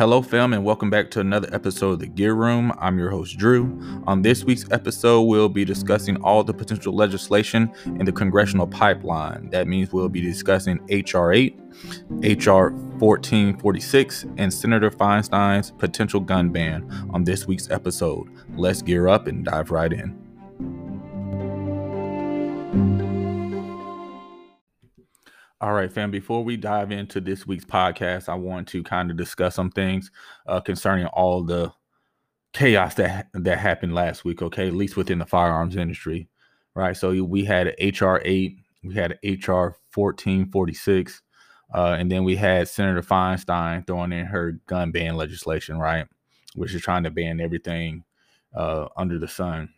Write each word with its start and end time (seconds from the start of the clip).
Hello, 0.00 0.22
fam, 0.22 0.54
and 0.54 0.64
welcome 0.64 0.88
back 0.88 1.10
to 1.10 1.20
another 1.20 1.50
episode 1.52 1.90
of 1.90 1.98
the 1.98 2.06
Gear 2.06 2.32
Room. 2.32 2.72
I'm 2.78 2.98
your 2.98 3.10
host, 3.10 3.36
Drew. 3.36 3.78
On 4.06 4.22
this 4.22 4.44
week's 4.44 4.64
episode, 4.70 5.24
we'll 5.24 5.50
be 5.50 5.62
discussing 5.62 6.16
all 6.22 6.42
the 6.42 6.54
potential 6.54 6.94
legislation 6.94 7.70
in 7.84 8.06
the 8.06 8.10
congressional 8.10 8.66
pipeline. 8.66 9.50
That 9.50 9.68
means 9.68 9.92
we'll 9.92 10.08
be 10.08 10.22
discussing 10.22 10.80
H.R. 10.88 11.34
8, 11.34 11.60
H.R. 12.22 12.70
1446, 12.70 14.24
and 14.38 14.50
Senator 14.50 14.90
Feinstein's 14.90 15.72
potential 15.72 16.20
gun 16.20 16.48
ban 16.48 16.90
on 17.10 17.24
this 17.24 17.46
week's 17.46 17.70
episode. 17.70 18.26
Let's 18.56 18.80
gear 18.80 19.06
up 19.06 19.26
and 19.26 19.44
dive 19.44 19.70
right 19.70 19.92
in. 19.92 20.16
All 25.62 25.74
right, 25.74 25.92
fam. 25.92 26.10
Before 26.10 26.42
we 26.42 26.56
dive 26.56 26.90
into 26.90 27.20
this 27.20 27.46
week's 27.46 27.66
podcast, 27.66 28.30
I 28.30 28.34
want 28.34 28.66
to 28.68 28.82
kind 28.82 29.10
of 29.10 29.18
discuss 29.18 29.54
some 29.54 29.70
things 29.70 30.10
uh, 30.46 30.60
concerning 30.60 31.04
all 31.08 31.42
the 31.42 31.70
chaos 32.54 32.94
that 32.94 33.28
that 33.34 33.58
happened 33.58 33.94
last 33.94 34.24
week. 34.24 34.40
Okay, 34.40 34.68
at 34.68 34.74
least 34.74 34.96
within 34.96 35.18
the 35.18 35.26
firearms 35.26 35.76
industry, 35.76 36.30
right? 36.74 36.96
So 36.96 37.22
we 37.24 37.44
had 37.44 37.74
HR 37.78 38.20
eight, 38.24 38.56
we 38.82 38.94
had 38.94 39.18
HR 39.22 39.76
fourteen 39.90 40.50
forty 40.50 40.72
six, 40.72 41.20
uh, 41.74 41.94
and 41.98 42.10
then 42.10 42.24
we 42.24 42.36
had 42.36 42.66
Senator 42.66 43.02
Feinstein 43.02 43.86
throwing 43.86 44.12
in 44.12 44.24
her 44.24 44.52
gun 44.66 44.92
ban 44.92 45.16
legislation, 45.16 45.78
right, 45.78 46.06
which 46.54 46.74
is 46.74 46.80
trying 46.80 47.04
to 47.04 47.10
ban 47.10 47.38
everything 47.38 48.02
uh, 48.56 48.88
under 48.96 49.18
the 49.18 49.28
sun 49.28 49.68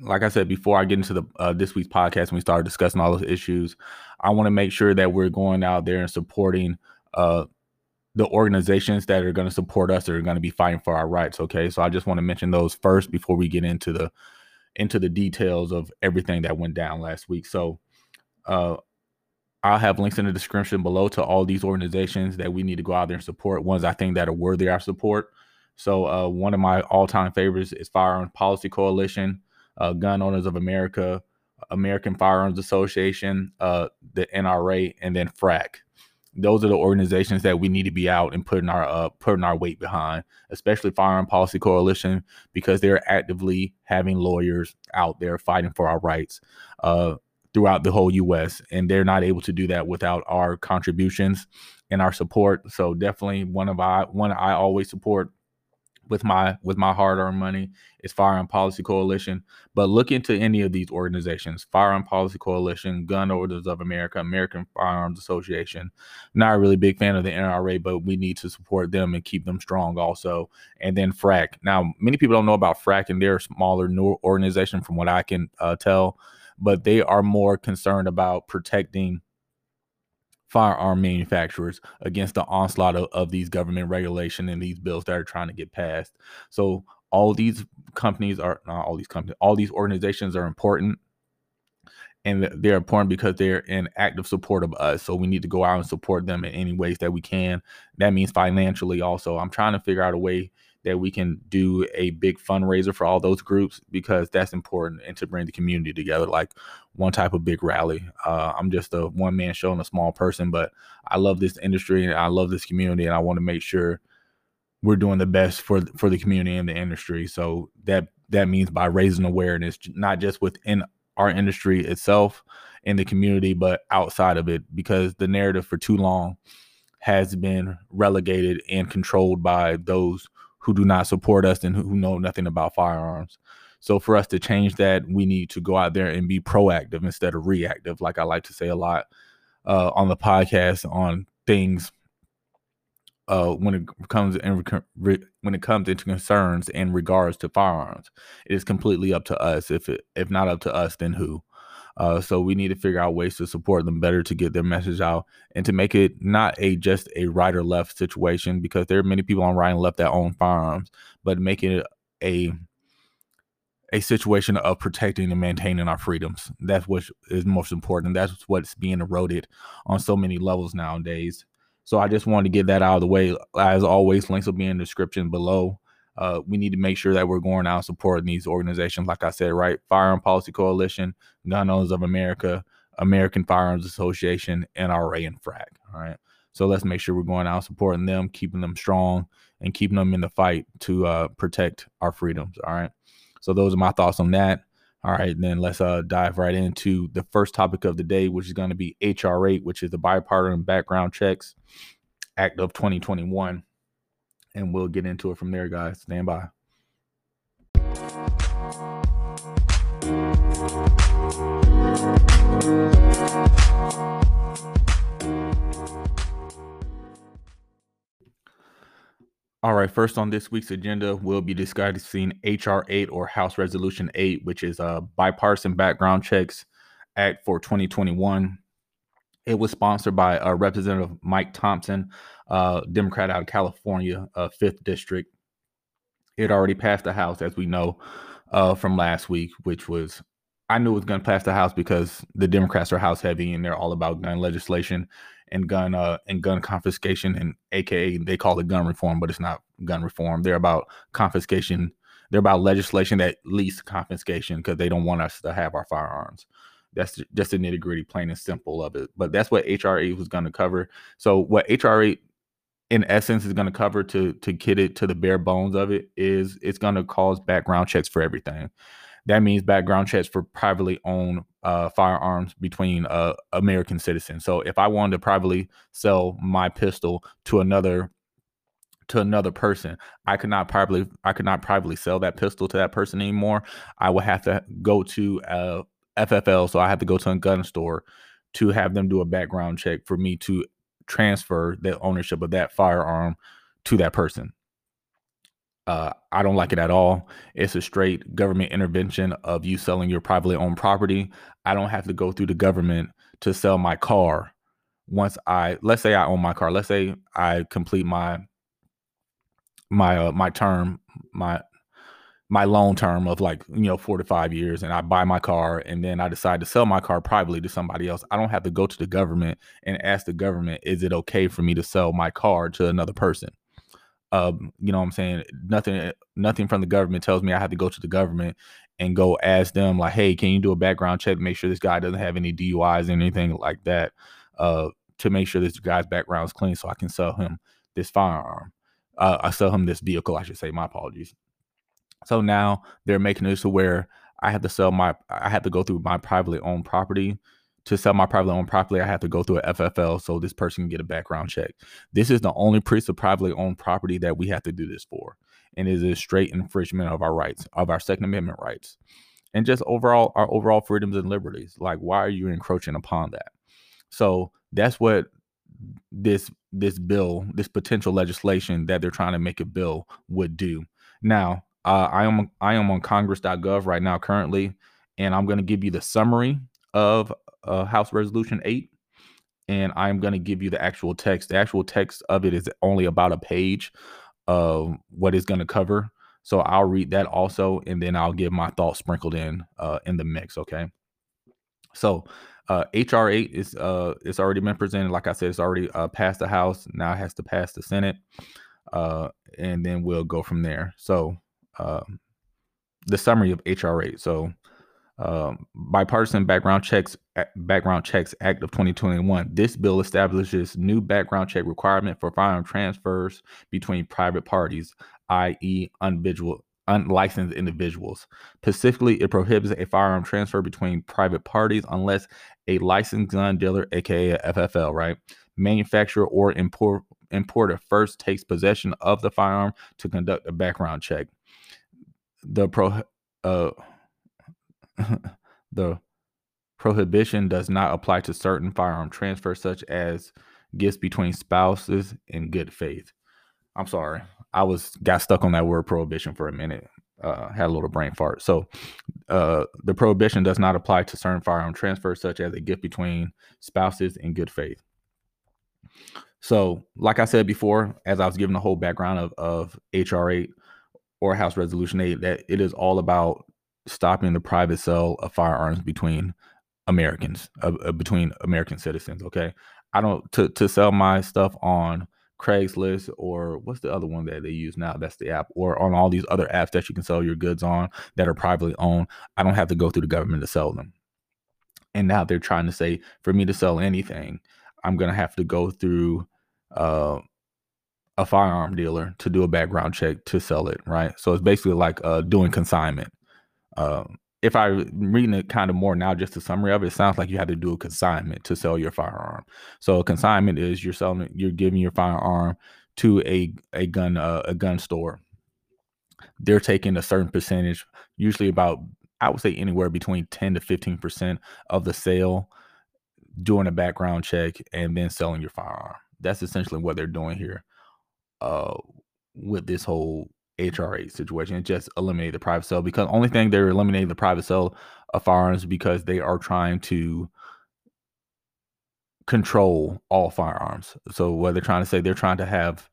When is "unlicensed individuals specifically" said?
416.88-419.20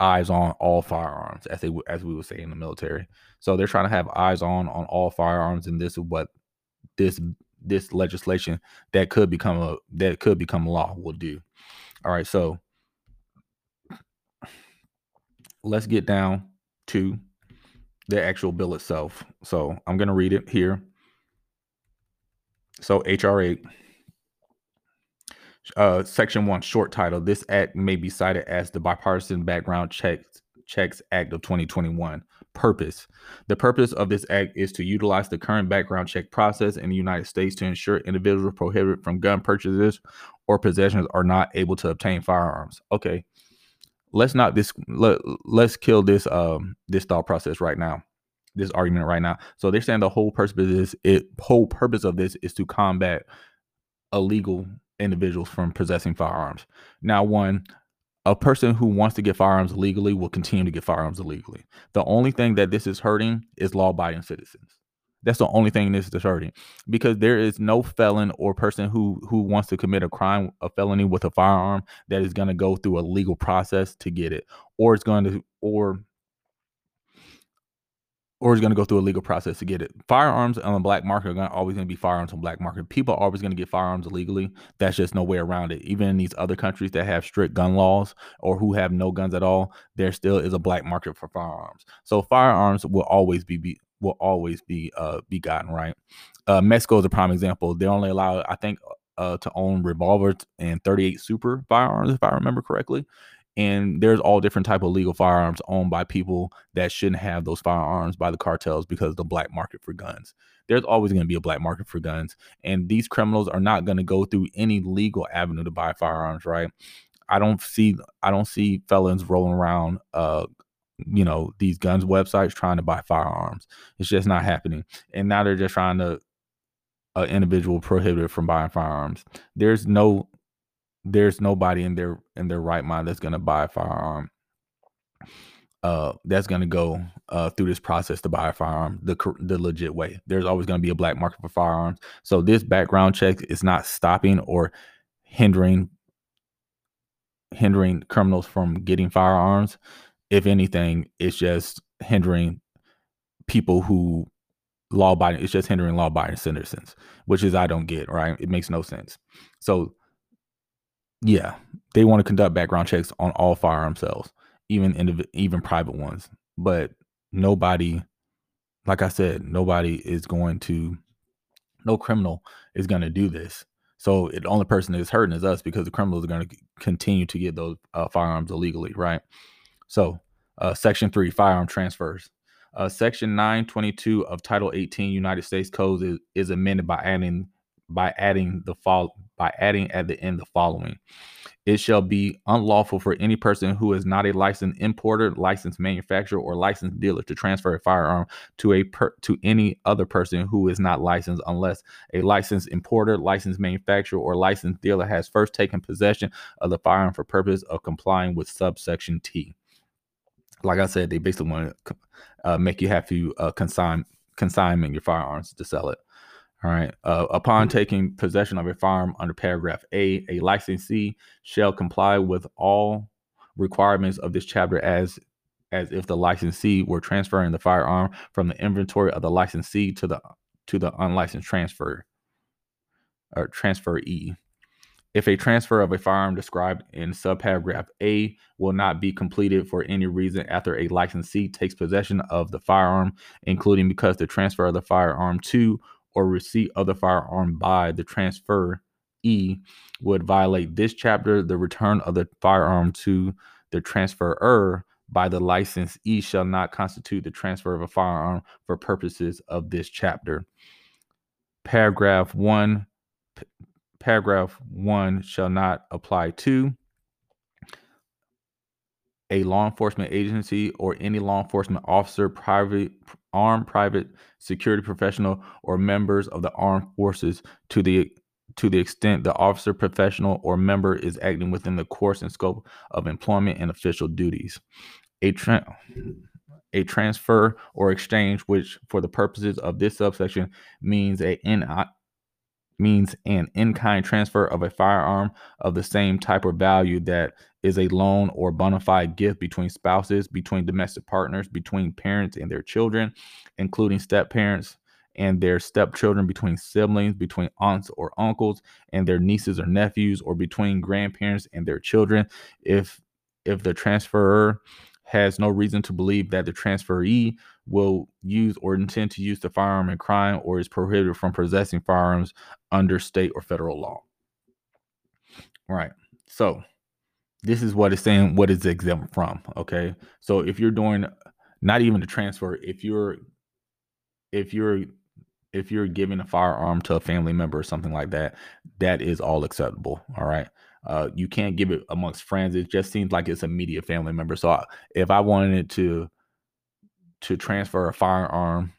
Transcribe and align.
eyes 0.00 0.30
on 0.30 0.52
all 0.52 0.82
firearms, 0.82 1.46
as 1.46 1.60
they 1.60 1.70
as 1.88 2.04
we 2.04 2.14
would 2.14 2.26
say 2.26 2.38
in 2.38 2.50
the 2.50 2.56
military. 2.56 3.08
So 3.40 3.56
they're 3.56 3.66
trying 3.66 3.86
to 3.86 3.94
have 3.94 4.08
eyes 4.08 4.42
on 4.42 4.68
on 4.68 4.84
all 4.86 5.10
firearms, 5.10 5.66
and 5.66 5.80
this 5.80 5.92
is 5.92 6.00
what 6.00 6.28
this 6.96 7.20
this 7.64 7.92
legislation 7.92 8.60
that 8.92 9.10
could 9.10 9.30
become 9.30 9.58
a 9.58 9.76
that 9.94 10.20
could 10.20 10.38
become 10.38 10.66
law 10.66 10.94
will 10.96 11.12
do. 11.12 11.40
All 12.04 12.12
right, 12.12 12.26
so 12.26 12.58
let's 15.64 15.86
get 15.86 16.06
down 16.06 16.48
to 16.88 17.18
the 18.08 18.22
actual 18.22 18.52
bill 18.52 18.74
itself. 18.74 19.24
So 19.42 19.76
I'm 19.86 19.96
going 19.96 20.08
to 20.08 20.14
read 20.14 20.32
it 20.32 20.48
here. 20.48 20.82
So 22.80 22.98
HR 23.00 23.40
8, 23.40 23.64
uh, 25.76 26.02
Section 26.04 26.46
1, 26.46 26.60
short 26.62 26.90
title. 26.90 27.20
This 27.20 27.44
act 27.48 27.76
may 27.76 27.96
be 27.96 28.10
cited 28.10 28.44
as 28.48 28.70
the 28.70 28.80
Bipartisan 28.80 29.44
Background 29.44 29.90
Checks, 29.90 30.42
Checks 30.66 31.00
Act 31.12 31.32
of 31.32 31.42
2021. 31.42 32.22
Purpose 32.54 33.06
The 33.48 33.56
purpose 33.56 33.92
of 33.94 34.10
this 34.10 34.26
act 34.28 34.52
is 34.56 34.72
to 34.72 34.84
utilize 34.84 35.28
the 35.28 35.38
current 35.38 35.70
background 35.70 36.08
check 36.08 36.30
process 36.30 36.76
in 36.76 36.90
the 36.90 36.96
United 36.96 37.26
States 37.26 37.54
to 37.56 37.64
ensure 37.64 37.98
individuals 37.98 38.52
prohibited 38.54 39.02
from 39.02 39.20
gun 39.20 39.40
purchases 39.40 40.00
or 40.48 40.58
possessions 40.58 41.06
are 41.14 41.24
not 41.24 41.48
able 41.54 41.76
to 41.76 41.88
obtain 41.88 42.20
firearms. 42.20 42.82
Okay, 42.92 43.24
let's 44.12 44.34
not 44.34 44.54
this 44.54 44.72
let, 44.88 45.18
let's 45.44 45.76
kill 45.76 46.02
this 46.02 46.26
um 46.28 46.76
this 46.88 47.04
thought 47.04 47.26
process 47.26 47.60
right 47.60 47.78
now 47.78 48.02
this 48.54 48.70
argument 48.72 49.06
right 49.06 49.22
now. 49.22 49.38
So 49.56 49.70
they're 49.70 49.80
saying 49.80 50.00
the 50.00 50.08
whole 50.08 50.30
purpose 50.30 50.52
of 50.58 50.68
this 50.68 50.94
it 51.04 51.26
whole 51.40 51.66
purpose 51.66 52.04
of 52.04 52.16
this 52.16 52.36
is 52.42 52.54
to 52.54 52.66
combat 52.66 53.22
illegal 54.12 54.66
individuals 54.98 55.48
from 55.48 55.72
possessing 55.72 56.14
firearms. 56.14 56.66
Now 57.00 57.24
one 57.24 57.64
a 58.24 58.36
person 58.36 58.74
who 58.74 58.86
wants 58.86 59.16
to 59.16 59.22
get 59.22 59.34
firearms 59.36 59.76
legally 59.76 60.12
will 60.12 60.28
continue 60.28 60.64
to 60.64 60.70
get 60.70 60.84
firearms 60.84 61.18
illegally. 61.18 61.64
The 61.92 62.04
only 62.04 62.30
thing 62.30 62.54
that 62.54 62.70
this 62.70 62.86
is 62.86 63.00
hurting 63.00 63.46
is 63.56 63.74
law-abiding 63.74 64.22
citizens 64.22 64.78
that's 65.22 65.38
the 65.38 65.48
only 65.48 65.70
thing 65.70 65.92
this 65.92 66.08
is 66.08 66.22
hurting 66.22 66.52
because 66.88 67.18
there 67.18 67.38
is 67.38 67.58
no 67.60 67.82
felon 67.82 68.32
or 68.38 68.54
person 68.54 68.88
who 68.88 69.20
who 69.28 69.42
wants 69.42 69.68
to 69.68 69.76
commit 69.76 70.02
a 70.02 70.08
crime, 70.08 70.52
a 70.60 70.68
felony 70.70 71.04
with 71.04 71.24
a 71.24 71.30
firearm 71.30 71.82
that 72.08 72.22
is 72.22 72.32
going 72.32 72.48
to 72.48 72.54
go 72.54 72.76
through 72.76 72.98
a 72.98 73.00
legal 73.00 73.36
process 73.36 73.94
to 73.96 74.10
get 74.10 74.32
it, 74.32 74.46
or 74.78 74.94
it's 74.94 75.04
going 75.04 75.24
to 75.24 75.44
or 75.60 76.00
or 78.42 78.54
is 78.54 78.60
going 78.60 78.72
to 78.72 78.76
go 78.76 78.84
through 78.84 78.98
a 78.98 79.00
legal 79.00 79.22
process 79.22 79.60
to 79.60 79.64
get 79.64 79.80
it. 79.80 79.92
Firearms 80.08 80.58
on 80.58 80.72
the 80.72 80.80
black 80.80 81.04
market 81.04 81.30
are 81.30 81.34
to 81.34 81.48
always 81.50 81.76
going 81.76 81.86
to 81.86 81.88
be 81.88 81.94
firearms 81.94 82.32
on 82.32 82.40
black 82.40 82.60
market. 82.60 82.88
People 82.88 83.14
are 83.14 83.20
always 83.20 83.40
going 83.40 83.52
to 83.52 83.56
get 83.56 83.68
firearms 83.68 84.04
illegally. 84.04 84.50
That's 84.78 84.96
just 84.96 85.14
no 85.14 85.22
way 85.22 85.38
around 85.38 85.70
it. 85.70 85.80
Even 85.82 86.08
in 86.08 86.16
these 86.16 86.34
other 86.36 86.56
countries 86.56 86.90
that 86.90 87.06
have 87.06 87.24
strict 87.24 87.54
gun 87.54 87.76
laws 87.76 88.16
or 88.40 88.58
who 88.58 88.72
have 88.72 88.90
no 88.90 89.12
guns 89.12 89.32
at 89.32 89.44
all, 89.44 89.72
there 89.94 90.10
still 90.10 90.38
is 90.38 90.52
a 90.54 90.58
black 90.58 90.84
market 90.84 91.16
for 91.16 91.28
firearms. 91.28 91.84
So 92.02 92.20
firearms 92.22 92.84
will 92.84 93.02
always 93.02 93.44
be, 93.44 93.58
be 93.58 93.78
will 94.02 94.16
always 94.20 94.60
be 94.60 94.92
uh 94.96 95.20
be 95.28 95.38
gotten 95.38 95.70
right. 95.70 95.94
Uh, 96.46 96.60
Mexico 96.60 96.98
is 96.98 97.04
a 97.04 97.08
prime 97.08 97.30
example. 97.30 97.74
They 97.74 97.86
only 97.86 98.10
allow, 98.10 98.44
I 98.48 98.56
think, 98.56 98.78
uh, 99.16 99.36
to 99.38 99.50
own 99.54 99.82
revolvers 99.82 100.36
and 100.58 100.82
38 100.82 101.20
super 101.20 101.64
firearms, 101.68 102.12
if 102.12 102.22
I 102.22 102.30
remember 102.30 102.62
correctly. 102.62 103.06
And 103.56 104.02
there's 104.02 104.18
all 104.18 104.40
different 104.40 104.66
type 104.66 104.82
of 104.82 104.92
legal 104.92 105.12
firearms 105.12 105.60
owned 105.68 105.90
by 105.90 106.04
people 106.04 106.52
that 106.74 106.90
shouldn't 106.90 107.20
have 107.20 107.44
those 107.44 107.60
firearms 107.60 108.16
by 108.16 108.30
the 108.30 108.38
cartels 108.38 108.86
because 108.86 109.14
the 109.14 109.24
black 109.24 109.52
market 109.52 109.82
for 109.82 109.92
guns. 109.92 110.34
There's 110.68 110.84
always 110.84 111.12
going 111.12 111.22
to 111.22 111.28
be 111.28 111.34
a 111.34 111.40
black 111.40 111.60
market 111.60 111.86
for 111.86 112.00
guns, 112.00 112.36
and 112.64 112.88
these 112.88 113.08
criminals 113.08 113.48
are 113.48 113.60
not 113.60 113.84
going 113.84 113.98
to 113.98 114.02
go 114.02 114.24
through 114.24 114.46
any 114.54 114.80
legal 114.80 115.28
avenue 115.32 115.64
to 115.64 115.70
buy 115.70 115.92
firearms, 115.92 116.46
right? 116.46 116.70
I 117.28 117.38
don't 117.38 117.60
see 117.60 117.96
I 118.22 118.30
don't 118.30 118.46
see 118.46 118.82
felons 118.88 119.24
rolling 119.24 119.54
around 119.54 119.98
uh 120.12 120.46
you 120.98 121.24
know 121.24 121.52
these 121.58 121.78
guns 121.78 122.04
websites 122.04 122.54
trying 122.54 122.76
to 122.76 122.82
buy 122.82 123.02
firearms. 123.06 123.66
It's 123.98 124.08
just 124.08 124.26
not 124.26 124.44
happening. 124.44 124.84
And 125.12 125.28
now 125.28 125.42
they're 125.42 125.56
just 125.56 125.74
trying 125.74 125.98
to 125.98 126.20
an 127.14 127.28
individual 127.28 127.80
prohibited 127.80 128.30
from 128.30 128.46
buying 128.46 128.70
firearms. 128.70 129.24
There's 129.56 129.86
no 129.86 130.28
there's 131.04 131.40
nobody 131.40 131.82
in 131.82 131.94
their 131.94 132.20
in 132.36 132.48
their 132.48 132.60
right 132.60 132.84
mind 132.84 133.08
that's 133.08 133.20
going 133.20 133.32
to 133.32 133.38
buy 133.38 133.64
a 133.64 133.68
firearm. 133.68 134.30
Uh, 135.82 136.12
that's 136.24 136.46
going 136.46 136.60
to 136.60 136.66
go 136.66 137.04
uh, 137.30 137.50
through 137.50 137.66
this 137.66 137.80
process 137.80 138.20
to 138.20 138.28
buy 138.28 138.48
a 138.48 138.52
firearm 138.52 139.00
the 139.02 139.16
the 139.40 139.60
legit 139.60 139.94
way. 139.94 140.20
There's 140.26 140.44
always 140.44 140.66
going 140.66 140.78
to 140.78 140.82
be 140.82 140.90
a 140.90 140.94
black 140.94 141.16
market 141.16 141.40
for 141.40 141.48
firearms. 141.48 141.98
So 142.22 142.40
this 142.40 142.62
background 142.62 143.16
check 143.16 143.42
is 143.50 143.64
not 143.64 143.84
stopping 143.84 144.38
or 144.40 144.72
hindering 145.24 145.90
hindering 147.52 148.02
criminals 148.08 148.46
from 148.46 148.74
getting 148.84 149.10
firearms 149.10 149.76
if 150.32 150.46
anything, 150.46 151.10
it's 151.18 151.36
just 151.36 151.82
hindering 152.02 152.62
people 153.46 153.82
who 153.82 154.26
law 154.90 155.12
abiding. 155.12 155.42
It's 155.42 155.52
just 155.52 155.68
hindering 155.68 155.94
law 155.94 156.06
abiding 156.06 156.36
citizens, 156.36 156.96
which 157.26 157.44
is 157.44 157.54
I 157.54 157.66
don't 157.66 157.84
get. 157.84 158.10
Right? 158.10 158.34
It 158.40 158.48
makes 158.48 158.70
no 158.70 158.80
sense. 158.80 159.18
So, 159.60 159.94
yeah, 161.20 161.56
they 161.92 162.04
want 162.04 162.20
to 162.20 162.24
conduct 162.24 162.54
background 162.54 162.88
checks 162.88 163.12
on 163.18 163.32
all 163.32 163.54
firearm 163.54 163.94
sales, 163.94 164.32
even 164.70 164.94
in 164.94 165.22
even 165.34 165.60
private 165.60 165.96
ones. 165.96 166.30
But 166.56 166.92
nobody, 167.30 168.02
like 168.86 169.02
I 169.02 169.08
said, 169.08 169.44
nobody 169.44 169.96
is 169.96 170.26
going 170.26 170.60
to. 170.60 170.96
No 171.84 171.98
criminal 171.98 172.42
is 172.74 172.86
going 172.86 173.02
to 173.02 173.10
do 173.10 173.28
this. 173.28 173.66
So 173.98 174.30
the 174.32 174.48
only 174.48 174.64
person 174.64 174.94
that's 174.94 175.10
hurting 175.10 175.36
is 175.36 175.44
us 175.44 175.60
because 175.60 175.84
the 175.84 175.90
criminals 175.90 176.24
are 176.24 176.28
going 176.28 176.48
to 176.48 176.56
continue 176.80 177.26
to 177.26 177.38
get 177.38 177.54
those 177.54 177.76
uh, 177.92 178.08
firearms 178.08 178.50
illegally, 178.50 178.92
right? 178.96 179.20
So, 179.92 180.18
uh, 180.56 180.72
Section 180.72 181.10
3, 181.10 181.30
firearm 181.30 181.66
transfers. 181.66 182.30
Uh, 182.74 182.88
Section 182.88 183.36
922 183.36 184.26
of 184.26 184.42
Title 184.42 184.72
18 184.74 185.10
United 185.12 185.42
States 185.42 185.68
Code 185.68 186.02
is, 186.02 186.18
is 186.34 186.48
amended 186.48 186.86
by 186.86 186.96
adding 186.96 187.46
by 187.90 188.14
adding 188.16 188.62
the 188.64 188.74
by 189.36 189.52
adding 189.58 189.90
at 189.90 190.08
the 190.08 190.18
end 190.18 190.40
the 190.40 190.46
following. 190.46 190.96
It 191.66 191.76
shall 191.76 192.00
be 192.00 192.40
unlawful 192.46 193.00
for 193.00 193.18
any 193.20 193.36
person 193.36 193.76
who 193.76 193.92
is 193.92 194.06
not 194.06 194.24
a 194.24 194.32
licensed 194.32 194.80
importer, 194.80 195.32
licensed 195.32 195.78
manufacturer, 195.78 196.40
or 196.40 196.56
licensed 196.56 196.98
dealer 196.98 197.22
to 197.24 197.34
transfer 197.34 197.74
a 197.74 197.80
firearm 197.80 198.24
to 198.58 198.72
a 198.72 198.84
per, 198.84 199.14
to 199.20 199.36
any 199.42 199.78
other 199.84 200.06
person 200.06 200.46
who 200.46 200.70
is 200.70 200.80
not 200.80 201.02
licensed, 201.02 201.42
unless 201.46 201.82
a 202.14 202.22
licensed 202.22 202.68
importer, 202.68 203.18
licensed 203.18 203.60
manufacturer, 203.60 204.18
or 204.18 204.36
licensed 204.36 204.80
dealer 204.80 205.04
has 205.04 205.28
first 205.28 205.52
taken 205.52 205.82
possession 205.82 206.32
of 206.62 206.70
the 206.70 206.78
firearm 206.78 207.12
for 207.12 207.24
purpose 207.24 207.62
of 207.64 207.82
complying 207.82 208.34
with 208.34 208.48
subsection 208.48 209.20
T 209.20 209.54
like 210.64 210.78
I 210.78 210.86
said, 210.86 211.10
they 211.10 211.18
basically 211.18 211.50
want 211.50 211.74
to 211.86 211.96
uh, 212.44 212.58
make 212.58 212.80
you 212.80 212.88
have 212.88 213.06
to 213.08 213.34
uh, 213.38 213.50
consign 213.52 214.04
consignment 214.36 214.94
your 214.94 215.02
firearms 215.02 215.52
to 215.52 215.64
sell 215.64 215.90
it. 215.90 215.98
All 216.64 216.70
right. 216.70 216.94
Uh, 217.04 217.26
upon 217.30 217.68
mm-hmm. 217.68 217.76
taking 217.76 218.14
possession 218.14 218.58
of 218.58 218.66
a 218.66 218.74
firearm 218.74 219.14
under 219.18 219.34
paragraph 219.34 219.84
A, 219.92 220.24
a 220.28 220.40
licensee 220.40 221.16
shall 221.42 221.72
comply 221.72 222.18
with 222.18 222.46
all 222.56 223.08
requirements 223.56 224.18
of 224.18 224.32
this 224.32 224.44
chapter 224.44 224.82
as 224.82 225.18
as 225.72 225.90
if 225.90 226.06
the 226.06 226.16
licensee 226.16 226.82
were 226.82 227.00
transferring 227.00 227.50
the 227.50 227.58
firearm 227.58 228.10
from 228.32 228.48
the 228.48 228.62
inventory 228.62 229.10
of 229.12 229.22
the 229.22 229.30
licensee 229.30 229.92
to 229.92 230.06
the 230.06 230.20
to 230.66 230.78
the 230.78 230.92
unlicensed 231.02 231.48
transfer 231.48 232.04
or 233.34 233.48
transferee. 233.48 234.36
If 235.14 235.28
a 235.28 235.36
transfer 235.36 235.82
of 235.82 235.92
a 235.92 235.98
firearm 235.98 236.34
described 236.34 236.84
in 236.92 237.10
subparagraph 237.10 237.88
A 238.02 238.36
will 238.56 238.72
not 238.72 239.00
be 239.00 239.12
completed 239.12 239.68
for 239.68 239.84
any 239.84 240.06
reason 240.06 240.46
after 240.48 240.78
a 240.78 240.88
licensee 240.88 241.48
takes 241.48 241.74
possession 241.74 242.20
of 242.30 242.50
the 242.50 242.60
firearm, 242.60 243.12
including 243.42 243.88
because 243.88 244.16
the 244.16 244.26
transfer 244.26 244.66
of 244.66 244.74
the 244.74 244.80
firearm 244.80 245.38
to 245.40 245.78
or 246.14 246.26
receipt 246.26 246.70
of 246.76 246.86
the 246.86 246.94
firearm 246.94 247.58
by 247.58 247.92
the 247.92 248.04
transfer 248.04 248.82
E 249.22 249.56
would 250.00 250.24
violate 250.24 250.74
this 250.76 250.94
chapter, 250.94 251.42
the 251.42 251.58
return 251.58 252.00
of 252.00 252.14
the 252.14 252.26
firearm 252.40 252.90
to 252.92 253.34
the 253.70 253.80
transferor 253.80 254.82
by 255.08 255.28
the 255.28 255.40
licensee 255.40 256.20
shall 256.20 256.44
not 256.44 256.72
constitute 256.72 257.22
the 257.22 257.30
transfer 257.30 257.74
of 257.74 257.82
a 257.82 257.86
firearm 257.86 258.42
for 258.66 258.76
purposes 258.76 259.40
of 259.48 259.70
this 259.70 259.88
chapter. 259.88 260.46
Paragraph 261.64 262.34
1 262.34 262.86
paragraph 264.02 264.58
one 264.68 265.22
shall 265.22 265.48
not 265.48 265.86
apply 265.90 266.30
to 266.30 266.74
a 269.30 269.44
law 269.44 269.66
enforcement 269.66 270.12
agency 270.12 270.70
or 270.72 270.94
any 271.00 271.18
law 271.18 271.42
enforcement 271.42 271.84
officer, 271.88 272.28
private, 272.28 272.92
armed 273.32 273.66
private 273.66 274.08
security 274.38 274.82
professional, 274.82 275.42
or 275.62 275.78
members 275.78 276.28
of 276.28 276.42
the 276.42 276.52
armed 276.52 276.86
forces 276.96 277.42
to 277.70 277.82
the 277.82 278.10
to 278.56 278.68
the 278.68 278.78
extent 278.78 279.24
the 279.24 279.34
officer, 279.36 279.72
professional, 279.72 280.38
or 280.42 280.58
member 280.58 280.94
is 280.94 281.18
acting 281.22 281.50
within 281.50 281.76
the 281.76 281.86
course 281.86 282.20
and 282.20 282.30
scope 282.30 282.68
of 282.90 283.06
employment 283.06 283.58
and 283.58 283.70
official 283.70 284.08
duties. 284.08 284.60
A, 285.22 285.32
tra- 285.32 285.64
a 286.74 286.84
transfer 286.84 287.56
or 287.72 287.90
exchange, 287.90 288.42
which 288.42 288.78
for 288.88 289.00
the 289.00 289.08
purposes 289.08 289.56
of 289.58 289.78
this 289.78 289.96
subsection 289.96 290.50
means 290.82 291.22
a 291.22 291.40
in 291.46 291.62
means 292.78 293.14
an 293.26 293.48
in 293.54 293.74
kind 293.74 294.04
transfer 294.04 294.46
of 294.46 294.62
a 294.62 294.70
firearm 294.70 295.30
of 295.60 295.74
the 295.74 295.82
same 295.82 296.18
type 296.18 296.44
or 296.44 296.52
value 296.52 297.00
that 297.00 297.34
is 297.62 297.78
a 297.78 297.88
loan 297.88 298.30
or 298.34 298.50
bona 298.50 298.80
fide 298.80 299.16
gift 299.16 299.38
between 299.38 299.70
spouses, 299.70 300.26
between 300.26 300.66
domestic 300.66 301.06
partners, 301.06 301.48
between 301.48 301.92
parents 301.92 302.36
and 302.36 302.50
their 302.50 302.62
children, 302.62 303.12
including 303.58 303.98
step 303.98 304.30
parents, 304.30 304.76
and 305.16 305.40
their 305.40 305.60
stepchildren, 305.60 306.26
between 306.26 306.56
siblings, 306.56 307.14
between 307.14 307.50
aunts 307.58 307.90
or 307.96 308.12
uncles 308.18 308.62
and 308.92 309.06
their 309.06 309.18
nieces 309.18 309.60
or 309.60 309.66
nephews, 309.66 310.20
or 310.22 310.34
between 310.34 310.80
grandparents 310.80 311.46
and 311.52 311.66
their 311.66 311.78
children. 311.78 312.26
If 312.62 313.00
if 313.44 313.62
the 313.62 313.74
transferor 313.74 314.58
has 315.12 315.38
no 315.38 315.48
reason 315.48 315.82
to 315.82 315.92
believe 315.92 316.30
that 316.30 316.46
the 316.46 316.52
transferee 316.54 317.36
will 317.66 318.08
use 318.22 318.56
or 318.62 318.74
intend 318.74 319.10
to 319.10 319.20
use 319.20 319.40
the 319.40 319.50
firearm 319.50 319.90
in 319.90 319.98
crime 319.98 320.40
or 320.42 320.58
is 320.58 320.68
prohibited 320.68 321.14
from 321.18 321.32
possessing 321.32 321.82
firearms 321.82 322.32
under 322.72 322.98
state 322.98 323.30
or 323.34 323.42
federal 323.42 323.78
law. 323.78 324.02
Right. 325.68 325.92
So 326.28 326.62
this 327.42 327.62
is 327.62 327.74
what 327.74 327.92
it's 327.92 328.00
saying 328.00 328.36
what 328.36 328.48
is 328.48 328.64
exempt 328.64 329.12
from. 329.12 329.42
Okay. 329.54 329.94
So 330.20 330.40
if 330.40 330.58
you're 330.58 330.70
doing 330.70 331.04
not 331.60 331.82
even 331.82 332.02
a 332.02 332.06
transfer, 332.06 332.54
if 332.62 332.82
you're 332.82 333.18
if 334.32 334.54
you're 334.54 334.84
if 335.52 335.70
you're 335.70 335.88
giving 335.88 336.20
a 336.20 336.26
firearm 336.26 336.80
to 336.82 336.94
a 336.94 337.00
family 337.00 337.34
member 337.34 337.58
or 337.58 337.62
something 337.62 337.92
like 337.92 338.12
that, 338.12 338.34
that 338.78 339.02
is 339.02 339.20
all 339.20 339.44
acceptable. 339.44 340.02
All 340.16 340.24
right. 340.24 340.48
Uh, 340.86 341.08
you 341.14 341.28
can't 341.28 341.56
give 341.56 341.70
it 341.70 341.82
amongst 341.90 342.24
friends. 342.24 342.54
It 342.54 342.70
just 342.70 342.90
seems 342.90 343.12
like 343.12 343.28
it's 343.28 343.42
a 343.42 343.46
immediate 343.46 343.84
family 343.84 344.12
member. 344.12 344.36
So 344.36 344.50
I, 344.50 344.64
if 344.94 345.10
I 345.10 345.20
wanted 345.20 345.70
to 345.70 346.08
to 347.22 347.36
transfer 347.36 347.88
a 347.88 347.94
firearm 347.94 348.72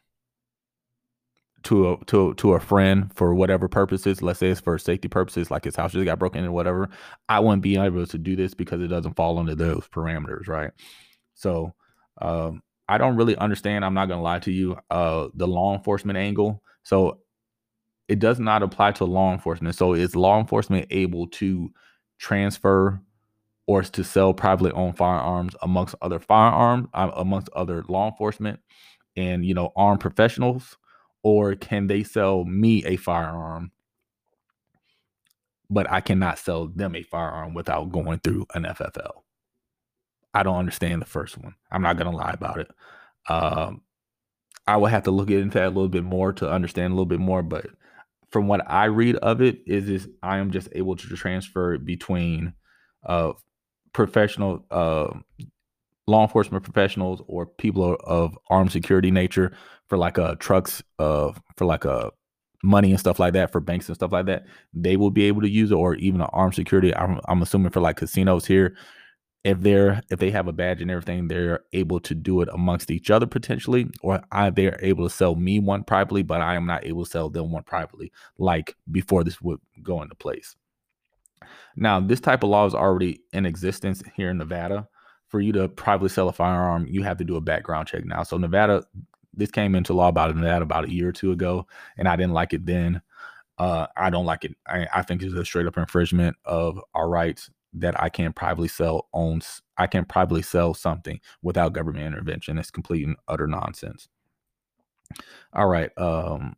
to 1.63 1.93
a 1.93 2.05
to 2.05 2.33
to 2.36 2.53
a 2.53 2.60
friend 2.60 3.12
for 3.15 3.33
whatever 3.33 3.67
purposes, 3.67 4.22
let's 4.22 4.39
say 4.39 4.50
it's 4.50 4.60
for 4.60 4.77
safety 4.77 5.07
purposes, 5.07 5.50
like 5.50 5.63
his 5.63 5.75
house 5.75 5.93
just 5.93 6.05
got 6.05 6.19
broken 6.19 6.43
or 6.43 6.51
whatever, 6.51 6.89
I 7.29 7.39
wouldn't 7.39 7.63
be 7.63 7.77
able 7.77 8.05
to 8.05 8.17
do 8.17 8.36
this 8.36 8.53
because 8.53 8.81
it 8.81 8.88
doesn't 8.88 9.15
fall 9.15 9.39
under 9.39 9.55
those 9.55 9.88
parameters, 9.88 10.48
right? 10.48 10.72
So 11.36 11.74
um, 12.22 12.62
I 12.89 12.98
don't 12.98 13.15
really 13.15 13.38
understand. 13.38 13.86
I'm 13.86 13.93
not 13.93 14.07
gonna 14.07 14.22
lie 14.22 14.39
to 14.39 14.51
you. 14.51 14.77
Uh, 14.89 15.29
the 15.36 15.48
law 15.48 15.74
enforcement 15.74 16.17
angle. 16.17 16.62
So 16.83 17.19
it 18.10 18.19
does 18.19 18.39
not 18.39 18.62
apply 18.62 18.91
to 18.93 19.05
law 19.05 19.31
enforcement. 19.31 19.75
So 19.75 19.93
is 19.93 20.15
law 20.17 20.39
enforcement 20.39 20.88
able 20.89 21.27
to 21.27 21.72
transfer 22.23 23.01
or 23.67 23.83
to 23.83 24.03
sell 24.03 24.33
privately 24.33 24.71
owned 24.71 24.97
firearms 24.97 25.55
amongst 25.61 25.95
other 26.01 26.19
firearms, 26.19 26.87
uh, 26.93 27.11
amongst 27.15 27.49
other 27.53 27.83
law 27.87 28.09
enforcement 28.09 28.59
and 29.15 29.45
you 29.45 29.53
know 29.53 29.71
armed 29.75 29.99
professionals, 29.99 30.77
or 31.21 31.55
can 31.55 31.87
they 31.87 32.03
sell 32.03 32.45
me 32.45 32.83
a 32.85 32.95
firearm, 32.95 33.71
but 35.69 35.89
I 35.91 36.01
cannot 36.01 36.39
sell 36.39 36.67
them 36.67 36.95
a 36.95 37.03
firearm 37.03 37.53
without 37.53 37.91
going 37.91 38.19
through 38.19 38.47
an 38.55 38.63
FFL? 38.63 39.21
I 40.33 40.43
don't 40.43 40.57
understand 40.57 41.01
the 41.01 41.05
first 41.05 41.37
one. 41.37 41.55
I'm 41.71 41.83
not 41.83 41.97
gonna 41.97 42.15
lie 42.15 42.31
about 42.33 42.59
it. 42.59 42.71
Um, 43.29 43.81
I 44.65 44.77
will 44.77 44.87
have 44.87 45.03
to 45.03 45.11
look 45.11 45.29
into 45.29 45.59
that 45.59 45.67
a 45.67 45.67
little 45.67 45.89
bit 45.89 46.03
more 46.03 46.33
to 46.33 46.49
understand 46.49 46.91
a 46.91 46.95
little 46.95 47.05
bit 47.05 47.19
more, 47.19 47.43
but 47.43 47.67
from 48.33 48.47
what 48.47 48.69
I 48.69 48.85
read 48.85 49.15
of 49.17 49.41
it, 49.41 49.59
is 49.65 49.87
is 49.87 50.09
I 50.23 50.39
am 50.39 50.51
just 50.51 50.67
able 50.73 50.95
to 50.95 51.07
transfer 51.15 51.77
between 51.77 52.53
uh, 53.05 53.33
professional 53.93 54.65
uh, 54.71 55.13
law 56.07 56.23
enforcement 56.23 56.63
professionals 56.63 57.21
or 57.27 57.45
people 57.45 57.95
of 58.03 58.37
armed 58.49 58.71
security 58.71 59.11
nature 59.11 59.53
for 59.87 59.97
like 59.97 60.17
uh 60.17 60.35
trucks 60.35 60.83
uh 60.99 61.31
for 61.55 61.65
like 61.65 61.85
a 61.85 61.91
uh, 61.91 62.09
money 62.65 62.91
and 62.91 62.99
stuff 62.99 63.19
like 63.19 63.33
that 63.33 63.51
for 63.51 63.59
banks 63.59 63.87
and 63.87 63.95
stuff 63.95 64.11
like 64.11 64.25
that 64.25 64.45
they 64.73 64.95
will 64.95 65.11
be 65.11 65.23
able 65.23 65.41
to 65.41 65.49
use 65.49 65.69
it 65.71 65.75
or 65.75 65.95
even 65.95 66.21
an 66.21 66.27
armed 66.31 66.55
security 66.55 66.95
I'm, 66.95 67.19
I'm 67.27 67.41
assuming 67.41 67.71
for 67.71 67.81
like 67.81 67.97
casinos 67.97 68.45
here 68.45 68.75
if 69.43 69.59
they're 69.59 70.01
if 70.09 70.19
they 70.19 70.31
have 70.31 70.47
a 70.47 70.53
badge 70.53 70.81
and 70.81 70.89
everything 70.89 71.27
they're 71.27 71.62
able 71.73 72.00
to 72.00 72.15
do 72.15 72.41
it 72.41 72.50
amongst 72.53 72.89
each 72.89 73.12
other 73.12 73.25
potentially 73.25 73.88
or 74.01 74.21
I, 74.31 74.50
they're 74.50 74.79
able 74.81 75.07
to 75.07 75.13
sell 75.13 75.35
me 75.35 75.59
one 75.59 75.83
privately 75.83 76.23
but 76.23 76.41
i 76.41 76.55
am 76.55 76.65
not 76.65 76.85
able 76.85 77.03
to 77.03 77.12
sell 77.12 77.29
them 77.29 77.51
one 77.51 77.63
privately 77.63 78.12
like 78.38 78.75
before 78.91 79.23
this 79.23 79.41
would 79.41 79.59
go 79.81 80.01
into 80.01 80.15
place. 80.15 80.55
Now 81.75 82.00
this 82.00 82.21
type 82.21 82.43
of 82.43 82.50
law 82.50 82.65
is 82.65 82.75
already 82.75 83.21
in 83.33 83.45
existence 83.45 84.01
here 84.15 84.29
in 84.29 84.38
nevada. 84.38 84.88
For 85.27 85.41
you 85.41 85.51
to 85.53 85.67
privately 85.67 86.10
sell 86.10 86.29
a 86.29 86.34
firearm 86.34 86.88
you 86.88 87.03
have 87.03 87.17
to 87.17 87.23
do 87.23 87.36
a 87.36 87.41
background 87.41 87.88
check. 87.88 88.06
Now 88.06 88.23
so 88.23 88.38
nevada 88.38 88.84
this 89.36 89.51
came 89.51 89.73
into 89.73 89.93
law 89.93 90.10
about 90.10 90.36
Nevada 90.36 90.63
about 90.63 90.86
a 90.86 90.93
year 90.93 91.10
or 91.10 91.12
two 91.12 91.32
ago 91.32 91.65
and 91.97 92.08
i 92.08 92.15
didn't 92.15 92.34
like 92.34 92.53
it 92.53 92.65
then. 92.65 93.01
Uh, 93.60 93.86
I 93.95 94.10
don't 94.10 94.25
like 94.25 94.45
it. 94.45 94.56
I, 94.67 94.88
I 94.95 95.03
think 95.03 95.21
it's 95.21 95.36
a 95.36 95.45
straight 95.45 95.67
up 95.67 95.77
infringement 95.77 96.36
of 96.43 96.79
our 96.95 97.08
rights 97.08 97.51
that 97.73 98.01
I 98.01 98.09
can 98.09 98.33
privately 98.33 98.67
sell 98.67 99.07
owns 99.13 99.62
I 99.77 99.88
can 99.88 100.05
privately 100.05 100.43
sell 100.43 100.73
something 100.73 101.19
without 101.41 101.73
government 101.73 102.05
intervention. 102.05 102.57
It's 102.57 102.71
complete 102.71 103.07
and 103.07 103.17
utter 103.27 103.47
nonsense. 103.47 104.07
All 105.53 105.67
right. 105.67 105.91
Um 105.97 106.55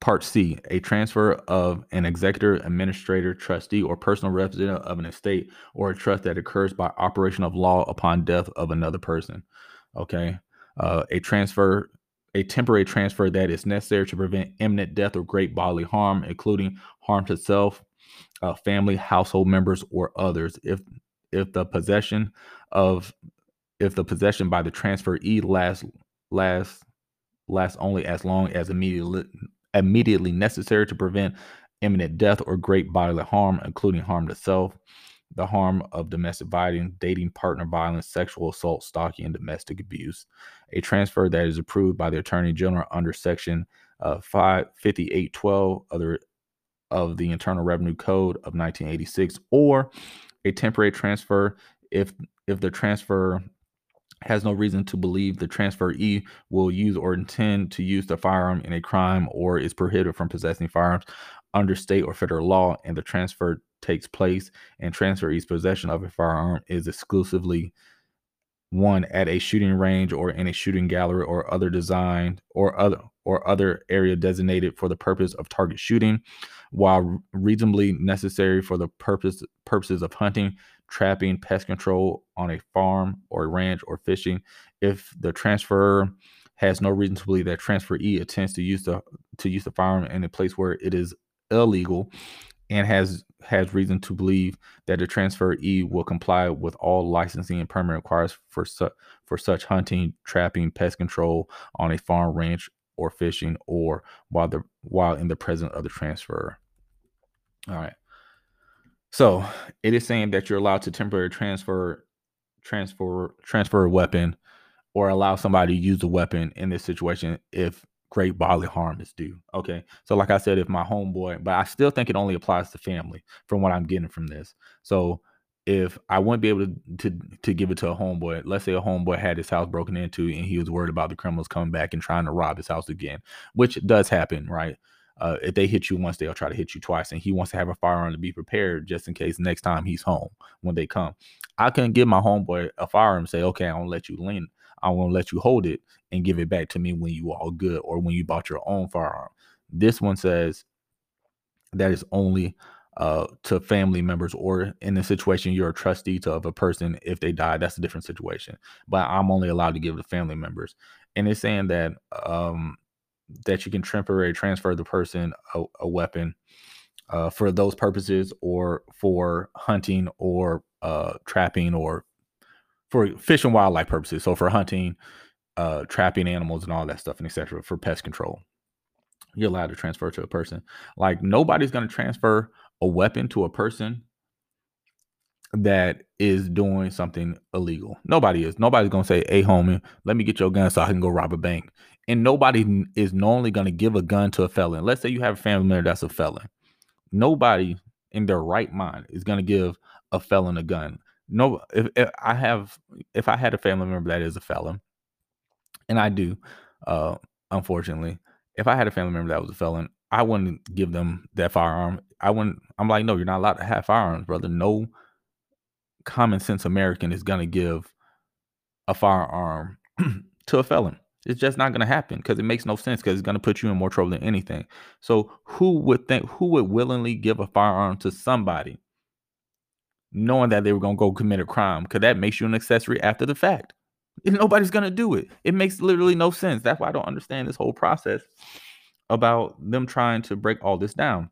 Part 0.00 0.24
C, 0.24 0.58
a 0.68 0.80
transfer 0.80 1.34
of 1.46 1.84
an 1.92 2.04
executor, 2.06 2.56
administrator, 2.56 3.34
trustee, 3.34 3.84
or 3.84 3.96
personal 3.96 4.32
representative 4.32 4.82
of 4.82 4.98
an 4.98 5.06
estate 5.06 5.48
or 5.74 5.90
a 5.90 5.94
trust 5.94 6.24
that 6.24 6.36
occurs 6.36 6.72
by 6.72 6.90
operation 6.98 7.44
of 7.44 7.54
law 7.54 7.84
upon 7.88 8.24
death 8.24 8.48
of 8.56 8.72
another 8.72 8.98
person. 8.98 9.44
Okay. 9.96 10.36
Uh, 10.80 11.04
a 11.12 11.20
transfer, 11.20 11.88
a 12.34 12.42
temporary 12.42 12.84
transfer 12.84 13.30
that 13.30 13.48
is 13.48 13.64
necessary 13.64 14.04
to 14.06 14.16
prevent 14.16 14.50
imminent 14.58 14.94
death 14.96 15.14
or 15.14 15.22
great 15.22 15.54
bodily 15.54 15.84
harm, 15.84 16.24
including 16.24 16.76
harm 16.98 17.24
to 17.26 17.36
self, 17.36 17.84
uh, 18.42 18.54
family, 18.54 18.96
household 18.96 19.48
members, 19.48 19.84
or 19.90 20.12
others. 20.16 20.58
If 20.62 20.80
if 21.30 21.52
the 21.52 21.64
possession 21.64 22.32
of 22.70 23.12
if 23.80 23.94
the 23.94 24.04
possession 24.04 24.48
by 24.48 24.62
the 24.62 24.70
transferee 24.70 25.44
lasts 25.44 25.84
lasts 26.30 26.82
lasts 27.48 27.76
only 27.80 28.04
as 28.04 28.24
long 28.24 28.48
as 28.52 28.70
immediately 28.70 29.24
immediately 29.74 30.32
necessary 30.32 30.86
to 30.86 30.94
prevent 30.94 31.34
imminent 31.80 32.18
death 32.18 32.40
or 32.46 32.56
great 32.56 32.92
bodily 32.92 33.24
harm, 33.24 33.60
including 33.64 34.00
harm 34.00 34.28
to 34.28 34.34
self, 34.34 34.78
the 35.34 35.46
harm 35.46 35.82
of 35.92 36.10
domestic 36.10 36.48
violence, 36.48 36.94
dating 36.98 37.30
partner 37.30 37.64
violence, 37.64 38.06
sexual 38.06 38.50
assault, 38.50 38.82
stalking, 38.84 39.24
and 39.24 39.34
domestic 39.34 39.80
abuse. 39.80 40.26
A 40.72 40.80
transfer 40.80 41.28
that 41.28 41.46
is 41.46 41.58
approved 41.58 41.98
by 41.98 42.10
the 42.10 42.18
Attorney 42.18 42.52
General 42.52 42.86
under 42.90 43.12
Section 43.12 43.66
uh, 44.00 44.20
55812 44.20 45.82
of 45.90 46.00
the 46.00 46.18
of 46.92 47.16
the 47.16 47.30
Internal 47.30 47.64
Revenue 47.64 47.94
Code 47.94 48.36
of 48.38 48.54
1986 48.54 49.38
or 49.50 49.90
a 50.44 50.52
temporary 50.52 50.92
transfer 50.92 51.56
if 51.90 52.12
if 52.46 52.60
the 52.60 52.70
transfer 52.70 53.42
has 54.22 54.44
no 54.44 54.52
reason 54.52 54.84
to 54.84 54.96
believe 54.96 55.38
the 55.38 55.48
transferee 55.48 56.22
will 56.50 56.70
use 56.70 56.96
or 56.96 57.14
intend 57.14 57.72
to 57.72 57.82
use 57.82 58.06
the 58.06 58.16
firearm 58.16 58.60
in 58.64 58.72
a 58.72 58.80
crime 58.80 59.28
or 59.32 59.58
is 59.58 59.74
prohibited 59.74 60.14
from 60.14 60.28
possessing 60.28 60.68
firearms 60.68 61.04
under 61.54 61.74
state 61.74 62.02
or 62.02 62.14
federal 62.14 62.46
law 62.46 62.76
and 62.84 62.96
the 62.96 63.02
transfer 63.02 63.60
takes 63.80 64.06
place 64.06 64.50
and 64.78 64.94
transferee's 64.94 65.44
possession 65.44 65.90
of 65.90 66.02
a 66.02 66.10
firearm 66.10 66.60
is 66.68 66.86
exclusively 66.86 67.72
one 68.70 69.04
at 69.06 69.28
a 69.28 69.38
shooting 69.38 69.74
range 69.74 70.12
or 70.12 70.30
in 70.30 70.46
a 70.46 70.52
shooting 70.52 70.88
gallery 70.88 71.24
or 71.24 71.52
other 71.52 71.68
designed 71.68 72.40
or 72.54 72.78
other 72.80 72.98
or 73.24 73.46
other 73.46 73.82
area 73.88 74.16
designated 74.16 74.76
for 74.76 74.88
the 74.88 74.96
purpose 74.96 75.34
of 75.34 75.48
target 75.48 75.78
shooting 75.78 76.20
while 76.72 77.22
reasonably 77.32 77.92
necessary 77.92 78.60
for 78.60 78.76
the 78.76 78.88
purpose 78.88 79.42
purposes 79.64 80.02
of 80.02 80.12
hunting 80.14 80.56
trapping 80.88 81.38
pest 81.38 81.66
control 81.66 82.24
on 82.36 82.50
a 82.50 82.60
farm 82.74 83.22
or 83.30 83.48
ranch 83.48 83.80
or 83.86 83.98
fishing 83.98 84.42
if 84.80 85.14
the 85.20 85.32
transfer 85.32 86.08
has 86.56 86.80
no 86.80 86.90
reason 86.90 87.14
to 87.14 87.24
believe 87.24 87.44
that 87.44 87.60
transferee 87.60 88.18
intends 88.18 88.52
to 88.52 88.62
use 88.62 88.82
the 88.82 89.00
to 89.38 89.48
use 89.48 89.64
the 89.64 89.70
firearm 89.70 90.04
in 90.06 90.24
a 90.24 90.28
place 90.28 90.58
where 90.58 90.72
it 90.82 90.92
is 90.92 91.14
illegal 91.50 92.10
and 92.70 92.86
has 92.86 93.24
has 93.42 93.74
reason 93.74 94.00
to 94.00 94.14
believe 94.14 94.56
that 94.86 94.98
the 94.98 95.06
transferee 95.06 95.88
will 95.88 96.04
comply 96.04 96.48
with 96.48 96.76
all 96.80 97.08
licensing 97.08 97.60
and 97.60 97.68
permit 97.68 97.96
requirements 97.96 98.38
for 98.48 98.64
su- 98.64 98.90
for 99.26 99.36
such 99.36 99.64
hunting, 99.64 100.14
trapping, 100.24 100.70
pest 100.70 100.96
control 100.96 101.50
on 101.76 101.92
a 101.92 101.98
farm, 101.98 102.34
ranch, 102.34 102.70
or 102.96 103.10
fishing, 103.10 103.56
or 103.66 104.02
while 104.30 104.48
the 104.48 104.62
while 104.82 105.14
in 105.14 105.28
the 105.28 105.36
presence 105.36 105.72
of 105.74 105.82
the 105.82 105.88
transfer. 105.88 106.58
All 107.68 107.76
right. 107.76 107.94
So 109.10 109.44
it 109.82 109.94
is 109.94 110.06
saying 110.06 110.30
that 110.30 110.48
you're 110.48 110.58
allowed 110.58 110.82
to 110.82 110.90
temporarily 110.90 111.30
transfer 111.30 112.04
transfer 112.62 113.34
transfer 113.42 113.84
a 113.84 113.90
weapon 113.90 114.36
or 114.94 115.08
allow 115.08 115.36
somebody 115.36 115.76
to 115.76 115.82
use 115.82 115.98
the 116.00 116.08
weapon 116.08 116.52
in 116.56 116.70
this 116.70 116.84
situation 116.84 117.38
if 117.52 117.84
great 118.10 118.38
bodily 118.38 118.68
harm 118.68 119.00
is 119.00 119.12
due. 119.14 119.38
Okay. 119.54 119.84
So, 120.04 120.16
like 120.16 120.30
I 120.30 120.38
said, 120.38 120.58
if 120.58 120.68
my 120.68 120.84
homeboy, 120.84 121.44
but 121.44 121.54
I 121.54 121.64
still 121.64 121.90
think 121.90 122.10
it 122.10 122.16
only 122.16 122.34
applies 122.34 122.70
to 122.72 122.78
family 122.78 123.24
from 123.46 123.62
what 123.62 123.72
I'm 123.72 123.84
getting 123.86 124.08
from 124.08 124.28
this. 124.28 124.54
So, 124.82 125.20
if 125.66 125.98
I 126.08 126.18
wouldn't 126.20 126.42
be 126.42 126.50
able 126.50 126.66
to, 126.68 126.74
to 126.98 127.20
to 127.42 127.54
give 127.54 127.70
it 127.72 127.78
to 127.78 127.90
a 127.90 127.96
homeboy, 127.96 128.42
let's 128.46 128.64
say 128.64 128.74
a 128.74 128.80
homeboy 128.82 129.18
had 129.18 129.38
his 129.38 129.50
house 129.50 129.68
broken 129.68 129.96
into 129.96 130.28
and 130.28 130.44
he 130.46 130.58
was 130.58 130.70
worried 130.70 130.90
about 130.90 131.10
the 131.10 131.16
criminals 131.16 131.48
coming 131.48 131.72
back 131.72 131.94
and 131.94 132.02
trying 132.02 132.26
to 132.26 132.32
rob 132.32 132.58
his 132.58 132.68
house 132.68 132.88
again, 132.88 133.20
which 133.54 133.78
does 133.86 134.08
happen, 134.08 134.48
right? 134.48 134.76
Uh, 135.20 135.36
if 135.42 135.54
they 135.54 135.66
hit 135.66 135.90
you 135.90 135.96
once, 135.96 136.16
they'll 136.16 136.34
try 136.34 136.48
to 136.48 136.54
hit 136.54 136.74
you 136.74 136.80
twice, 136.80 137.12
and 137.12 137.20
he 137.20 137.32
wants 137.32 137.50
to 137.52 137.56
have 137.56 137.68
a 137.68 137.74
firearm 137.76 138.12
to 138.12 138.18
be 138.18 138.32
prepared 138.32 138.86
just 138.86 139.08
in 139.08 139.14
case 139.14 139.38
next 139.38 139.62
time 139.62 139.84
he's 139.84 140.02
home 140.02 140.28
when 140.62 140.74
they 140.74 140.86
come. 140.86 141.14
I 141.58 141.70
can 141.70 141.92
give 141.92 142.08
my 142.08 142.20
homeboy 142.20 142.70
a 142.78 142.86
firearm 142.86 143.26
say, 143.26 143.42
"Okay, 143.42 143.66
I'm 143.66 143.76
gonna 143.76 143.88
let 143.88 144.08
you 144.08 144.16
lean. 144.18 144.48
I'm 144.82 144.96
gonna 144.96 145.12
let 145.12 145.32
you 145.32 145.40
hold 145.40 145.66
it 145.66 145.80
and 146.10 146.24
give 146.24 146.38
it 146.38 146.48
back 146.48 146.68
to 146.70 146.78
me 146.78 146.92
when 146.92 147.12
you 147.12 147.32
all 147.32 147.50
good 147.50 147.80
or 147.84 147.98
when 147.98 148.14
you 148.14 148.24
bought 148.24 148.50
your 148.50 148.62
own 148.68 148.88
firearm. 148.88 149.30
This 149.70 150.00
one 150.00 150.16
says 150.16 150.64
that 151.72 151.90
is 151.90 152.04
only 152.12 152.56
uh, 152.98 153.26
to 153.44 153.58
family 153.58 154.02
members 154.02 154.34
or 154.34 154.74
in 154.82 154.94
the 154.94 155.02
situation 155.02 155.52
you're 155.52 155.70
a 155.70 155.74
trustee 155.74 156.18
to 156.18 156.30
of 156.32 156.44
a 156.44 156.52
person 156.52 156.98
if 157.02 157.18
they 157.20 157.32
die 157.32 157.56
that's 157.56 157.78
a 157.78 157.80
different 157.80 158.04
situation 158.04 158.54
but 158.86 159.08
i'm 159.08 159.30
only 159.30 159.48
allowed 159.48 159.72
to 159.72 159.80
give 159.80 159.96
to 159.96 160.02
family 160.04 160.34
members 160.34 160.74
and 161.16 161.26
it's 161.26 161.40
saying 161.40 161.68
that 161.68 161.92
um 162.26 162.76
that 163.46 163.64
you 163.64 163.72
can 163.72 163.82
temporarily 163.82 164.32
transfer 164.32 164.74
the 164.74 164.84
person 164.84 165.32
a, 165.54 165.62
a 165.80 165.88
weapon 165.88 166.34
uh, 167.10 167.30
for 167.30 167.52
those 167.52 167.74
purposes 167.74 168.32
or 168.40 168.82
for 168.94 169.50
hunting 169.56 170.08
or 170.18 170.62
uh, 170.82 171.14
trapping 171.26 171.74
or 171.74 172.04
for 172.90 173.16
fish 173.18 173.44
and 173.44 173.54
wildlife 173.54 173.88
purposes 173.88 174.22
so 174.22 174.34
for 174.34 174.50
hunting 174.50 174.96
uh, 175.56 175.84
trapping 175.88 176.28
animals 176.28 176.64
and 176.64 176.72
all 176.72 176.86
that 176.86 177.00
stuff 177.00 177.18
and 177.18 177.26
etc 177.26 177.62
for 177.62 177.76
pest 177.76 178.04
control 178.04 178.40
you're 179.34 179.48
allowed 179.48 179.68
to 179.68 179.76
transfer 179.76 180.10
to 180.10 180.22
a 180.22 180.26
person 180.26 180.62
like 180.96 181.22
nobody's 181.22 181.70
going 181.70 181.86
to 181.86 181.94
transfer 181.94 182.50
a 182.80 182.86
weapon 182.86 183.28
to 183.28 183.44
a 183.44 183.50
person 183.50 184.02
that 185.52 186.02
is 186.18 186.48
doing 186.48 186.90
something 186.90 187.36
illegal. 187.52 187.98
Nobody 188.04 188.44
is. 188.44 188.58
Nobody's 188.58 188.90
gonna 188.90 189.04
say, 189.04 189.24
"Hey, 189.28 189.42
homie, 189.42 189.80
let 190.04 190.16
me 190.16 190.24
get 190.24 190.40
your 190.40 190.50
gun 190.50 190.70
so 190.70 190.82
I 190.82 190.86
can 190.86 191.00
go 191.00 191.08
rob 191.08 191.32
a 191.32 191.36
bank." 191.36 191.70
And 192.08 192.22
nobody 192.22 192.84
is 192.96 193.12
normally 193.12 193.50
gonna 193.50 193.70
give 193.70 193.94
a 193.94 194.02
gun 194.02 194.30
to 194.32 194.42
a 194.42 194.48
felon. 194.48 194.84
Let's 194.84 195.00
say 195.00 195.08
you 195.08 195.20
have 195.20 195.38
a 195.38 195.42
family 195.42 195.66
member 195.66 195.88
that's 195.88 196.02
a 196.02 196.08
felon. 196.08 196.48
Nobody 197.12 197.76
in 198.10 198.26
their 198.26 198.42
right 198.42 198.72
mind 198.72 199.06
is 199.10 199.24
gonna 199.24 199.42
give 199.42 199.76
a 200.10 200.20
felon 200.20 200.56
a 200.56 200.62
gun. 200.62 200.98
No, 201.28 201.60
if, 201.72 201.88
if 201.96 202.10
I 202.20 202.34
have, 202.34 202.76
if 203.14 203.28
I 203.28 203.36
had 203.36 203.54
a 203.54 203.58
family 203.58 203.86
member 203.86 204.10
that 204.10 204.22
is 204.22 204.36
a 204.36 204.40
felon, 204.40 204.80
and 205.88 205.98
I 205.98 206.08
do, 206.08 206.36
uh, 206.86 207.16
unfortunately, 207.50 208.18
if 208.56 208.66
I 208.66 208.76
had 208.76 208.86
a 208.86 208.90
family 208.90 209.12
member 209.12 209.30
that 209.30 209.40
was 209.40 209.50
a 209.50 209.54
felon, 209.54 209.88
I 210.10 210.22
wouldn't 210.22 210.74
give 210.74 210.92
them 210.92 211.26
that 211.34 211.52
firearm. 211.52 212.00
I 212.20 212.30
wouldn't. 212.30 212.58
I'm 212.78 212.88
like, 212.88 213.04
no, 213.04 213.16
you're 213.16 213.24
not 213.24 213.38
allowed 213.38 213.54
to 213.54 213.64
have 213.64 213.86
firearms, 213.86 214.26
brother. 214.26 214.48
No 214.48 214.86
common 216.04 216.40
sense 216.40 216.64
American 216.64 217.12
is 217.12 217.22
gonna 217.22 217.46
give 217.46 217.92
a 218.88 218.94
firearm 218.94 219.78
to 220.46 220.58
a 220.58 220.62
felon. 220.62 220.98
It's 221.24 221.40
just 221.40 221.56
not 221.56 221.72
gonna 221.72 221.86
happen 221.86 222.18
because 222.18 222.38
it 222.38 222.44
makes 222.44 222.66
no 222.66 222.76
sense 222.76 223.00
because 223.00 223.14
it's 223.18 223.24
gonna 223.24 223.38
put 223.38 223.62
you 223.62 223.70
in 223.70 223.76
more 223.76 223.90
trouble 223.90 224.10
than 224.10 224.22
anything. 224.24 224.66
So 225.00 225.30
who 225.44 225.78
would 225.80 226.08
think 226.08 226.28
who 226.28 226.46
would 226.46 226.68
willingly 226.68 227.14
give 227.14 227.38
a 227.38 227.46
firearm 227.46 227.96
to 227.98 228.10
somebody 228.10 228.78
knowing 230.12 230.50
that 230.50 230.64
they 230.64 230.72
were 230.72 230.80
gonna 230.80 230.96
go 230.96 231.12
commit 231.12 231.40
a 231.40 231.44
crime? 231.44 231.84
Because 231.84 232.00
that 232.00 232.18
makes 232.18 232.40
you 232.40 232.46
an 232.46 232.54
accessory 232.54 233.00
after 233.02 233.24
the 233.24 233.34
fact. 233.34 233.72
Nobody's 234.24 234.70
gonna 234.70 234.90
do 234.90 235.14
it. 235.14 235.28
It 235.44 235.54
makes 235.54 235.80
literally 235.80 236.16
no 236.16 236.30
sense. 236.30 236.62
That's 236.62 236.80
why 236.80 236.88
I 236.88 236.92
don't 236.92 237.06
understand 237.06 237.48
this 237.48 237.56
whole 237.56 237.72
process 237.72 238.22
about 239.08 239.54
them 239.60 239.86
trying 239.86 240.22
to 240.22 240.36
break 240.36 240.62
all 240.64 240.76
this 240.76 240.94
down. 240.94 241.30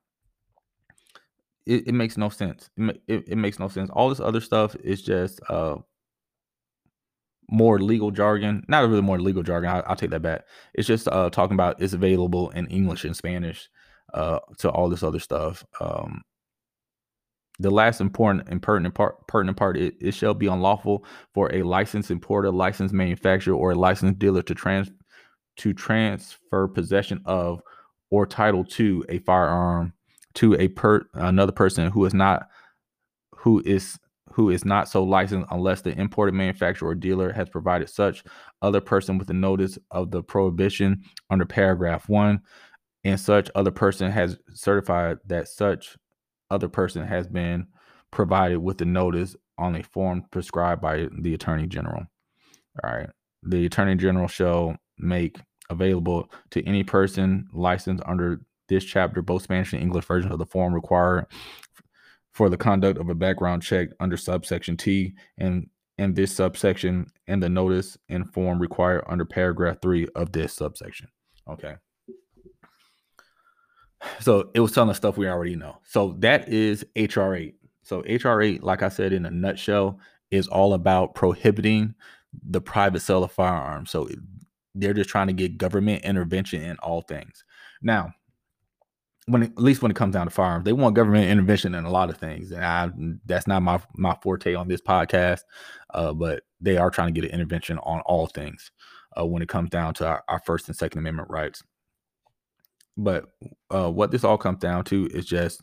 It, 1.67 1.89
it 1.89 1.93
makes 1.93 2.17
no 2.17 2.29
sense. 2.29 2.71
It, 2.77 3.03
it, 3.07 3.25
it, 3.29 3.37
makes 3.37 3.59
no 3.59 3.69
sense. 3.69 3.91
All 3.91 4.09
this 4.09 4.21
other 4.21 4.41
stuff 4.41 4.75
is 4.77 5.03
just 5.03 5.41
uh, 5.49 5.77
more 7.51 7.79
legal 7.81 8.11
jargon. 8.11 8.65
Not 8.69 8.89
really 8.89 9.03
more 9.03 9.21
legal 9.21 9.43
jargon. 9.43 9.71
I, 9.71 9.89
will 9.89 9.97
take 9.97 10.11
that 10.11 10.23
back. 10.23 10.45
It's 10.75 10.87
just 10.87 11.09
uh, 11.09 11.31
talking 11.31 11.55
about 11.55 11.83
it's 11.83 11.93
available 11.93 12.51
in 12.51 12.67
English 12.69 13.05
and 13.05 13.17
Spanish 13.17 13.69
uh, 14.15 14.39
to 14.59 14.71
all 14.71 14.89
this 14.89 15.03
other 15.03 15.19
stuff. 15.19 15.65
Um, 15.81 16.23
the 17.59 17.71
last 17.71 18.01
important 18.01 18.49
and 18.49 18.63
pertinent 18.63 18.95
part, 18.95 19.27
pertinent 19.27 19.59
part 19.59 19.77
it, 19.77 19.95
it, 20.01 20.15
shall 20.15 20.33
be 20.33 20.47
unlawful 20.47 21.05
for 21.35 21.55
a 21.55 21.63
licensed 21.63 22.11
importer, 22.11 22.51
licensed 22.51 22.95
manufacturer, 22.95 23.55
or 23.55 23.73
a 23.73 23.75
licensed 23.75 24.19
dealer 24.19 24.43
to 24.43 24.55
trans 24.55 24.91
to 25.57 25.75
transfer 25.75 26.69
possession 26.69 27.21
of 27.27 27.61
or 28.11 28.27
title 28.27 28.65
to 28.65 29.05
a 29.11 29.19
firearm 29.19 29.93
to 30.35 30.55
a 30.55 30.69
per 30.69 31.05
another 31.15 31.53
person 31.53 31.91
who 31.91 32.05
is 32.07 32.15
not 32.15 32.49
who 33.37 33.63
is 33.67 33.99
who 34.41 34.49
is 34.49 34.65
not 34.65 34.89
so 34.89 35.05
licensed 35.05 35.47
unless 35.51 35.83
the 35.83 35.93
imported 36.01 36.33
manufacturer 36.33 36.89
or 36.89 36.95
dealer 36.95 37.31
has 37.31 37.47
provided 37.51 37.91
such 37.91 38.25
other 38.63 38.81
person 38.81 39.19
with 39.19 39.29
a 39.29 39.35
notice 39.35 39.79
of 39.91 40.11
the 40.11 40.23
prohibition 40.23 41.03
under 41.29 41.45
paragraph 41.45 42.09
1 42.09 42.41
and 43.05 43.21
such 43.21 43.51
other 43.55 43.71
person 43.71 44.11
has 44.11 44.39
certified 44.55 45.19
that 45.27 45.47
such 45.47 45.99
other 46.51 46.69
person 46.69 47.07
has 47.07 47.27
been 47.27 47.67
provided 48.11 48.61
with 48.61 48.79
the 48.79 48.87
notice 48.87 49.37
on 49.59 49.77
a 49.77 49.83
form 49.83 50.25
prescribed 50.31 50.81
by 50.81 51.07
the 51.21 51.35
attorney 51.35 51.67
general. 51.67 52.07
All 52.83 52.91
right. 52.91 53.11
The 53.43 53.67
attorney 53.67 53.97
general 53.97 54.27
shall 54.27 54.75
make 54.97 55.39
available 55.69 56.31
to 56.53 56.67
any 56.67 56.83
person 56.83 57.47
licensed 57.53 58.03
under 58.07 58.41
this 58.71 58.85
chapter 58.85 59.21
both 59.21 59.43
Spanish 59.43 59.75
and 59.75 59.83
English 59.83 60.07
versions 60.07 60.33
of 60.33 60.39
the 60.39 60.47
form 60.47 60.73
required 60.73 61.27
for 62.41 62.49
the 62.49 62.57
conduct 62.57 62.99
of 62.99 63.11
a 63.11 63.15
background 63.15 63.63
check 63.63 63.91
under 64.01 64.17
subsection 64.17 64.75
T 64.75 65.13
and 65.37 65.69
in 65.99 66.15
this 66.15 66.35
subsection 66.35 67.07
and 67.27 67.43
the 67.43 67.51
notice 67.51 67.99
and 68.09 68.33
form 68.33 68.59
required 68.59 69.05
under 69.07 69.27
paragraph 69.27 69.77
3 69.83 70.09
of 70.15 70.33
this 70.33 70.55
subsection. 70.55 71.09
Okay. 71.47 71.75
So 74.21 74.51
it 74.55 74.61
was 74.61 74.73
telling 74.73 74.89
us 74.89 74.97
stuff 74.97 75.19
we 75.19 75.29
already 75.29 75.55
know. 75.55 75.81
So 75.85 76.17
that 76.21 76.49
is 76.49 76.83
HR 76.97 77.35
8. 77.35 77.57
So 77.83 78.01
HR 78.09 78.41
8, 78.41 78.63
like 78.63 78.83
I 78.83 78.89
said 78.89 79.13
in 79.13 79.27
a 79.27 79.31
nutshell, 79.31 79.99
is 80.31 80.49
all 80.49 80.73
about 80.73 81.15
prohibiting 81.15 81.95
the 82.33 82.63
private 82.63 83.01
sale 83.01 83.23
of 83.23 83.33
firearms. 83.33 83.91
So 83.91 84.09
they're 84.75 84.95
just 84.95 85.11
trying 85.11 85.27
to 85.27 85.35
get 85.35 85.59
government 85.59 86.05
intervention 86.05 86.63
in 86.63 86.79
all 86.79 87.03
things. 87.03 87.45
Now, 87.83 88.15
when 89.31 89.45
it, 89.45 89.53
at 89.53 89.63
least 89.63 89.83
when 89.83 89.91
it 89.91 89.97
comes 89.97 90.15
down 90.15 90.27
to 90.27 90.31
firearms, 90.31 90.65
they 90.65 90.73
want 90.73 90.95
government 90.95 91.31
intervention 91.31 91.75
in 91.75 91.85
a 91.85 91.91
lot 91.91 92.11
of 92.11 92.17
things, 92.17 92.51
and 92.51 92.65
I, 92.65 92.91
that's 93.27 93.47
not 93.47 93.63
my 93.63 93.81
my 93.95 94.17
forte 94.23 94.55
on 94.55 94.69
this 94.69 94.81
podcast. 94.81 95.41
Uh, 95.93 96.13
but 96.13 96.43
they 96.61 96.77
are 96.77 96.91
trying 96.91 97.13
to 97.13 97.21
get 97.21 97.29
an 97.29 97.35
intervention 97.35 97.79
on 97.79 98.01
all 98.01 98.27
things 98.27 98.71
uh, 99.19 99.27
when 99.27 99.43
it 99.43 99.49
comes 99.49 99.71
down 99.71 99.95
to 99.95 100.07
our, 100.07 100.23
our, 100.29 100.41
First 100.41 100.69
and 100.69 100.77
Second 100.77 101.01
Amendment 101.01 101.31
rights. 101.31 101.63
But 102.97 103.27
uh, 103.71 103.91
what 103.91 104.11
this 104.11 104.25
all 104.25 104.39
comes 104.39 104.59
down 104.59 104.85
to 104.85 105.07
is 105.13 105.27
just 105.27 105.63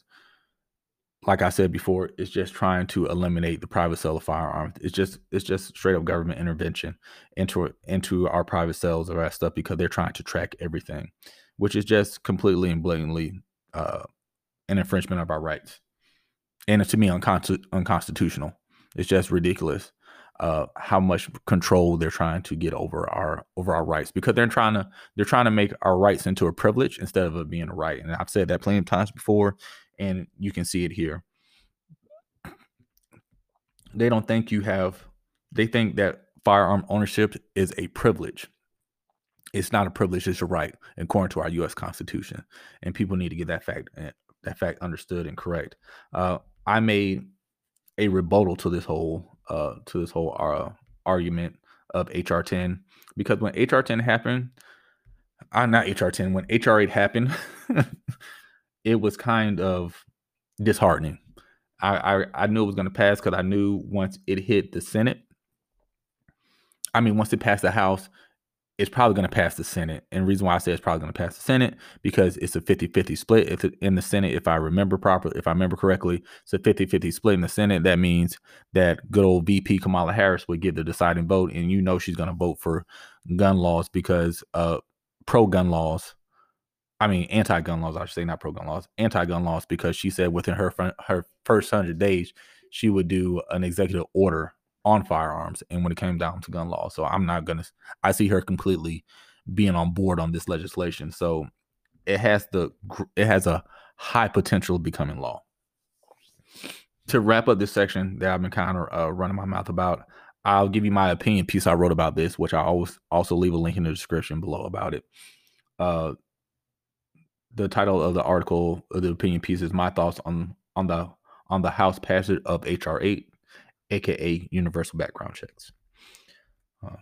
like 1.24 1.42
I 1.42 1.50
said 1.50 1.72
before, 1.72 2.12
it's 2.18 2.30
just 2.30 2.54
trying 2.54 2.88
to 2.88 3.08
eliminate 3.08 3.60
the 3.60 3.68
private 3.68 3.98
sale 3.98 4.18
of 4.18 4.24
firearms. 4.24 4.76
It's 4.82 4.94
just 4.94 5.20
it's 5.32 5.44
just 5.44 5.70
straight 5.70 5.96
up 5.96 6.06
government 6.06 6.40
intervention 6.40 6.98
into 7.36 7.74
into 7.88 8.28
our 8.30 8.44
private 8.44 8.76
sales 8.76 9.10
of 9.10 9.18
that 9.18 9.34
stuff 9.34 9.54
because 9.54 9.78
they're 9.78 9.90
trying 9.90 10.14
to 10.14 10.24
track 10.24 10.56
everything, 10.60 11.12
which 11.58 11.76
is 11.76 11.86
just 11.86 12.24
completely 12.24 12.72
and 12.72 12.84
blatantly 12.84 13.42
uh, 13.74 14.04
an 14.70 14.78
infringement 14.78 15.22
of 15.22 15.30
our 15.30 15.42
rights, 15.42 15.80
and 16.68 16.82
it's 16.82 16.92
to 16.92 16.98
me 16.98 17.10
unconstitutional. 17.10 18.54
It's 18.96 19.08
just 19.08 19.32
ridiculous 19.32 19.92
uh, 20.40 20.68
how 20.76 21.00
much 21.00 21.30
control 21.46 21.98
they're 21.98 22.12
trying 22.12 22.44
to 22.44 22.56
get 22.56 22.74
over 22.74 23.10
our 23.10 23.46
over 23.56 23.76
our 23.76 23.84
rights 23.84 24.12
because 24.12 24.36
they're 24.36 24.48
trying 24.48 24.76
to 24.76 24.88
they're 25.16 25.26
trying 25.26 25.46
to 25.46 25.52
make 25.52 25.74
our 25.82 25.98
rights 25.98 26.28
into 26.28 26.46
a 26.48 26.54
privilege 26.54 27.00
instead 27.00 27.26
of 27.26 27.36
it 27.36 27.50
being 27.50 27.70
a 27.70 27.74
right. 27.74 28.02
And 28.02 28.14
I've 28.14 28.30
said 28.30 28.48
that 28.50 28.62
plenty 28.62 28.80
of 28.80 28.86
times 28.86 29.12
before 29.12 29.56
and 29.98 30.28
you 30.38 30.52
can 30.52 30.66
see 30.66 30.86
it 30.86 30.92
here. 30.92 31.24
They 33.94 34.10
don't 34.10 34.28
think 34.28 34.52
you 34.52 34.62
have, 34.62 35.04
they 35.52 35.66
think 35.66 35.96
that 35.96 36.22
firearm 36.46 36.86
ownership 36.88 37.36
is 37.56 37.74
a 37.78 37.88
privilege. 37.88 38.48
It's 39.54 39.72
not 39.72 39.88
a 39.88 39.92
privilege, 39.92 40.28
it's 40.28 40.42
a 40.42 40.46
right, 40.46 40.76
according 40.98 41.30
to 41.30 41.40
our 41.40 41.50
U.S. 41.50 41.74
Constitution. 41.74 42.44
And 42.84 42.94
people 42.94 43.18
need 43.18 43.30
to 43.30 43.36
get 43.36 43.48
that 43.48 43.64
fact 43.64 43.90
eh, 43.98 44.12
that 44.44 44.58
fact 44.58 44.80
understood 44.82 45.26
and 45.26 45.38
correct. 45.38 45.76
Uh, 46.14 46.40
I 46.66 46.80
made 46.80 47.28
a 47.98 48.08
rebuttal 48.08 48.56
to 48.58 48.70
this 48.70 48.86
whole 48.86 49.38
uh, 49.50 49.76
to 49.86 50.00
this 50.00 50.12
whole 50.12 50.36
uh, 50.40 50.70
argument 51.06 51.58
of 51.94 52.10
HR 52.10 52.42
10 52.42 52.82
because 53.16 53.40
when 53.40 53.54
HR 53.54 53.82
10 53.82 54.00
happened, 54.00 54.50
uh, 55.52 55.66
not 55.66 55.88
HR 55.88 56.10
10, 56.10 56.34
when 56.34 56.46
HR 56.50 56.80
8 56.80 56.90
happened, 56.90 57.36
it 58.84 59.00
was 59.00 59.16
kind 59.16 59.60
of 59.60 60.06
disheartening. 60.62 61.20
I 61.82 61.98
I, 61.98 62.26
I 62.34 62.48
knew 62.48 62.64
it 62.64 62.68
was 62.68 62.76
going 62.76 62.86
to 62.86 62.92
pass 62.92 63.20
because 63.20 63.38
I 63.38 63.44
knew 63.44 63.82
once 63.86 64.20
it 64.28 64.40
hit 64.40 64.72
the 64.72 64.82
Senate, 64.82 65.22
I 66.94 67.00
mean, 67.00 67.18
once 67.18 67.32
it 67.32 67.40
passed 67.40 67.62
the 67.62 67.72
House, 67.72 68.10
it's 68.78 68.90
probably 68.90 69.16
going 69.16 69.28
to 69.28 69.36
pass 69.36 69.56
the 69.56 69.64
Senate. 69.64 70.06
And 70.12 70.28
reason 70.28 70.46
why 70.46 70.56
I 70.56 70.58
say 70.60 70.72
it's 70.72 70.82
probably 70.82 71.00
going 71.02 71.14
to 71.14 71.18
pass 71.18 71.36
the 71.36 71.42
Senate 71.42 71.76
because 72.04 72.38
it's 72.38 72.56
a 72.56 72.62
50-50 72.62 73.18
split. 73.18 73.64
In 73.82 73.96
the 73.96 74.02
Senate, 74.02 74.36
if 74.36 74.48
I 74.48 74.56
remember 74.56 74.98
properly, 74.98 75.38
if 75.38 75.48
I 75.48 75.52
remember 75.52 75.76
correctly, 75.76 76.24
it's 76.44 76.54
a 76.54 76.60
50-50 76.60 77.14
split 77.14 77.34
in 77.34 77.42
the 77.42 77.50
Senate. 77.50 77.84
That 77.84 77.98
means 77.98 78.38
that 78.74 79.10
good 79.10 79.26
old 79.26 79.48
VP 79.48 79.80
Kamala 79.80 80.14
Harris 80.14 80.48
would 80.48 80.62
get 80.62 80.76
the 80.76 80.84
deciding 80.84 81.28
vote, 81.28 81.52
and 81.54 81.72
you 81.72 81.82
know 81.82 81.98
she's 81.98 82.16
going 82.16 82.30
to 82.30 82.36
vote 82.36 82.60
for 82.60 82.86
gun 83.36 83.58
laws 83.58 83.90
because 83.90 84.44
uh 84.54 84.78
pro 85.26 85.46
gun 85.48 85.70
laws 85.70 86.16
I 87.00 87.08
mean, 87.08 87.26
anti-gun 87.26 87.82
laws. 87.82 87.96
I 87.96 88.06
should 88.06 88.16
say 88.16 88.26
not 88.26 88.40
pro-gun 88.40 88.66
laws, 88.66 88.88
anti-gun 88.98 89.44
laws, 89.44 89.66
because 89.66 89.96
she 89.96 90.10
said 90.10 90.34
within 90.34 90.56
her 90.56 90.74
her 91.06 91.26
first 91.46 91.70
hundred 91.70 92.00
days, 92.00 92.34
she 92.72 92.90
would 92.90 93.08
do 93.08 93.42
an 93.52 93.64
executive 93.64 94.06
order 94.14 94.54
on 94.88 95.04
firearms 95.04 95.62
and 95.70 95.84
when 95.84 95.92
it 95.92 95.98
came 95.98 96.18
down 96.18 96.40
to 96.42 96.52
gun 96.52 96.70
law. 96.70 96.88
So 96.90 97.06
I'm 97.06 97.26
not 97.26 97.46
gonna. 97.46 97.66
I 98.04 98.12
see 98.14 98.28
her 98.30 98.42
completely 98.42 99.04
being 99.54 99.76
on 99.76 99.94
board 99.94 100.20
on 100.20 100.32
this 100.32 100.48
legislation. 100.48 101.12
So 101.12 101.48
it 102.06 102.20
has 102.20 102.48
the 102.52 102.72
it 103.16 103.26
has 103.26 103.46
a 103.48 103.64
high 103.98 104.30
potential 104.30 104.78
of 104.78 104.84
becoming 104.84 105.20
law. 105.20 105.44
To 107.10 107.20
wrap 107.20 107.48
up 107.48 107.60
this 107.60 107.72
section 107.72 108.20
that 108.20 108.32
I've 108.32 108.42
been 108.42 108.52
kind 108.52 108.78
of 108.78 108.88
uh, 108.92 109.12
running 109.12 109.36
my 109.36 109.46
mouth 109.46 109.70
about, 109.70 110.06
I'll 110.46 110.70
give 110.70 110.86
you 110.86 110.92
my 110.92 111.10
opinion 111.12 111.46
piece 111.46 111.68
I 111.68 111.74
wrote 111.74 111.92
about 111.92 112.16
this, 112.16 112.40
which 112.40 112.54
I 112.54 112.62
always 112.62 112.98
also 113.12 113.36
leave 113.36 113.54
a 113.54 113.58
link 113.58 113.78
in 113.78 113.84
the 113.84 113.90
description 113.90 114.40
below 114.40 114.64
about 114.64 114.94
it. 114.94 115.04
Uh, 115.80 116.14
the 117.56 117.68
title 117.68 118.02
of 118.02 118.14
the 118.14 118.24
article 118.24 118.86
of 118.92 119.02
the 119.02 119.12
opinion 119.12 119.42
piece 119.42 119.62
is 119.62 119.74
my 119.74 119.90
thoughts 119.90 120.20
on 120.26 120.56
on 120.76 120.88
the 120.88 121.10
on 121.50 121.62
the 121.62 121.72
House 121.72 122.00
passage 122.00 122.42
of 122.46 122.64
HR 122.64 123.00
eight, 123.02 123.30
aka 123.92 124.48
universal 124.52 124.98
background 124.98 125.36
checks. 125.36 125.72
Uh, 126.86 126.96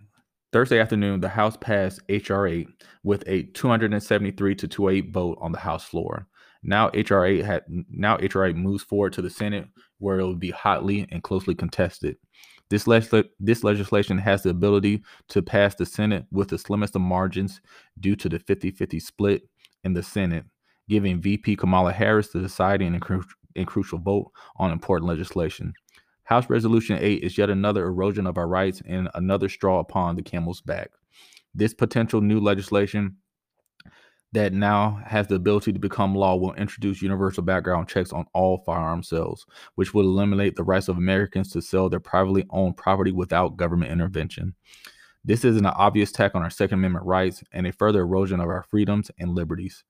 Thursday 0.51 0.79
afternoon, 0.79 1.19
the 1.19 1.29
House 1.29 1.57
passed 1.57 1.99
HR 2.07 2.47
8 2.47 2.67
with 3.03 3.23
a 3.27 3.43
273 3.43 4.55
to 4.55 4.67
28 4.67 5.11
vote 5.11 5.37
on 5.41 5.51
the 5.51 5.59
House 5.59 5.83
floor. 5.83 6.27
Now 6.63 6.87
HR 6.93 7.25
8 7.25 7.43
had 7.43 7.63
now 7.67 8.15
HR 8.15 8.45
8 8.45 8.55
moves 8.55 8.83
forward 8.83 9.13
to 9.13 9.21
the 9.21 9.29
Senate, 9.29 9.67
where 9.99 10.19
it 10.19 10.23
will 10.23 10.35
be 10.35 10.51
hotly 10.51 11.07
and 11.11 11.21
closely 11.21 11.55
contested. 11.55 12.17
This, 12.69 12.87
le- 12.87 13.25
this 13.39 13.63
legislation 13.63 14.17
has 14.17 14.43
the 14.43 14.49
ability 14.49 15.03
to 15.29 15.41
pass 15.41 15.75
the 15.75 15.85
Senate 15.85 16.25
with 16.31 16.47
the 16.47 16.57
slimmest 16.57 16.95
of 16.95 17.01
margins 17.01 17.61
due 17.99 18.15
to 18.15 18.29
the 18.29 18.39
50 18.39 18.71
50 18.71 18.99
split 18.99 19.43
in 19.83 19.93
the 19.93 20.01
Senate, 20.01 20.45
giving 20.89 21.21
VP 21.21 21.57
Kamala 21.57 21.91
Harris 21.91 22.29
the 22.29 22.39
deciding 22.39 22.93
and, 22.93 23.01
cru- 23.01 23.23
and 23.55 23.67
crucial 23.67 23.99
vote 23.99 24.31
on 24.57 24.71
important 24.71 25.07
legislation. 25.07 25.73
House 26.25 26.49
Resolution 26.49 26.97
8 26.99 27.23
is 27.23 27.37
yet 27.37 27.49
another 27.49 27.85
erosion 27.85 28.27
of 28.27 28.37
our 28.37 28.47
rights 28.47 28.81
and 28.85 29.09
another 29.13 29.47
straw 29.47 29.79
upon 29.79 30.15
the 30.15 30.23
camel's 30.23 30.61
back. 30.61 30.89
This 31.53 31.73
potential 31.73 32.19
new 32.19 32.39
legislation 32.39 33.17
that 34.33 34.51
now 34.51 34.99
has 35.05 35.27
the 35.27 35.35
ability 35.35 35.71
to 35.71 35.79
become 35.79 36.15
law 36.15 36.35
will 36.35 36.53
introduce 36.55 37.01
universal 37.01 37.43
background 37.43 37.87
checks 37.87 38.11
on 38.11 38.25
all 38.33 38.63
firearm 38.65 39.01
sales, 39.01 39.45
which 39.75 39.93
would 39.93 40.03
eliminate 40.03 40.55
the 40.55 40.63
rights 40.63 40.87
of 40.87 40.97
Americans 40.97 41.51
to 41.51 41.61
sell 41.61 41.89
their 41.89 41.99
privately 41.99 42.43
owned 42.49 42.75
property 42.75 43.11
without 43.11 43.55
government 43.55 43.91
intervention. 43.91 44.55
This 45.23 45.45
is 45.45 45.57
an 45.57 45.67
obvious 45.67 46.09
attack 46.09 46.35
on 46.35 46.43
our 46.43 46.49
Second 46.49 46.79
Amendment 46.79 47.05
rights 47.05 47.43
and 47.51 47.65
a 47.65 47.71
further 47.71 48.01
erosion 48.01 48.39
of 48.39 48.49
our 48.49 48.63
freedoms 48.63 49.09
and 49.19 49.35
liberties. 49.35 49.83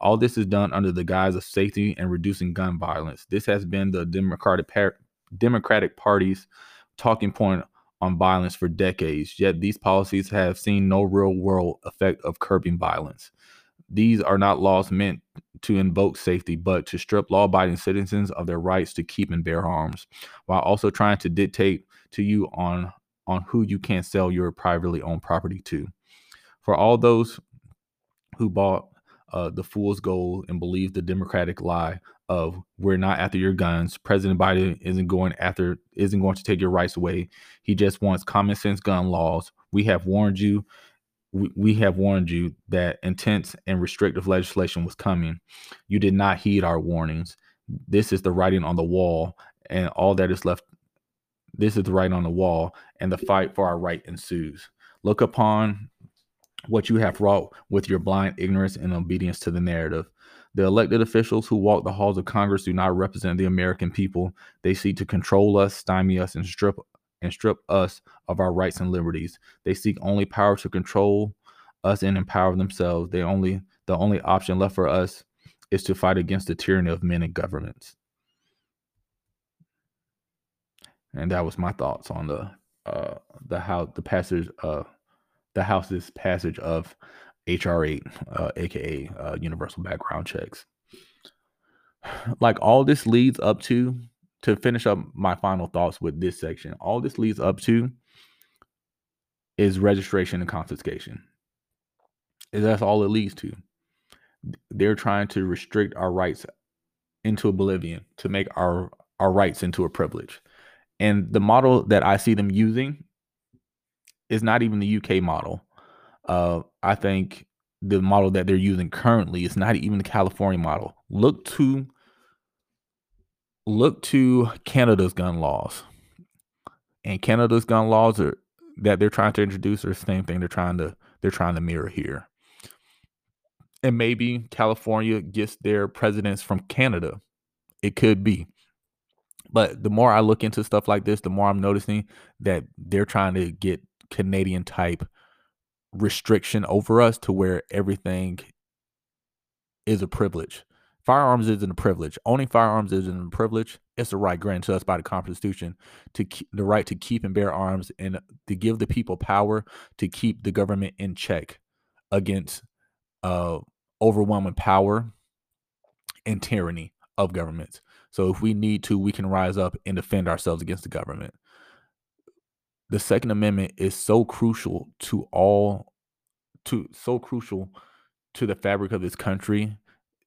All 0.00 0.16
this 0.16 0.38
is 0.38 0.46
done 0.46 0.72
under 0.72 0.90
the 0.90 1.04
guise 1.04 1.34
of 1.34 1.44
safety 1.44 1.94
and 1.98 2.10
reducing 2.10 2.54
gun 2.54 2.78
violence. 2.78 3.26
This 3.30 3.46
has 3.46 3.64
been 3.64 3.90
the 3.90 4.06
Democratic 4.06 4.68
par- 4.68 4.96
Democratic 5.36 5.96
Party's 5.96 6.46
talking 6.96 7.32
point 7.32 7.64
on 8.00 8.18
violence 8.18 8.54
for 8.56 8.68
decades, 8.68 9.38
yet 9.38 9.60
these 9.60 9.78
policies 9.78 10.30
have 10.30 10.58
seen 10.58 10.88
no 10.88 11.02
real 11.02 11.34
world 11.34 11.78
effect 11.84 12.20
of 12.22 12.40
curbing 12.40 12.78
violence. 12.78 13.30
These 13.88 14.20
are 14.20 14.38
not 14.38 14.60
laws 14.60 14.90
meant 14.90 15.20
to 15.62 15.78
invoke 15.78 16.16
safety, 16.16 16.56
but 16.56 16.86
to 16.86 16.98
strip 16.98 17.30
law 17.30 17.44
abiding 17.44 17.76
citizens 17.76 18.30
of 18.32 18.46
their 18.46 18.58
rights 18.58 18.92
to 18.94 19.04
keep 19.04 19.30
and 19.30 19.44
bear 19.44 19.64
arms, 19.64 20.06
while 20.46 20.60
also 20.60 20.90
trying 20.90 21.18
to 21.18 21.28
dictate 21.28 21.84
to 22.12 22.22
you 22.22 22.48
on, 22.54 22.92
on 23.26 23.44
who 23.46 23.62
you 23.62 23.78
can 23.78 24.02
sell 24.02 24.32
your 24.32 24.50
privately 24.50 25.00
owned 25.02 25.22
property 25.22 25.60
to. 25.66 25.86
For 26.62 26.74
all 26.74 26.98
those 26.98 27.38
who 28.38 28.50
bought 28.50 28.88
uh, 29.32 29.50
the 29.50 29.64
fool's 29.64 30.00
gold 30.00 30.46
and 30.48 30.58
believe 30.58 30.92
the 30.92 31.02
Democratic 31.02 31.60
lie 31.60 32.00
of 32.28 32.56
we're 32.78 32.96
not 32.96 33.18
after 33.18 33.38
your 33.38 33.52
guns. 33.52 33.98
President 33.98 34.38
Biden 34.38 34.78
isn't 34.80 35.06
going 35.06 35.34
after 35.38 35.78
isn't 35.94 36.20
going 36.20 36.34
to 36.34 36.42
take 36.42 36.60
your 36.60 36.70
rights 36.70 36.96
away. 36.96 37.28
He 37.62 37.74
just 37.74 38.00
wants 38.00 38.24
common 38.24 38.56
sense 38.56 38.80
gun 38.80 39.08
laws. 39.08 39.52
We 39.72 39.84
have 39.84 40.06
warned 40.06 40.38
you. 40.38 40.64
We, 41.32 41.50
we 41.56 41.74
have 41.74 41.96
warned 41.96 42.30
you 42.30 42.54
that 42.68 42.98
intense 43.02 43.56
and 43.66 43.80
restrictive 43.80 44.28
legislation 44.28 44.84
was 44.84 44.94
coming. 44.94 45.40
You 45.88 45.98
did 45.98 46.14
not 46.14 46.38
heed 46.38 46.64
our 46.64 46.78
warnings. 46.78 47.36
This 47.88 48.12
is 48.12 48.22
the 48.22 48.32
writing 48.32 48.64
on 48.64 48.76
the 48.76 48.82
wall, 48.82 49.38
and 49.70 49.88
all 49.88 50.14
that 50.16 50.30
is 50.30 50.44
left. 50.44 50.64
This 51.56 51.76
is 51.76 51.84
the 51.84 51.92
writing 51.92 52.12
on 52.12 52.22
the 52.22 52.30
wall, 52.30 52.74
and 53.00 53.10
the 53.10 53.18
fight 53.18 53.54
for 53.54 53.66
our 53.66 53.78
right 53.78 54.02
ensues. 54.06 54.70
Look 55.02 55.20
upon 55.20 55.88
what 56.68 56.88
you 56.88 56.96
have 56.96 57.20
wrought 57.20 57.54
with 57.70 57.88
your 57.88 57.98
blind 57.98 58.34
ignorance 58.38 58.76
and 58.76 58.92
obedience 58.92 59.38
to 59.40 59.50
the 59.50 59.60
narrative. 59.60 60.06
The 60.54 60.64
elected 60.64 61.00
officials 61.00 61.46
who 61.46 61.56
walk 61.56 61.84
the 61.84 61.92
halls 61.92 62.18
of 62.18 62.26
Congress 62.26 62.64
do 62.64 62.72
not 62.72 62.96
represent 62.96 63.38
the 63.38 63.46
American 63.46 63.90
people. 63.90 64.32
They 64.62 64.74
seek 64.74 64.96
to 64.98 65.06
control 65.06 65.56
us, 65.56 65.74
stymie 65.74 66.18
us, 66.18 66.34
and 66.34 66.44
strip 66.44 66.76
and 67.22 67.32
strip 67.32 67.58
us 67.68 68.02
of 68.28 68.40
our 68.40 68.52
rights 68.52 68.80
and 68.80 68.90
liberties. 68.90 69.38
They 69.64 69.74
seek 69.74 69.96
only 70.02 70.24
power 70.24 70.56
to 70.56 70.68
control 70.68 71.34
us 71.84 72.02
and 72.02 72.18
empower 72.18 72.54
themselves. 72.56 73.10
They 73.10 73.22
only 73.22 73.62
the 73.86 73.96
only 73.96 74.20
option 74.20 74.58
left 74.58 74.74
for 74.74 74.88
us 74.88 75.24
is 75.70 75.82
to 75.84 75.94
fight 75.94 76.18
against 76.18 76.48
the 76.48 76.54
tyranny 76.54 76.90
of 76.90 77.02
men 77.02 77.22
and 77.22 77.32
governments. 77.32 77.96
And 81.14 81.30
that 81.30 81.44
was 81.44 81.58
my 81.58 81.72
thoughts 81.72 82.10
on 82.10 82.26
the 82.26 82.50
uh 82.84 83.14
the 83.46 83.60
how 83.60 83.86
the 83.86 84.02
passage 84.02 84.48
uh 84.62 84.82
the 85.54 85.62
House's 85.62 86.10
passage 86.10 86.58
of 86.58 86.96
HR8, 87.46 88.00
uh, 88.32 88.50
aka 88.56 89.10
uh, 89.18 89.36
universal 89.40 89.82
background 89.82 90.26
checks. 90.26 90.66
Like 92.40 92.58
all 92.60 92.84
this 92.84 93.06
leads 93.06 93.38
up 93.40 93.60
to, 93.62 93.96
to 94.42 94.56
finish 94.56 94.86
up 94.86 94.98
my 95.14 95.34
final 95.34 95.66
thoughts 95.66 96.00
with 96.00 96.20
this 96.20 96.40
section, 96.40 96.74
all 96.80 97.00
this 97.00 97.18
leads 97.18 97.38
up 97.40 97.60
to 97.60 97.90
is 99.58 99.78
registration 99.78 100.40
and 100.40 100.48
confiscation. 100.48 101.22
Is 102.52 102.64
that's 102.64 102.82
all 102.82 103.02
it 103.04 103.08
leads 103.08 103.34
to. 103.36 103.52
They're 104.70 104.94
trying 104.94 105.28
to 105.28 105.44
restrict 105.44 105.94
our 105.96 106.12
rights 106.12 106.44
into 107.24 107.48
oblivion 107.48 108.04
to 108.18 108.28
make 108.28 108.48
our 108.56 108.90
our 109.20 109.32
rights 109.32 109.62
into 109.62 109.84
a 109.84 109.90
privilege. 109.90 110.40
And 110.98 111.32
the 111.32 111.40
model 111.40 111.84
that 111.84 112.04
I 112.04 112.16
see 112.16 112.34
them 112.34 112.50
using 112.50 113.04
is 114.28 114.42
not 114.42 114.62
even 114.62 114.80
the 114.80 114.96
UK 114.96 115.22
model. 115.22 115.64
Uh, 116.26 116.62
I 116.82 116.94
think 116.94 117.46
the 117.80 118.00
model 118.00 118.30
that 118.30 118.46
they're 118.46 118.56
using 118.56 118.90
currently 118.90 119.44
is 119.44 119.56
not 119.56 119.76
even 119.76 119.98
the 119.98 120.04
California 120.04 120.58
model. 120.58 120.94
Look 121.10 121.44
to 121.46 121.86
look 123.66 124.02
to 124.02 124.50
Canada's 124.64 125.12
gun 125.12 125.40
laws. 125.40 125.82
And 127.04 127.20
Canada's 127.20 127.64
gun 127.64 127.88
laws 127.88 128.20
are 128.20 128.38
that 128.78 128.98
they're 129.00 129.10
trying 129.10 129.32
to 129.34 129.42
introduce 129.42 129.84
are 129.84 129.88
the 129.88 129.94
same 129.94 130.24
thing 130.24 130.40
they're 130.40 130.48
trying 130.48 130.78
to 130.78 130.96
they're 131.20 131.30
trying 131.30 131.56
to 131.56 131.60
mirror 131.60 131.88
here. 131.88 132.28
And 133.82 133.98
maybe 133.98 134.46
California 134.50 135.20
gets 135.20 135.56
their 135.56 135.88
presidents 135.88 136.40
from 136.40 136.60
Canada. 136.60 137.20
It 137.82 137.96
could 137.96 138.22
be. 138.22 138.46
But 139.50 139.82
the 139.82 139.90
more 139.90 140.12
I 140.12 140.20
look 140.20 140.44
into 140.44 140.64
stuff 140.64 140.86
like 140.88 141.04
this, 141.04 141.20
the 141.20 141.30
more 141.30 141.48
I'm 141.48 141.60
noticing 141.60 142.08
that 142.40 142.64
they're 142.78 143.04
trying 143.04 143.34
to 143.34 143.50
get 143.50 143.82
Canadian 144.10 144.64
type 144.64 145.04
restriction 145.92 146.64
over 146.66 147.00
us 147.00 147.18
to 147.18 147.32
where 147.32 147.62
everything 147.70 148.40
is 149.86 150.02
a 150.02 150.08
privilege. 150.08 150.64
Firearms 151.04 151.48
isn't 151.48 151.70
a 151.70 151.74
privilege. 151.74 152.16
Owning 152.24 152.46
firearms 152.46 152.92
isn't 152.92 153.26
a 153.26 153.30
privilege. 153.30 153.80
It's 153.96 154.12
a 154.12 154.16
right 154.16 154.38
granted 154.38 154.66
to 154.66 154.76
us 154.76 154.84
by 154.84 154.96
the 154.96 155.02
Constitution 155.02 155.76
to 156.14 156.24
keep, 156.24 156.48
the 156.52 156.64
right 156.64 156.86
to 156.86 156.94
keep 156.94 157.24
and 157.24 157.34
bear 157.34 157.52
arms 157.52 157.90
and 157.98 158.20
to 158.46 158.54
give 158.54 158.78
the 158.78 158.86
people 158.86 159.16
power 159.16 159.64
to 159.98 160.08
keep 160.08 160.44
the 160.44 160.52
government 160.52 160.94
in 160.98 161.16
check 161.16 161.58
against 162.12 162.62
uh, 163.24 163.58
overwhelming 164.00 164.54
power 164.54 165.12
and 166.24 166.40
tyranny 166.40 166.92
of 167.18 167.32
governments. 167.32 167.80
So 168.12 168.30
if 168.30 168.40
we 168.40 168.54
need 168.54 168.84
to, 168.84 168.98
we 168.98 169.10
can 169.10 169.26
rise 169.26 169.58
up 169.58 169.76
and 169.84 169.96
defend 169.96 170.28
ourselves 170.28 170.62
against 170.62 170.84
the 170.84 170.88
government 170.88 171.34
the 172.92 173.00
Second 173.00 173.30
Amendment 173.30 173.72
is 173.78 173.94
so 173.94 174.22
crucial 174.22 174.90
to 174.98 175.26
all 175.32 175.94
to 176.66 176.86
so 176.92 177.18
crucial 177.18 177.70
to 178.34 178.46
the 178.46 178.54
fabric 178.54 178.92
of 178.92 179.00
this 179.00 179.16
country 179.16 179.78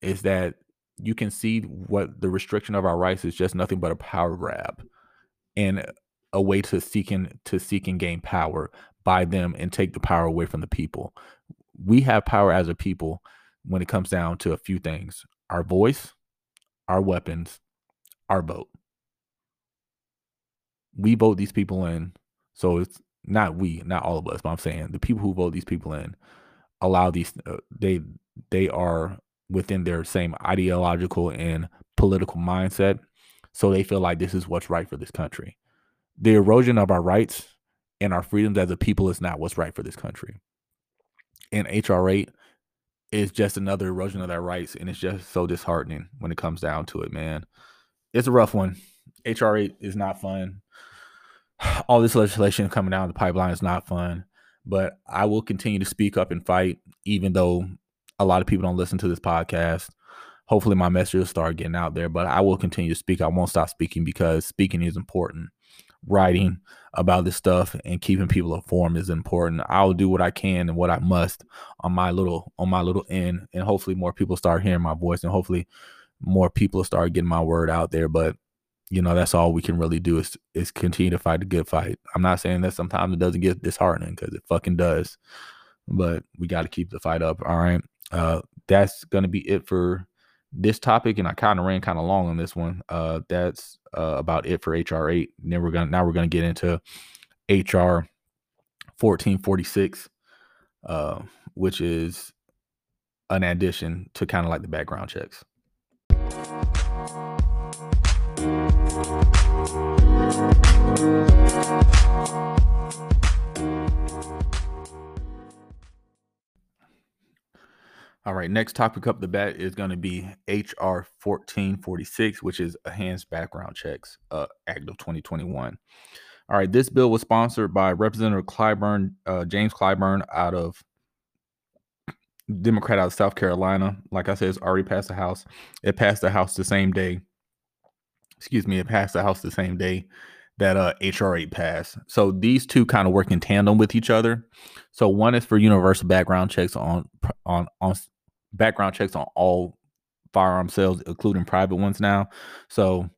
is 0.02 0.24
that 0.24 0.56
you 0.98 1.14
can 1.14 1.30
see 1.30 1.62
what 1.62 2.20
the 2.22 2.28
restriction 2.28 2.74
of 2.74 2.84
our 2.84 2.98
rights 2.98 3.24
is 3.24 3.36
just 3.36 3.54
nothing 3.54 3.80
but 3.80 3.92
a 3.92 3.96
power 3.96 4.36
grab 4.36 4.84
and 5.56 5.86
a 6.34 6.42
way 6.42 6.60
to 6.64 6.82
seek 6.82 7.12
and 7.12 7.38
to 7.46 7.60
seek 7.60 7.88
and 7.88 8.00
gain 8.00 8.20
power 8.20 8.72
by 9.04 9.26
them 9.26 9.56
and 9.60 9.72
take 9.72 9.94
the 9.94 10.00
power 10.00 10.26
away 10.26 10.48
from 10.48 10.62
the 10.62 10.68
people. 10.68 11.14
We 11.86 12.02
have 12.02 12.26
power 12.26 12.52
as 12.52 12.68
a 12.68 12.74
people 12.74 13.22
when 13.64 13.84
it 13.84 13.88
comes 13.88 14.10
down 14.10 14.40
to 14.40 14.54
a 14.54 14.58
few 14.58 14.80
things 14.80 15.24
our 15.52 15.64
voice, 15.64 16.14
our 16.88 17.00
weapons, 17.00 17.60
our 18.28 18.42
vote. 18.42 18.70
We 20.98 21.14
vote 21.14 21.38
these 21.38 21.52
people 21.52 21.86
in 21.86 22.14
so 22.56 22.80
it's 22.80 23.02
not 23.26 23.58
we, 23.58 23.84
not 23.86 24.04
all 24.04 24.20
of 24.20 24.28
us, 24.30 24.42
but 24.44 24.52
I'm 24.52 24.60
saying 24.60 24.90
the 24.94 25.00
people 25.00 25.24
who 25.24 25.36
vote 25.36 25.54
these 25.54 25.66
people 25.66 25.94
in 25.94 26.16
allow 26.82 27.12
these 27.12 27.34
uh, 27.48 27.58
they 27.72 28.02
they 28.52 28.70
are 28.70 29.20
within 29.50 29.86
their 29.86 30.04
same 30.06 30.36
ideological 30.46 31.30
and 31.32 31.70
political 31.98 32.38
mindset, 32.42 33.00
so 33.54 33.72
they 33.72 33.84
feel 33.84 34.02
like 34.02 34.20
this 34.20 34.34
is 34.36 34.48
what's 34.48 34.70
right 34.72 34.90
for 34.90 34.98
this 34.98 35.12
country. 35.12 35.58
the 36.20 36.34
erosion 36.36 36.78
of 36.78 36.92
our 36.92 37.02
rights 37.02 37.56
and 38.02 38.14
our 38.14 38.24
freedoms 38.24 38.58
as 38.58 38.72
a 38.72 38.78
people 38.78 39.10
is 39.10 39.22
not 39.22 39.40
what's 39.40 39.58
right 39.58 39.76
for 39.76 39.84
this 39.84 39.96
country. 39.98 40.38
And 41.52 41.68
HR 41.88 42.10
eight 42.10 42.30
is 43.12 43.32
just 43.32 43.58
another 43.58 43.88
erosion 43.88 44.22
of 44.22 44.28
their 44.30 44.42
rights, 44.42 44.76
and 44.76 44.90
it's 44.90 45.00
just 45.00 45.30
so 45.32 45.48
disheartening 45.48 46.10
when 46.20 46.32
it 46.32 46.38
comes 46.38 46.62
down 46.62 46.86
to 46.88 47.02
it, 47.02 47.14
man. 47.14 47.46
It's 48.14 48.28
a 48.28 48.32
rough 48.32 48.54
one. 48.56 48.78
HR 49.26 49.58
eight 49.58 49.76
is 49.82 49.96
not 49.96 50.22
fun. 50.22 50.62
All 51.88 52.02
this 52.02 52.16
legislation 52.16 52.70
coming 52.70 52.92
down 52.92 53.08
the 53.08 53.14
pipeline 53.14 53.52
is 53.52 53.62
not 53.62 53.88
fun, 53.88 54.26
but 54.66 54.98
I 55.08 55.26
will 55.26 55.42
continue 55.42 55.80
to 55.80 55.86
speak 55.86 56.18
up 56.18 56.32
and 56.32 56.46
fight, 56.46 56.80
even 57.06 57.34
though 57.34 57.68
a 58.20 58.26
lot 58.26 58.42
of 58.42 58.48
people 58.48 58.64
don't 58.64 58.78
listen 58.78 58.98
to 59.00 59.08
this 59.08 59.20
podcast. 59.20 59.90
Hopefully, 60.48 60.76
my 60.76 60.90
message 60.90 61.16
will 61.16 61.26
start 61.26 61.58
getting 61.58 61.76
out 61.76 61.96
there, 61.96 62.10
but 62.10 62.28
I 62.28 62.42
will 62.42 62.58
continue 62.58 62.92
to 62.94 62.98
speak. 62.98 63.22
I 63.22 63.28
won't 63.28 63.50
stop 63.50 63.70
speaking 63.70 64.04
because 64.04 64.46
speaking 64.46 64.84
is 64.84 64.96
important. 64.96 65.50
Writing 66.08 66.60
about 66.94 67.26
this 67.26 67.36
stuff 67.36 67.76
and 67.84 68.00
keeping 68.00 68.28
people 68.28 68.54
informed 68.54 68.96
is 68.96 69.10
important. 69.10 69.64
I'll 69.68 69.94
do 69.94 70.08
what 70.08 70.22
I 70.22 70.30
can 70.30 70.70
and 70.70 70.78
what 70.78 70.92
I 70.92 71.00
must 71.00 71.44
on 71.80 71.94
my 71.94 72.12
little 72.12 72.54
on 72.60 72.70
my 72.70 72.82
little 72.82 73.06
end, 73.10 73.48
and 73.54 73.64
hopefully 73.64 73.96
more 73.96 74.14
people 74.14 74.38
start 74.38 74.62
hearing 74.62 74.82
my 74.82 74.94
voice, 74.94 75.24
and 75.24 75.32
hopefully 75.32 75.68
more 76.22 76.50
people 76.50 76.84
start 76.84 77.14
getting 77.14 77.28
my 77.28 77.42
word 77.42 77.70
out 77.70 77.92
there. 77.92 78.08
But 78.08 78.38
you 78.90 79.02
know, 79.02 79.16
that's 79.16 79.34
all 79.34 79.54
we 79.54 79.62
can 79.62 79.78
really 79.78 80.00
do 80.00 80.18
is 80.20 80.38
is 80.54 80.72
continue 80.72 81.10
to 81.10 81.20
fight 81.20 81.42
a 81.42 81.46
good 81.46 81.68
fight. 81.68 82.00
I'm 82.14 82.22
not 82.22 82.40
saying 82.40 82.62
that 82.62 82.74
sometimes 82.74 83.14
it 83.14 83.20
doesn't 83.20 83.42
get 83.42 83.62
disheartening 83.62 84.16
because 84.16 84.34
it 84.34 84.44
fucking 84.48 84.78
does, 84.78 85.18
but 85.88 86.24
we 86.38 86.48
got 86.48 86.64
to 86.64 86.68
keep 86.68 86.92
the 86.92 87.00
fight 87.00 87.22
up. 87.22 87.42
All 87.46 87.58
right, 87.58 87.82
uh, 88.12 88.42
that's 88.68 89.04
gonna 89.06 89.28
be 89.28 89.48
it 89.50 89.68
for 89.68 90.08
this 90.52 90.80
topic, 90.80 91.18
and 91.18 91.28
I 91.28 91.34
kind 91.34 91.60
of 91.60 91.66
ran 91.66 91.82
kind 91.82 91.98
of 91.98 92.06
long 92.06 92.28
on 92.28 92.38
this 92.38 92.56
one. 92.56 92.82
Uh, 92.88 93.22
that's 93.28 93.78
uh, 93.98 94.16
about 94.18 94.46
it 94.46 94.62
for 94.64 94.72
HR 94.72 95.10
eight. 95.10 95.32
Then 95.40 95.62
we're 95.62 95.72
gonna 95.72 95.90
now 95.90 96.06
we're 96.06 96.14
gonna 96.14 96.28
get 96.28 96.44
into 96.44 96.80
HR 97.50 98.08
fourteen 99.00 99.40
forty 99.40 99.64
six, 99.64 100.10
uh, 100.86 101.22
which 101.56 101.82
is 101.82 102.32
an 103.32 103.42
addition 103.42 104.12
to 104.14 104.28
kind 104.28 104.46
of 104.46 104.52
like 104.52 104.62
the 104.62 104.68
background 104.68 105.10
checks. 105.10 105.44
All 110.96 111.02
right, 118.34 118.50
next 118.50 118.78
topic 118.78 119.06
up 119.06 119.20
the 119.20 119.28
bat 119.28 119.58
is 119.58 119.76
going 119.76 119.90
to 119.90 119.98
be 119.98 120.22
HR 120.48 121.04
1446, 121.22 122.42
which 122.42 122.62
is 122.62 122.78
Enhanced 122.86 123.30
Background 123.30 123.76
Checks 123.76 124.18
uh, 124.32 124.46
Act 124.68 124.90
of 124.90 124.98
2021. 124.98 125.78
All 126.48 126.58
right, 126.58 126.72
this 126.72 126.90
bill 126.90 127.12
was 127.12 127.22
sponsored 127.22 127.74
by 127.74 127.92
Representative 127.92 128.46
Clyburn, 128.46 129.16
uh, 129.26 129.44
James 129.44 129.74
Clyburn, 129.74 130.22
out 130.34 130.54
of 130.54 130.82
Democrat 132.62 133.00
out 133.00 133.08
of 133.08 133.14
South 133.14 133.36
Carolina. 133.36 133.98
Like 134.12 134.30
I 134.30 134.36
said, 134.36 134.48
it's 134.48 134.60
already 134.60 134.88
passed 134.88 135.10
the 135.10 135.16
House. 135.16 135.44
It 135.84 135.98
passed 135.98 136.22
the 136.22 136.30
House 136.30 136.56
the 136.56 136.64
same 136.64 136.94
day. 136.94 137.20
Excuse 138.38 138.66
me, 138.66 138.80
it 138.80 138.88
passed 138.88 139.14
the 139.14 139.24
House 139.24 139.42
the 139.42 139.52
same 139.52 139.78
day 139.78 140.08
that 140.58 140.78
uh, 140.78 140.94
HR 141.02 141.36
8 141.36 141.52
passed. 141.52 141.98
So 142.08 142.32
these 142.32 142.66
two 142.66 142.86
kind 142.86 143.08
of 143.08 143.14
work 143.14 143.32
in 143.32 143.40
tandem 143.40 143.78
with 143.78 143.96
each 143.96 144.10
other. 144.10 144.46
So 144.92 145.10
one 145.10 145.36
is 145.36 145.46
for 145.46 145.58
universal 145.58 146.08
background 146.08 146.52
checks 146.52 146.76
on 146.76 147.10
on 147.46 147.68
on 147.82 147.96
background 148.54 148.96
checks 148.96 149.16
on 149.16 149.26
all 149.36 149.78
firearm 150.34 150.70
sales, 150.70 151.02
including 151.08 151.46
private 151.46 151.76
ones 151.76 152.00
now. 152.00 152.28
So 152.70 153.10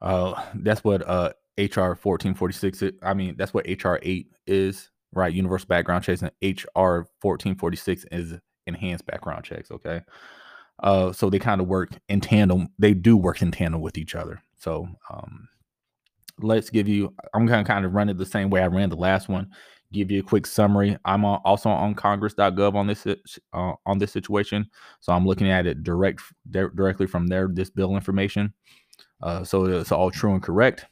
uh, 0.00 0.40
that's 0.54 0.82
what 0.82 1.06
uh, 1.06 1.32
HR 1.58 1.96
1446 2.00 2.82
is. 2.82 2.92
I 3.02 3.14
mean, 3.14 3.36
that's 3.36 3.52
what 3.54 3.66
HR 3.66 3.98
8 4.02 4.26
is, 4.46 4.90
right? 5.12 5.32
Universal 5.32 5.68
background 5.68 6.04
checks 6.04 6.22
and 6.22 6.30
HR 6.42 7.06
1446 7.20 8.06
is 8.12 8.38
enhanced 8.66 9.06
background 9.06 9.44
checks, 9.44 9.70
okay? 9.70 10.02
Uh, 10.82 11.12
so 11.12 11.28
they 11.28 11.38
kind 11.38 11.60
of 11.60 11.66
work 11.66 11.90
in 12.08 12.20
tandem. 12.20 12.68
They 12.78 12.94
do 12.94 13.16
work 13.16 13.42
in 13.42 13.50
tandem 13.50 13.80
with 13.80 13.98
each 13.98 14.14
other. 14.14 14.42
So 14.58 14.88
um, 15.12 15.48
let's 16.42 16.70
give 16.70 16.88
you, 16.88 17.14
I'm 17.34 17.46
going 17.46 17.64
to 17.64 17.68
kind 17.68 17.84
of 17.84 17.94
run 17.94 18.08
it 18.08 18.18
the 18.18 18.26
same 18.26 18.50
way 18.50 18.62
I 18.62 18.66
ran 18.66 18.90
the 18.90 18.96
last 18.96 19.28
one 19.28 19.50
give 19.92 20.10
you 20.10 20.20
a 20.20 20.24
quick 20.24 20.46
summary. 20.46 20.96
I'm 21.04 21.24
also 21.24 21.68
on 21.68 21.94
Congress.gov 21.94 22.74
on 22.74 22.86
this 22.86 23.06
uh, 23.06 23.72
on 23.86 23.98
this 23.98 24.12
situation, 24.12 24.68
so 25.00 25.12
I'm 25.12 25.26
looking 25.26 25.50
at 25.50 25.66
it 25.66 25.82
direct 25.82 26.22
di- 26.50 26.68
directly 26.74 27.06
from 27.06 27.26
there. 27.26 27.48
This 27.50 27.70
bill 27.70 27.96
information, 27.96 28.52
uh, 29.22 29.44
so 29.44 29.64
it's 29.64 29.92
all 29.92 30.10
true 30.10 30.32
and 30.32 30.42
correct. 30.42 30.86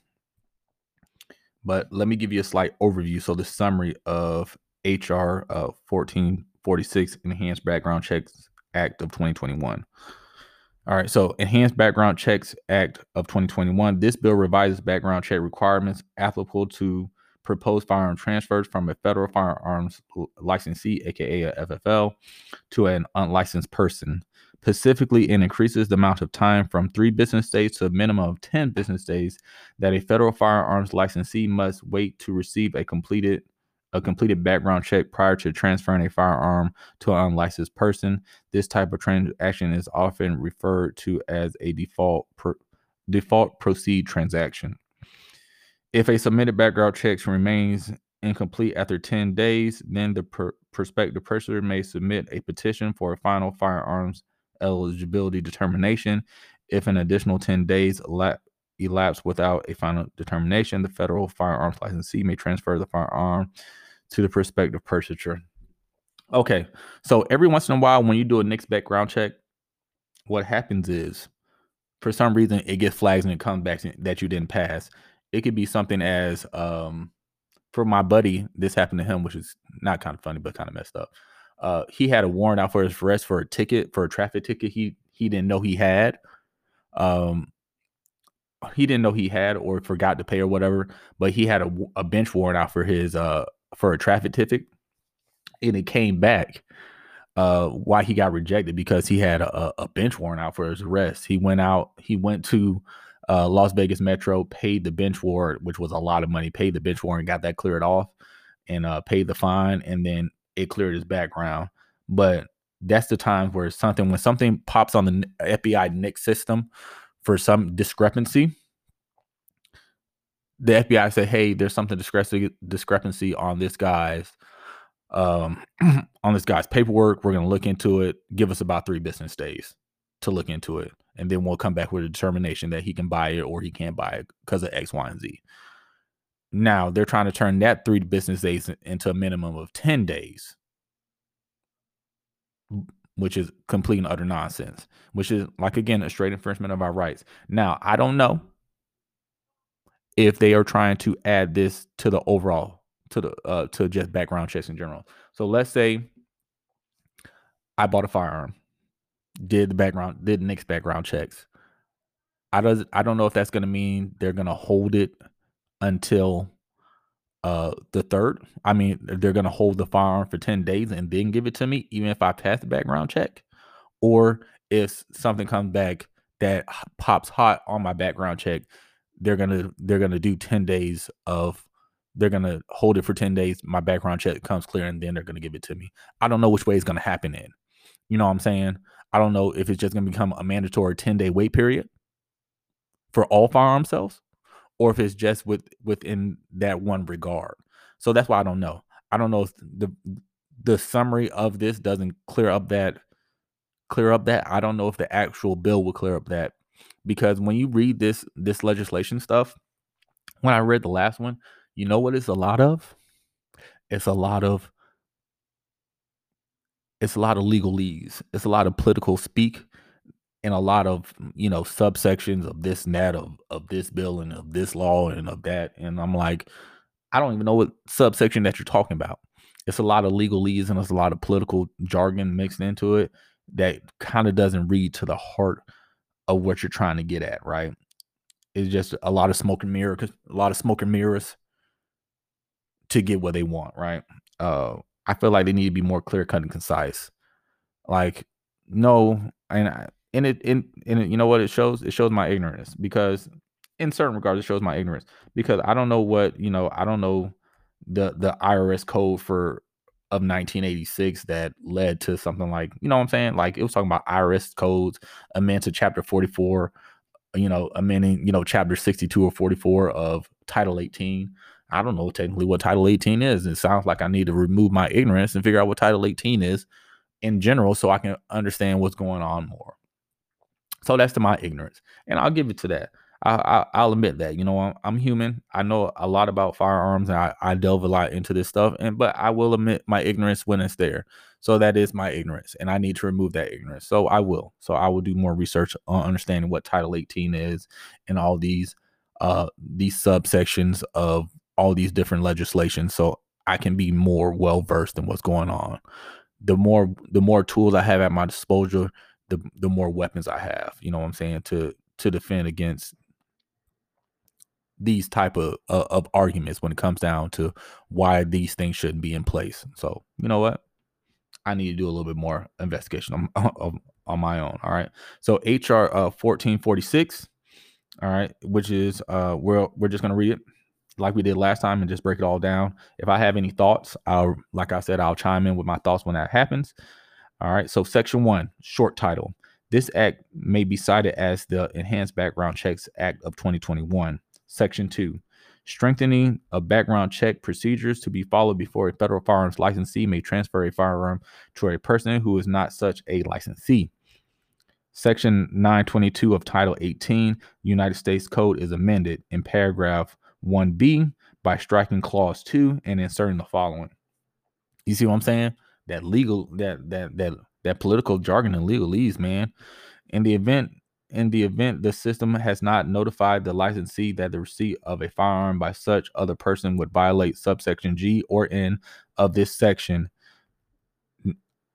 But 1.64 1.88
let 1.90 2.08
me 2.08 2.16
give 2.16 2.32
you 2.32 2.40
a 2.40 2.44
slight 2.44 2.78
overview. 2.80 3.20
So 3.20 3.34
the 3.34 3.44
summary 3.44 3.94
of 4.06 4.56
HR 4.84 5.44
uh, 5.50 5.70
1446 5.88 7.18
Enhanced 7.24 7.64
Background 7.64 8.04
Checks 8.04 8.48
Act 8.74 9.02
of 9.02 9.10
2021. 9.10 9.84
All 10.88 10.96
right, 10.96 11.10
so 11.10 11.34
Enhanced 11.38 11.76
Background 11.76 12.16
Checks 12.16 12.54
Act 12.70 13.00
of 13.14 13.26
2021. 13.26 14.00
This 14.00 14.16
bill 14.16 14.32
revises 14.32 14.80
background 14.80 15.22
check 15.22 15.38
requirements 15.38 16.02
applicable 16.16 16.66
to 16.68 17.10
proposed 17.42 17.86
firearm 17.86 18.16
transfers 18.16 18.66
from 18.66 18.88
a 18.88 18.94
federal 18.94 19.30
firearms 19.30 20.00
licensee, 20.40 21.02
aka 21.04 21.42
a 21.42 21.66
FFL, 21.66 22.14
to 22.70 22.86
an 22.86 23.04
unlicensed 23.14 23.70
person. 23.70 24.22
Specifically, 24.62 25.28
it 25.28 25.42
increases 25.42 25.88
the 25.88 25.94
amount 25.94 26.22
of 26.22 26.32
time 26.32 26.66
from 26.66 26.88
three 26.88 27.10
business 27.10 27.50
days 27.50 27.76
to 27.76 27.84
a 27.84 27.90
minimum 27.90 28.24
of 28.24 28.40
10 28.40 28.70
business 28.70 29.04
days 29.04 29.38
that 29.78 29.92
a 29.92 30.00
federal 30.00 30.32
firearms 30.32 30.94
licensee 30.94 31.46
must 31.46 31.86
wait 31.86 32.18
to 32.20 32.32
receive 32.32 32.74
a 32.74 32.82
completed 32.82 33.42
a 33.92 34.00
completed 34.00 34.44
background 34.44 34.84
check 34.84 35.10
prior 35.12 35.36
to 35.36 35.52
transferring 35.52 36.04
a 36.04 36.10
firearm 36.10 36.72
to 37.00 37.12
an 37.12 37.32
unlicensed 37.32 37.74
person. 37.74 38.20
This 38.52 38.68
type 38.68 38.92
of 38.92 39.00
transaction 39.00 39.72
is 39.72 39.88
often 39.94 40.40
referred 40.40 40.96
to 40.98 41.22
as 41.28 41.56
a 41.60 41.72
default 41.72 42.26
default 43.08 43.58
proceed 43.60 44.06
transaction. 44.06 44.76
If 45.92 46.08
a 46.08 46.18
submitted 46.18 46.56
background 46.56 46.94
check 46.96 47.26
remains 47.26 47.90
incomplete 48.22 48.74
after 48.76 48.98
10 48.98 49.34
days, 49.34 49.82
then 49.86 50.12
the 50.12 50.22
per- 50.22 50.54
prospective 50.72 51.24
purchaser 51.24 51.62
may 51.62 51.82
submit 51.82 52.28
a 52.30 52.40
petition 52.40 52.92
for 52.92 53.12
a 53.12 53.16
final 53.16 53.52
firearms 53.52 54.22
eligibility 54.60 55.40
determination. 55.40 56.22
If 56.68 56.86
an 56.86 56.98
additional 56.98 57.38
10 57.38 57.64
days 57.64 58.00
elapse 58.06 58.47
without 59.24 59.64
a 59.68 59.74
final 59.74 60.06
determination, 60.16 60.82
the 60.82 60.88
federal 60.88 61.28
firearms 61.28 61.76
licensee 61.82 62.22
may 62.22 62.36
transfer 62.36 62.78
the 62.78 62.86
firearm 62.86 63.50
to 64.10 64.22
the 64.22 64.28
prospective 64.28 64.84
purchaser. 64.84 65.40
Okay, 66.32 66.66
so 67.04 67.22
every 67.30 67.48
once 67.48 67.68
in 67.68 67.76
a 67.76 67.80
while, 67.80 68.02
when 68.02 68.16
you 68.16 68.24
do 68.24 68.40
a 68.40 68.44
NICS 68.44 68.66
background 68.66 69.10
check, 69.10 69.32
what 70.26 70.44
happens 70.44 70.88
is 70.88 71.28
for 72.00 72.12
some 72.12 72.34
reason 72.34 72.62
it 72.66 72.76
gets 72.76 72.96
flags 72.96 73.24
and 73.24 73.32
it 73.32 73.40
comes 73.40 73.64
back 73.64 73.80
that 73.98 74.22
you 74.22 74.28
didn't 74.28 74.50
pass 74.50 74.90
it 75.32 75.42
could 75.42 75.54
be 75.54 75.66
something 75.66 76.02
as 76.02 76.46
um 76.52 77.10
for 77.72 77.84
my 77.84 78.02
buddy, 78.02 78.46
this 78.54 78.74
happened 78.74 78.98
to 78.98 79.04
him, 79.04 79.22
which 79.22 79.36
is 79.36 79.54
not 79.82 80.00
kind 80.00 80.14
of 80.14 80.20
funny, 80.22 80.38
but 80.38 80.54
kind 80.54 80.68
of 80.68 80.74
messed 80.74 80.96
up. 80.96 81.10
Uh, 81.60 81.84
he 81.90 82.08
had 82.08 82.24
a 82.24 82.28
warrant 82.28 82.58
out 82.58 82.72
for 82.72 82.82
his 82.82 83.00
arrest 83.02 83.26
for 83.26 83.40
a 83.40 83.46
ticket 83.46 83.92
for 83.92 84.04
a 84.04 84.08
traffic 84.08 84.44
ticket 84.44 84.72
he 84.72 84.96
he 85.12 85.28
didn't 85.28 85.48
know 85.48 85.60
he 85.60 85.76
had. 85.76 86.18
Um, 86.94 87.52
he 88.74 88.86
didn't 88.86 89.02
know 89.02 89.12
he 89.12 89.28
had 89.28 89.56
or 89.56 89.80
forgot 89.80 90.18
to 90.18 90.24
pay 90.24 90.40
or 90.40 90.46
whatever, 90.46 90.88
but 91.18 91.30
he 91.30 91.46
had 91.46 91.62
a, 91.62 91.70
a 91.96 92.04
bench 92.04 92.34
warrant 92.34 92.56
out 92.56 92.72
for 92.72 92.84
his 92.84 93.14
uh 93.14 93.44
for 93.76 93.92
a 93.92 93.98
traffic 93.98 94.32
ticket, 94.32 94.62
and 95.62 95.76
it 95.76 95.86
came 95.86 96.20
back. 96.20 96.62
Uh, 97.36 97.68
why 97.68 98.02
he 98.02 98.14
got 98.14 98.32
rejected 98.32 98.74
because 98.74 99.06
he 99.06 99.16
had 99.16 99.40
a, 99.40 99.72
a 99.78 99.86
bench 99.86 100.18
warrant 100.18 100.40
out 100.40 100.56
for 100.56 100.68
his 100.68 100.82
arrest. 100.82 101.24
He 101.24 101.38
went 101.38 101.60
out. 101.60 101.92
He 101.98 102.16
went 102.16 102.44
to 102.46 102.82
uh, 103.28 103.48
Las 103.48 103.72
Vegas 103.72 104.00
Metro 104.00 104.44
paid 104.44 104.84
the 104.84 104.90
bench 104.90 105.22
warrant, 105.22 105.62
which 105.62 105.78
was 105.78 105.92
a 105.92 105.98
lot 105.98 106.24
of 106.24 106.30
money, 106.30 106.50
paid 106.50 106.74
the 106.74 106.80
bench 106.80 107.04
warrant, 107.04 107.28
got 107.28 107.42
that 107.42 107.56
cleared 107.56 107.82
off, 107.82 108.08
and 108.68 108.86
uh, 108.86 109.00
paid 109.02 109.26
the 109.26 109.34
fine, 109.34 109.82
and 109.82 110.04
then 110.04 110.30
it 110.56 110.70
cleared 110.70 110.94
his 110.94 111.04
background. 111.04 111.68
But 112.08 112.46
that's 112.80 113.08
the 113.08 113.16
time 113.16 113.52
where 113.52 113.70
something 113.70 114.08
when 114.08 114.18
something 114.18 114.58
pops 114.66 114.94
on 114.94 115.04
the 115.04 115.28
FBI 115.40 115.94
NICS 115.94 116.22
system 116.22 116.70
for 117.28 117.36
some 117.36 117.76
discrepancy, 117.76 118.52
the 120.58 120.72
FBI 120.82 121.12
say, 121.12 121.26
"Hey, 121.26 121.52
there's 121.52 121.74
something 121.74 121.98
discrepancy 121.98 122.48
discrepancy 122.66 123.34
on 123.34 123.58
this 123.58 123.76
guy's 123.76 124.32
um 125.10 125.62
on 126.24 126.32
this 126.32 126.46
guy's 126.46 126.66
paperwork. 126.66 127.22
We're 127.22 127.32
going 127.32 127.44
to 127.44 127.50
look 127.50 127.66
into 127.66 128.00
it. 128.00 128.16
Give 128.34 128.50
us 128.50 128.62
about 128.62 128.86
three 128.86 128.98
business 128.98 129.36
days 129.36 129.74
to 130.22 130.30
look 130.30 130.48
into 130.48 130.78
it." 130.78 130.92
and 131.18 131.28
then 131.28 131.44
we'll 131.44 131.56
come 131.56 131.74
back 131.74 131.90
with 131.90 132.04
a 132.04 132.08
determination 132.08 132.70
that 132.70 132.84
he 132.84 132.94
can 132.94 133.08
buy 133.08 133.30
it 133.30 133.40
or 133.40 133.60
he 133.60 133.72
can't 133.72 133.96
buy 133.96 134.10
it 134.10 134.26
because 134.46 134.62
of 134.62 134.70
X, 134.72 134.92
Y, 134.92 135.08
and 135.08 135.20
Z. 135.20 135.42
Now 136.52 136.90
they're 136.90 137.04
trying 137.04 137.26
to 137.26 137.32
turn 137.32 137.58
that 137.58 137.84
three 137.84 137.98
business 137.98 138.40
days 138.40 138.70
into 138.82 139.10
a 139.10 139.14
minimum 139.14 139.56
of 139.56 139.72
10 139.72 140.06
days, 140.06 140.56
which 143.18 143.36
is 143.36 143.50
complete 143.66 143.98
and 143.98 144.06
utter 144.06 144.24
nonsense, 144.24 144.86
which 145.12 145.32
is 145.32 145.46
like, 145.58 145.76
again, 145.76 146.02
a 146.02 146.08
straight 146.08 146.32
infringement 146.32 146.72
of 146.72 146.80
our 146.80 146.92
rights. 146.92 147.24
Now, 147.48 147.78
I 147.82 147.96
don't 147.96 148.16
know 148.16 148.40
if 150.16 150.38
they 150.38 150.54
are 150.54 150.64
trying 150.64 150.96
to 150.98 151.16
add 151.24 151.54
this 151.54 151.88
to 151.98 152.10
the 152.10 152.22
overall 152.26 152.82
to 153.10 153.20
the 153.20 153.34
uh 153.44 153.66
to 153.68 153.88
just 153.88 154.12
background 154.12 154.50
checks 154.50 154.68
in 154.68 154.76
general. 154.76 155.06
So 155.32 155.46
let's 155.46 155.70
say 155.70 156.02
I 157.76 157.86
bought 157.86 158.04
a 158.04 158.08
firearm, 158.08 158.54
did 159.44 159.70
the 159.70 159.74
background, 159.74 160.18
did 160.24 160.42
NICS 160.42 160.64
background 160.64 161.06
checks. 161.06 161.46
I 162.52 162.60
does 162.60 162.84
I 162.92 163.02
don't 163.02 163.16
know 163.16 163.26
if 163.26 163.32
that's 163.32 163.50
gonna 163.50 163.66
mean 163.66 164.14
they're 164.18 164.32
gonna 164.32 164.54
hold 164.54 164.94
it 164.94 165.12
until 165.80 166.50
uh 167.44 167.72
the 167.92 168.02
third. 168.02 168.42
I 168.64 168.72
mean, 168.72 168.98
they're 169.02 169.32
gonna 169.32 169.48
hold 169.50 169.78
the 169.78 169.86
firearm 169.86 170.28
for 170.28 170.38
10 170.38 170.64
days 170.64 170.90
and 170.90 171.10
then 171.10 171.30
give 171.30 171.46
it 171.46 171.54
to 171.56 171.66
me, 171.66 171.88
even 171.90 172.08
if 172.08 172.22
I 172.22 172.32
pass 172.32 172.60
the 172.60 172.66
background 172.66 173.10
check. 173.10 173.42
Or 174.00 174.40
if 174.70 175.04
something 175.12 175.46
comes 175.46 175.72
back 175.72 176.08
that 176.40 176.66
pops 176.98 177.28
hot 177.28 177.62
on 177.66 177.82
my 177.82 177.92
background 177.92 178.38
check, 178.38 178.62
they're 179.20 179.36
gonna 179.36 179.70
they're 179.78 179.98
gonna 179.98 180.18
do 180.18 180.36
10 180.36 180.64
days 180.64 181.10
of 181.26 181.64
they're 182.14 182.30
gonna 182.30 182.60
hold 182.68 182.98
it 182.98 183.04
for 183.04 183.14
10 183.14 183.34
days. 183.34 183.60
My 183.62 183.80
background 183.80 184.20
check 184.20 184.42
comes 184.42 184.66
clear, 184.66 184.86
and 184.86 185.00
then 185.00 185.14
they're 185.14 185.22
gonna 185.22 185.40
give 185.40 185.54
it 185.54 185.62
to 185.64 185.74
me. 185.74 185.92
I 186.20 186.28
don't 186.28 186.40
know 186.40 186.50
which 186.50 186.66
way 186.66 186.74
it's 186.76 186.84
gonna 186.84 187.00
happen 187.00 187.34
in. 187.34 187.48
You 188.08 188.18
know 188.18 188.24
what 188.24 188.32
I'm 188.32 188.40
saying? 188.40 188.78
I 189.12 189.18
don't 189.18 189.32
know 189.32 189.52
if 189.52 189.70
it's 189.70 189.80
just 189.80 189.94
gonna 189.94 190.10
become 190.10 190.34
a 190.36 190.44
mandatory 190.44 190.96
10 190.96 191.16
day 191.16 191.30
wait 191.30 191.52
period 191.52 191.88
for 193.12 193.24
all 193.26 193.48
firearm 193.48 193.84
sales, 193.84 194.20
or 194.78 194.90
if 194.90 194.98
it's 194.98 195.14
just 195.14 195.46
with 195.46 195.68
within 195.82 196.38
that 196.54 196.80
one 196.80 197.04
regard. 197.06 197.54
So 197.98 198.12
that's 198.12 198.28
why 198.28 198.40
I 198.40 198.42
don't 198.42 198.60
know. 198.60 198.82
I 199.10 199.16
don't 199.16 199.30
know 199.30 199.42
if 199.42 199.52
the 199.56 199.90
the 200.62 200.78
summary 200.78 201.30
of 201.30 201.58
this 201.58 201.78
doesn't 201.78 202.14
clear 202.26 202.50
up 202.50 202.68
that 202.68 202.98
clear 203.88 204.12
up 204.12 204.26
that. 204.26 204.50
I 204.50 204.60
don't 204.60 204.76
know 204.76 204.88
if 204.88 204.96
the 204.96 205.12
actual 205.12 205.56
bill 205.56 205.82
will 205.82 205.92
clear 205.92 206.16
up 206.16 206.28
that 206.28 206.52
because 207.06 207.40
when 207.40 207.56
you 207.56 207.68
read 207.68 207.98
this 207.98 208.24
this 208.36 208.62
legislation 208.62 209.20
stuff, 209.20 209.56
when 210.40 210.54
I 210.54 210.58
read 210.58 210.82
the 210.82 210.88
last 210.88 211.18
one, 211.18 211.38
you 211.74 211.86
know 211.86 211.98
what 211.98 212.14
it's 212.14 212.28
a 212.28 212.34
lot 212.34 212.60
of? 212.60 212.94
It's 213.90 214.06
a 214.06 214.12
lot 214.12 214.44
of 214.44 214.70
it's 217.00 217.14
a 217.14 217.20
lot 217.20 217.36
of 217.36 217.44
legalese. 217.44 218.22
It's 218.32 218.44
a 218.44 218.48
lot 218.48 218.66
of 218.66 218.76
political 218.76 219.16
speak 219.16 219.64
and 220.48 220.54
a 220.54 220.60
lot 220.60 220.86
of 220.86 221.12
you 221.34 221.50
know 221.50 221.62
subsections 221.62 222.46
of 222.46 222.62
this 222.62 222.86
and 222.86 222.94
that 222.94 223.14
of 223.14 223.36
of 223.50 223.68
this 223.68 223.90
bill 223.90 224.20
and 224.20 224.32
of 224.32 224.54
this 224.54 224.74
law 224.74 225.10
and 225.10 225.28
of 225.28 225.42
that. 225.42 225.72
And 225.76 226.00
I'm 226.00 226.14
like, 226.14 226.48
I 227.12 227.20
don't 227.20 227.34
even 227.34 227.44
know 227.44 227.54
what 227.54 227.72
subsection 227.86 228.44
that 228.44 228.58
you're 228.58 228.64
talking 228.64 228.94
about. 228.94 229.20
It's 229.66 229.76
a 229.76 229.82
lot 229.82 230.06
of 230.06 230.12
legalese 230.12 230.70
and 230.70 230.78
it's 230.78 230.88
a 230.88 230.94
lot 230.94 231.12
of 231.12 231.20
political 231.20 231.66
jargon 231.82 232.34
mixed 232.34 232.62
into 232.62 232.96
it 232.96 233.12
that 233.56 233.82
kind 234.00 234.26
of 234.26 234.36
doesn't 234.36 234.68
read 234.68 234.94
to 234.94 235.04
the 235.04 235.16
heart 235.16 235.60
of 236.28 236.40
what 236.40 236.62
you're 236.62 236.70
trying 236.70 236.96
to 236.96 237.02
get 237.02 237.22
at, 237.22 237.44
right? 237.44 237.74
It's 238.54 238.72
just 238.72 238.94
a 239.02 239.10
lot 239.10 239.28
of 239.28 239.36
smoke 239.36 239.64
and 239.64 239.72
mirror, 239.72 239.98
a 240.00 240.08
lot 240.32 240.50
of 240.50 240.56
smoke 240.56 240.80
and 240.80 240.90
mirrors 240.90 241.36
to 242.88 243.02
get 243.02 243.20
what 243.20 243.34
they 243.34 243.42
want, 243.42 243.74
right? 243.76 244.02
Uh, 244.40 244.76
I 245.06 245.12
feel 245.12 245.30
like 245.30 245.44
they 245.44 245.52
need 245.52 245.66
to 245.66 245.70
be 245.70 245.82
more 245.82 246.00
clear 246.00 246.24
cut 246.24 246.40
and 246.40 246.50
concise. 246.50 247.10
Like, 247.86 248.26
no, 248.66 249.30
and 249.50 249.68
I, 249.68 249.88
and 250.18 250.26
it 250.26 250.42
in 250.42 250.64
and 250.84 250.98
it, 250.98 251.08
you 251.08 251.16
know 251.16 251.28
what 251.28 251.40
it 251.40 251.48
shows? 251.48 251.82
It 251.82 251.92
shows 251.92 252.10
my 252.10 252.28
ignorance 252.28 252.74
because 252.74 253.28
in 253.78 253.92
certain 253.92 254.16
regards 254.16 254.40
it 254.40 254.42
shows 254.42 254.60
my 254.60 254.76
ignorance 254.76 255.04
because 255.36 255.60
I 255.64 255.74
don't 255.74 255.88
know 255.88 256.00
what 256.00 256.38
you 256.40 256.50
know. 256.50 256.68
I 256.72 256.84
don't 256.84 257.00
know 257.00 257.32
the 257.86 258.14
the 258.18 258.36
IRS 258.42 258.84
code 258.84 259.20
for 259.20 259.62
of 260.10 260.22
1986 260.22 261.24
that 261.24 261.52
led 261.64 262.00
to 262.00 262.16
something 262.16 262.50
like 262.50 262.72
you 262.80 262.88
know 262.88 262.96
what 262.96 263.02
I'm 263.02 263.08
saying? 263.08 263.36
Like 263.36 263.56
it 263.58 263.62
was 263.62 263.72
talking 263.72 263.86
about 263.86 264.06
IRS 264.06 264.56
codes, 264.56 264.98
amend 265.36 265.62
to 265.62 265.70
Chapter 265.70 266.02
44, 266.02 266.72
you 267.36 267.48
know, 267.48 267.70
amending 267.76 268.26
you 268.26 268.32
know 268.32 268.42
Chapter 268.42 268.74
62 268.74 269.22
or 269.22 269.30
44 269.30 269.90
of 269.90 270.28
Title 270.48 270.80
18. 270.80 271.30
I 271.70 271.82
don't 271.82 271.94
know 271.94 272.10
technically 272.10 272.46
what 272.46 272.60
Title 272.60 272.88
18 272.88 273.22
is. 273.22 273.46
It 273.46 273.54
sounds 273.54 273.86
like 273.86 274.02
I 274.02 274.08
need 274.08 274.26
to 274.26 274.32
remove 274.32 274.72
my 274.72 274.88
ignorance 274.90 275.36
and 275.36 275.44
figure 275.44 275.60
out 275.60 275.68
what 275.68 275.78
Title 275.78 276.04
18 276.04 276.42
is 276.42 276.66
in 277.22 277.40
general 277.40 277.76
so 277.76 277.90
I 277.90 277.98
can 277.98 278.16
understand 278.30 278.80
what's 278.80 278.96
going 278.96 279.22
on 279.22 279.46
more. 279.46 279.77
So 280.84 280.96
that's 280.96 281.12
to 281.14 281.20
my 281.20 281.38
ignorance, 281.42 281.82
and 282.06 282.18
I'll 282.18 282.30
give 282.30 282.50
it 282.50 282.58
to 282.58 282.68
that. 282.68 282.90
I, 283.24 283.66
I 283.74 283.84
will 283.84 283.94
admit 283.94 284.18
that 284.18 284.36
you 284.36 284.44
know 284.44 284.58
I'm, 284.60 284.74
I'm, 284.84 284.96
human. 284.96 285.42
I 285.52 285.64
know 285.64 285.90
a 285.96 286.06
lot 286.06 286.28
about 286.28 286.56
firearms, 286.56 287.08
and 287.08 287.18
I, 287.18 287.34
I 287.40 287.54
delve 287.54 287.82
a 287.82 287.88
lot 287.88 288.12
into 288.12 288.32
this 288.32 288.48
stuff. 288.48 288.76
And 288.78 288.96
but 288.96 289.16
I 289.16 289.30
will 289.30 289.54
admit 289.54 289.82
my 289.86 290.02
ignorance 290.02 290.46
when 290.46 290.60
it's 290.60 290.76
there. 290.76 291.04
So 291.40 291.58
that 291.58 291.76
is 291.76 291.92
my 291.92 292.10
ignorance, 292.10 292.54
and 292.60 292.70
I 292.70 292.78
need 292.78 292.96
to 292.96 293.06
remove 293.06 293.32
that 293.32 293.52
ignorance. 293.52 293.86
So 293.86 294.06
I 294.06 294.20
will. 294.20 294.54
So 294.60 294.74
I 294.74 294.88
will 294.88 295.00
do 295.00 295.14
more 295.14 295.34
research 295.34 295.76
on 295.88 296.04
understanding 296.04 296.50
what 296.50 296.64
Title 296.64 296.94
18 296.94 297.34
is 297.34 297.66
and 298.06 298.18
all 298.18 298.38
these 298.38 298.76
uh 299.20 299.48
these 299.58 299.96
subsections 299.96 300.84
of 300.94 301.28
all 301.56 301.74
these 301.74 301.90
different 301.90 302.22
legislations, 302.22 302.94
so 302.94 303.18
I 303.48 303.56
can 303.56 303.74
be 303.74 303.90
more 303.90 304.32
well 304.32 304.62
versed 304.62 304.96
in 304.98 305.06
what's 305.06 305.22
going 305.22 305.50
on. 305.50 305.80
The 306.40 306.56
more 306.56 306.88
the 307.10 307.20
more 307.20 307.42
tools 307.42 307.74
I 307.74 307.82
have 307.82 308.00
at 308.00 308.12
my 308.12 308.26
disposal, 308.26 308.90
the 309.28 309.38
the 309.56 309.68
more 309.68 309.90
weapons 309.90 310.28
I 310.28 310.38
have. 310.38 310.76
You 310.80 310.90
know 310.90 310.98
what 310.98 311.06
I'm 311.06 311.12
saying 311.12 311.42
to 311.42 311.74
to 311.98 312.10
defend 312.10 312.48
against 312.48 312.94
these 314.80 315.08
type 315.08 315.36
of 315.36 315.56
uh, 315.68 315.84
of 315.90 316.08
arguments 316.14 316.62
when 316.62 316.72
it 316.72 316.78
comes 316.78 317.00
down 317.00 317.30
to 317.30 317.52
why 317.88 318.24
these 318.24 318.54
things 318.54 318.76
shouldn't 318.76 319.02
be 319.02 319.14
in 319.14 319.24
place. 319.24 319.66
So 319.76 320.04
you 320.18 320.28
know 320.28 320.38
what, 320.38 320.62
I 321.44 321.54
need 321.54 321.70
to 321.70 321.76
do 321.76 321.86
a 321.86 321.90
little 321.90 322.04
bit 322.04 322.16
more 322.16 322.48
investigation 322.60 323.14
on 323.14 323.28
on, 323.56 323.80
on 324.06 324.20
my 324.20 324.40
own. 324.40 324.58
All 324.62 324.72
right. 324.72 324.90
So 325.20 325.36
HR 325.44 325.90
uh, 325.94 326.10
1446. 326.10 327.28
All 328.00 328.08
right, 328.08 328.32
which 328.44 328.70
is 328.70 329.02
uh 329.08 329.36
we're 329.38 329.66
we're 329.76 329.88
just 329.88 330.02
gonna 330.02 330.14
read 330.14 330.32
it 330.32 330.38
like 330.98 331.14
we 331.14 331.22
did 331.22 331.36
last 331.36 331.60
time 331.60 331.80
and 331.80 331.88
just 331.88 332.02
break 332.04 332.18
it 332.18 332.24
all 332.24 332.38
down. 332.38 332.74
If 332.98 333.08
I 333.08 333.18
have 333.18 333.36
any 333.36 333.50
thoughts, 333.50 333.96
I'll 334.06 334.36
like 334.52 334.70
I 334.72 334.80
said, 334.80 335.00
I'll 335.00 335.16
chime 335.16 335.46
in 335.48 335.56
with 335.56 335.66
my 335.66 335.78
thoughts 335.78 336.06
when 336.06 336.14
that 336.14 336.30
happens. 336.30 336.74
All 337.40 337.52
right. 337.52 337.70
So 337.70 337.84
section 337.84 338.24
one, 338.24 338.50
short 338.60 338.96
title. 338.96 339.34
This 339.70 339.90
act 339.94 340.22
may 340.34 340.64
be 340.64 340.76
cited 340.76 341.14
as 341.14 341.44
the 341.46 341.70
Enhanced 341.74 342.14
Background 342.14 342.56
Checks 342.56 342.88
Act 342.96 343.22
of 343.24 343.36
2021. 343.36 344.18
Section 344.46 344.88
2. 344.88 345.20
Strengthening 345.66 346.40
of 346.50 346.66
background 346.66 347.12
check 347.12 347.42
procedures 347.42 348.00
to 348.00 348.08
be 348.08 348.22
followed 348.22 348.56
before 348.56 348.88
a 348.88 348.94
federal 348.94 349.20
firearms 349.20 349.58
licensee 349.58 350.06
may 350.06 350.22
transfer 350.22 350.64
a 350.64 350.72
firearm 350.72 351.20
to 351.56 351.68
a 351.68 351.78
person 351.78 352.22
who 352.22 352.38
is 352.38 352.46
not 352.46 352.72
such 352.72 353.02
a 353.06 353.22
licensee. 353.24 353.90
Section 354.92 355.48
922 355.52 356.34
of 356.34 356.44
Title 356.44 356.76
18 356.80 357.36
United 357.62 357.94
States 357.94 358.26
Code 358.26 358.58
is 358.60 358.72
amended 358.72 359.22
in 359.30 359.42
paragraph 359.42 360.16
1B 360.44 361.12
by 361.42 361.58
striking 361.58 362.00
clause 362.00 362.42
2 362.42 362.80
and 362.86 362.98
inserting 362.98 363.36
the 363.36 363.44
following. 363.44 363.90
You 364.86 364.94
see 364.94 365.04
what 365.04 365.14
I'm 365.14 365.20
saying? 365.20 365.54
That 365.88 366.04
legal 366.04 366.48
that 366.56 366.88
that 366.90 367.16
that 367.16 367.34
that 367.64 367.80
political 367.80 368.18
jargon 368.18 368.54
and 368.54 368.68
legalese, 368.68 369.18
man. 369.18 369.52
In 370.10 370.22
the 370.22 370.34
event 370.34 370.70
in 371.10 371.30
the 371.30 371.42
event 371.42 371.82
the 371.82 371.92
system 371.92 372.34
has 372.34 372.62
not 372.62 372.88
notified 372.88 373.44
the 373.44 373.52
licensee 373.52 374.12
that 374.12 374.32
the 374.32 374.40
receipt 374.40 374.78
of 374.82 375.02
a 375.02 375.08
firearm 375.10 375.58
by 375.58 375.72
such 375.72 376.10
other 376.14 376.34
person 376.34 376.76
would 376.76 376.92
violate 376.92 377.36
subsection 377.36 377.96
G 377.96 378.22
or 378.28 378.48
N 378.50 378.78
of 379.16 379.34
this 379.34 379.56
section, 379.56 380.10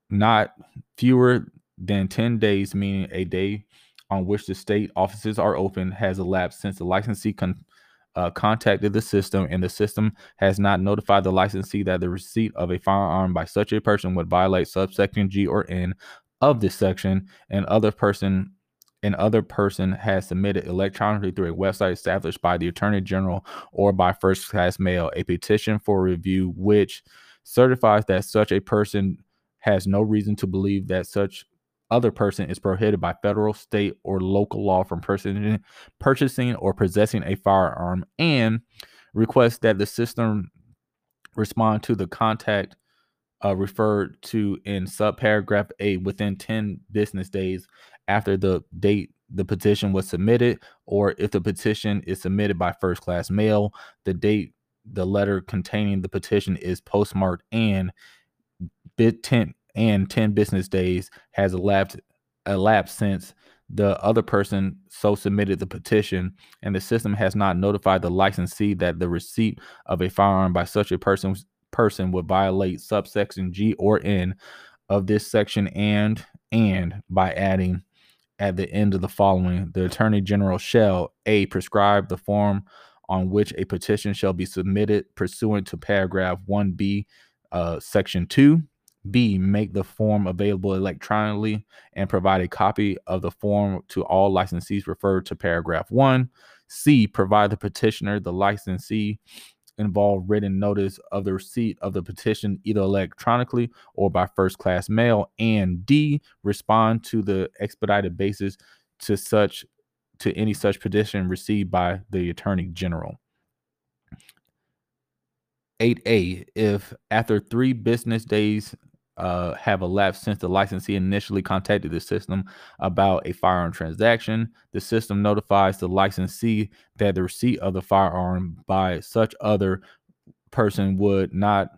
not 0.09 0.51
fewer 0.97 1.47
than 1.77 2.07
10 2.07 2.37
days, 2.37 2.75
meaning 2.75 3.09
a 3.11 3.23
day 3.25 3.65
on 4.09 4.25
which 4.25 4.45
the 4.45 4.53
state 4.53 4.91
offices 4.95 5.39
are 5.39 5.57
open, 5.57 5.91
has 5.91 6.19
elapsed 6.19 6.61
since 6.61 6.77
the 6.77 6.85
licensee 6.85 7.33
con- 7.33 7.65
uh, 8.15 8.29
contacted 8.29 8.93
the 8.93 9.01
system 9.01 9.47
and 9.49 9.63
the 9.63 9.69
system 9.69 10.13
has 10.37 10.59
not 10.59 10.81
notified 10.81 11.23
the 11.23 11.31
licensee 11.31 11.83
that 11.83 11.99
the 11.99 12.09
receipt 12.09 12.51
of 12.55 12.71
a 12.71 12.79
firearm 12.79 13.33
by 13.33 13.45
such 13.45 13.73
a 13.73 13.81
person 13.81 14.15
would 14.15 14.29
violate 14.29 14.67
subsection 14.67 15.29
G 15.29 15.47
or 15.47 15.69
N 15.69 15.95
of 16.41 16.59
this 16.59 16.75
section, 16.75 17.27
and 17.49 17.65
other 17.65 17.91
person 17.91 18.51
and 19.01 19.15
other 19.15 19.41
person 19.41 19.91
has 19.91 20.27
submitted 20.27 20.65
electronically 20.65 21.31
through 21.31 21.51
a 21.51 21.55
website 21.55 21.91
established 21.91 22.41
by 22.41 22.57
the 22.57 22.69
Attorney 22.69 23.01
General 23.01 23.45
or 23.71 23.91
by 23.91 24.13
first 24.13 24.49
class 24.49 24.79
mail 24.79 25.11
a 25.15 25.23
petition 25.23 25.77
for 25.77 26.01
review 26.01 26.53
which 26.55 27.03
certifies 27.43 28.05
that 28.05 28.23
such 28.23 28.51
a 28.51 28.61
person 28.61 29.17
has 29.59 29.87
no 29.87 30.01
reason 30.01 30.35
to 30.37 30.47
believe 30.47 30.87
that 30.87 31.05
such 31.05 31.45
other 31.93 32.11
person 32.11 32.49
is 32.49 32.57
prohibited 32.57 32.99
by 32.99 33.13
federal, 33.21 33.53
state, 33.53 33.93
or 34.03 34.19
local 34.19 34.65
law 34.65 34.83
from 34.83 34.99
purchasing, 34.99 36.55
or 36.55 36.73
possessing 36.73 37.23
a 37.23 37.35
firearm 37.35 38.03
and 38.17 38.61
requests 39.13 39.59
that 39.59 39.77
the 39.77 39.85
system 39.85 40.49
respond 41.35 41.83
to 41.83 41.95
the 41.95 42.07
contact 42.07 42.75
uh, 43.45 43.55
referred 43.55 44.19
to 44.23 44.57
in 44.65 44.85
subparagraph 44.85 45.69
A 45.79 45.97
within 45.97 46.35
10 46.35 46.79
business 46.91 47.29
days 47.29 47.67
after 48.07 48.37
the 48.37 48.63
date 48.79 49.11
the 49.35 49.45
petition 49.45 49.93
was 49.93 50.07
submitted, 50.07 50.61
or 50.85 51.15
if 51.17 51.31
the 51.31 51.41
petition 51.41 52.01
is 52.05 52.21
submitted 52.21 52.57
by 52.57 52.73
first 52.79 53.01
class 53.01 53.29
mail, 53.29 53.73
the 54.05 54.13
date 54.13 54.53
the 54.85 55.05
letter 55.05 55.41
containing 55.41 56.01
the 56.01 56.09
petition 56.09 56.57
is 56.57 56.81
postmarked 56.81 57.43
and 57.51 57.91
bit 58.97 59.23
10 59.23 59.53
and 59.75 60.09
10 60.09 60.33
business 60.33 60.67
days 60.67 61.09
has 61.31 61.53
elapsed 61.53 61.99
elapsed 62.45 62.97
since 62.97 63.33
the 63.69 64.01
other 64.03 64.21
person 64.21 64.77
so 64.89 65.15
submitted 65.15 65.59
the 65.59 65.65
petition 65.65 66.33
and 66.61 66.75
the 66.75 66.81
system 66.81 67.13
has 67.13 67.35
not 67.35 67.57
notified 67.57 68.01
the 68.01 68.11
licensee 68.11 68.73
that 68.73 68.99
the 68.99 69.09
receipt 69.09 69.59
of 69.85 70.01
a 70.01 70.09
firearm 70.09 70.53
by 70.53 70.63
such 70.63 70.91
a 70.91 70.97
person 70.97 71.35
person 71.71 72.11
would 72.11 72.27
violate 72.27 72.81
subsection 72.81 73.51
G 73.51 73.73
or 73.73 73.99
N 74.03 74.35
of 74.89 75.07
this 75.07 75.29
section 75.29 75.67
and 75.69 76.23
and 76.51 77.01
by 77.09 77.31
adding 77.33 77.81
at 78.39 78.57
the 78.57 78.69
end 78.69 78.93
of 78.93 79.01
the 79.01 79.09
following 79.09 79.71
the 79.73 79.85
attorney 79.85 80.21
general 80.21 80.57
shall 80.57 81.13
a 81.25 81.45
prescribe 81.47 82.09
the 82.09 82.17
form 82.17 82.63
on 83.09 83.29
which 83.29 83.53
a 83.57 83.65
petition 83.65 84.13
shall 84.13 84.33
be 84.33 84.45
submitted 84.45 85.05
pursuant 85.15 85.67
to 85.67 85.77
paragraph 85.77 86.37
1b 86.47 87.05
uh, 87.51 87.79
section 87.79 88.27
2 88.27 88.61
b 89.11 89.37
make 89.37 89.73
the 89.73 89.83
form 89.83 90.27
available 90.27 90.75
electronically 90.75 91.65
and 91.93 92.09
provide 92.09 92.41
a 92.41 92.47
copy 92.47 92.97
of 93.07 93.21
the 93.21 93.31
form 93.31 93.81
to 93.89 94.03
all 94.03 94.33
licensees 94.33 94.87
referred 94.87 95.25
to 95.25 95.35
paragraph 95.35 95.91
1 95.91 96.29
c 96.67 97.05
provide 97.05 97.49
the 97.49 97.57
petitioner 97.57 98.19
the 98.19 98.31
licensee 98.31 99.19
involved 99.77 100.29
written 100.29 100.59
notice 100.59 100.99
of 101.11 101.23
the 101.23 101.33
receipt 101.33 101.77
of 101.81 101.93
the 101.93 102.03
petition 102.03 102.59
either 102.63 102.81
electronically 102.81 103.69
or 103.95 104.09
by 104.09 104.27
first 104.35 104.57
class 104.57 104.89
mail. 104.89 105.31
And 105.39 105.85
d 105.85 106.21
respond 106.43 107.03
to 107.05 107.21
the 107.21 107.49
expedited 107.59 108.17
basis 108.17 108.57
to 108.99 109.17
such 109.17 109.65
to 110.19 110.31
any 110.33 110.53
such 110.53 110.79
petition 110.79 111.27
received 111.27 111.71
by 111.71 112.01
the 112.11 112.29
attorney 112.29 112.69
general. 112.71 113.19
8a 115.79 116.45
if 116.55 116.93
after 117.11 117.39
3 117.39 117.73
business 117.73 118.23
days 118.23 118.75
uh, 119.17 119.53
have 119.55 119.81
elapsed 119.81 120.23
since 120.23 120.39
the 120.39 120.49
licensee 120.49 120.95
initially 120.95 121.41
contacted 121.41 121.91
the 121.91 121.99
system 121.99 122.43
about 122.79 123.27
a 123.27 123.31
firearm 123.31 123.71
transaction. 123.71 124.49
The 124.71 124.81
system 124.81 125.21
notifies 125.21 125.77
the 125.77 125.87
licensee 125.87 126.71
that 126.97 127.15
the 127.15 127.23
receipt 127.23 127.59
of 127.59 127.73
the 127.73 127.81
firearm 127.81 128.57
by 128.65 128.99
such 129.01 129.35
other 129.41 129.81
person 130.51 130.97
would 130.97 131.33
not 131.33 131.69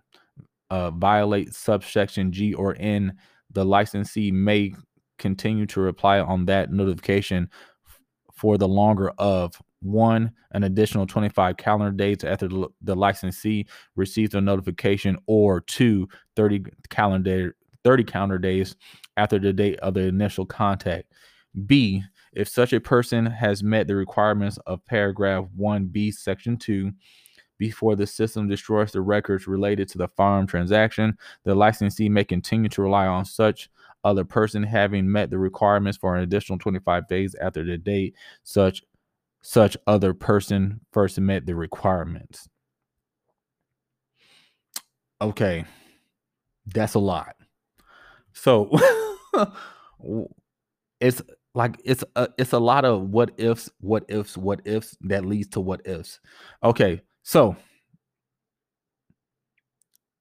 uh, 0.69 0.91
violate 0.91 1.53
subsection 1.53 2.31
G 2.31 2.53
or 2.53 2.75
N. 2.79 3.17
The 3.51 3.65
licensee 3.65 4.31
may 4.31 4.73
continue 5.17 5.65
to 5.67 5.81
reply 5.81 6.19
on 6.19 6.45
that 6.45 6.71
notification 6.71 7.49
for 8.33 8.57
the 8.57 8.67
longer 8.67 9.11
of 9.17 9.61
one, 9.85 10.31
an 10.51 10.63
additional 10.63 11.05
25 11.05 11.57
calendar 11.57 11.95
days 11.95 12.23
after 12.23 12.47
the, 12.47 12.95
licensee 12.95 13.65
receives 13.95 14.35
a 14.35 14.41
notification, 14.41 15.17
or 15.27 15.61
two, 15.61 16.07
30 16.35 16.65
calendar 16.89 17.55
30 17.83 18.03
calendar 18.03 18.39
days 18.39 18.75
after 19.15 19.37
the 19.37 19.53
date 19.53 19.77
of 19.79 19.93
the 19.93 20.01
initial 20.01 20.45
contact. 20.45 21.11
B, 21.67 22.01
if 22.33 22.49
such 22.49 22.73
a 22.73 22.79
person 22.79 23.27
has 23.27 23.61
met 23.63 23.87
the 23.87 23.95
requirements 23.95 24.57
of 24.65 24.83
paragraph 24.85 25.45
1B, 25.57 26.13
section 26.13 26.57
2, 26.57 26.91
before 27.57 27.95
the 27.95 28.07
system 28.07 28.49
destroys 28.49 28.91
the 28.91 29.01
records 29.01 29.47
related 29.47 29.87
to 29.89 29.97
the 29.97 30.07
firearm 30.09 30.47
transaction, 30.47 31.17
the 31.43 31.55
licensee 31.55 32.09
may 32.09 32.23
continue 32.23 32.69
to 32.69 32.81
rely 32.81 33.05
on 33.05 33.23
such 33.23 33.69
other 34.03 34.25
person 34.25 34.63
having 34.63 35.09
met 35.09 35.29
the 35.29 35.37
requirements 35.37 35.97
for 35.97 36.15
an 36.15 36.23
additional 36.23 36.59
25 36.59 37.07
days 37.07 37.35
after 37.41 37.63
the 37.63 37.77
date 37.77 38.15
such 38.43 38.83
such 39.45 39.77
other 39.85 40.11
person 40.11 40.81
first 40.91 41.19
met 41.19 41.45
the 41.45 41.53
requirements. 41.53 42.49
Okay, 45.21 45.65
that's 46.65 46.95
a 46.95 46.99
lot. 46.99 47.35
So 48.33 48.71
it's 50.99 51.21
like 51.53 51.79
it's 51.85 52.03
a, 52.15 52.27
it's 52.39 52.53
a 52.53 52.59
lot 52.59 52.85
of 52.85 53.11
what 53.11 53.33
ifs, 53.37 53.69
what 53.81 54.03
ifs, 54.07 54.35
what 54.35 54.61
ifs 54.65 54.97
that 55.01 55.25
leads 55.25 55.49
to 55.49 55.59
what 55.59 55.85
ifs. 55.85 56.19
Okay, 56.63 57.01
so 57.21 57.55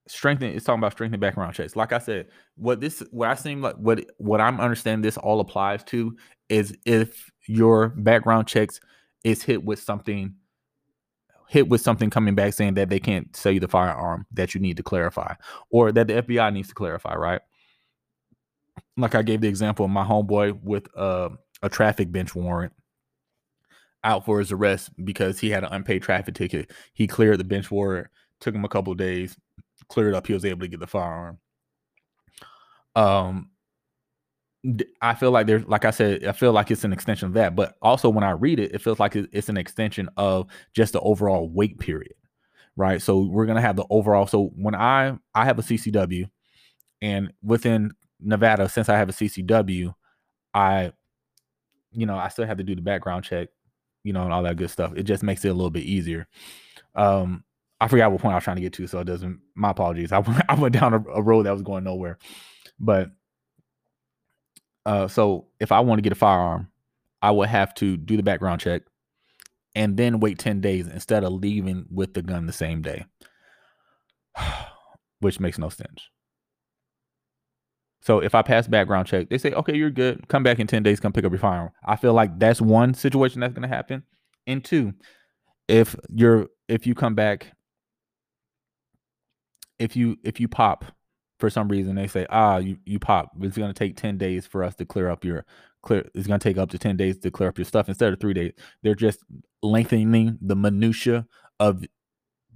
strengthen 0.07 0.51
it's 0.51 0.67
talking 0.67 0.81
about 0.81 0.93
strengthening 0.93 1.19
background 1.19 1.55
checks. 1.55 1.77
Like 1.77 1.95
I 1.95 1.99
said, 1.99 2.29
what 2.57 2.83
this 2.83 3.03
what 3.11 3.31
I 3.31 3.37
seem 3.37 3.63
like 3.63 3.77
what 3.77 4.05
what 4.19 4.43
I'm 4.43 4.61
understanding 4.61 5.01
this 5.01 5.17
all 5.17 5.41
applies 5.41 5.83
to 5.85 6.15
is 6.51 6.77
if 6.85 7.31
your 7.49 7.89
background 7.89 8.49
checks 8.49 8.81
is 9.25 9.43
hit 9.43 9.65
with 9.65 9.81
something 9.81 10.35
hit 11.49 11.69
with 11.69 11.81
something 11.81 12.11
coming 12.11 12.35
back 12.35 12.53
saying 12.53 12.75
that 12.75 12.89
they 12.89 13.01
can't 13.01 13.35
sell 13.37 13.53
you 13.53 13.61
the 13.61 13.69
firearm 13.69 14.27
that 14.33 14.55
you 14.55 14.61
need 14.61 14.77
to 14.77 14.83
clarify 14.83 15.35
or 15.71 15.93
that 15.93 16.07
the 16.07 16.15
FBI 16.15 16.53
needs 16.53 16.69
to 16.69 16.75
clarify, 16.75 17.15
right? 17.15 17.41
Like 18.97 19.15
I 19.15 19.23
gave 19.23 19.41
the 19.41 19.49
example 19.49 19.85
of 19.85 19.91
my 19.91 20.05
homeboy 20.05 20.63
with 20.63 20.89
uh, 20.97 21.31
a 21.63 21.69
traffic 21.69 22.11
bench 22.11 22.35
warrant 22.35 22.73
out 24.03 24.25
for 24.25 24.39
his 24.39 24.53
arrest 24.53 24.91
because 25.05 25.39
he 25.39 25.51
had 25.51 25.65
an 25.65 25.73
unpaid 25.73 26.03
traffic 26.03 26.35
ticket. 26.35 26.71
He 26.93 27.07
cleared 27.07 27.39
the 27.39 27.45
bench 27.45 27.71
warrant, 27.71 28.09
took 28.41 28.55
him 28.55 28.65
a 28.65 28.69
couple 28.69 28.95
days, 28.95 29.37
cleared 29.89 30.15
up, 30.15 30.27
he 30.27 30.35
was 30.35 30.45
able 30.45 30.61
to 30.61 30.69
get 30.69 30.81
the 30.81 30.87
firearm. 30.87 31.39
Um 32.97 33.51
I 35.03 35.15
feel 35.15 35.31
like 35.31 35.47
there's, 35.47 35.65
like 35.67 35.85
I 35.85 35.91
said, 35.91 36.25
I 36.25 36.33
feel 36.33 36.53
like 36.53 36.71
it's 36.71 36.85
an 36.85 36.93
extension 36.93 37.29
of 37.29 37.35
that. 37.35 37.55
But 37.55 37.77
also, 37.83 38.09
when 38.09 38.25
I 38.25 38.31
read 38.31 38.59
it, 38.59 38.75
it 38.75 38.81
feels 38.81 38.99
like 38.99 39.15
it's 39.15 39.49
an 39.49 39.57
extension 39.57 40.09
of 40.17 40.47
just 40.73 40.95
the 40.95 41.01
overall 41.01 41.49
wait 41.49 41.79
period, 41.79 42.15
right? 42.77 43.01
So 43.03 43.21
we're 43.21 43.47
gonna 43.47 43.61
have 43.61 43.77
the 43.77 43.85
overall. 43.91 44.27
So 44.27 44.53
when 44.57 44.75
I 44.75 45.19
I 45.35 45.45
have 45.45 45.59
a 45.59 45.63
CCW, 45.63 46.29
and 47.03 47.33
within 47.43 47.93
Nevada, 48.21 48.69
since 48.69 48.89
I 48.89 48.97
have 48.97 49.11
a 49.11 49.13
CCW, 49.13 49.95
I, 50.55 50.93
you 51.93 52.07
know, 52.07 52.17
I 52.17 52.29
still 52.29 52.47
have 52.47 52.59
to 52.59 52.65
do 52.65 52.75
the 52.75 52.81
background 52.81 53.25
check, 53.25 53.49
you 54.03 54.13
know, 54.15 54.23
and 54.23 54.33
all 54.33 54.43
that 54.45 54.57
good 54.57 54.71
stuff. 54.71 54.93
It 54.97 55.03
just 55.03 55.23
makes 55.23 55.45
it 55.45 55.49
a 55.49 55.55
little 55.55 55.71
bit 55.71 55.85
easier. 55.85 56.27
Um, 56.95 57.45
I 57.81 57.89
forgot 57.89 58.13
what 58.13 58.23
point 58.23 58.33
I 58.33 58.37
was 58.37 58.45
trying 58.45 58.57
to 58.57 58.63
get 58.63 58.73
to, 58.75 58.87
so 58.87 59.01
it 59.01 59.05
doesn't. 59.05 59.41
My 59.55 59.71
apologies. 59.71 60.13
I 60.13 60.21
went, 60.21 60.43
I 60.49 60.55
went 60.55 60.73
down 60.75 60.95
a, 60.95 61.05
a 61.11 61.23
road 61.23 61.45
that 61.45 61.53
was 61.53 61.63
going 61.63 61.85
nowhere, 61.85 62.19
but 62.81 63.11
uh, 64.87 65.09
so 65.09 65.47
if 65.61 65.73
I 65.73 65.81
want 65.81 65.99
to 65.99 66.03
get 66.03 66.13
a 66.13 66.17
firearm, 66.17 66.69
I 67.23 67.31
would 67.31 67.49
have 67.49 67.75
to 67.77 67.97
do 67.97 68.17
the 68.17 68.23
background 68.23 68.61
check 68.61 68.83
and 69.75 69.97
then 69.97 70.21
wait 70.21 70.39
10 70.39 70.61
days 70.61 70.87
instead 70.87 71.25
of 71.25 71.33
leaving 71.33 71.87
with 71.91 72.15
the 72.15 72.23
gun 72.23 72.47
the 72.47 72.53
same 72.53 72.83
day, 72.83 73.07
which 75.21 75.41
makes 75.41 75.59
no 75.59 75.69
sense. 75.69 76.09
So 78.03 78.19
if 78.19 78.35
I 78.35 78.43
pass 78.43 78.69
background 78.69 79.07
check, 79.07 79.31
they 79.31 79.39
say, 79.39 79.53
okay, 79.53 79.75
you're 79.75 79.91
good. 79.91 80.29
Come 80.29 80.43
back 80.43 80.59
in 80.59 80.67
10 80.67 80.83
days, 80.83 81.01
come 81.01 81.13
pick 81.13 81.25
up 81.25 81.33
your 81.33 81.39
firearm. 81.39 81.71
I 81.87 81.97
feel 81.97 82.13
like 82.13 82.39
that's 82.39 82.61
one 82.61 82.93
situation 82.93 83.41
that's 83.41 83.55
going 83.55 83.69
to 83.69 83.75
happen. 83.75 84.03
And 84.47 84.63
two, 84.63 84.93
if 85.69 85.97
you're 86.15 86.49
if 86.69 86.87
you 86.87 86.95
come 86.95 87.15
back 87.15 87.53
if 89.79 89.97
you 89.97 90.17
if 90.23 90.39
you 90.39 90.49
pop 90.49 90.85
for 91.45 91.51
some 91.51 91.69
reason 91.69 91.95
they 91.95 92.07
say 92.07 92.27
ah 92.31 92.57
you 92.57 92.79
you 92.87 92.99
pop. 92.99 93.33
It's 93.43 93.59
going 93.59 93.69
to 93.69 93.79
take 93.79 93.99
10 93.99 94.17
days 94.17 94.47
for 94.47 94.65
us 94.65 94.75
to 94.77 94.87
clear 94.87 95.11
up 95.11 95.27
your 95.27 95.45
clear 95.83 96.09
it's 96.15 96.27
going 96.27 96.41
to 96.41 96.43
take 96.43 96.57
up 96.57 96.71
to 96.71 96.79
10 96.79 96.97
days 96.97 97.19
to 97.19 97.31
clear 97.31 97.51
up 97.51 97.59
your 97.59 97.67
stuff 97.67 97.87
instead 97.87 98.15
of 98.15 98.19
three 98.19 98.33
days. 98.33 98.55
They're 98.83 98.95
just 98.95 99.23
lengthening 99.63 100.39
the 100.41 100.57
minutia 100.57 101.27
of 101.61 101.85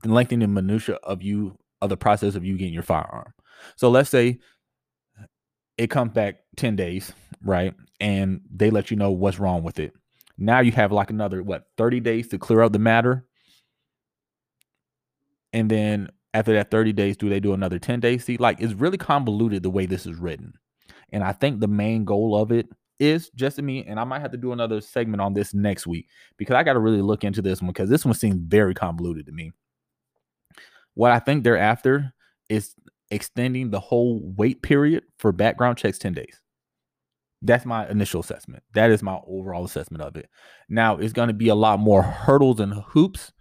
lengthening 0.06 0.54
the 0.54 0.62
minutia 0.62 0.94
of 1.02 1.22
you 1.22 1.58
of 1.82 1.90
the 1.90 1.98
process 1.98 2.34
of 2.34 2.46
you 2.46 2.56
getting 2.56 2.72
your 2.72 2.82
firearm. 2.82 3.34
So 3.76 3.90
let's 3.90 4.08
say 4.08 4.38
it 5.76 5.90
comes 5.90 6.12
back 6.14 6.36
10 6.56 6.74
days 6.74 7.12
right 7.42 7.74
and 8.00 8.40
they 8.50 8.70
let 8.70 8.90
you 8.90 8.96
know 8.96 9.10
what's 9.10 9.38
wrong 9.38 9.62
with 9.62 9.78
it. 9.78 9.92
Now 10.38 10.60
you 10.60 10.72
have 10.72 10.92
like 10.92 11.10
another 11.10 11.42
what 11.42 11.66
30 11.76 12.00
days 12.00 12.28
to 12.28 12.38
clear 12.38 12.62
up 12.62 12.72
the 12.72 12.78
matter? 12.78 13.26
And 15.52 15.70
then 15.70 16.08
after 16.34 16.52
that 16.54 16.70
30 16.70 16.92
days, 16.92 17.16
do 17.16 17.28
they 17.28 17.40
do 17.40 17.52
another 17.52 17.78
10 17.78 18.00
days? 18.00 18.24
See, 18.24 18.36
like 18.36 18.60
it's 18.60 18.74
really 18.74 18.98
convoluted 18.98 19.62
the 19.62 19.70
way 19.70 19.86
this 19.86 20.06
is 20.06 20.16
written. 20.16 20.52
And 21.10 21.24
I 21.24 21.32
think 21.32 21.60
the 21.60 21.68
main 21.68 22.04
goal 22.04 22.36
of 22.36 22.52
it 22.52 22.68
is 23.00 23.30
just 23.30 23.56
to 23.56 23.62
me, 23.62 23.84
and 23.86 23.98
I 23.98 24.04
might 24.04 24.20
have 24.20 24.32
to 24.32 24.36
do 24.36 24.52
another 24.52 24.80
segment 24.80 25.20
on 25.20 25.32
this 25.32 25.54
next 25.54 25.86
week 25.86 26.08
because 26.36 26.54
I 26.54 26.62
got 26.62 26.74
to 26.74 26.80
really 26.80 27.00
look 27.00 27.24
into 27.24 27.40
this 27.40 27.62
one 27.62 27.68
because 27.68 27.88
this 27.88 28.04
one 28.04 28.14
seems 28.14 28.36
very 28.36 28.74
convoluted 28.74 29.26
to 29.26 29.32
me. 29.32 29.52
What 30.94 31.12
I 31.12 31.18
think 31.18 31.44
they're 31.44 31.56
after 31.56 32.12
is 32.48 32.74
extending 33.10 33.70
the 33.70 33.80
whole 33.80 34.20
wait 34.36 34.62
period 34.62 35.04
for 35.18 35.32
background 35.32 35.78
checks 35.78 35.98
10 35.98 36.12
days. 36.12 36.40
That's 37.40 37.64
my 37.64 37.88
initial 37.88 38.20
assessment. 38.20 38.64
That 38.74 38.90
is 38.90 39.02
my 39.02 39.20
overall 39.26 39.64
assessment 39.64 40.02
of 40.02 40.16
it. 40.16 40.28
Now, 40.68 40.96
it's 40.96 41.12
going 41.12 41.28
to 41.28 41.34
be 41.34 41.48
a 41.48 41.54
lot 41.54 41.78
more 41.78 42.02
hurdles 42.02 42.58
and 42.58 42.74
hoops 42.74 43.32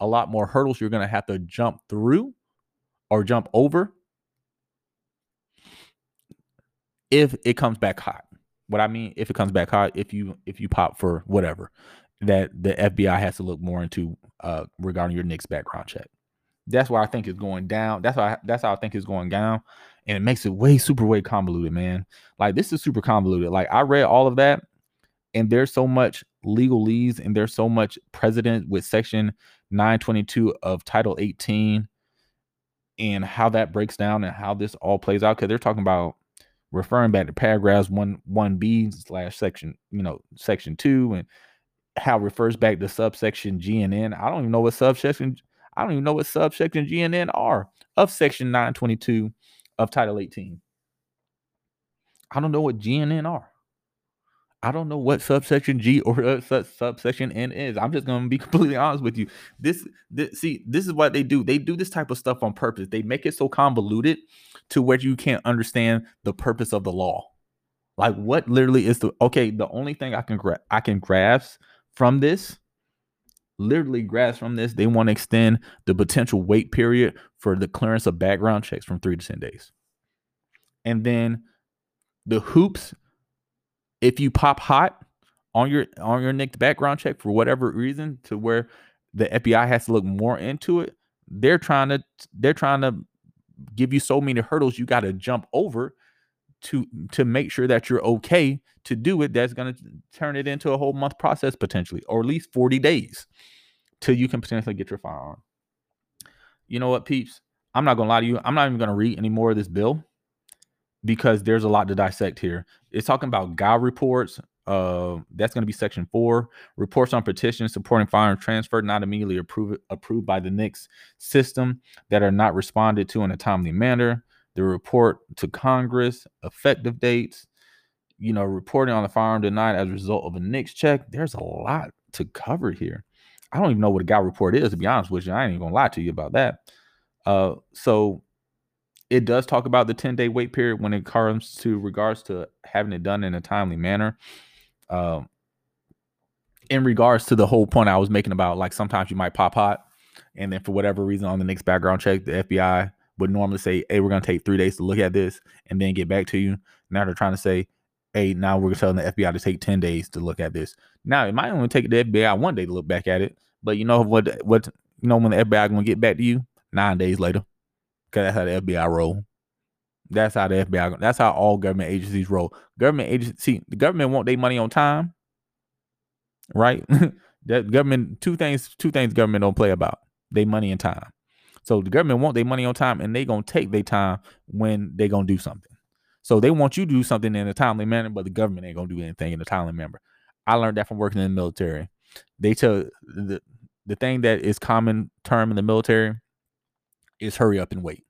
a 0.00 0.06
lot 0.06 0.30
more 0.30 0.46
hurdles 0.46 0.80
you're 0.80 0.90
going 0.90 1.06
to 1.06 1.10
have 1.10 1.26
to 1.26 1.38
jump 1.40 1.80
through 1.88 2.34
or 3.10 3.24
jump 3.24 3.48
over 3.52 3.92
if 7.10 7.34
it 7.44 7.54
comes 7.54 7.78
back 7.78 8.00
hot. 8.00 8.24
What 8.68 8.80
I 8.80 8.88
mean, 8.88 9.14
if 9.16 9.30
it 9.30 9.34
comes 9.34 9.52
back 9.52 9.70
hot, 9.70 9.92
if 9.94 10.12
you 10.12 10.36
if 10.46 10.60
you 10.60 10.68
pop 10.68 10.98
for 10.98 11.22
whatever, 11.26 11.70
that 12.20 12.50
the 12.60 12.74
FBI 12.74 13.18
has 13.18 13.36
to 13.36 13.42
look 13.42 13.60
more 13.60 13.82
into 13.82 14.16
uh, 14.40 14.64
regarding 14.78 15.16
your 15.16 15.24
NICS 15.24 15.46
background 15.46 15.86
check. 15.86 16.08
That's 16.66 16.90
why 16.90 17.02
I 17.02 17.06
think 17.06 17.28
it's 17.28 17.38
going 17.38 17.68
down. 17.68 18.02
That's 18.02 18.16
why 18.16 18.38
that's 18.44 18.62
how 18.62 18.72
I 18.72 18.76
think 18.76 18.94
it's 18.94 19.06
going 19.06 19.28
down, 19.28 19.62
and 20.06 20.16
it 20.16 20.20
makes 20.20 20.44
it 20.46 20.52
way 20.54 20.78
super 20.78 21.06
way 21.06 21.22
convoluted, 21.22 21.72
man. 21.72 22.06
Like 22.38 22.56
this 22.56 22.72
is 22.72 22.82
super 22.82 23.00
convoluted. 23.00 23.50
Like 23.50 23.68
I 23.72 23.82
read 23.82 24.04
all 24.04 24.26
of 24.26 24.36
that, 24.36 24.62
And 25.34 25.50
there's 25.50 25.72
so 25.72 25.86
much 25.86 26.24
legalese 26.44 27.20
and 27.20 27.36
there's 27.36 27.54
so 27.54 27.68
much 27.68 27.98
precedent 28.12 28.68
with 28.68 28.84
section 28.84 29.32
922 29.70 30.54
of 30.62 30.84
Title 30.84 31.16
18 31.20 31.88
and 32.98 33.24
how 33.24 33.48
that 33.50 33.72
breaks 33.72 33.96
down 33.96 34.24
and 34.24 34.34
how 34.34 34.54
this 34.54 34.74
all 34.76 34.98
plays 34.98 35.22
out. 35.22 35.38
Cause 35.38 35.48
they're 35.48 35.58
talking 35.58 35.82
about 35.82 36.16
referring 36.72 37.10
back 37.10 37.26
to 37.26 37.32
paragraphs 37.32 37.88
one 37.90 38.20
one 38.24 38.56
B 38.56 38.90
slash 38.90 39.36
section, 39.36 39.76
you 39.90 40.02
know, 40.02 40.20
section 40.36 40.76
two 40.76 41.14
and 41.14 41.26
how 41.96 42.18
refers 42.18 42.56
back 42.56 42.78
to 42.80 42.88
subsection 42.88 43.60
G 43.60 43.82
and 43.82 43.94
N. 43.94 44.14
I 44.14 44.28
don't 44.28 44.40
even 44.40 44.52
know 44.52 44.60
what 44.60 44.74
subsection 44.74 45.36
I 45.76 45.82
don't 45.82 45.92
even 45.92 46.04
know 46.04 46.14
what 46.14 46.26
subsection 46.26 46.86
G 46.86 47.02
and 47.02 47.14
N 47.14 47.30
are 47.30 47.68
of 47.96 48.10
section 48.10 48.50
922 48.50 49.32
of 49.78 49.90
Title 49.90 50.18
18. 50.18 50.60
I 52.30 52.40
don't 52.40 52.52
know 52.52 52.62
what 52.62 52.78
G 52.78 52.96
and 52.96 53.12
N 53.12 53.26
are. 53.26 53.50
I 54.66 54.72
don't 54.72 54.88
know 54.88 54.98
what 54.98 55.22
subsection 55.22 55.78
G 55.78 56.00
or 56.00 56.24
uh, 56.24 56.40
subsection 56.40 57.30
N 57.30 57.52
is. 57.52 57.76
I'm 57.76 57.92
just 57.92 58.04
gonna 58.04 58.26
be 58.26 58.38
completely 58.46 58.74
honest 58.74 59.04
with 59.04 59.16
you. 59.16 59.28
This, 59.60 59.86
this, 60.10 60.40
see, 60.40 60.64
this 60.66 60.88
is 60.88 60.92
what 60.92 61.12
they 61.12 61.22
do. 61.22 61.44
They 61.44 61.56
do 61.58 61.76
this 61.76 61.88
type 61.88 62.10
of 62.10 62.18
stuff 62.18 62.42
on 62.42 62.52
purpose. 62.52 62.88
They 62.88 63.02
make 63.02 63.26
it 63.26 63.36
so 63.36 63.48
convoluted 63.48 64.18
to 64.70 64.82
where 64.82 64.98
you 64.98 65.14
can't 65.14 65.46
understand 65.46 66.06
the 66.24 66.32
purpose 66.32 66.72
of 66.72 66.82
the 66.82 66.90
law. 66.90 67.28
Like 67.96 68.16
what 68.16 68.48
literally 68.48 68.88
is 68.88 68.98
the 68.98 69.12
okay? 69.20 69.52
The 69.52 69.68
only 69.68 69.94
thing 69.94 70.16
I 70.16 70.22
can 70.22 70.36
gra- 70.36 70.58
I 70.68 70.80
can 70.80 70.98
grasp 70.98 71.60
from 71.94 72.18
this, 72.18 72.58
literally 73.60 74.02
grasp 74.02 74.40
from 74.40 74.56
this, 74.56 74.74
they 74.74 74.88
want 74.88 75.06
to 75.06 75.12
extend 75.12 75.60
the 75.84 75.94
potential 75.94 76.42
wait 76.42 76.72
period 76.72 77.14
for 77.38 77.54
the 77.54 77.68
clearance 77.68 78.04
of 78.08 78.18
background 78.18 78.64
checks 78.64 78.84
from 78.84 78.98
three 78.98 79.16
to 79.16 79.24
ten 79.24 79.38
days, 79.38 79.70
and 80.84 81.04
then 81.04 81.44
the 82.26 82.40
hoops 82.40 82.92
if 84.00 84.20
you 84.20 84.30
pop 84.30 84.60
hot 84.60 85.04
on 85.54 85.70
your 85.70 85.86
on 86.00 86.22
your 86.22 86.32
NICS 86.32 86.56
background 86.56 87.00
check 87.00 87.20
for 87.20 87.32
whatever 87.32 87.70
reason 87.70 88.18
to 88.24 88.36
where 88.36 88.68
the 89.14 89.26
FBI 89.26 89.66
has 89.66 89.86
to 89.86 89.92
look 89.92 90.04
more 90.04 90.38
into 90.38 90.80
it, 90.80 90.96
they're 91.28 91.58
trying 91.58 91.88
to 91.88 92.02
they're 92.34 92.54
trying 92.54 92.82
to 92.82 92.94
give 93.74 93.92
you 93.92 94.00
so 94.00 94.20
many 94.20 94.40
hurdles 94.40 94.78
you 94.78 94.84
got 94.84 95.00
to 95.00 95.12
jump 95.12 95.46
over 95.52 95.94
to 96.62 96.86
to 97.12 97.24
make 97.24 97.50
sure 97.50 97.66
that 97.66 97.88
you're 97.88 98.04
okay 98.04 98.60
to 98.84 98.94
do 98.94 99.20
it 99.22 99.32
that's 99.32 99.52
going 99.52 99.74
to 99.74 99.82
turn 100.12 100.36
it 100.36 100.46
into 100.46 100.72
a 100.72 100.78
whole 100.78 100.92
month 100.92 101.18
process 101.18 101.56
potentially 101.56 102.02
or 102.08 102.20
at 102.20 102.26
least 102.26 102.52
40 102.52 102.78
days 102.78 103.26
till 104.00 104.14
you 104.14 104.28
can 104.28 104.40
potentially 104.40 104.74
get 104.74 104.90
your 104.90 104.98
firearm 104.98 105.42
you 106.68 106.80
know 106.80 106.90
what 106.90 107.04
peeps? 107.04 107.40
I'm 107.74 107.84
not 107.84 107.94
going 107.94 108.06
to 108.06 108.10
lie 108.10 108.20
to 108.20 108.26
you 108.26 108.40
i'm 108.44 108.54
not 108.54 108.66
even 108.66 108.78
going 108.78 108.88
to 108.88 108.94
read 108.94 109.18
any 109.18 109.28
more 109.28 109.50
of 109.50 109.56
this 109.56 109.68
bill 109.68 110.02
because 111.06 111.42
there's 111.42 111.64
a 111.64 111.68
lot 111.68 111.88
to 111.88 111.94
dissect 111.94 112.38
here. 112.38 112.66
It's 112.90 113.06
talking 113.06 113.28
about 113.28 113.56
GAO 113.56 113.78
reports. 113.78 114.40
Uh, 114.66 115.18
that's 115.36 115.54
going 115.54 115.62
to 115.62 115.66
be 115.66 115.72
section 115.72 116.06
four. 116.10 116.48
Reports 116.76 117.12
on 117.12 117.22
petitions 117.22 117.72
supporting 117.72 118.08
firearm 118.08 118.38
transfer 118.38 118.82
not 118.82 119.02
immediately 119.02 119.38
approved 119.38 119.80
approved 119.90 120.26
by 120.26 120.40
the 120.40 120.50
NICS 120.50 120.88
system 121.18 121.80
that 122.10 122.22
are 122.22 122.32
not 122.32 122.54
responded 122.54 123.08
to 123.10 123.22
in 123.22 123.30
a 123.30 123.36
timely 123.36 123.72
manner. 123.72 124.24
The 124.56 124.64
report 124.64 125.18
to 125.36 125.48
Congress, 125.48 126.26
effective 126.42 126.98
dates, 126.98 127.46
you 128.18 128.32
know, 128.32 128.42
reporting 128.42 128.94
on 128.94 129.02
the 129.02 129.08
firearm 129.08 129.42
denied 129.42 129.76
as 129.76 129.88
a 129.88 129.92
result 129.92 130.24
of 130.24 130.34
a 130.34 130.40
NICS 130.40 130.74
check. 130.74 131.10
There's 131.10 131.34
a 131.34 131.42
lot 131.42 131.90
to 132.12 132.24
cover 132.24 132.72
here. 132.72 133.04
I 133.52 133.60
don't 133.60 133.70
even 133.70 133.80
know 133.80 133.90
what 133.90 134.02
a 134.02 134.06
GAO 134.06 134.22
report 134.22 134.56
is, 134.56 134.70
to 134.70 134.76
be 134.76 134.86
honest 134.86 135.10
with 135.10 135.26
you. 135.26 135.32
I 135.32 135.44
ain't 135.44 135.50
even 135.50 135.60
gonna 135.60 135.74
lie 135.74 135.88
to 135.88 136.00
you 136.00 136.10
about 136.10 136.32
that. 136.32 136.58
Uh, 137.24 137.56
so 137.72 138.22
it 139.10 139.24
does 139.24 139.46
talk 139.46 139.66
about 139.66 139.86
the 139.86 139.94
10 139.94 140.16
day 140.16 140.28
wait 140.28 140.52
period 140.52 140.80
when 140.80 140.92
it 140.92 141.04
comes 141.04 141.54
to 141.56 141.78
regards 141.78 142.22
to 142.24 142.48
having 142.64 142.92
it 142.92 143.02
done 143.02 143.24
in 143.24 143.34
a 143.34 143.40
timely 143.40 143.76
manner. 143.76 144.18
Um, 144.90 145.28
in 146.68 146.82
regards 146.84 147.26
to 147.26 147.36
the 147.36 147.46
whole 147.46 147.66
point 147.66 147.88
I 147.88 147.96
was 147.96 148.10
making 148.10 148.32
about 148.32 148.58
like 148.58 148.72
sometimes 148.72 149.10
you 149.10 149.16
might 149.16 149.34
pop 149.34 149.54
hot, 149.54 149.84
and 150.34 150.52
then 150.52 150.60
for 150.62 150.72
whatever 150.72 151.04
reason 151.04 151.26
on 151.26 151.38
the 151.38 151.44
NICS 151.44 151.62
background 151.62 152.00
check, 152.00 152.24
the 152.24 152.44
FBI 152.44 152.90
would 153.18 153.30
normally 153.30 153.58
say, 153.58 153.84
Hey, 153.88 154.00
we're 154.00 154.08
gonna 154.08 154.20
take 154.20 154.44
three 154.44 154.56
days 154.56 154.76
to 154.76 154.82
look 154.82 154.98
at 154.98 155.12
this 155.12 155.40
and 155.66 155.80
then 155.80 155.94
get 155.94 156.08
back 156.08 156.26
to 156.28 156.38
you. 156.38 156.58
Now 156.90 157.04
they're 157.04 157.14
trying 157.14 157.32
to 157.32 157.38
say, 157.38 157.68
Hey, 158.12 158.34
now 158.34 158.58
we're 158.58 158.74
telling 158.74 158.96
the 158.96 159.12
FBI 159.12 159.32
to 159.32 159.38
take 159.38 159.60
10 159.60 159.78
days 159.78 160.08
to 160.10 160.20
look 160.20 160.40
at 160.40 160.52
this. 160.52 160.74
Now 161.04 161.26
it 161.26 161.34
might 161.34 161.50
only 161.50 161.68
take 161.68 161.88
the 161.88 162.02
FBI 162.02 162.38
one 162.38 162.54
day 162.54 162.66
to 162.66 162.72
look 162.72 162.88
back 162.88 163.06
at 163.06 163.20
it, 163.20 163.38
but 163.62 163.76
you 163.76 163.84
know 163.84 164.00
what 164.00 164.44
what 164.44 164.66
you 165.00 165.08
know 165.08 165.18
when 165.18 165.30
the 165.30 165.44
FBI 165.44 165.68
gonna 165.68 165.84
get 165.84 166.00
back 166.00 166.16
to 166.16 166.24
you? 166.24 166.44
Nine 166.72 166.98
days 166.98 167.20
later. 167.20 167.44
Cause 168.16 168.24
that's 168.24 168.34
how 168.34 168.44
the 168.46 168.62
FBI 168.62 168.88
roll. 168.88 169.24
That's 170.08 170.34
how 170.36 170.48
the 170.48 170.64
FBI. 170.64 170.98
That's 170.98 171.18
how 171.18 171.32
all 171.32 171.58
government 171.58 171.90
agencies 171.90 172.30
roll. 172.30 172.54
Government 172.78 173.10
agency, 173.10 173.62
the 173.68 173.76
government 173.76 174.10
want 174.10 174.24
their 174.24 174.38
money 174.38 174.56
on 174.56 174.70
time, 174.70 175.12
right? 176.54 176.82
that 177.44 177.70
government 177.70 178.22
two 178.22 178.36
things. 178.36 178.74
Two 178.78 178.90
things 178.90 179.12
government 179.12 179.42
don't 179.42 179.54
play 179.56 179.70
about: 179.70 179.98
they 180.30 180.46
money 180.46 180.70
and 180.70 180.80
time. 180.80 181.10
So 181.62 181.82
the 181.82 181.90
government 181.90 182.20
want 182.20 182.36
their 182.36 182.46
money 182.46 182.64
on 182.64 182.72
time, 182.72 183.02
and 183.02 183.14
they 183.14 183.26
gonna 183.26 183.42
take 183.42 183.70
their 183.70 183.82
time 183.82 184.20
when 184.46 184.92
they 184.94 185.08
gonna 185.08 185.26
do 185.26 185.36
something. 185.36 185.72
So 186.22 186.40
they 186.40 186.50
want 186.50 186.78
you 186.78 186.86
to 186.86 186.90
do 186.90 187.02
something 187.02 187.36
in 187.36 187.48
a 187.48 187.54
timely 187.54 187.84
manner, 187.84 188.08
but 188.08 188.24
the 188.24 188.30
government 188.30 188.66
ain't 188.66 188.76
gonna 188.76 188.88
do 188.88 189.02
anything 189.02 189.34
in 189.34 189.42
a 189.42 189.44
timely 189.44 189.74
manner. 189.74 190.00
I 190.46 190.54
learned 190.54 190.78
that 190.78 190.88
from 190.88 190.96
working 190.96 191.20
in 191.20 191.34
the 191.34 191.36
military. 191.36 191.90
They 192.38 192.54
tell 192.54 192.84
the 193.02 193.42
the 193.84 193.96
thing 193.96 194.22
that 194.22 194.40
is 194.40 194.58
common 194.58 195.10
term 195.22 195.50
in 195.50 195.56
the 195.56 195.62
military 195.62 196.14
is 197.20 197.36
hurry 197.36 197.60
up 197.60 197.72
and 197.72 197.82
wait. 197.82 198.05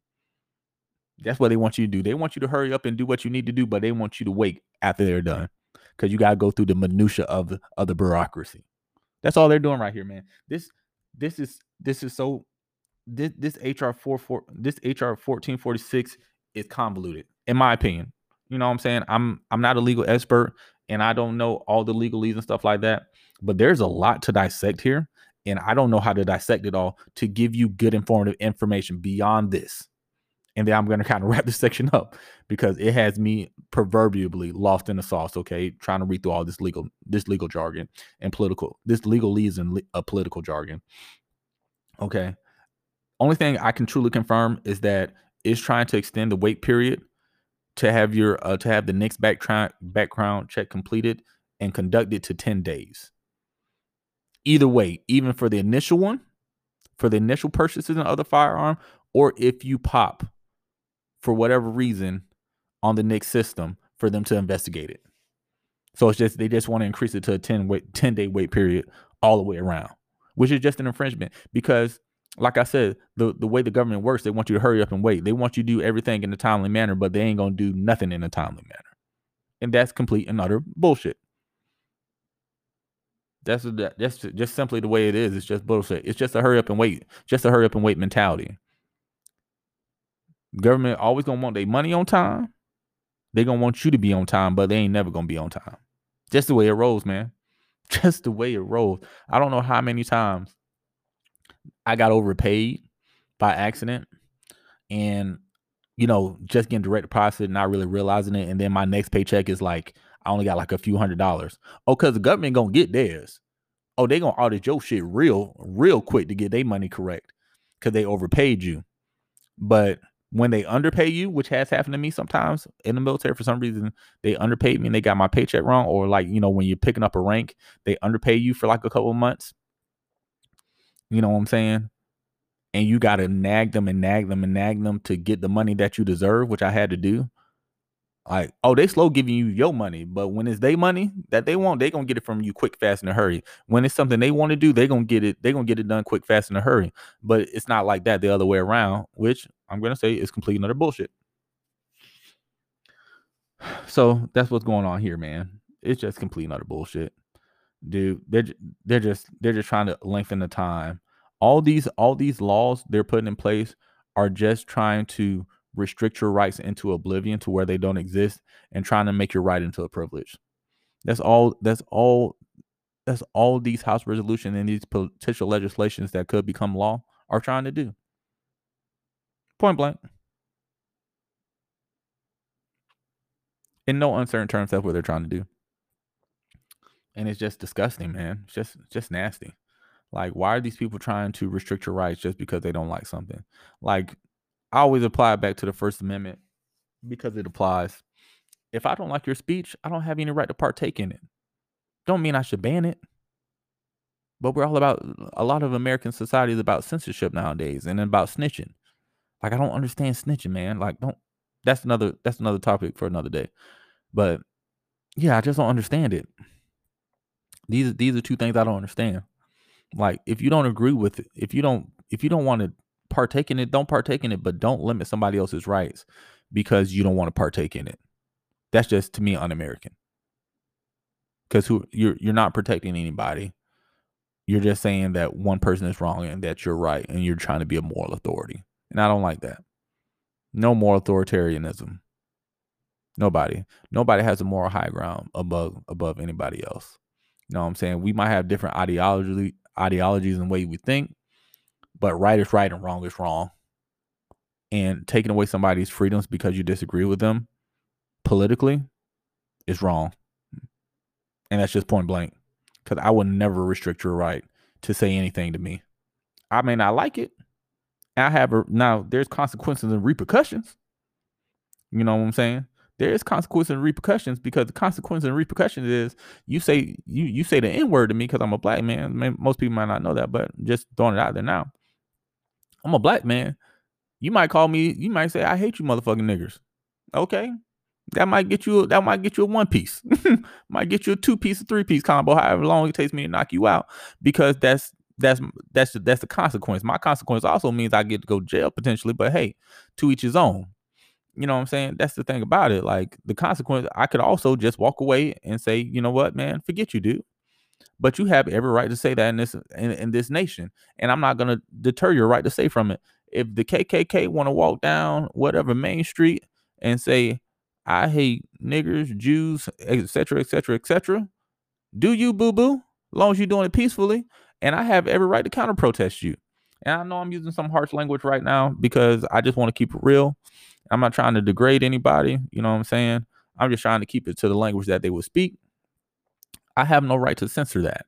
That's 1.23 1.41
what 1.41 1.49
they 1.49 1.57
want 1.57 1.79
you 1.79 1.87
to 1.87 1.91
do. 1.91 2.03
They 2.03 2.15
want 2.15 2.37
you 2.37 2.41
to 2.41 2.49
hurry 2.49 2.73
up 2.73 2.85
and 2.85 2.97
do 2.97 3.07
what 3.07 3.25
you 3.25 3.31
need 3.31 3.47
to 3.47 3.53
do, 3.53 3.67
but 3.67 3.83
they 3.83 3.93
want 3.93 4.21
you 4.21 4.25
to 4.25 4.31
wait 4.31 4.63
after 4.83 5.05
they're 5.05 5.23
done 5.23 5.49
because 5.97 6.13
you 6.13 6.19
got 6.19 6.31
to 6.31 6.37
go 6.37 6.51
through 6.51 6.67
the 6.67 6.75
minutia 6.75 7.25
of 7.25 7.49
the 7.49 7.61
of 7.77 7.87
the 7.87 7.95
bureaucracy. 7.95 8.65
That's 9.23 9.37
all 9.37 9.49
they're 9.49 9.59
doing 9.59 9.81
right 9.81 9.95
here, 9.95 10.05
man. 10.05 10.25
This 10.49 10.71
this 11.17 11.39
is 11.39 11.59
this 11.81 12.03
is 12.03 12.15
so 12.15 12.45
this 13.07 13.33
this 13.39 13.57
HR 13.63 13.93
four 13.93 14.19
four 14.19 14.45
this 14.53 14.79
HR 14.85 15.15
fourteen 15.15 15.57
forty 15.57 15.79
six 15.79 16.17
is 16.55 16.67
convoluted, 16.67 17.27
in 17.47 17.57
my 17.57 17.73
opinion. 17.73 18.13
You 18.49 18.59
know 18.59 18.67
what 18.67 18.73
I'm 18.73 18.79
saying? 18.79 19.03
I'm 19.09 19.41
I'm 19.51 19.61
not 19.61 19.77
a 19.77 19.81
legal 19.81 20.05
expert 20.09 20.55
and 20.89 21.03
I 21.03 21.13
don't 21.13 21.37
know 21.37 21.57
all 21.67 21.83
the 21.83 21.95
legalese 21.95 22.35
and 22.35 22.43
stuff 22.43 22.65
like 22.65 22.83
that, 22.83 23.05
but 23.43 23.59
there's 23.59 23.81
a 23.81 23.87
lot 23.87 24.23
to 24.23 24.33
dissect 24.33 24.81
here 24.81 25.09
and 25.47 25.59
I 25.61 25.75
don't 25.75 25.91
know 25.91 26.01
how 26.01 26.13
to 26.13 26.25
dissect 26.25 26.67
it 26.67 26.75
all 26.75 26.99
to 27.17 27.27
give 27.27 27.55
you 27.55 27.69
good 27.69 27.95
informative 27.95 28.37
information 28.41 28.99
beyond 28.99 29.51
this. 29.51 29.89
And 30.57 30.67
then 30.67 30.75
I'm 30.75 30.87
going 30.87 30.99
to 30.99 31.05
kind 31.05 31.23
of 31.23 31.31
wrap 31.31 31.45
this 31.45 31.57
section 31.57 31.91
up 31.93 32.17
because 32.49 32.79
it 32.79 32.93
has 32.93 33.19
me 33.19 33.53
proverbially 33.71 34.53
lost 34.53 34.89
in 34.89 34.97
the 34.97 35.03
sauce. 35.03 35.37
Okay, 35.37 35.71
trying 35.71 36.01
to 36.01 36.07
read 36.07 36.23
through 36.23 36.33
all 36.33 36.45
this 36.45 36.61
legal, 36.61 36.89
this 37.05 37.29
legal 37.29 37.49
jargon 37.49 37.89
and 38.21 38.33
political, 38.33 38.79
this 38.85 39.01
legalese 39.03 39.59
and 39.59 39.79
a 39.79 39.83
uh, 39.99 40.03
political 40.03 40.43
jargon. 40.43 40.81
Okay, 42.01 42.35
only 43.21 43.37
thing 43.37 43.59
I 43.59 43.73
can 43.73 43.87
truly 43.87 44.11
confirm 44.11 44.61
is 44.65 44.81
that 44.81 45.13
it's 45.45 45.61
trying 45.61 45.87
to 45.87 45.97
extend 45.97 46.33
the 46.33 46.37
wait 46.37 46.63
period 46.63 47.03
to 47.77 47.93
have 47.93 48.15
your 48.15 48.39
uh, 48.43 48.57
to 48.57 48.69
have 48.69 48.87
the 48.87 48.93
NICS 48.93 49.19
background 49.19 49.73
background 49.81 50.49
check 50.49 50.71
completed 50.71 51.23
and 51.61 51.73
conducted 51.73 52.23
to 52.25 52.35
10 52.35 52.63
days 52.63 53.13
either 54.47 54.69
way, 54.69 55.03
even 55.09 55.35
for 55.35 55.51
the 55.51 55.59
initial 55.59 55.99
one, 55.99 56.21
for 56.97 57.11
the 57.11 57.19
initial 57.19 57.51
purchases 57.51 57.99
of 57.99 58.17
the 58.17 58.25
firearm, 58.25 58.79
or 59.13 59.35
if 59.37 59.65
you 59.65 59.79
pop 59.79 60.25
for 61.27 61.35
whatever 61.35 61.69
reason 61.69 62.23
on 62.85 62.95
the 62.95 63.03
NICS 63.03 63.27
system 63.27 63.77
for 63.99 64.09
them 64.09 64.23
to 64.23 64.37
investigate 64.37 64.91
it. 64.91 65.03
So 65.97 66.09
it's 66.09 66.19
just 66.19 66.39
they 66.39 66.47
just 66.47 66.69
want 66.69 66.83
to 66.83 66.87
increase 66.87 67.17
it 67.17 67.25
to 67.25 67.33
a 67.33 67.39
10 67.39 67.67
wait 67.67 67.93
10 67.95 68.15
day 68.15 68.29
wait 68.29 68.53
period 68.53 68.89
all 69.23 69.37
the 69.37 69.43
way 69.43 69.57
around, 69.57 69.91
which 70.37 70.53
is 70.53 70.61
just 70.61 70.79
an 70.79 70.87
infringement 70.87 71.33
because 71.53 71.99
like 72.39 72.59
I 72.59 72.63
said, 72.63 72.97
the, 73.17 73.35
the 73.37 73.49
way 73.49 73.63
the 73.63 73.73
government 73.73 74.03
works, 74.03 74.23
they 74.23 74.31
want 74.31 74.49
you 74.49 74.55
to 74.55 74.61
hurry 74.61 74.81
up 74.81 74.93
and 74.93 75.03
wait. 75.03 75.25
They 75.25 75.33
want 75.33 75.57
you 75.57 75.65
to 75.65 75.67
do 75.67 75.83
everything 75.83 76.23
in 76.23 76.33
a 76.33 76.37
timely 76.37 76.69
manner, 76.69 76.95
but 76.95 77.13
they 77.13 77.23
ain't 77.23 77.39
gonna 77.39 77.57
do 77.57 77.73
nothing 77.73 78.13
in 78.13 78.23
a 78.23 78.29
timely 78.29 78.63
manner. 78.69 78.97
And 79.61 79.75
that's 79.75 79.91
complete 79.91 80.29
and 80.29 80.41
utter 80.41 80.63
bullshit. 80.65 81.17
That's 83.43 83.67
that's 83.99 84.19
just 84.19 84.55
simply 84.55 84.79
the 84.79 84.89
way 84.89 85.09
it 85.09 85.17
is. 85.17 85.35
It's 85.35 85.47
just 85.47 85.67
bullshit. 85.67 86.07
It's 86.07 86.19
just 86.19 86.37
a 86.37 86.43
hurry 86.43 86.59
up 86.59 86.71
and 86.71 86.79
wait. 86.79 87.05
Just 87.27 87.45
a 87.45 87.51
hurry 87.51 87.65
up 87.65 87.75
and 87.75 87.83
wait 87.83 87.99
mentality. 87.99 88.59
Government 90.61 90.99
always 90.99 91.25
gonna 91.25 91.41
want 91.41 91.55
their 91.55 91.67
money 91.67 91.93
on 91.93 92.07
time. 92.07 92.53
They 93.35 93.45
gonna 93.45 93.61
want 93.61 93.85
you 93.85 93.91
to 93.91 93.99
be 93.99 94.13
on 94.13 94.27
time, 94.27 94.55
but 94.55 94.69
they 94.69 94.77
ain't 94.77 94.93
never 94.93 95.11
gonna 95.11 95.27
be 95.27 95.39
on 95.39 95.51
time. 95.51 95.77
Just 96.31 96.49
the 96.49 96.55
way 96.55 96.67
it 96.67 96.73
rolls, 96.73 97.05
man. 97.05 97.33
Just 97.91 98.25
the 98.25 98.31
way 98.31 98.55
it 98.55 98.61
rolls. 98.61 99.01
I 99.29 99.39
don't 99.39 99.51
know 99.51 99.61
how 99.61 99.81
many 99.81 100.05
times 100.05 100.55
I 101.85 101.97
got 101.97 102.13
overpaid 102.13 102.83
by 103.39 103.53
accident, 103.53 104.09
and 104.91 105.39
you 105.97 106.07
know, 106.07 106.39
just 106.45 106.69
getting 106.69 106.83
direct 106.83 107.05
deposit, 107.05 107.49
not 107.51 107.71
really 107.71 107.87
realizing 107.87 108.35
it, 108.35 108.49
and 108.49 108.61
then 108.61 108.73
my 108.73 108.85
next 108.85 109.11
paycheck 109.11 109.49
is 109.49 109.63
like 109.63 109.95
I 110.25 110.31
only 110.31 110.45
got 110.45 110.57
like 110.57 110.73
a 110.73 110.79
few 110.79 110.97
hundred 110.97 111.19
dollars. 111.19 111.59
Oh, 111.87 111.97
cause 111.97 112.15
the 112.15 112.21
government 112.21 112.55
gonna 112.55 112.73
get 112.73 112.93
theirs. 112.93 113.41
Oh, 113.97 114.07
they 114.07 114.21
gonna 114.21 114.33
audit 114.33 114.67
your 114.67 114.81
shit 114.81 115.05
real, 115.05 115.55
real 115.59 116.01
quick 116.01 116.29
to 116.29 116.35
get 116.35 116.51
their 116.51 116.65
money 116.65 116.89
correct, 116.89 117.33
cause 117.81 117.93
they 117.93 118.05
overpaid 118.05 118.63
you. 118.63 118.85
But 119.59 120.01
when 120.33 120.51
they 120.51 120.65
underpay 120.65 121.07
you, 121.07 121.31
which 121.31 121.49
has 121.49 121.71
happened 121.71 121.93
to 121.93 121.99
me 121.99 122.11
sometimes 122.11 122.67
in 122.85 122.95
the 122.95 123.01
military 123.01 123.35
for 123.35 123.45
some 123.45 123.61
reason, 123.61 123.93
they 124.23 124.37
underpaid 124.37 124.81
me 124.81 124.89
and 124.89 124.95
they 124.95 125.01
got 125.01 125.17
my 125.17 125.29
paycheck 125.29 125.63
wrong. 125.63 125.87
Or 125.87 126.09
like, 126.09 126.27
you 126.27 126.41
know, 126.41 126.51
when 126.51 126.67
you're 126.67 126.77
picking 126.77 127.03
up 127.03 127.17
a 127.17 127.21
rank, 127.21 127.55
they 127.85 127.97
underpay 128.03 128.35
you 128.35 128.53
for 128.55 128.67
like 128.67 128.85
a 128.85 128.91
couple 128.91 129.11
of 129.11 129.17
months. 129.17 129.55
You 131.11 131.21
know 131.21 131.29
what 131.29 131.39
I'm 131.39 131.47
saying? 131.47 131.91
And 132.75 132.87
you 132.87 132.99
gotta 132.99 133.29
nag 133.29 133.73
them 133.73 133.89
and 133.89 134.01
nag 134.01 134.29
them 134.29 134.45
and 134.45 134.53
nag 134.53 134.83
them 134.83 135.01
to 135.05 135.17
get 135.17 135.41
the 135.41 135.49
money 135.49 135.75
that 135.75 135.97
you 135.97 136.05
deserve, 136.05 136.49
which 136.49 136.63
I 136.63 136.71
had 136.71 136.91
to 136.91 136.97
do. 136.97 137.31
Like, 138.29 138.53
oh, 138.65 138.75
they 138.75 138.87
slow 138.89 139.09
giving 139.09 139.35
you 139.35 139.47
your 139.47 139.73
money, 139.73 140.05
but 140.05 140.29
when 140.29 140.49
it's 140.49 140.59
their 140.59 140.77
money 140.77 141.13
that 141.31 141.47
they 141.47 141.55
want, 141.55 141.79
they 141.79 141.91
gonna 141.91 142.05
get 142.07 142.17
it 142.17 142.25
from 142.25 142.43
you 142.43 142.53
quick, 142.53 142.77
fast, 142.79 143.03
in 143.03 143.09
a 143.09 143.13
hurry. 143.13 143.43
When 143.67 143.85
it's 143.85 143.95
something 143.95 144.19
they 144.19 144.33
want 144.33 144.51
to 144.51 144.57
do, 144.57 144.73
they 144.73 144.89
gonna 144.89 145.05
get 145.05 145.23
it. 145.23 145.41
They 145.43 145.53
gonna 145.53 145.65
get 145.65 145.79
it 145.79 145.87
done 145.87 146.03
quick, 146.03 146.27
fast, 146.27 146.51
in 146.51 146.57
a 146.57 146.61
hurry. 146.61 146.93
But 147.23 147.43
it's 147.53 147.69
not 147.69 147.87
like 147.87 148.05
that 148.05 148.21
the 148.21 148.29
other 148.29 148.45
way 148.45 148.59
around, 148.59 149.07
which 149.15 149.47
I'm 149.69 149.81
gonna 149.81 149.97
say 149.97 150.15
is 150.15 150.31
complete 150.31 150.57
another 150.57 150.75
bullshit. 150.75 151.11
So 153.87 154.29
that's 154.35 154.51
what's 154.51 154.65
going 154.65 154.85
on 154.85 155.01
here, 155.01 155.17
man. 155.17 155.61
It's 155.83 156.01
just 156.01 156.19
complete 156.19 156.45
another 156.47 156.65
bullshit, 156.65 157.13
dude. 157.89 158.21
They're 158.29 158.45
they're 158.85 159.01
just 159.01 159.29
they're 159.41 159.53
just 159.53 159.69
trying 159.69 159.87
to 159.87 159.99
lengthen 160.03 160.41
the 160.41 160.49
time. 160.49 161.01
All 161.41 161.63
these 161.63 161.87
all 161.97 162.15
these 162.15 162.41
laws 162.41 162.85
they're 162.89 163.05
putting 163.05 163.29
in 163.29 163.37
place 163.37 163.77
are 164.17 164.29
just 164.29 164.67
trying 164.67 165.07
to 165.07 165.47
restrict 165.77 166.21
your 166.21 166.33
rights 166.33 166.59
into 166.59 166.93
oblivion 166.93 167.39
to 167.41 167.51
where 167.51 167.67
they 167.67 167.79
don't 167.79 167.97
exist 167.97 168.41
and 168.73 168.85
trying 168.85 169.07
to 169.07 169.13
make 169.13 169.35
your 169.35 169.43
right 169.43 169.63
into 169.63 169.83
a 169.83 169.89
privilege. 169.89 170.37
That's 171.05 171.21
all 171.21 171.57
that's 171.63 171.83
all 171.91 172.37
that's 173.07 173.23
all 173.33 173.61
these 173.61 173.83
house 173.83 174.07
resolution 174.07 174.55
and 174.57 174.69
these 174.69 174.85
potential 174.85 175.49
legislations 175.49 176.11
that 176.13 176.27
could 176.27 176.45
become 176.45 176.75
law 176.75 177.05
are 177.29 177.41
trying 177.41 177.65
to 177.65 177.73
do. 177.73 177.95
Point 179.59 179.77
blank. 179.77 179.99
In 183.87 183.99
no 184.01 184.17
uncertain 184.17 184.49
terms, 184.49 184.71
that's 184.71 184.83
what 184.83 184.93
they're 184.93 185.03
trying 185.03 185.23
to 185.23 185.29
do. 185.29 185.47
And 187.15 187.29
it's 187.29 187.39
just 187.39 187.61
disgusting, 187.61 188.13
man. 188.13 188.43
It's 188.45 188.55
just 188.55 188.77
just 188.91 189.11
nasty. 189.11 189.55
Like, 190.13 190.33
why 190.33 190.57
are 190.57 190.61
these 190.61 190.77
people 190.77 190.99
trying 190.99 191.33
to 191.33 191.49
restrict 191.49 191.87
your 191.87 191.95
rights 191.95 192.21
just 192.21 192.39
because 192.39 192.63
they 192.63 192.73
don't 192.73 192.89
like 192.89 193.07
something? 193.07 193.43
Like, 193.81 194.17
I 194.73 194.81
always 194.81 195.03
apply 195.03 195.35
it 195.35 195.41
back 195.41 195.57
to 195.59 195.67
the 195.67 195.73
First 195.73 196.01
Amendment 196.01 196.39
because 197.07 197.37
it 197.37 197.47
applies. 197.47 198.03
If 198.73 198.85
I 198.85 198.95
don't 198.95 199.09
like 199.09 199.27
your 199.27 199.37
speech, 199.37 199.77
I 199.85 199.89
don't 199.89 200.03
have 200.03 200.19
any 200.19 200.31
right 200.31 200.49
to 200.49 200.55
partake 200.55 201.01
in 201.01 201.13
it. 201.13 201.21
Don't 202.07 202.23
mean 202.23 202.35
I 202.35 202.43
should 202.43 202.63
ban 202.63 202.85
it. 202.85 202.99
But 204.41 204.55
we're 204.55 204.67
all 204.67 204.77
about 204.77 205.05
a 205.33 205.45
lot 205.45 205.63
of 205.63 205.73
American 205.73 206.13
society 206.13 206.53
is 206.53 206.59
about 206.59 206.85
censorship 206.85 207.33
nowadays 207.33 207.87
and 207.87 207.99
about 207.99 208.29
snitching. 208.29 208.75
Like 209.43 209.53
I 209.53 209.57
don't 209.57 209.71
understand 209.71 210.15
snitching, 210.17 210.51
man. 210.51 210.79
Like 210.79 211.01
don't 211.01 211.17
that's 211.65 211.85
another 211.85 212.15
that's 212.23 212.39
another 212.39 212.59
topic 212.59 212.99
for 212.99 213.07
another 213.07 213.29
day. 213.31 213.49
But 214.13 214.41
yeah, 215.17 215.37
I 215.37 215.41
just 215.41 215.57
don't 215.57 215.69
understand 215.69 216.13
it. 216.13 216.29
These 217.69 217.95
these 217.95 218.15
are 218.15 218.21
two 218.21 218.37
things 218.37 218.57
I 218.57 218.65
don't 218.65 218.77
understand. 218.77 219.23
Like 219.95 220.21
if 220.27 220.43
you 220.43 220.51
don't 220.51 220.67
agree 220.67 220.93
with 220.93 221.19
it, 221.19 221.29
if 221.35 221.55
you 221.55 221.63
don't 221.63 221.91
if 222.11 222.23
you 222.23 222.31
don't 222.31 222.45
want 222.45 222.63
to 222.63 222.73
partake 223.17 223.51
in 223.51 223.59
it, 223.59 223.71
don't 223.71 223.89
partake 223.89 224.25
in 224.25 224.31
it, 224.31 224.43
but 224.43 224.61
don't 224.61 224.83
limit 224.83 225.07
somebody 225.07 225.39
else's 225.39 225.67
rights 225.67 226.05
because 226.53 226.93
you 226.93 227.03
don't 227.03 227.17
want 227.17 227.29
to 227.29 227.33
partake 227.33 227.75
in 227.75 227.89
it. 227.89 227.99
That's 228.73 228.89
just 228.89 229.15
to 229.15 229.23
me 229.23 229.35
un-American. 229.35 229.97
Because 231.49 231.67
who 231.67 231.85
you're 231.93 232.17
you're 232.21 232.35
not 232.35 232.53
protecting 232.53 232.95
anybody. 232.95 233.55
You're 234.47 234.61
just 234.61 234.83
saying 234.83 235.15
that 235.15 235.35
one 235.35 235.61
person 235.61 235.87
is 235.87 236.01
wrong 236.01 236.27
and 236.27 236.45
that 236.45 236.65
you're 236.65 236.77
right, 236.77 237.07
and 237.09 237.25
you're 237.25 237.37
trying 237.37 237.61
to 237.61 237.67
be 237.67 237.77
a 237.77 237.83
moral 237.83 238.13
authority. 238.13 238.65
And 238.91 239.01
I 239.01 239.09
don't 239.09 239.23
like 239.23 239.41
that. 239.41 239.63
No 240.53 240.75
moral 240.75 241.01
authoritarianism. 241.01 242.01
Nobody. 243.17 243.65
Nobody 243.91 244.23
has 244.23 244.41
a 244.43 244.45
moral 244.45 244.71
high 244.71 244.91
ground 244.91 245.31
above 245.35 245.79
above 245.89 246.21
anybody 246.21 246.63
else. 246.67 246.99
You 247.49 247.55
know 247.55 247.63
what 247.63 247.69
I'm 247.69 247.75
saying? 247.77 248.03
We 248.03 248.13
might 248.13 248.29
have 248.29 248.47
different 248.47 248.77
ideology 248.77 249.55
ideologies 249.79 250.39
and 250.39 250.51
way 250.51 250.67
we 250.67 250.77
think, 250.77 251.15
but 251.99 252.15
right 252.15 252.39
is 252.39 252.53
right 252.53 252.73
and 252.73 252.83
wrong 252.83 253.05
is 253.05 253.19
wrong. 253.19 253.51
And 254.73 255.07
taking 255.07 255.31
away 255.31 255.47
somebody's 255.47 255.89
freedoms 255.89 256.27
because 256.27 256.57
you 256.57 256.63
disagree 256.63 257.05
with 257.05 257.21
them 257.21 257.49
politically 258.25 258.83
is 259.67 259.83
wrong. 259.83 260.13
And 261.51 261.61
that's 261.61 261.73
just 261.73 261.87
point 261.87 262.07
blank. 262.07 262.35
Because 262.83 263.03
I 263.03 263.11
would 263.11 263.27
never 263.27 263.65
restrict 263.65 264.05
your 264.05 264.15
right 264.15 264.45
to 264.83 264.95
say 264.95 265.17
anything 265.17 265.53
to 265.53 265.59
me. 265.59 265.83
I 266.51 266.63
may 266.63 266.77
not 266.77 266.95
like 266.95 267.19
it. 267.19 267.33
I 268.17 268.31
have 268.31 268.53
a, 268.53 268.65
now 268.69 269.05
there's 269.09 269.29
consequences 269.29 269.93
and 269.93 270.05
repercussions. 270.05 270.77
You 271.91 272.05
know 272.05 272.17
what 272.17 272.23
I'm 272.23 272.33
saying? 272.33 272.67
There 272.99 273.13
is 273.13 273.23
consequences 273.23 273.71
and 273.71 273.83
repercussions 273.83 274.39
because 274.39 274.67
the 274.67 274.73
consequence 274.73 275.25
and 275.25 275.37
repercussions 275.37 275.87
is 275.87 276.17
you 276.47 276.61
say 276.61 276.97
you 277.07 277.25
you 277.25 277.45
say 277.45 277.61
the 277.61 277.69
N 277.69 277.91
word 277.91 278.09
to 278.09 278.15
me 278.15 278.27
because 278.27 278.41
I'm 278.41 278.55
a 278.55 278.59
black 278.59 278.83
man. 278.83 279.37
Most 279.39 279.59
people 279.59 279.75
might 279.75 279.85
not 279.87 280.03
know 280.03 280.15
that, 280.15 280.33
but 280.33 280.51
just 280.65 280.87
throwing 280.97 281.15
it 281.15 281.21
out 281.21 281.35
there 281.35 281.43
now. 281.43 281.71
I'm 282.87 282.95
a 282.95 282.99
black 282.99 283.25
man. 283.25 283.57
You 284.21 284.31
might 284.31 284.51
call 284.51 284.69
me, 284.69 284.93
you 284.93 285.11
might 285.11 285.33
say, 285.33 285.43
I 285.43 285.57
hate 285.57 285.79
you 285.79 285.85
motherfucking 285.85 286.23
niggers. 286.23 286.59
Okay. 287.15 287.51
That 288.13 288.29
might 288.29 288.49
get 288.49 288.67
you 288.67 288.87
that 288.87 289.03
might 289.03 289.23
get 289.23 289.37
you 289.37 289.43
a 289.43 289.47
one 289.47 289.67
piece. 289.67 290.01
might 290.69 290.89
get 290.89 291.07
you 291.07 291.15
a 291.15 291.17
two 291.17 291.37
piece, 291.37 291.61
a 291.61 291.65
three 291.65 291.83
piece 291.83 292.03
combo, 292.03 292.37
however 292.37 292.65
long 292.65 292.89
it 292.89 292.95
takes 292.95 293.13
me 293.13 293.23
to 293.23 293.29
knock 293.29 293.53
you 293.53 293.67
out. 293.67 293.87
Because 294.23 294.57
that's 294.61 294.93
that's 295.19 295.41
that's 295.73 295.93
that's 295.93 296.21
the 296.21 296.27
consequence. 296.29 296.85
My 296.85 296.99
consequence 296.99 297.45
also 297.45 297.73
means 297.73 297.93
I 297.93 298.05
get 298.05 298.23
to 298.23 298.27
go 298.27 298.41
jail 298.41 298.71
potentially, 298.71 299.13
but 299.13 299.33
hey, 299.33 299.57
to 299.97 300.13
each 300.13 300.23
his 300.23 300.37
own. 300.37 300.67
You 301.35 301.47
know 301.47 301.55
what 301.55 301.61
I'm 301.61 301.67
saying? 301.67 301.97
That's 301.99 302.15
the 302.15 302.25
thing 302.25 302.43
about 302.43 302.71
it. 302.71 302.85
Like 302.85 303.17
the 303.25 303.35
consequence, 303.35 303.89
I 303.95 304.07
could 304.07 304.21
also 304.21 304.55
just 304.55 304.79
walk 304.79 305.01
away 305.01 305.35
and 305.43 305.61
say, 305.61 305.79
you 305.79 306.01
know 306.01 306.11
what, 306.13 306.37
man, 306.37 306.63
forget 306.65 306.95
you, 306.95 307.01
dude. 307.01 307.25
But 307.99 308.19
you 308.19 308.27
have 308.27 308.49
every 308.49 308.71
right 308.71 308.91
to 308.91 308.97
say 308.97 309.15
that 309.15 309.29
in 309.29 309.37
this 309.37 309.55
in, 309.77 309.91
in 309.93 310.11
this 310.11 310.31
nation, 310.31 310.71
and 310.99 311.11
I'm 311.11 311.21
not 311.21 311.39
gonna 311.39 311.59
deter 311.81 312.13
your 312.13 312.29
right 312.29 312.45
to 312.45 312.51
say 312.51 312.69
from 312.69 312.91
it. 312.91 313.01
If 313.33 313.55
the 313.55 313.65
KKK 313.65 314.29
want 314.29 314.47
to 314.47 314.53
walk 314.53 314.81
down 314.81 315.29
whatever 315.33 315.75
Main 315.75 316.05
Street 316.05 316.45
and 316.81 317.01
say, 317.01 317.41
"I 317.87 318.09
hate 318.09 318.45
niggers, 318.63 319.17
Jews, 319.17 319.69
etc., 319.81 320.41
etc., 320.41 320.75
etc," 320.75 321.29
do 321.99 322.13
you, 322.13 322.33
boo 322.33 322.53
boo? 322.53 322.83
Long 323.13 323.33
as 323.33 323.39
you're 323.39 323.47
doing 323.47 323.67
it 323.67 323.73
peacefully, 323.73 324.27
and 324.61 324.75
I 324.75 324.83
have 324.83 325.07
every 325.07 325.27
right 325.27 325.45
to 325.45 325.51
counter 325.51 325.75
protest 325.75 326.23
you. 326.23 326.37
And 326.85 327.01
I 327.01 327.05
know 327.05 327.19
I'm 327.19 327.33
using 327.33 327.53
some 327.53 327.71
harsh 327.71 327.93
language 327.93 328.25
right 328.25 328.43
now 328.43 328.75
because 328.81 329.25
I 329.31 329.41
just 329.41 329.57
want 329.57 329.69
to 329.69 329.73
keep 329.73 329.95
it 329.95 330.01
real. 330.03 330.37
I'm 330.91 331.01
not 331.01 331.15
trying 331.15 331.35
to 331.35 331.43
degrade 331.43 331.83
anybody. 331.83 332.39
You 332.53 332.63
know 332.63 332.71
what 332.71 332.77
I'm 332.77 332.85
saying? 332.85 333.27
I'm 333.59 333.71
just 333.71 333.83
trying 333.83 334.01
to 334.01 334.07
keep 334.07 334.29
it 334.29 334.37
to 334.39 334.49
the 334.49 334.55
language 334.55 334.87
that 334.87 335.03
they 335.03 335.11
would 335.11 335.25
speak. 335.25 335.55
I 336.77 336.85
have 336.85 337.03
no 337.03 337.17
right 337.17 337.37
to 337.39 337.49
censor 337.49 337.83
that. 337.83 338.07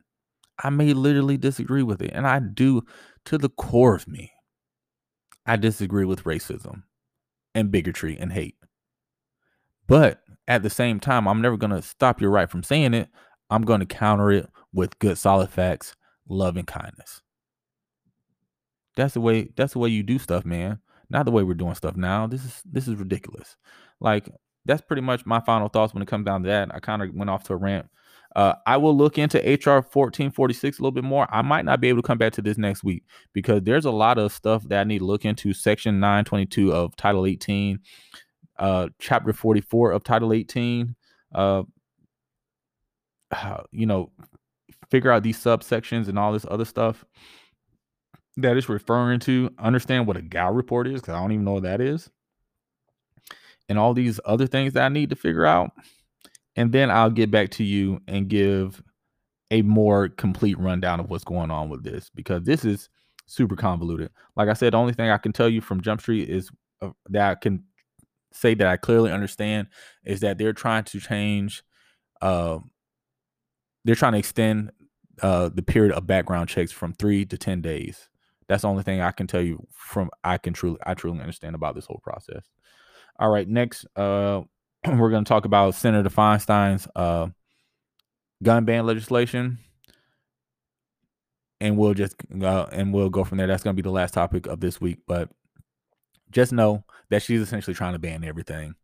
I 0.62 0.70
may 0.70 0.92
literally 0.92 1.36
disagree 1.36 1.82
with 1.82 2.02
it. 2.02 2.10
And 2.12 2.26
I 2.26 2.40
do 2.40 2.82
to 3.26 3.38
the 3.38 3.48
core 3.48 3.94
of 3.94 4.08
me. 4.08 4.32
I 5.46 5.56
disagree 5.56 6.04
with 6.04 6.24
racism 6.24 6.82
and 7.54 7.70
bigotry 7.70 8.18
and 8.18 8.32
hate. 8.32 8.56
But 9.86 10.20
at 10.46 10.62
the 10.62 10.70
same 10.70 11.00
time, 11.00 11.26
I'm 11.26 11.40
never 11.40 11.56
going 11.56 11.70
to 11.70 11.82
stop 11.82 12.20
your 12.20 12.30
right 12.30 12.50
from 12.50 12.62
saying 12.62 12.94
it. 12.94 13.08
I'm 13.50 13.62
going 13.62 13.80
to 13.80 13.86
counter 13.86 14.30
it 14.30 14.48
with 14.72 14.98
good, 14.98 15.16
solid 15.16 15.48
facts, 15.48 15.96
love, 16.28 16.56
and 16.56 16.66
kindness. 16.66 17.22
That's 18.96 19.14
the 19.14 19.20
way. 19.20 19.48
That's 19.56 19.72
the 19.72 19.78
way 19.78 19.88
you 19.88 20.02
do 20.02 20.18
stuff, 20.18 20.44
man. 20.44 20.80
Not 21.08 21.24
the 21.24 21.30
way 21.30 21.42
we're 21.42 21.54
doing 21.54 21.74
stuff 21.74 21.96
now. 21.96 22.26
This 22.26 22.44
is 22.44 22.62
this 22.70 22.88
is 22.88 22.96
ridiculous. 22.96 23.56
Like 24.00 24.28
that's 24.66 24.82
pretty 24.82 25.02
much 25.02 25.24
my 25.24 25.40
final 25.40 25.68
thoughts 25.68 25.94
when 25.94 26.02
it 26.02 26.08
comes 26.08 26.26
down 26.26 26.42
to 26.42 26.48
that. 26.48 26.74
I 26.74 26.80
kind 26.80 27.00
of 27.00 27.14
went 27.14 27.30
off 27.30 27.44
to 27.44 27.54
a 27.54 27.56
rant 27.56 27.88
uh, 28.36 28.54
I 28.66 28.76
will 28.76 28.96
look 28.96 29.18
into 29.18 29.38
HR 29.38 29.80
1446 29.80 30.78
a 30.78 30.82
little 30.82 30.92
bit 30.92 31.04
more. 31.04 31.26
I 31.30 31.42
might 31.42 31.64
not 31.64 31.80
be 31.80 31.88
able 31.88 32.02
to 32.02 32.06
come 32.06 32.18
back 32.18 32.32
to 32.34 32.42
this 32.42 32.58
next 32.58 32.84
week 32.84 33.04
because 33.32 33.62
there's 33.62 33.84
a 33.84 33.90
lot 33.90 34.18
of 34.18 34.32
stuff 34.32 34.62
that 34.68 34.80
I 34.80 34.84
need 34.84 34.98
to 34.98 35.06
look 35.06 35.24
into. 35.24 35.52
Section 35.52 35.98
922 35.98 36.72
of 36.72 36.94
Title 36.96 37.26
18, 37.26 37.80
uh, 38.58 38.88
Chapter 38.98 39.32
44 39.32 39.92
of 39.92 40.04
Title 40.04 40.32
18. 40.32 40.94
Uh, 41.34 41.62
you 43.72 43.86
know, 43.86 44.12
figure 44.90 45.10
out 45.10 45.22
these 45.22 45.38
subsections 45.38 46.08
and 46.08 46.18
all 46.18 46.32
this 46.32 46.46
other 46.50 46.64
stuff 46.64 47.04
that 48.36 48.56
it's 48.56 48.68
referring 48.68 49.20
to. 49.20 49.50
Understand 49.58 50.06
what 50.06 50.16
a 50.16 50.22
GAO 50.22 50.52
report 50.52 50.86
is 50.86 51.00
because 51.00 51.14
I 51.14 51.20
don't 51.20 51.32
even 51.32 51.44
know 51.44 51.54
what 51.54 51.62
that 51.64 51.80
is. 51.80 52.10
And 53.68 53.78
all 53.78 53.94
these 53.94 54.20
other 54.24 54.46
things 54.46 54.74
that 54.74 54.84
I 54.84 54.88
need 54.88 55.10
to 55.10 55.16
figure 55.16 55.44
out 55.44 55.72
and 56.58 56.72
then 56.72 56.90
I'll 56.90 57.08
get 57.10 57.30
back 57.30 57.50
to 57.50 57.64
you 57.64 58.00
and 58.08 58.28
give 58.28 58.82
a 59.52 59.62
more 59.62 60.08
complete 60.08 60.58
rundown 60.58 60.98
of 60.98 61.08
what's 61.08 61.22
going 61.22 61.52
on 61.52 61.68
with 61.68 61.84
this 61.84 62.10
because 62.12 62.42
this 62.42 62.64
is 62.64 62.90
super 63.26 63.54
convoluted. 63.54 64.10
Like 64.34 64.48
I 64.48 64.54
said, 64.54 64.72
the 64.72 64.78
only 64.78 64.92
thing 64.92 65.08
I 65.08 65.18
can 65.18 65.32
tell 65.32 65.48
you 65.48 65.60
from 65.60 65.80
Jump 65.80 66.00
Street 66.00 66.28
is 66.28 66.50
uh, 66.82 66.90
that 67.10 67.30
I 67.30 67.34
can 67.36 67.62
say 68.32 68.54
that 68.54 68.66
I 68.66 68.76
clearly 68.76 69.12
understand 69.12 69.68
is 70.04 70.18
that 70.20 70.36
they're 70.36 70.52
trying 70.52 70.82
to 70.82 70.98
change, 70.98 71.62
uh, 72.20 72.58
they're 73.84 73.94
trying 73.94 74.14
to 74.14 74.18
extend 74.18 74.72
uh, 75.22 75.50
the 75.50 75.62
period 75.62 75.92
of 75.92 76.08
background 76.08 76.48
checks 76.48 76.72
from 76.72 76.92
three 76.92 77.24
to 77.24 77.38
10 77.38 77.60
days 77.60 78.08
That's 78.48 78.62
the 78.62 78.68
only 78.68 78.82
thing 78.82 79.00
I 79.00 79.12
can 79.12 79.28
tell 79.28 79.42
you 79.42 79.64
from 79.72 80.10
I 80.24 80.38
can 80.38 80.54
truly 80.54 80.78
I 80.84 80.94
truly 80.94 81.20
understand 81.20 81.54
about 81.54 81.76
this 81.76 81.86
whole 81.86 82.00
process. 82.02 82.42
All 83.20 83.30
right, 83.30 83.48
next 83.48 83.86
uh 83.94 84.42
we're 84.98 85.10
going 85.10 85.24
to 85.24 85.28
talk 85.28 85.44
about 85.44 85.74
Senator 85.74 86.08
Feinstein's 86.08 86.88
uh 86.96 87.28
gun 88.42 88.64
ban 88.64 88.86
legislation 88.86 89.58
and 91.60 91.76
we'll 91.76 91.94
just 91.94 92.14
uh, 92.40 92.66
and 92.72 92.92
we'll 92.92 93.10
go 93.10 93.24
from 93.24 93.38
there. 93.38 93.46
That's 93.46 93.62
going 93.62 93.74
to 93.74 93.82
be 93.82 93.86
the 93.86 93.92
last 93.92 94.14
topic 94.14 94.46
of 94.46 94.60
this 94.60 94.80
week, 94.80 94.98
but 95.06 95.28
just 96.30 96.52
know 96.52 96.84
that 97.10 97.22
she's 97.22 97.40
essentially 97.40 97.74
trying 97.74 97.94
to 97.94 97.98
ban 97.98 98.24
everything. 98.24 98.74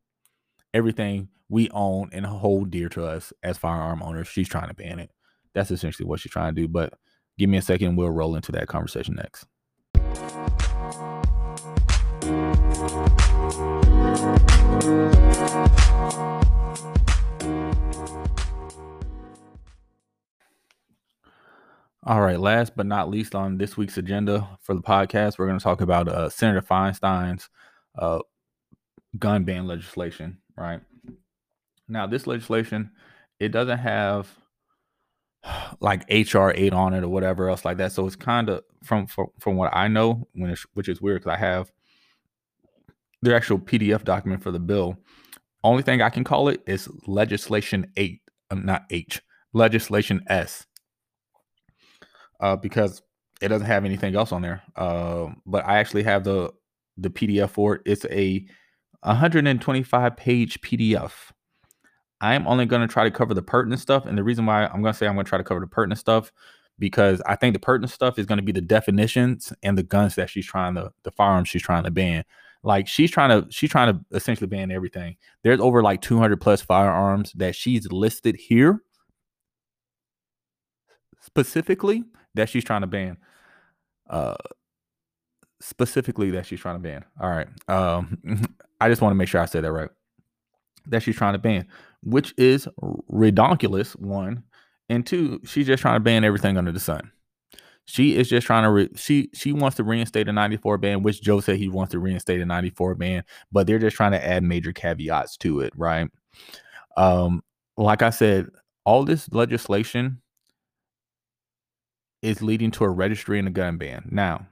Everything 0.72 1.28
we 1.48 1.70
own 1.70 2.11
and 2.12 2.26
hold 2.26 2.70
dear 2.70 2.88
to 2.90 3.07
us 3.07 3.32
as 3.42 3.59
firearm 3.59 4.02
owners, 4.02 4.28
she's 4.28 4.48
trying 4.48 4.68
to 4.68 4.74
ban 4.74 4.98
it. 4.98 5.11
That's 5.55 5.70
essentially 5.70 6.07
what 6.07 6.20
she's 6.20 6.32
trying 6.32 6.55
to 6.55 6.61
do. 6.62 6.68
But 6.68 6.94
give 7.38 7.48
me 7.48 7.59
a 7.59 7.62
second, 7.62 7.96
we'll 7.96 8.11
roll 8.11 8.34
into 8.34 8.50
that 8.52 8.66
conversation 8.66 9.14
next. 9.14 9.46
All 22.07 22.20
right, 22.20 22.38
last 22.38 22.76
but 22.76 22.84
not 22.84 23.09
least 23.09 23.34
on 23.34 23.57
this 23.57 23.78
week's 23.78 23.96
agenda 23.96 24.46
for 24.61 24.74
the 24.74 24.82
podcast, 24.82 25.38
we're 25.38 25.46
going 25.46 25.59
to 25.59 25.62
talk 25.62 25.80
about 25.80 26.07
uh, 26.07 26.28
Senator 26.28 26.61
Feinstein's 26.61 27.48
uh, 27.98 28.18
gun 29.18 29.44
ban 29.44 29.66
legislation. 29.66 30.36
Right 30.55 30.82
now, 31.88 32.07
this 32.07 32.26
legislation 32.26 32.90
it 33.40 33.52
doesn't 33.52 33.78
have 33.78 34.28
like 35.80 36.05
HR 36.11 36.50
eight 36.50 36.74
on 36.74 36.92
it 36.92 37.05
or 37.05 37.09
whatever 37.09 37.48
else 37.48 37.64
like 37.64 37.78
that. 37.78 37.92
So 37.92 38.07
it's 38.07 38.16
kind 38.16 38.50
of 38.50 38.64
from, 38.82 39.07
from 39.07 39.28
from 39.40 39.57
what 39.57 39.74
I 39.74 39.88
know, 39.88 40.28
which 40.74 40.90
is 40.90 41.00
weird 41.00 41.22
because 41.22 41.38
I 41.38 41.40
have 41.40 41.72
the 43.22 43.34
actual 43.34 43.59
PDF 43.59 44.05
document 44.05 44.42
for 44.42 44.50
the 44.50 44.61
bill. 44.61 44.98
Only 45.62 45.82
thing 45.82 46.02
I 46.02 46.11
can 46.11 46.24
call 46.24 46.48
it 46.48 46.62
is 46.66 46.86
legislation 47.07 47.90
eight, 47.96 48.20
um, 48.50 48.66
not 48.66 48.82
H, 48.90 49.22
legislation 49.55 50.22
S 50.26 50.66
uh, 52.45 52.57
because 52.57 53.01
it 53.40 53.49
doesn't 53.49 53.66
have 53.66 53.86
anything 53.86 54.14
else 54.14 54.30
on 54.30 54.42
there. 54.42 54.62
Uh, 54.76 55.28
but 55.47 55.64
I 55.66 55.78
actually 55.78 56.03
have 56.03 56.24
the 56.24 56.53
the 56.99 57.09
PDF 57.09 57.51
for 57.51 57.76
it. 57.76 57.82
It's 57.86 58.05
a 58.11 58.45
125 59.01 60.16
page 60.16 60.61
PDF. 60.61 61.12
I'm 62.20 62.47
only 62.47 62.66
going 62.66 62.82
to 62.86 62.92
try 62.92 63.05
to 63.05 63.11
cover 63.11 63.32
the 63.32 63.42
pertinent 63.42 63.80
stuff, 63.80 64.05
and 64.05 64.16
the 64.16 64.22
reason 64.22 64.45
why 64.45 64.66
I'm 64.66 64.82
going 64.82 64.92
to 64.92 64.99
say 64.99 65.07
I'm 65.07 65.14
going 65.14 65.24
to 65.24 65.28
try 65.28 65.38
to 65.38 65.45
cover 65.45 65.61
the 65.61 65.66
pertinent 65.66 65.99
stuff 65.99 66.30
because 66.78 67.22
I 67.24 67.34
think 67.34 67.55
the 67.55 67.61
pertinent 67.61 67.90
stuff 67.90 68.18
is 68.18 68.26
going 68.26 68.38
to 68.38 68.45
be 68.45 68.53
the 68.53 68.61
definitions 68.61 69.53
and 69.62 69.78
the 69.78 69.82
guns 69.82 70.14
that 70.16 70.28
she's 70.28 70.47
trying 70.47 70.74
to 70.74 70.92
the 71.03 71.12
firearms 71.12 71.49
she's 71.49 71.62
trying 71.62 71.84
to 71.84 71.90
ban. 71.90 72.24
Like 72.62 72.88
she's 72.88 73.11
trying 73.11 73.30
to 73.30 73.51
she's 73.51 73.70
trying 73.70 73.95
to 73.95 74.05
essentially 74.14 74.49
ban 74.49 74.70
everything. 74.70 75.16
There's 75.42 75.61
over 75.61 75.82
like 75.82 76.03
200 76.03 76.42
plus 76.42 76.61
firearms 76.61 77.32
that 77.36 77.57
she's 77.57 77.90
listed 77.90 78.36
here 78.36 78.82
specifically 81.22 82.05
that 82.35 82.49
she's 82.49 82.64
trying 82.64 82.82
to 82.82 82.87
ban. 82.87 83.16
Uh, 84.09 84.35
specifically 85.61 86.30
that 86.32 86.47
she's 86.47 86.61
trying 86.61 86.76
to 86.76 86.80
ban. 86.80 87.05
All 87.20 87.30
right. 87.30 87.49
Um, 87.68 88.18
I 88.80 88.89
just 88.89 89.01
want 89.01 89.12
to 89.12 89.16
make 89.16 89.28
sure 89.28 89.41
I 89.41 89.47
say 89.47 89.61
that 89.61 89.72
right. 89.72 89.91
That 90.87 91.03
she's 91.03 91.16
trying 91.16 91.32
to 91.32 91.39
ban, 91.39 91.66
which 92.03 92.35
is 92.37 92.68
redonkulous. 93.11 93.99
One 93.99 94.45
and 94.91 95.07
two, 95.07 95.41
she's 95.45 95.66
just 95.66 95.80
trying 95.80 95.97
to 95.97 96.01
ban 96.01 96.24
everything 96.24 96.59
under 96.59 96.72
the 96.72 96.80
sun. 96.80 97.11
She 97.87 98.16
is 98.16 98.28
just 98.28 98.47
trying 98.47 98.64
to 98.64 98.70
re- 98.70 98.91
she 98.97 99.30
she 99.35 99.53
wants 99.53 99.76
to 99.78 99.85
reinstate 99.85 100.28
a 100.28 100.32
94 100.32 100.78
ban, 100.78 101.03
which 101.03 101.22
Joe 101.22 101.41
said 101.41 101.57
he 101.57 101.68
wants 101.68 101.93
to 101.93 101.99
reinstate 101.99 102.41
a 102.41 102.47
94 102.47 102.95
ban, 102.97 103.24
but 103.53 103.66
they're 103.66 103.78
just 103.78 103.97
trying 103.97 104.12
to 104.12 104.26
add 104.26 104.43
major 104.43 104.72
caveats 104.72 105.37
to 105.39 105.61
it, 105.61 105.72
right? 105.76 106.11
Um, 106.97 107.43
like 107.76 108.03
I 108.03 108.11
said, 108.11 108.49
all 108.85 109.05
this 109.05 109.30
legislation 109.32 110.20
is 112.25 112.41
leading 112.41 112.70
to 112.70 112.85
a 112.85 112.89
registry 112.89 113.39
and 113.39 113.47
a 113.47 113.51
gun 113.51 113.77
ban. 113.77 114.09
Now, 114.11 114.49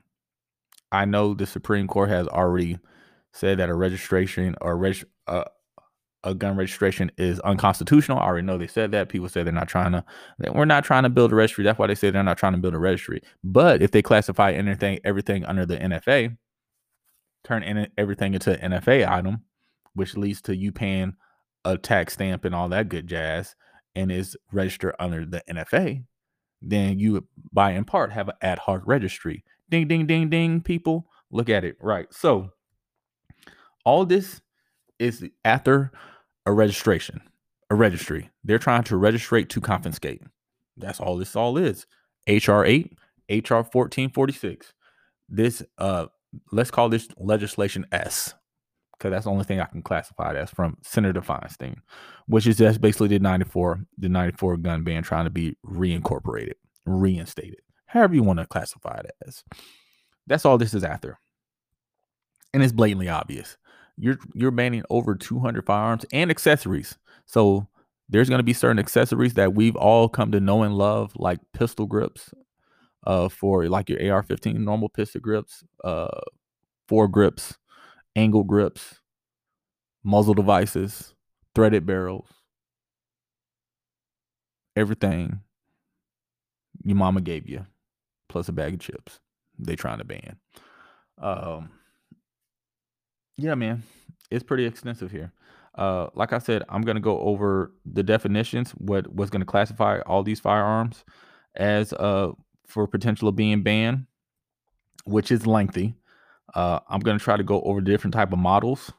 I 0.93 1.07
know 1.07 1.33
the 1.33 1.47
Supreme 1.47 1.89
Court 1.89 2.11
has 2.11 2.29
already 2.29 2.79
said 3.33 3.59
that 3.59 3.71
a 3.71 3.75
registration 3.75 4.55
or 4.61 4.77
reg- 4.77 5.07
uh, 5.27 5.45
a 6.23 6.35
gun 6.35 6.55
registration 6.55 7.11
is 7.17 7.41
unconstitutional. 7.41 8.19
I 8.19 8.27
already 8.27 8.47
know 8.47 8.59
they 8.59 8.67
said 8.67 8.93
that. 8.93 9.09
People 9.09 9.31
say 9.31 9.43
they're 9.43 9.55
not 9.55 9.69
trying 9.69 9.93
to. 9.93 10.05
We're 10.53 10.67
not 10.67 10.85
trying 10.85 11.05
to 11.05 11.09
build 11.09 11.33
a 11.33 11.35
registry. 11.35 11.65
That's 11.65 11.79
why 11.79 11.87
they 11.87 11.95
say 11.95 12.11
they're 12.11 12.23
not 12.23 12.37
trying 12.37 12.53
to 12.53 12.59
build 12.59 12.75
a 12.75 12.79
registry. 12.79 13.23
But 13.43 13.81
if 13.81 13.91
they 13.91 14.03
classify 14.03 14.53
anything, 14.53 15.01
everything 15.03 15.45
under 15.47 15.65
the 15.65 15.79
NFA, 15.79 16.37
turn 17.43 17.63
in 17.63 17.89
everything 17.97 18.35
into 18.35 18.63
an 18.63 18.73
NFA 18.73 19.09
item, 19.11 19.45
which 19.95 20.15
leads 20.15 20.43
to 20.43 20.55
you 20.55 20.73
paying 20.73 21.15
a 21.65 21.79
tax 21.79 22.13
stamp 22.13 22.45
and 22.45 22.55
all 22.55 22.69
that 22.69 22.91
good 22.91 23.07
jazz, 23.07 23.57
and 23.95 24.13
is 24.13 24.37
registered 24.53 24.95
under 25.01 25.25
the 25.25 25.43
NFA, 25.51 26.05
then 26.63 26.99
you 26.99 27.27
by 27.53 27.73
in 27.73 27.85
part 27.85 28.13
have 28.13 28.29
an 28.29 28.37
ad 28.41 28.59
hoc 28.59 28.83
registry. 28.87 29.45
Ding, 29.69 29.89
ding, 29.89 30.07
ding, 30.07 30.31
ding, 30.31 30.61
people. 30.61 31.07
Look 31.31 31.49
at 31.49 31.65
it. 31.65 31.77
Right. 31.81 32.13
So 32.13 32.51
all 33.85 34.05
this 34.05 34.41
is 34.99 35.25
after 35.45 35.93
a 36.47 36.53
registration, 36.53 37.21
a 37.71 37.75
registry. 37.75 38.31
They're 38.45 38.59
trying 38.59 38.85
to 38.85 38.97
registrate 38.97 39.49
to 39.51 39.61
confiscate. 39.61 40.23
That's 40.77 41.01
all 41.01 41.17
this 41.17 41.35
all 41.37 41.59
is. 41.59 41.87
HR 42.29 42.65
8, 42.65 42.97
HR 43.29 43.65
1446. 43.65 44.73
This 45.29 45.63
uh 45.79 46.07
let's 46.51 46.71
call 46.71 46.89
this 46.89 47.09
legislation 47.17 47.87
S 47.93 48.35
because 49.03 49.11
that's 49.11 49.25
the 49.25 49.33
only 49.33 49.43
thing 49.43 49.59
I 49.59 49.65
can 49.65 49.83
classify 49.83 50.31
it 50.31 50.37
as 50.37 50.51
from 50.51 50.77
Senator 50.83 51.21
Feinstein, 51.21 51.79
which 52.27 52.47
is 52.47 52.57
just 52.57 52.81
basically 52.81 53.09
the 53.09 53.19
94, 53.19 53.85
the 53.99 54.09
94 54.09 54.59
gun 54.59 54.85
ban 54.85 55.03
trying 55.03 55.25
to 55.25 55.31
be 55.31 55.57
reincorporated, 55.67 56.53
reinstated, 56.87 57.59
however 57.87 58.15
you 58.15 58.23
want 58.23 58.39
to 58.39 58.47
classify 58.47 58.99
it 58.99 59.11
as. 59.27 59.43
That's 60.29 60.45
all 60.45 60.57
this 60.57 60.73
is 60.73 60.85
after. 60.85 61.19
And 62.55 62.63
it's 62.63 62.73
blatantly 62.73 63.09
obvious. 63.09 63.57
You're 63.97 64.19
you're 64.35 64.53
banning 64.53 64.85
over 64.89 65.17
200 65.17 65.67
firearms 65.67 66.07
and 66.13 66.31
accessories. 66.31 66.97
So 67.27 67.67
there's 68.09 68.29
going 68.29 68.39
to 68.39 68.45
be 68.45 68.53
certain 68.53 68.79
accessories 68.79 69.35
that 69.35 69.55
we've 69.55 69.75
all 69.75 70.09
come 70.09 70.31
to 70.31 70.41
know 70.41 70.63
and 70.63 70.79
love, 70.79 71.13
like 71.17 71.41
pistol 71.53 71.87
grips, 71.87 72.33
uh, 73.05 73.29
for 73.29 73.69
like 73.69 73.89
your 73.89 74.15
AR-15 74.15 74.55
normal 74.59 74.89
pistol 74.89 75.21
grips, 75.21 75.65
uh, 75.83 76.21
fore 76.87 77.09
grips, 77.09 77.57
angle 78.17 78.45
grips, 78.45 79.01
muzzle 80.05 80.35
devices, 80.35 81.15
threaded 81.55 81.87
barrels, 81.87 82.29
everything 84.77 85.41
your 86.85 86.97
mama 86.97 87.21
gave 87.21 87.49
you, 87.49 87.67
plus 88.29 88.49
a 88.49 88.53
bag 88.53 88.75
of 88.75 88.81
chips. 88.81 89.21
They 89.59 89.77
trying 89.77 89.99
to 89.99 90.05
ban. 90.05 90.37
Um, 91.19 91.71
yeah, 93.37 93.55
man, 93.55 93.83
it's 94.31 94.43
pretty 94.43 94.65
extensive 94.65 95.11
here. 95.11 95.33
Uh, 95.75 96.09
like 96.15 96.33
I 96.33 96.39
said, 96.39 96.65
I'm 96.69 96.83
gonna 96.83 97.01
go 97.01 97.19
over 97.21 97.73
the 97.87 98.03
definitions. 98.03 98.73
What 98.73 99.15
was 99.15 99.31
gonna 99.31 99.45
classify 99.45 100.01
all 100.01 100.23
these 100.23 100.41
firearms 100.41 101.05
as 101.55 101.93
uh 101.93 102.33
for 102.67 102.87
potential 102.87 103.29
of 103.29 103.37
being 103.37 103.63
banned, 103.63 104.07
which 105.05 105.31
is 105.31 105.47
lengthy. 105.47 105.95
Uh, 106.55 106.81
I'm 106.89 107.01
to 107.01 107.19
try 107.19 107.37
to 107.37 107.43
go 107.43 107.61
over 107.63 107.81
different 107.81 108.15
type 108.15 108.33
of 108.33 108.39
models 108.39 108.93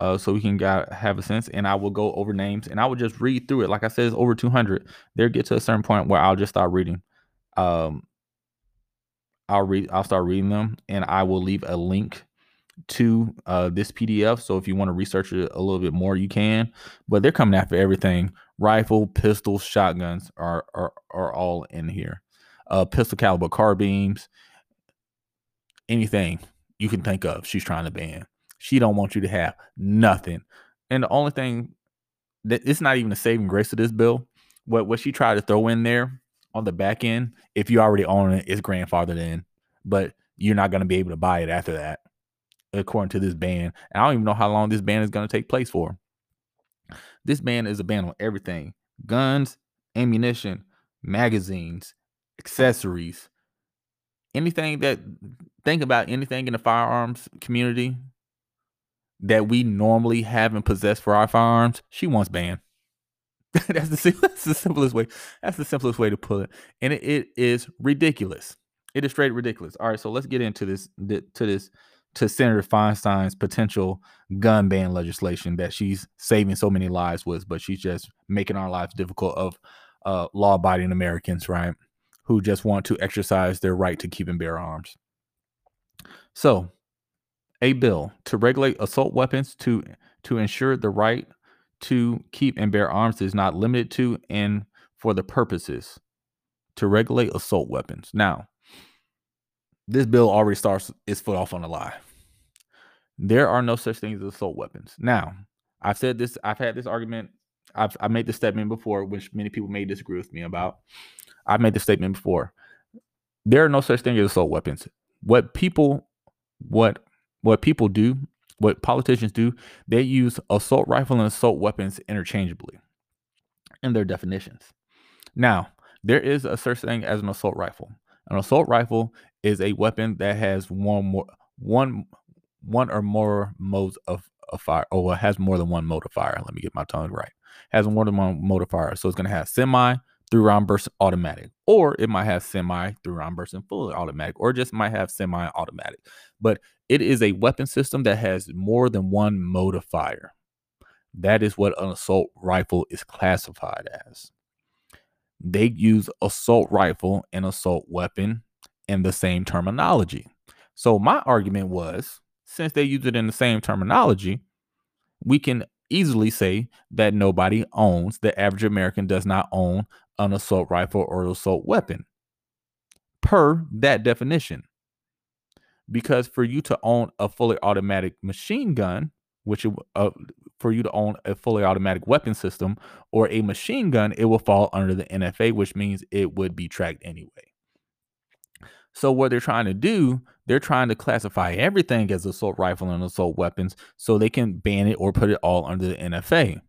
uh, 0.00 0.18
so 0.18 0.32
we 0.32 0.40
can 0.40 0.56
got, 0.56 0.92
have 0.92 1.18
a 1.18 1.22
sense. 1.22 1.48
And 1.48 1.66
I 1.66 1.74
will 1.74 1.90
go 1.90 2.12
over 2.14 2.32
names 2.32 2.66
and 2.68 2.80
I 2.80 2.86
will 2.86 2.96
just 2.96 3.20
read 3.20 3.48
through 3.48 3.62
it. 3.62 3.70
Like 3.70 3.84
I 3.84 3.88
said, 3.88 4.06
it's 4.06 4.16
over 4.16 4.34
200. 4.34 4.86
There 5.16 5.28
get 5.28 5.46
to 5.46 5.56
a 5.56 5.60
certain 5.60 5.82
point 5.82 6.08
where 6.08 6.20
I'll 6.20 6.36
just 6.36 6.50
start 6.50 6.72
reading. 6.72 7.02
Um, 7.56 8.04
I'll 9.48 9.66
read. 9.66 9.88
I'll 9.90 10.04
start 10.04 10.24
reading 10.24 10.50
them, 10.50 10.76
and 10.88 11.04
I 11.06 11.22
will 11.22 11.42
leave 11.42 11.64
a 11.66 11.76
link 11.76 12.24
to 12.88 13.34
uh, 13.46 13.70
this 13.70 13.90
PDF. 13.90 14.40
So 14.40 14.56
if 14.58 14.68
you 14.68 14.76
want 14.76 14.88
to 14.88 14.92
research 14.92 15.32
it 15.32 15.50
a 15.52 15.60
little 15.60 15.80
bit 15.80 15.94
more, 15.94 16.16
you 16.16 16.28
can. 16.28 16.70
But 17.08 17.22
they're 17.22 17.32
coming 17.32 17.58
after 17.58 17.76
everything: 17.76 18.32
rifle, 18.58 19.06
pistols, 19.06 19.64
shotguns 19.64 20.30
are 20.36 20.64
are 20.74 20.92
are 21.10 21.32
all 21.32 21.64
in 21.70 21.88
here. 21.88 22.20
Uh, 22.70 22.84
pistol 22.84 23.16
caliber 23.16 23.48
carbines, 23.48 24.28
anything 25.88 26.38
you 26.78 26.88
can 26.88 27.02
think 27.02 27.24
of, 27.24 27.46
she's 27.46 27.64
trying 27.64 27.84
to 27.84 27.90
ban. 27.90 28.26
She 28.58 28.78
don't 28.78 28.96
want 28.96 29.14
you 29.14 29.20
to 29.20 29.28
have 29.28 29.54
nothing. 29.76 30.42
And 30.90 31.02
the 31.02 31.08
only 31.08 31.30
thing 31.30 31.74
that 32.44 32.62
it's 32.64 32.80
not 32.80 32.96
even 32.96 33.12
a 33.12 33.16
saving 33.16 33.48
grace 33.48 33.72
of 33.72 33.78
this 33.78 33.92
bill. 33.92 34.26
What 34.64 34.86
what 34.86 35.00
she 35.00 35.12
tried 35.12 35.34
to 35.34 35.40
throw 35.40 35.68
in 35.68 35.82
there 35.82 36.20
on 36.54 36.64
the 36.64 36.72
back 36.72 37.04
end, 37.04 37.32
if 37.54 37.70
you 37.70 37.80
already 37.80 38.04
own 38.04 38.32
it 38.32 38.48
it, 38.48 38.52
is 38.52 38.60
grandfathered 38.60 39.18
in. 39.18 39.44
But 39.84 40.14
you're 40.36 40.54
not 40.54 40.70
going 40.70 40.80
to 40.80 40.86
be 40.86 40.96
able 40.96 41.10
to 41.10 41.16
buy 41.16 41.40
it 41.40 41.48
after 41.48 41.72
that, 41.72 42.00
according 42.72 43.10
to 43.10 43.20
this 43.20 43.34
ban. 43.34 43.72
And 43.92 44.02
I 44.02 44.04
don't 44.04 44.14
even 44.14 44.24
know 44.24 44.34
how 44.34 44.50
long 44.50 44.68
this 44.68 44.80
ban 44.80 45.02
is 45.02 45.10
going 45.10 45.26
to 45.26 45.36
take 45.36 45.48
place 45.48 45.70
for. 45.70 45.98
This 47.24 47.40
ban 47.40 47.66
is 47.66 47.80
a 47.80 47.84
ban 47.84 48.04
on 48.04 48.14
everything 48.18 48.74
guns, 49.06 49.58
ammunition, 49.94 50.64
magazines, 51.02 51.94
accessories, 52.38 53.28
anything 54.38 54.78
that 54.80 55.00
think 55.64 55.82
about 55.82 56.08
anything 56.08 56.46
in 56.46 56.52
the 56.52 56.58
firearms 56.58 57.28
community 57.40 57.96
that 59.20 59.48
we 59.48 59.64
normally 59.64 60.22
have 60.22 60.54
and 60.54 60.64
possess 60.64 61.00
for 61.00 61.14
our 61.14 61.26
firearms, 61.26 61.82
she 61.90 62.06
wants 62.06 62.28
banned. 62.28 62.60
that's 63.68 63.88
the 63.88 64.10
that's 64.22 64.44
the 64.44 64.54
simplest 64.54 64.94
way. 64.94 65.06
That's 65.42 65.56
the 65.56 65.64
simplest 65.64 65.98
way 65.98 66.10
to 66.10 66.16
put 66.16 66.44
it, 66.44 66.50
and 66.80 66.92
it, 66.92 67.02
it 67.02 67.28
is 67.36 67.68
ridiculous. 67.78 68.56
It 68.94 69.04
is 69.04 69.12
straight 69.12 69.32
ridiculous. 69.32 69.76
All 69.76 69.88
right, 69.88 70.00
so 70.00 70.10
let's 70.10 70.26
get 70.26 70.40
into 70.40 70.66
this 70.66 70.88
to 70.98 71.46
this 71.46 71.70
to 72.14 72.28
Senator 72.28 72.62
Feinstein's 72.62 73.34
potential 73.34 74.02
gun 74.38 74.68
ban 74.68 74.92
legislation 74.92 75.56
that 75.56 75.72
she's 75.72 76.06
saving 76.16 76.56
so 76.56 76.70
many 76.70 76.88
lives 76.88 77.24
with, 77.24 77.48
but 77.48 77.60
she's 77.60 77.80
just 77.80 78.10
making 78.28 78.56
our 78.56 78.70
lives 78.70 78.94
difficult 78.94 79.36
of 79.36 79.58
uh, 80.04 80.26
law-abiding 80.34 80.90
Americans, 80.90 81.48
right? 81.48 81.74
Who 82.28 82.40
just 82.40 82.64
want 82.64 82.84
to 82.86 83.00
exercise 83.00 83.60
their 83.60 83.74
right 83.74 83.98
to 83.98 84.06
keep 84.06 84.28
and 84.28 84.38
bear 84.38 84.58
arms. 84.58 84.96
So, 86.34 86.70
a 87.62 87.72
bill 87.72 88.12
to 88.26 88.36
regulate 88.36 88.76
assault 88.80 89.14
weapons 89.14 89.54
to 89.56 89.82
to 90.24 90.38
ensure 90.38 90.76
the 90.76 90.90
right 90.90 91.26
to 91.80 92.22
keep 92.32 92.58
and 92.58 92.70
bear 92.70 92.90
arms 92.90 93.22
is 93.22 93.34
not 93.34 93.54
limited 93.54 93.90
to 93.92 94.18
and 94.28 94.66
for 94.96 95.14
the 95.14 95.22
purposes 95.22 95.98
to 96.76 96.86
regulate 96.86 97.34
assault 97.34 97.70
weapons. 97.70 98.10
Now, 98.12 98.46
this 99.86 100.06
bill 100.06 100.30
already 100.30 100.56
starts 100.56 100.92
its 101.06 101.20
foot 101.20 101.36
off 101.36 101.54
on 101.54 101.64
a 101.64 101.68
lie. 101.68 101.94
There 103.16 103.48
are 103.48 103.62
no 103.62 103.76
such 103.76 103.96
things 103.96 104.22
as 104.22 104.34
assault 104.34 104.56
weapons. 104.56 104.94
Now, 104.98 105.32
I've 105.80 105.98
said 105.98 106.18
this, 106.18 106.36
I've 106.44 106.58
had 106.58 106.74
this 106.74 106.86
argument, 106.86 107.30
I've 107.74 107.96
I 108.00 108.08
made 108.08 108.26
the 108.26 108.32
statement 108.32 108.68
before, 108.68 109.04
which 109.04 109.32
many 109.34 109.50
people 109.50 109.68
may 109.68 109.84
disagree 109.84 110.18
with 110.18 110.32
me 110.32 110.42
about. 110.42 110.78
I've 111.46 111.60
made 111.60 111.74
the 111.74 111.80
statement 111.80 112.14
before. 112.14 112.52
There 113.44 113.64
are 113.64 113.68
no 113.68 113.80
such 113.80 114.02
thing 114.02 114.18
as 114.18 114.30
assault 114.30 114.50
weapons. 114.50 114.88
What 115.22 115.54
people 115.54 116.08
what 116.58 117.04
what 117.42 117.62
people 117.62 117.88
do, 117.88 118.18
what 118.58 118.82
politicians 118.82 119.32
do, 119.32 119.54
they 119.86 120.02
use 120.02 120.40
assault 120.50 120.86
rifle 120.88 121.18
and 121.18 121.26
assault 121.26 121.58
weapons 121.58 122.00
interchangeably 122.08 122.78
in 123.82 123.92
their 123.92 124.04
definitions. 124.04 124.62
Now, 125.34 125.68
there 126.02 126.20
is 126.20 126.44
a 126.44 126.56
such 126.56 126.80
thing 126.80 127.04
as 127.04 127.20
an 127.20 127.28
assault 127.28 127.56
rifle. 127.56 127.92
An 128.28 128.36
assault 128.36 128.68
rifle 128.68 129.14
is 129.42 129.60
a 129.60 129.72
weapon 129.72 130.16
that 130.18 130.36
has 130.36 130.70
one 130.70 131.06
more 131.06 131.26
one 131.58 132.06
one 132.62 132.90
or 132.90 133.02
more 133.02 133.54
modes 133.58 133.96
of, 134.06 134.28
of 134.48 134.60
fire, 134.60 134.84
or 134.90 135.16
has 135.16 135.38
more 135.38 135.58
than 135.58 135.68
one 135.68 135.84
mode 135.84 136.04
of 136.04 136.12
fire. 136.12 136.40
Let 136.44 136.54
me 136.54 136.60
get 136.60 136.74
my 136.74 136.84
tongue 136.84 137.10
right. 137.10 137.32
Has 137.70 137.86
more 137.86 138.04
than 138.04 138.16
one 138.16 138.66
fire. 138.66 138.96
So 138.96 139.08
it's 139.08 139.16
going 139.16 139.28
to 139.28 139.34
have 139.34 139.48
semi, 139.48 139.96
through 140.30 140.42
round 140.42 140.66
burst 140.66 140.88
automatic, 141.00 141.50
or 141.66 141.96
it 141.98 142.08
might 142.08 142.24
have 142.24 142.42
semi 142.42 142.92
through 143.02 143.14
round 143.14 143.36
burst 143.36 143.54
and 143.54 143.66
fully 143.68 143.94
automatic, 143.94 144.38
or 144.38 144.52
just 144.52 144.72
might 144.72 144.90
have 144.90 145.10
semi 145.10 145.48
automatic. 145.54 146.00
But 146.40 146.60
it 146.88 147.00
is 147.02 147.22
a 147.22 147.32
weapon 147.32 147.66
system 147.66 148.02
that 148.04 148.16
has 148.16 148.48
more 148.54 148.88
than 148.88 149.10
one 149.10 149.40
mode 149.40 149.74
of 149.74 149.84
fire. 149.84 150.34
That 151.14 151.42
is 151.42 151.56
what 151.56 151.80
an 151.82 151.90
assault 151.90 152.28
rifle 152.36 152.86
is 152.90 153.04
classified 153.04 153.88
as. 154.06 154.30
They 155.40 155.66
use 155.66 156.10
assault 156.20 156.68
rifle 156.70 157.24
and 157.32 157.46
assault 157.46 157.86
weapon 157.88 158.42
in 158.88 159.02
the 159.02 159.12
same 159.12 159.44
terminology. 159.44 160.26
So 160.74 160.98
my 160.98 161.18
argument 161.20 161.68
was 161.68 162.20
since 162.44 162.72
they 162.72 162.82
use 162.82 163.04
it 163.04 163.16
in 163.16 163.26
the 163.26 163.32
same 163.32 163.60
terminology, 163.60 164.40
we 165.22 165.38
can 165.38 165.64
easily 165.90 166.30
say 166.30 166.68
that 166.90 167.14
nobody 167.14 167.64
owns, 167.72 168.18
the 168.18 168.38
average 168.38 168.64
American 168.64 169.06
does 169.06 169.26
not 169.26 169.48
own 169.52 169.86
an 170.18 170.32
assault 170.32 170.68
rifle 170.70 171.04
or 171.06 171.24
assault 171.24 171.64
weapon 171.66 172.04
per 173.22 173.64
that 173.72 174.02
definition. 174.02 174.64
Because 175.90 176.26
for 176.26 176.44
you 176.44 176.60
to 176.62 176.78
own 176.82 177.10
a 177.18 177.28
fully 177.28 177.56
automatic 177.62 178.14
machine 178.22 178.74
gun, 178.74 179.10
which 179.44 179.66
uh, 179.94 180.10
for 180.58 180.72
you 180.72 180.82
to 180.82 180.90
own 180.90 181.14
a 181.24 181.34
fully 181.34 181.64
automatic 181.64 182.06
weapon 182.06 182.34
system 182.34 182.76
or 183.10 183.28
a 183.30 183.40
machine 183.40 183.90
gun, 183.90 184.12
it 184.12 184.26
will 184.26 184.38
fall 184.38 184.68
under 184.72 184.94
the 184.94 185.04
NFA, 185.04 185.52
which 185.52 185.74
means 185.74 186.04
it 186.10 186.34
would 186.34 186.54
be 186.54 186.68
tracked 186.68 187.02
anyway. 187.02 187.52
So 188.92 189.12
what 189.12 189.30
they're 189.30 189.40
trying 189.40 189.66
to 189.66 189.74
do, 189.74 190.20
they're 190.48 190.58
trying 190.58 190.88
to 190.88 190.94
classify 190.94 191.52
everything 191.52 192.10
as 192.10 192.24
assault 192.24 192.58
rifle 192.58 192.90
and 192.90 193.04
assault 193.04 193.36
weapons 193.36 193.76
so 193.96 194.16
they 194.16 194.30
can 194.30 194.54
ban 194.54 194.88
it 194.88 194.94
or 194.94 195.12
put 195.12 195.30
it 195.30 195.38
all 195.42 195.66
under 195.66 195.86
the 195.86 195.94
NFA. 195.94 196.60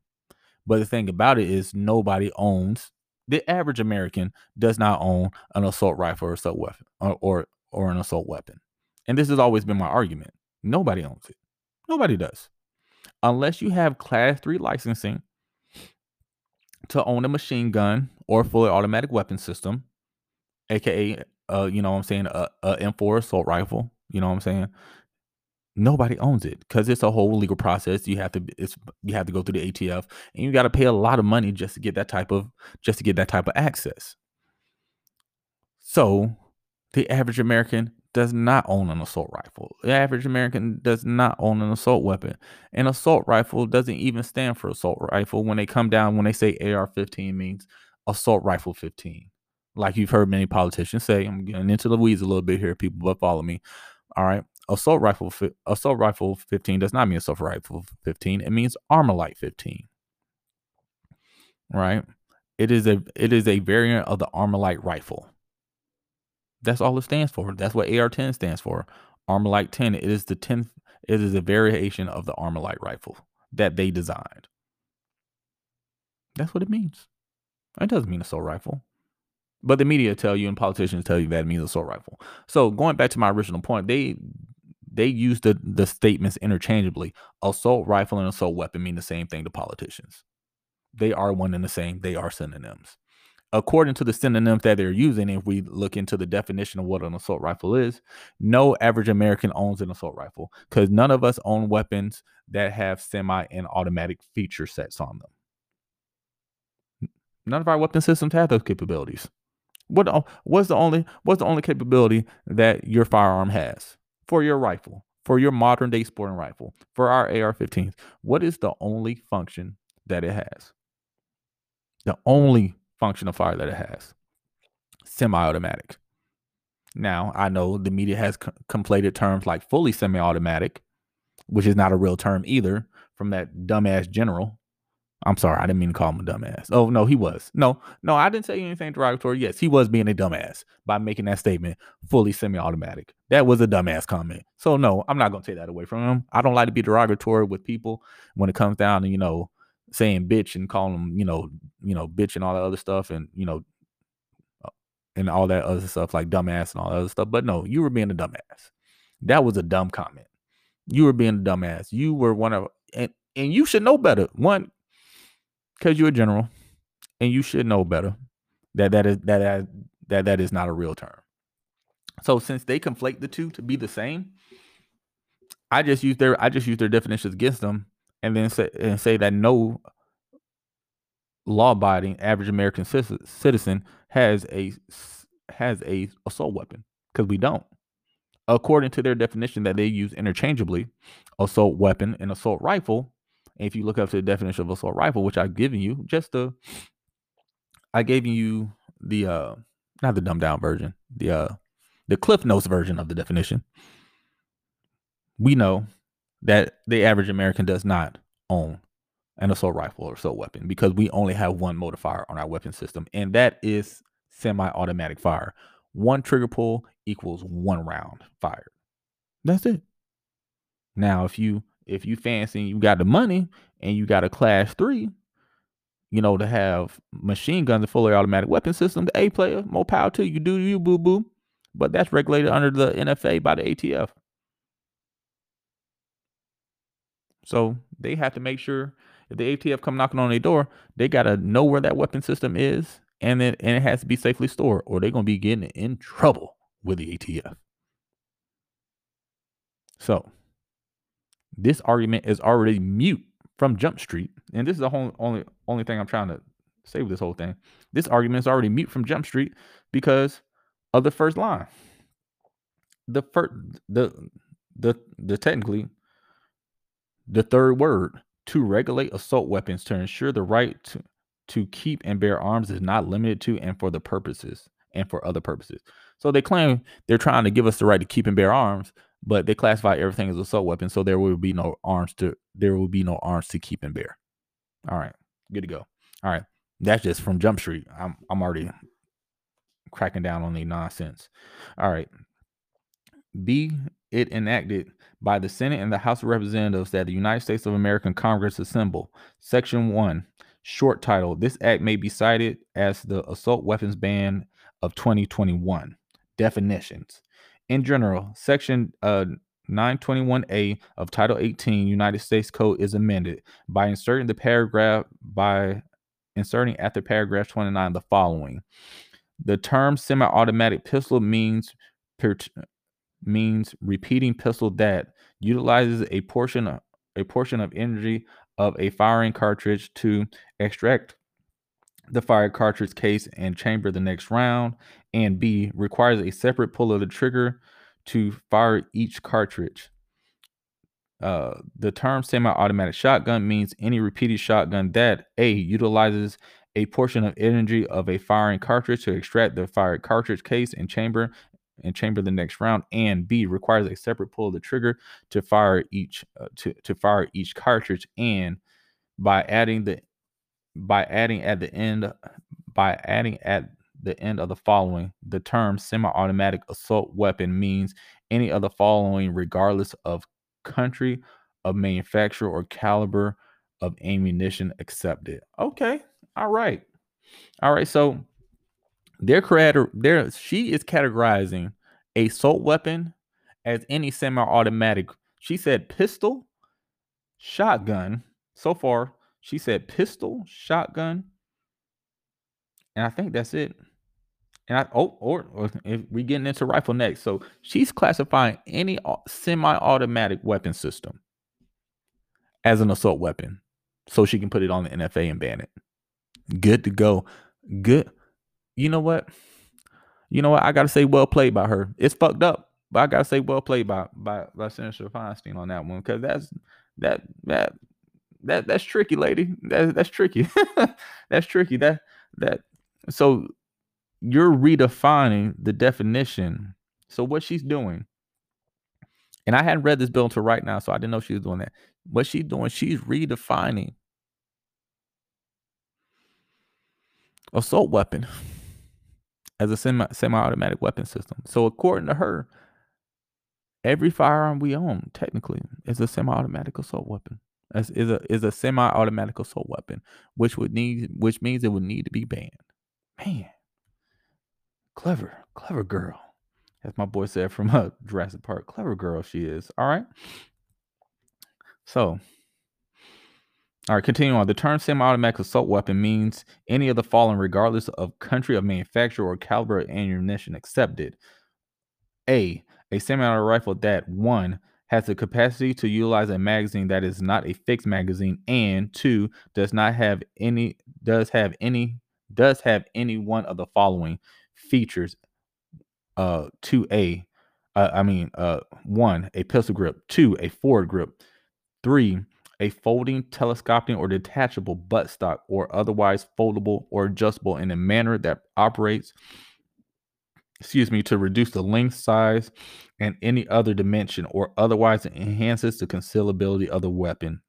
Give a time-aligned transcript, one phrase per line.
[0.67, 2.91] But the thing about it is nobody owns
[3.27, 7.89] the average American does not own an assault rifle or assault weapon or, or, or
[7.89, 8.59] an assault weapon.
[9.07, 10.31] And this has always been my argument.
[10.61, 11.37] Nobody owns it.
[11.87, 12.49] Nobody does.
[13.23, 15.21] Unless you have class three licensing
[16.89, 19.85] to own a machine gun or fully automatic weapon system,
[20.69, 24.35] aka uh, you know what I'm saying, a, a M4 assault rifle, you know what
[24.35, 24.67] I'm saying?
[25.79, 28.07] nobody owns it because it's a whole legal process.
[28.07, 30.69] You have to it's you have to go through the ATF and you got to
[30.69, 32.49] pay a lot of money just to get that type of
[32.81, 34.15] just to get that type of access.
[35.79, 36.35] So
[36.93, 39.75] the average American does not own an assault rifle.
[39.83, 42.35] The average American does not own an assault weapon.
[42.73, 45.43] An assault rifle doesn't even stand for assault rifle.
[45.43, 47.67] When they come down, when they say AR 15 means
[48.07, 49.28] assault rifle 15.
[49.79, 52.75] Like you've heard many politicians say, I'm getting into the weeds a little bit here,
[52.75, 53.61] people, but follow me.
[54.15, 55.33] All right assault rifle
[55.65, 59.87] assault rifle 15 does not mean assault rifle 15 it means armalite 15
[61.73, 62.03] right?
[62.57, 65.29] It is a it is a variant of the armalite rifle.
[66.61, 67.53] That's all it stands for.
[67.53, 68.85] That's what ar10 stands for.
[69.29, 70.69] Armalite 10 it is the 10th
[71.07, 73.17] it is a variation of the armalite rifle
[73.53, 74.47] that they designed.
[76.35, 77.07] That's what it means.
[77.79, 78.83] It doesn't mean assault rifle
[79.61, 82.19] but the media tell you and politicians tell you that it means assault rifle.
[82.47, 84.15] So going back to my original point, they
[84.91, 87.13] they use the, the statements interchangeably.
[87.43, 90.23] Assault rifle and assault weapon mean the same thing to politicians.
[90.93, 91.99] They are one and the same.
[92.01, 92.97] They are synonyms.
[93.51, 97.01] According to the synonyms that they're using, if we look into the definition of what
[97.01, 98.01] an assault rifle is,
[98.39, 103.01] no average American owns an assault rifle because none of us own weapons that have
[103.01, 107.09] semi and automatic feature sets on them.
[107.45, 109.27] None of our weapon systems have those capabilities.
[109.89, 113.97] What uh, what's the only what's the only capability that your firearm has?
[114.29, 118.59] for your rifle, for your modern day sporting rifle, for our AR 15s, what is
[118.59, 119.75] the only function
[120.05, 120.71] that it has?
[122.05, 124.13] The only function of fire that it has
[125.03, 125.97] semi automatic.
[126.95, 130.83] Now, I know the media has co- conflated terms like fully semi automatic,
[131.47, 134.58] which is not a real term either, from that dumbass general
[135.25, 136.71] I'm sorry, I didn't mean to call him a dumbass.
[136.71, 137.51] Oh no, he was.
[137.53, 139.39] No, no, I didn't say anything derogatory.
[139.39, 141.77] Yes, he was being a dumbass by making that statement
[142.09, 143.13] fully semi-automatic.
[143.29, 144.43] That was a dumbass comment.
[144.57, 146.25] So no, I'm not gonna take that away from him.
[146.31, 148.01] I don't like to be derogatory with people
[148.35, 149.49] when it comes down to you know
[149.91, 151.49] saying bitch and calling them you know
[151.81, 153.63] you know bitch and all that other stuff and you know
[154.63, 154.69] uh,
[155.17, 157.27] and all that other stuff like dumbass and all that other stuff.
[157.29, 158.71] But no, you were being a dumbass.
[159.23, 160.27] That was a dumb comment.
[160.87, 161.91] You were being a dumbass.
[161.91, 164.29] You were one of and and you should know better.
[164.33, 164.71] One,
[165.79, 166.49] because you're a general,
[167.19, 168.15] and you should know better
[168.75, 169.67] that that is that that
[170.07, 171.21] that that is not a real term.
[172.23, 174.31] So since they conflate the two to be the same,
[175.71, 177.85] I just use their I just use their definitions against them,
[178.21, 179.81] and then say and say that no
[181.45, 184.73] law-abiding average American citizen has a
[185.49, 187.63] has a assault weapon because we don't.
[188.47, 190.87] According to their definition that they use interchangeably,
[191.39, 193.13] assault weapon and assault rifle.
[193.59, 196.03] And if you look up to the definition of assault rifle, which I've given you,
[196.05, 196.53] just the
[197.93, 199.55] I gave you the uh
[200.01, 201.47] not the dumbed down version, the uh
[202.07, 203.63] the Cliff Notes version of the definition.
[205.37, 205.85] We know
[206.41, 208.17] that the average American does not
[208.49, 208.79] own
[209.37, 212.73] an assault rifle or assault weapon because we only have one modifier on our weapon
[212.73, 214.01] system, and that is
[214.31, 215.53] semi-automatic fire.
[215.93, 218.71] One trigger pull equals one round fired.
[219.43, 219.81] That's it.
[220.95, 223.47] Now, if you if you fancy you got the money
[223.81, 225.09] and you got a class three,
[226.11, 229.85] you know, to have machine guns and fully automatic weapon system, the A player, more
[229.85, 230.39] power to you.
[230.39, 231.25] Do you boo boo?
[231.75, 234.09] But that's regulated under the NFA by the ATF.
[237.45, 238.93] So they have to make sure
[239.29, 242.55] if the ATF come knocking on their door, they gotta know where that weapon system
[242.57, 245.69] is, and then and it has to be safely stored, or they're gonna be getting
[245.69, 247.55] in trouble with the ATF.
[249.99, 250.31] So
[251.57, 253.23] this argument is already mute
[253.57, 256.41] from Jump Street, and this is the whole, only only thing I'm trying to
[256.85, 257.55] say with this whole thing.
[257.93, 259.53] This argument is already mute from Jump Street
[259.91, 260.41] because
[260.93, 261.67] of the first line.
[263.07, 263.53] The first
[263.87, 264.11] the
[264.77, 265.87] the the technically
[267.27, 271.03] the third word to regulate assault weapons to ensure the right to,
[271.49, 275.25] to keep and bear arms is not limited to and for the purposes and for
[275.25, 275.81] other purposes.
[276.17, 278.91] So they claim they're trying to give us the right to keep and bear arms,
[279.25, 282.75] but they classify everything as assault weapon, so there will be no arms to there
[282.75, 284.17] will be no arms to keep and bear.
[284.89, 285.13] All right,
[285.51, 285.85] good to go.
[286.23, 286.43] All right,
[286.79, 287.85] that's just from Jump Street.
[287.97, 288.69] I'm I'm already
[289.91, 291.29] cracking down on the nonsense.
[291.77, 292.09] All right,
[293.43, 293.71] be
[294.11, 294.91] it enacted
[295.21, 298.59] by the Senate and the House of Representatives that the United States of American Congress
[298.59, 299.11] assemble.
[299.39, 300.25] Section 1,
[300.63, 304.45] short title This act may be cited as the assault weapons ban
[304.81, 305.95] of 2021.
[306.37, 307.21] Definitions.
[307.69, 309.25] In general, Section uh,
[309.69, 315.83] 921A of Title 18 United States Code is amended by inserting the paragraph by
[316.35, 318.61] inserting after paragraph 29 the following.
[319.43, 321.75] The term semi-automatic pistol means
[322.17, 322.37] per-
[323.23, 325.07] means repeating pistol that
[325.39, 326.79] utilizes a portion of
[327.15, 328.25] a portion of energy
[328.57, 330.25] of a firing cartridge to
[330.59, 331.15] extract
[332.11, 334.73] the fired cartridge case and chamber the next round
[335.13, 337.59] and b requires a separate pull of the trigger
[338.05, 339.89] to fire each cartridge.
[341.21, 346.37] Uh, the term semi-automatic shotgun means any repeated shotgun that a utilizes
[346.75, 350.89] a portion of energy of a firing cartridge to extract the fired cartridge case and
[350.89, 351.31] chamber
[351.83, 354.99] and chamber the next round, and B requires a separate pull of the trigger
[355.29, 358.57] to fire each uh, to to fire each cartridge, and
[359.17, 359.99] by adding the
[360.75, 362.11] by adding at the end
[362.73, 363.69] by adding at
[364.01, 367.93] the end of the following, the term semi-automatic assault weapon means
[368.31, 370.23] any of the following, regardless of
[370.63, 371.21] country
[371.65, 373.35] of manufacture or caliber
[373.81, 375.41] of ammunition accepted.
[375.57, 376.01] Okay,
[376.35, 376.81] all right,
[377.61, 377.87] all right.
[377.87, 378.23] So
[379.19, 379.41] they're
[379.93, 381.73] there she is categorizing
[382.15, 383.13] a assault weapon
[383.65, 385.09] as any semi-automatic.
[385.39, 386.47] She said pistol,
[387.37, 388.23] shotgun.
[388.55, 391.23] So far, she said pistol, shotgun,
[392.95, 393.73] and I think that's it.
[394.69, 398.99] And I oh, or, or if we getting into rifle next, so she's classifying any
[399.27, 401.19] semi-automatic weapon system
[402.63, 403.59] as an assault weapon,
[404.07, 405.69] so she can put it on the NFA and ban it.
[406.61, 407.25] Good to go.
[407.81, 408.09] Good
[408.79, 409.27] you know what?
[410.29, 410.63] You know what?
[410.63, 411.93] I gotta say, well played by her.
[411.97, 415.67] It's fucked up, but I gotta say, well played by by by Senator Feinstein on
[415.67, 416.49] that one because that's
[416.99, 417.73] that that
[418.43, 419.49] that that's tricky, lady.
[419.63, 420.47] That that's tricky.
[421.29, 421.75] that's tricky.
[421.75, 422.01] That
[422.37, 422.61] that
[423.09, 423.47] so
[424.21, 426.75] you're redefining the definition.
[427.07, 428.05] So what she's doing,
[429.47, 431.43] and I hadn't read this bill until right now, so I didn't know she was
[431.43, 431.71] doing that.
[432.09, 433.93] What she's doing, she's redefining
[437.53, 438.27] assault weapon
[439.59, 441.41] as a semi semi-automatic weapon system.
[441.45, 442.47] So according to her,
[443.83, 447.39] every firearm we own technically is a semi-automatic assault weapon.
[447.73, 450.01] As is a is a semi-automatic assault weapon,
[450.35, 452.51] which would need which means it would need to be banned.
[453.25, 453.45] Man,
[454.99, 456.19] Clever, clever girl.
[456.83, 459.71] As my boy said from uh, Jurassic Park, clever girl she is.
[459.77, 460.03] All right.
[461.85, 462.19] So,
[463.87, 464.45] all right, continuing on.
[464.45, 469.23] The term semi-automatic assault weapon means any of the following, regardless of country of manufacture
[469.23, 471.15] or caliber of ammunition accepted.
[472.29, 472.65] A.
[472.91, 477.47] A semi-automatic rifle that one has the capacity to utilize a magazine that is not
[477.47, 482.01] a fixed magazine, and two does not have any does have any
[482.33, 484.19] does have any one of the following
[484.59, 485.15] features.
[486.17, 487.25] Uh, two A,
[487.75, 491.23] uh, I mean, uh, one a pistol grip, two a forward grip,
[491.83, 492.19] three
[492.59, 498.41] a folding, telescoping, or detachable buttstock, or otherwise foldable or adjustable in a manner that
[498.57, 499.13] operates,
[500.59, 502.51] excuse me, to reduce the length, size,
[502.99, 507.41] and any other dimension, or otherwise enhances the concealability of the weapon.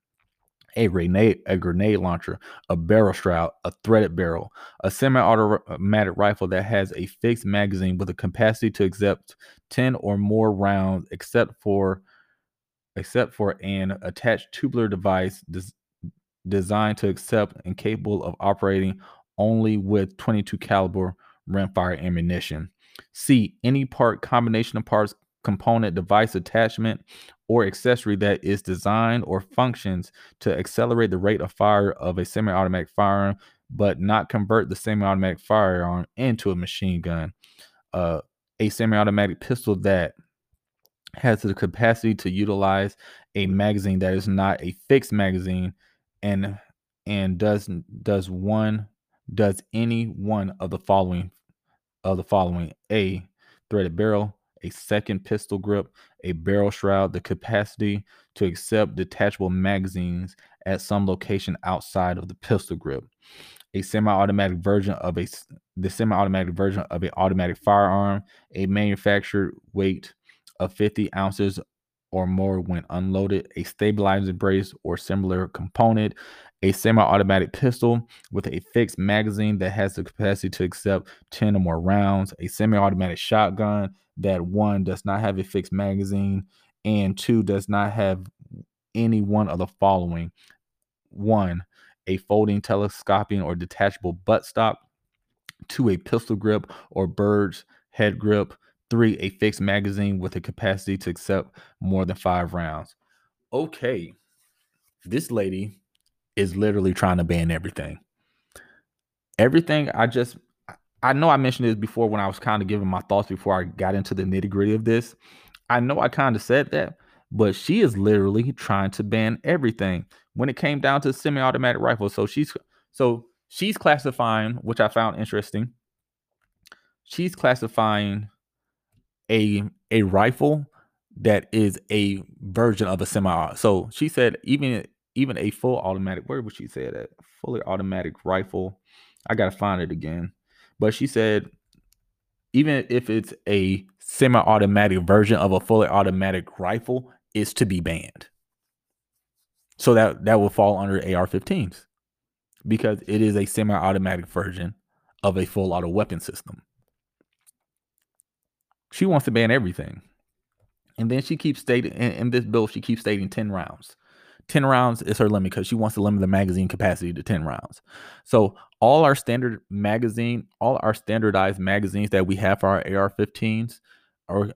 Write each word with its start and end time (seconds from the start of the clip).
A 0.77 0.89
grenade, 0.89 1.41
a 1.47 1.57
grenade 1.57 1.99
launcher, 1.99 2.39
a 2.69 2.77
barrel 2.77 3.13
shroud, 3.13 3.51
a 3.65 3.73
threaded 3.85 4.15
barrel, 4.15 4.53
a 4.85 4.91
semi-automatic 4.91 6.15
rifle 6.17 6.49
that 6.49 6.63
has 6.63 6.93
a 6.97 7.07
fixed 7.07 7.45
magazine 7.45 7.99
with 7.99 8.09
a 8.11 8.15
capacity 8.15 8.71
to 8.73 8.85
accept 8.85 9.37
10 9.71 9.97
or 9.97 10.17
more 10.17 10.53
rounds, 10.53 11.07
except 11.11 11.55
for 11.61 12.03
except 12.97 13.33
for 13.35 13.57
an 13.63 13.97
attached 14.03 14.49
tubular 14.53 14.89
device 14.89 15.43
des- 15.51 15.73
designed 16.49 16.99
to 16.99 17.09
accept 17.09 17.57
and 17.65 17.77
capable 17.77 18.23
of 18.25 18.35
operating 18.41 18.99
only 19.39 19.77
with 19.77 20.17
22 20.17 20.59
caliber 20.59 21.15
rimfire 21.49 22.03
ammunition. 22.03 22.69
C. 23.13 23.57
Any 23.65 23.85
part, 23.85 24.23
combination 24.23 24.79
of 24.79 24.85
parts, 24.85 25.15
component, 25.43 25.95
device 25.95 26.35
attachment, 26.35 27.05
or 27.49 27.65
accessory 27.65 28.17
that 28.17 28.43
is 28.45 28.63
designed 28.63 29.25
or 29.27 29.41
functions 29.41 30.13
to 30.41 30.57
accelerate 30.57 31.11
the 31.11 31.19
rate 31.19 31.41
of 31.41 31.53
fire 31.53 31.93
of 31.93 32.19
a 32.19 32.25
semi-automatic 32.25 32.89
firearm, 32.95 33.37
but 33.71 34.01
not 34.01 34.29
convert 34.29 34.69
the 34.69 34.77
semi-automatic 34.77 35.41
firearm 35.41 36.07
into 36.17 36.51
a 36.51 36.57
machine 36.57 37.01
gun. 37.01 37.33
Uh, 37.93 38.21
a 38.61 38.69
semi-automatic 38.69 39.41
pistol 39.41 39.75
that 39.75 40.13
has 41.17 41.43
the 41.43 41.55
capacity 41.55 42.15
to 42.15 42.31
utilize 42.31 42.97
a 43.35 43.47
magazine 43.47 43.99
that 43.99 44.15
is 44.15 44.29
not 44.29 44.63
a 44.63 44.77
fixed 44.89 45.13
magazine 45.13 45.73
and 46.23 46.57
and 47.07 47.39
does 47.39 47.69
does 48.03 48.31
one 48.31 48.87
does 49.35 49.63
any 49.73 50.05
one 50.05 50.55
of 50.61 50.71
the 50.71 50.79
following 50.79 51.31
of 52.05 52.17
the 52.17 52.25
following 52.25 52.73
a 52.93 53.27
threaded 53.69 53.97
barrel 53.97 54.37
a 54.63 54.71
second 54.71 55.25
pistol 55.25 55.59
grip 55.59 55.89
a 56.25 56.33
barrel 56.33 56.71
shroud 56.71 57.13
the 57.13 57.21
capacity 57.21 58.05
to 58.35 58.45
accept 58.45 58.97
detachable 58.97 59.51
magazines 59.51 60.37
at 60.67 60.81
some 60.81 61.07
location 61.07 61.57
outside 61.65 62.19
of 62.19 62.29
the 62.29 62.35
pistol 62.37 62.77
grip 62.77 63.05
a 63.75 63.83
semi-automatic 63.83 64.59
version 64.59 64.95
of 64.95 65.19
a 65.19 65.27
the 65.77 65.91
semi-automatic 65.91 66.55
version 66.55 66.83
of 66.91 67.03
an 67.03 67.11
automatic 67.17 67.57
firearm 67.57 68.23
a 68.55 68.67
manufactured 68.67 69.55
weight 69.73 70.13
of 70.59 70.73
50 70.73 71.13
ounces 71.15 71.59
or 72.13 72.27
more 72.27 72.61
when 72.61 72.85
unloaded, 72.91 73.51
a 73.57 73.63
stabilizer 73.63 74.33
brace 74.33 74.75
or 74.83 74.97
similar 74.97 75.49
component, 75.49 76.15
a 76.63 76.73
semi 76.73 77.03
automatic 77.03 77.53
pistol 77.53 78.07
with 78.33 78.47
a 78.47 78.61
fixed 78.73 78.99
magazine 78.99 79.59
that 79.59 79.71
has 79.71 79.95
the 79.95 80.05
capacity 80.05 80.51
to 80.51 80.65
accept 80.65 81.09
10 81.31 81.57
or 81.57 81.61
more 81.61 81.81
rounds, 81.81 82.35
a 82.39 82.47
semi 82.47 82.77
automatic 82.77 83.19
shotgun 83.19 83.95
that 84.19 84.43
one 84.43 84.85
does 84.85 85.05
not 85.05 85.21
have 85.21 85.39
a 85.39 85.45
fixed 85.45 85.73
magazine, 85.73 86.45
and 86.85 87.17
two 87.17 87.43
does 87.43 87.69
not 87.69 87.93
have 87.93 88.27
any 88.95 89.23
one 89.23 89.49
of 89.49 89.59
the 89.59 89.67
following. 89.67 90.31
One, 91.09 91.65
a 92.07 92.19
folding, 92.19 92.61
telescoping, 92.61 93.41
or 93.41 93.55
detachable 93.55 94.15
buttstock, 94.27 94.77
two, 95.69 95.89
a 95.89 95.97
pistol 95.97 96.37
grip 96.37 96.71
or 96.91 97.07
bird's 97.07 97.65
head 97.91 98.19
grip, 98.19 98.55
Three, 98.91 99.17
a 99.19 99.31
fixed 99.31 99.61
magazine 99.61 100.19
with 100.19 100.35
a 100.35 100.41
capacity 100.41 100.99
to 100.99 101.11
accept 101.11 101.57
more 101.81 102.05
than 102.05 102.17
five 102.17 102.55
rounds. 102.55 102.97
Okay, 103.53 104.13
this 105.05 105.31
lady 105.31 105.80
is 106.41 106.57
literally 106.57 106.95
trying 106.95 107.19
to 107.19 107.25
ban 107.25 107.51
everything. 107.51 107.99
Everything 109.39 109.91
I 109.91 110.07
just, 110.07 110.37
I 111.03 111.13
know 111.13 111.31
I 111.31 111.37
mentioned 111.37 111.69
this 111.69 111.75
before 111.75 112.09
when 112.09 112.21
I 112.21 112.27
was 112.27 112.39
kind 112.39 112.63
of 112.63 112.69
giving 112.69 112.89
my 112.89 113.01
thoughts 113.01 113.29
before 113.29 113.61
I 113.61 113.65
got 113.65 113.95
into 113.95 114.15
the 114.15 114.25
nitty 114.25 114.49
gritty 114.49 114.75
of 114.75 114.85
this. 114.85 115.15
I 115.69 115.81
know 115.81 116.01
I 116.01 116.09
kind 116.09 116.35
of 116.35 116.43
said 116.43 116.71
that, 116.73 116.97
but 117.31 117.55
she 117.55 117.81
is 117.81 117.97
literally 117.97 118.53
trying 118.53 118.91
to 118.93 119.05
ban 119.05 119.39
everything 119.45 120.07
when 120.35 120.49
it 120.49 120.57
came 120.57 120.81
down 120.81 121.01
to 121.03 121.13
semi-automatic 121.13 121.81
rifles. 121.81 122.15
So 122.15 122.27
she's 122.27 122.55
so 122.91 123.27
she's 123.49 123.79
classifying, 123.79 124.55
which 124.55 124.81
I 124.81 124.89
found 124.89 125.19
interesting. 125.19 125.71
She's 127.05 127.35
classifying 127.35 128.29
a 129.31 129.63
a 129.91 130.03
rifle 130.03 130.67
that 131.21 131.49
is 131.53 131.79
a 131.91 132.23
version 132.41 132.87
of 132.87 133.01
a 133.01 133.07
semi 133.07 133.55
so 133.55 133.89
she 133.93 134.09
said 134.09 134.37
even 134.45 134.87
even 135.21 135.39
a 135.39 135.51
full 135.51 135.79
automatic 135.79 136.25
where 136.27 136.41
would 136.41 136.55
she 136.55 136.67
say 136.67 136.91
that 136.91 137.11
fully 137.41 137.61
automatic 137.67 138.15
rifle. 138.25 138.81
I 139.29 139.35
gotta 139.35 139.57
find 139.57 139.83
it 139.83 139.91
again. 139.91 140.33
But 140.79 140.95
she 140.95 141.07
said 141.07 141.51
even 142.53 142.87
if 142.89 143.11
it's 143.11 143.33
a 143.49 143.85
semi-automatic 143.99 145.03
version 145.03 145.37
of 145.37 145.53
a 145.53 145.61
fully 145.61 145.87
automatic 145.87 146.59
rifle 146.59 147.13
is 147.35 147.55
to 147.55 147.67
be 147.67 147.81
banned. 147.81 148.29
So 149.79 149.95
that 149.95 150.25
that 150.25 150.41
will 150.41 150.51
fall 150.51 150.79
under 150.79 150.97
ar-15s 150.97 151.85
because 152.67 153.01
it 153.07 153.21
is 153.21 153.37
a 153.37 153.47
semi-automatic 153.47 154.27
version 154.27 154.75
of 155.23 155.37
a 155.37 155.47
full 155.47 155.73
auto 155.73 155.89
weapon 155.89 156.21
system. 156.21 156.63
She 158.93 159.07
wants 159.07 159.27
to 159.27 159.31
ban 159.31 159.51
everything. 159.51 160.03
And 160.99 161.11
then 161.11 161.23
she 161.23 161.37
keeps 161.37 161.61
stating 161.61 161.93
in, 161.93 162.13
in 162.13 162.31
this 162.31 162.45
bill, 162.45 162.67
she 162.67 162.81
keeps 162.81 163.01
stating 163.01 163.29
10 163.29 163.53
rounds. 163.53 163.97
10 164.51 164.67
rounds 164.67 165.03
is 165.03 165.19
her 165.19 165.29
limit 165.29 165.51
because 165.51 165.67
she 165.67 165.75
wants 165.75 165.95
to 165.95 166.03
limit 166.03 166.21
the 166.21 166.27
magazine 166.27 166.69
capacity 166.69 167.13
to 167.13 167.23
10 167.23 167.45
rounds. 167.45 167.83
So 168.25 168.57
all 168.81 169.05
our 169.05 169.15
standard 169.15 169.61
magazine, 169.71 170.47
all 170.61 170.79
our 170.83 170.95
standardized 170.95 171.59
magazines 171.59 172.11
that 172.11 172.27
we 172.27 172.37
have 172.37 172.61
for 172.61 172.69
our 172.69 172.79
AR-15s 172.79 173.81
or 174.29 174.53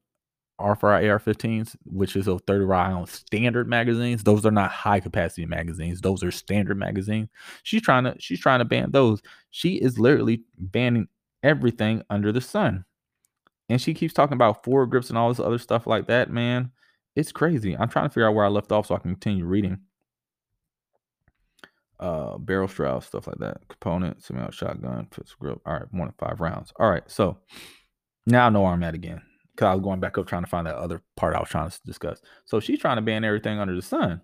are 0.59 0.77
for 0.77 0.91
our 0.91 1.03
AR-15s, 1.03 1.75
which 1.85 2.15
is 2.15 2.29
a 2.29 2.39
30 2.39 2.65
round 2.65 3.09
standard 3.09 3.69
magazines. 3.69 4.23
Those 4.23 4.47
are 4.47 4.53
not 4.53 4.71
high 4.71 5.01
capacity 5.01 5.47
magazines. 5.47 6.01
Those 6.01 6.23
are 6.23 6.31
standard 6.31 6.77
magazines. 6.77 7.29
She's 7.65 7.83
trying 7.83 8.05
to 8.05 8.15
she's 8.19 8.41
trying 8.41 8.61
to 8.61 8.65
ban 8.65 8.93
those. 8.93 9.21
She 9.51 9.75
is 9.75 9.99
literally 9.99 10.45
banning 10.57 11.09
everything 11.43 12.03
under 12.09 12.31
the 12.33 12.41
sun 12.41 12.85
and 13.69 13.81
she 13.81 13.95
keeps 13.95 14.15
talking 14.15 14.35
about 14.35 14.65
forward 14.65 14.91
grips 14.91 15.09
and 15.09 15.19
all 15.19 15.29
this 15.29 15.41
other 15.41 15.59
stuff 15.59 15.87
like 15.87 16.07
that, 16.07 16.31
man. 16.31 16.71
It's 17.17 17.33
crazy. 17.33 17.77
I'm 17.77 17.89
trying 17.89 18.07
to 18.07 18.09
figure 18.09 18.27
out 18.29 18.35
where 18.35 18.45
I 18.45 18.49
left 18.49 18.73
off 18.73 18.87
so 18.87 18.95
I 18.95 18.99
can 18.99 19.13
continue 19.13 19.45
reading. 19.45 19.79
Uh, 22.01 22.39
barrel 22.39 22.67
shroud, 22.67 23.05
stuff 23.05 23.27
like 23.27 23.39
that. 23.39 23.59
Component, 23.69 24.23
semi 24.23 24.51
shotgun, 24.51 25.07
pistol 25.07 25.37
grip. 25.41 25.61
All 25.65 25.75
right, 25.75 25.93
one 25.93 26.09
to 26.09 26.15
five 26.19 26.41
rounds. 26.41 26.73
All 26.79 26.91
right, 26.91 27.09
so 27.09 27.39
now 28.27 28.47
I 28.47 28.51
know 28.51 28.63
where 28.63 28.73
I'm 28.73 28.83
at 28.83 28.95
again. 28.95 29.23
Cause 29.57 29.67
I 29.67 29.75
was 29.75 29.85
going 29.85 30.01
back 30.01 30.19
up 30.19 30.27
trying 30.27 30.43
to 30.43 30.51
find 30.51 30.67
that 30.67 30.75
other 30.75 31.01
part 31.17 31.37
I 31.37 31.39
was 31.39 31.49
trying 31.49 31.71
to 31.71 31.81
discuss. 31.87 32.21
So 32.45 32.59
she's 32.59 32.81
trying 32.81 32.97
to 32.97 33.03
ban 33.03 33.23
everything 33.23 33.61
under 33.61 33.77
the 33.77 33.83
sun. 33.83 34.21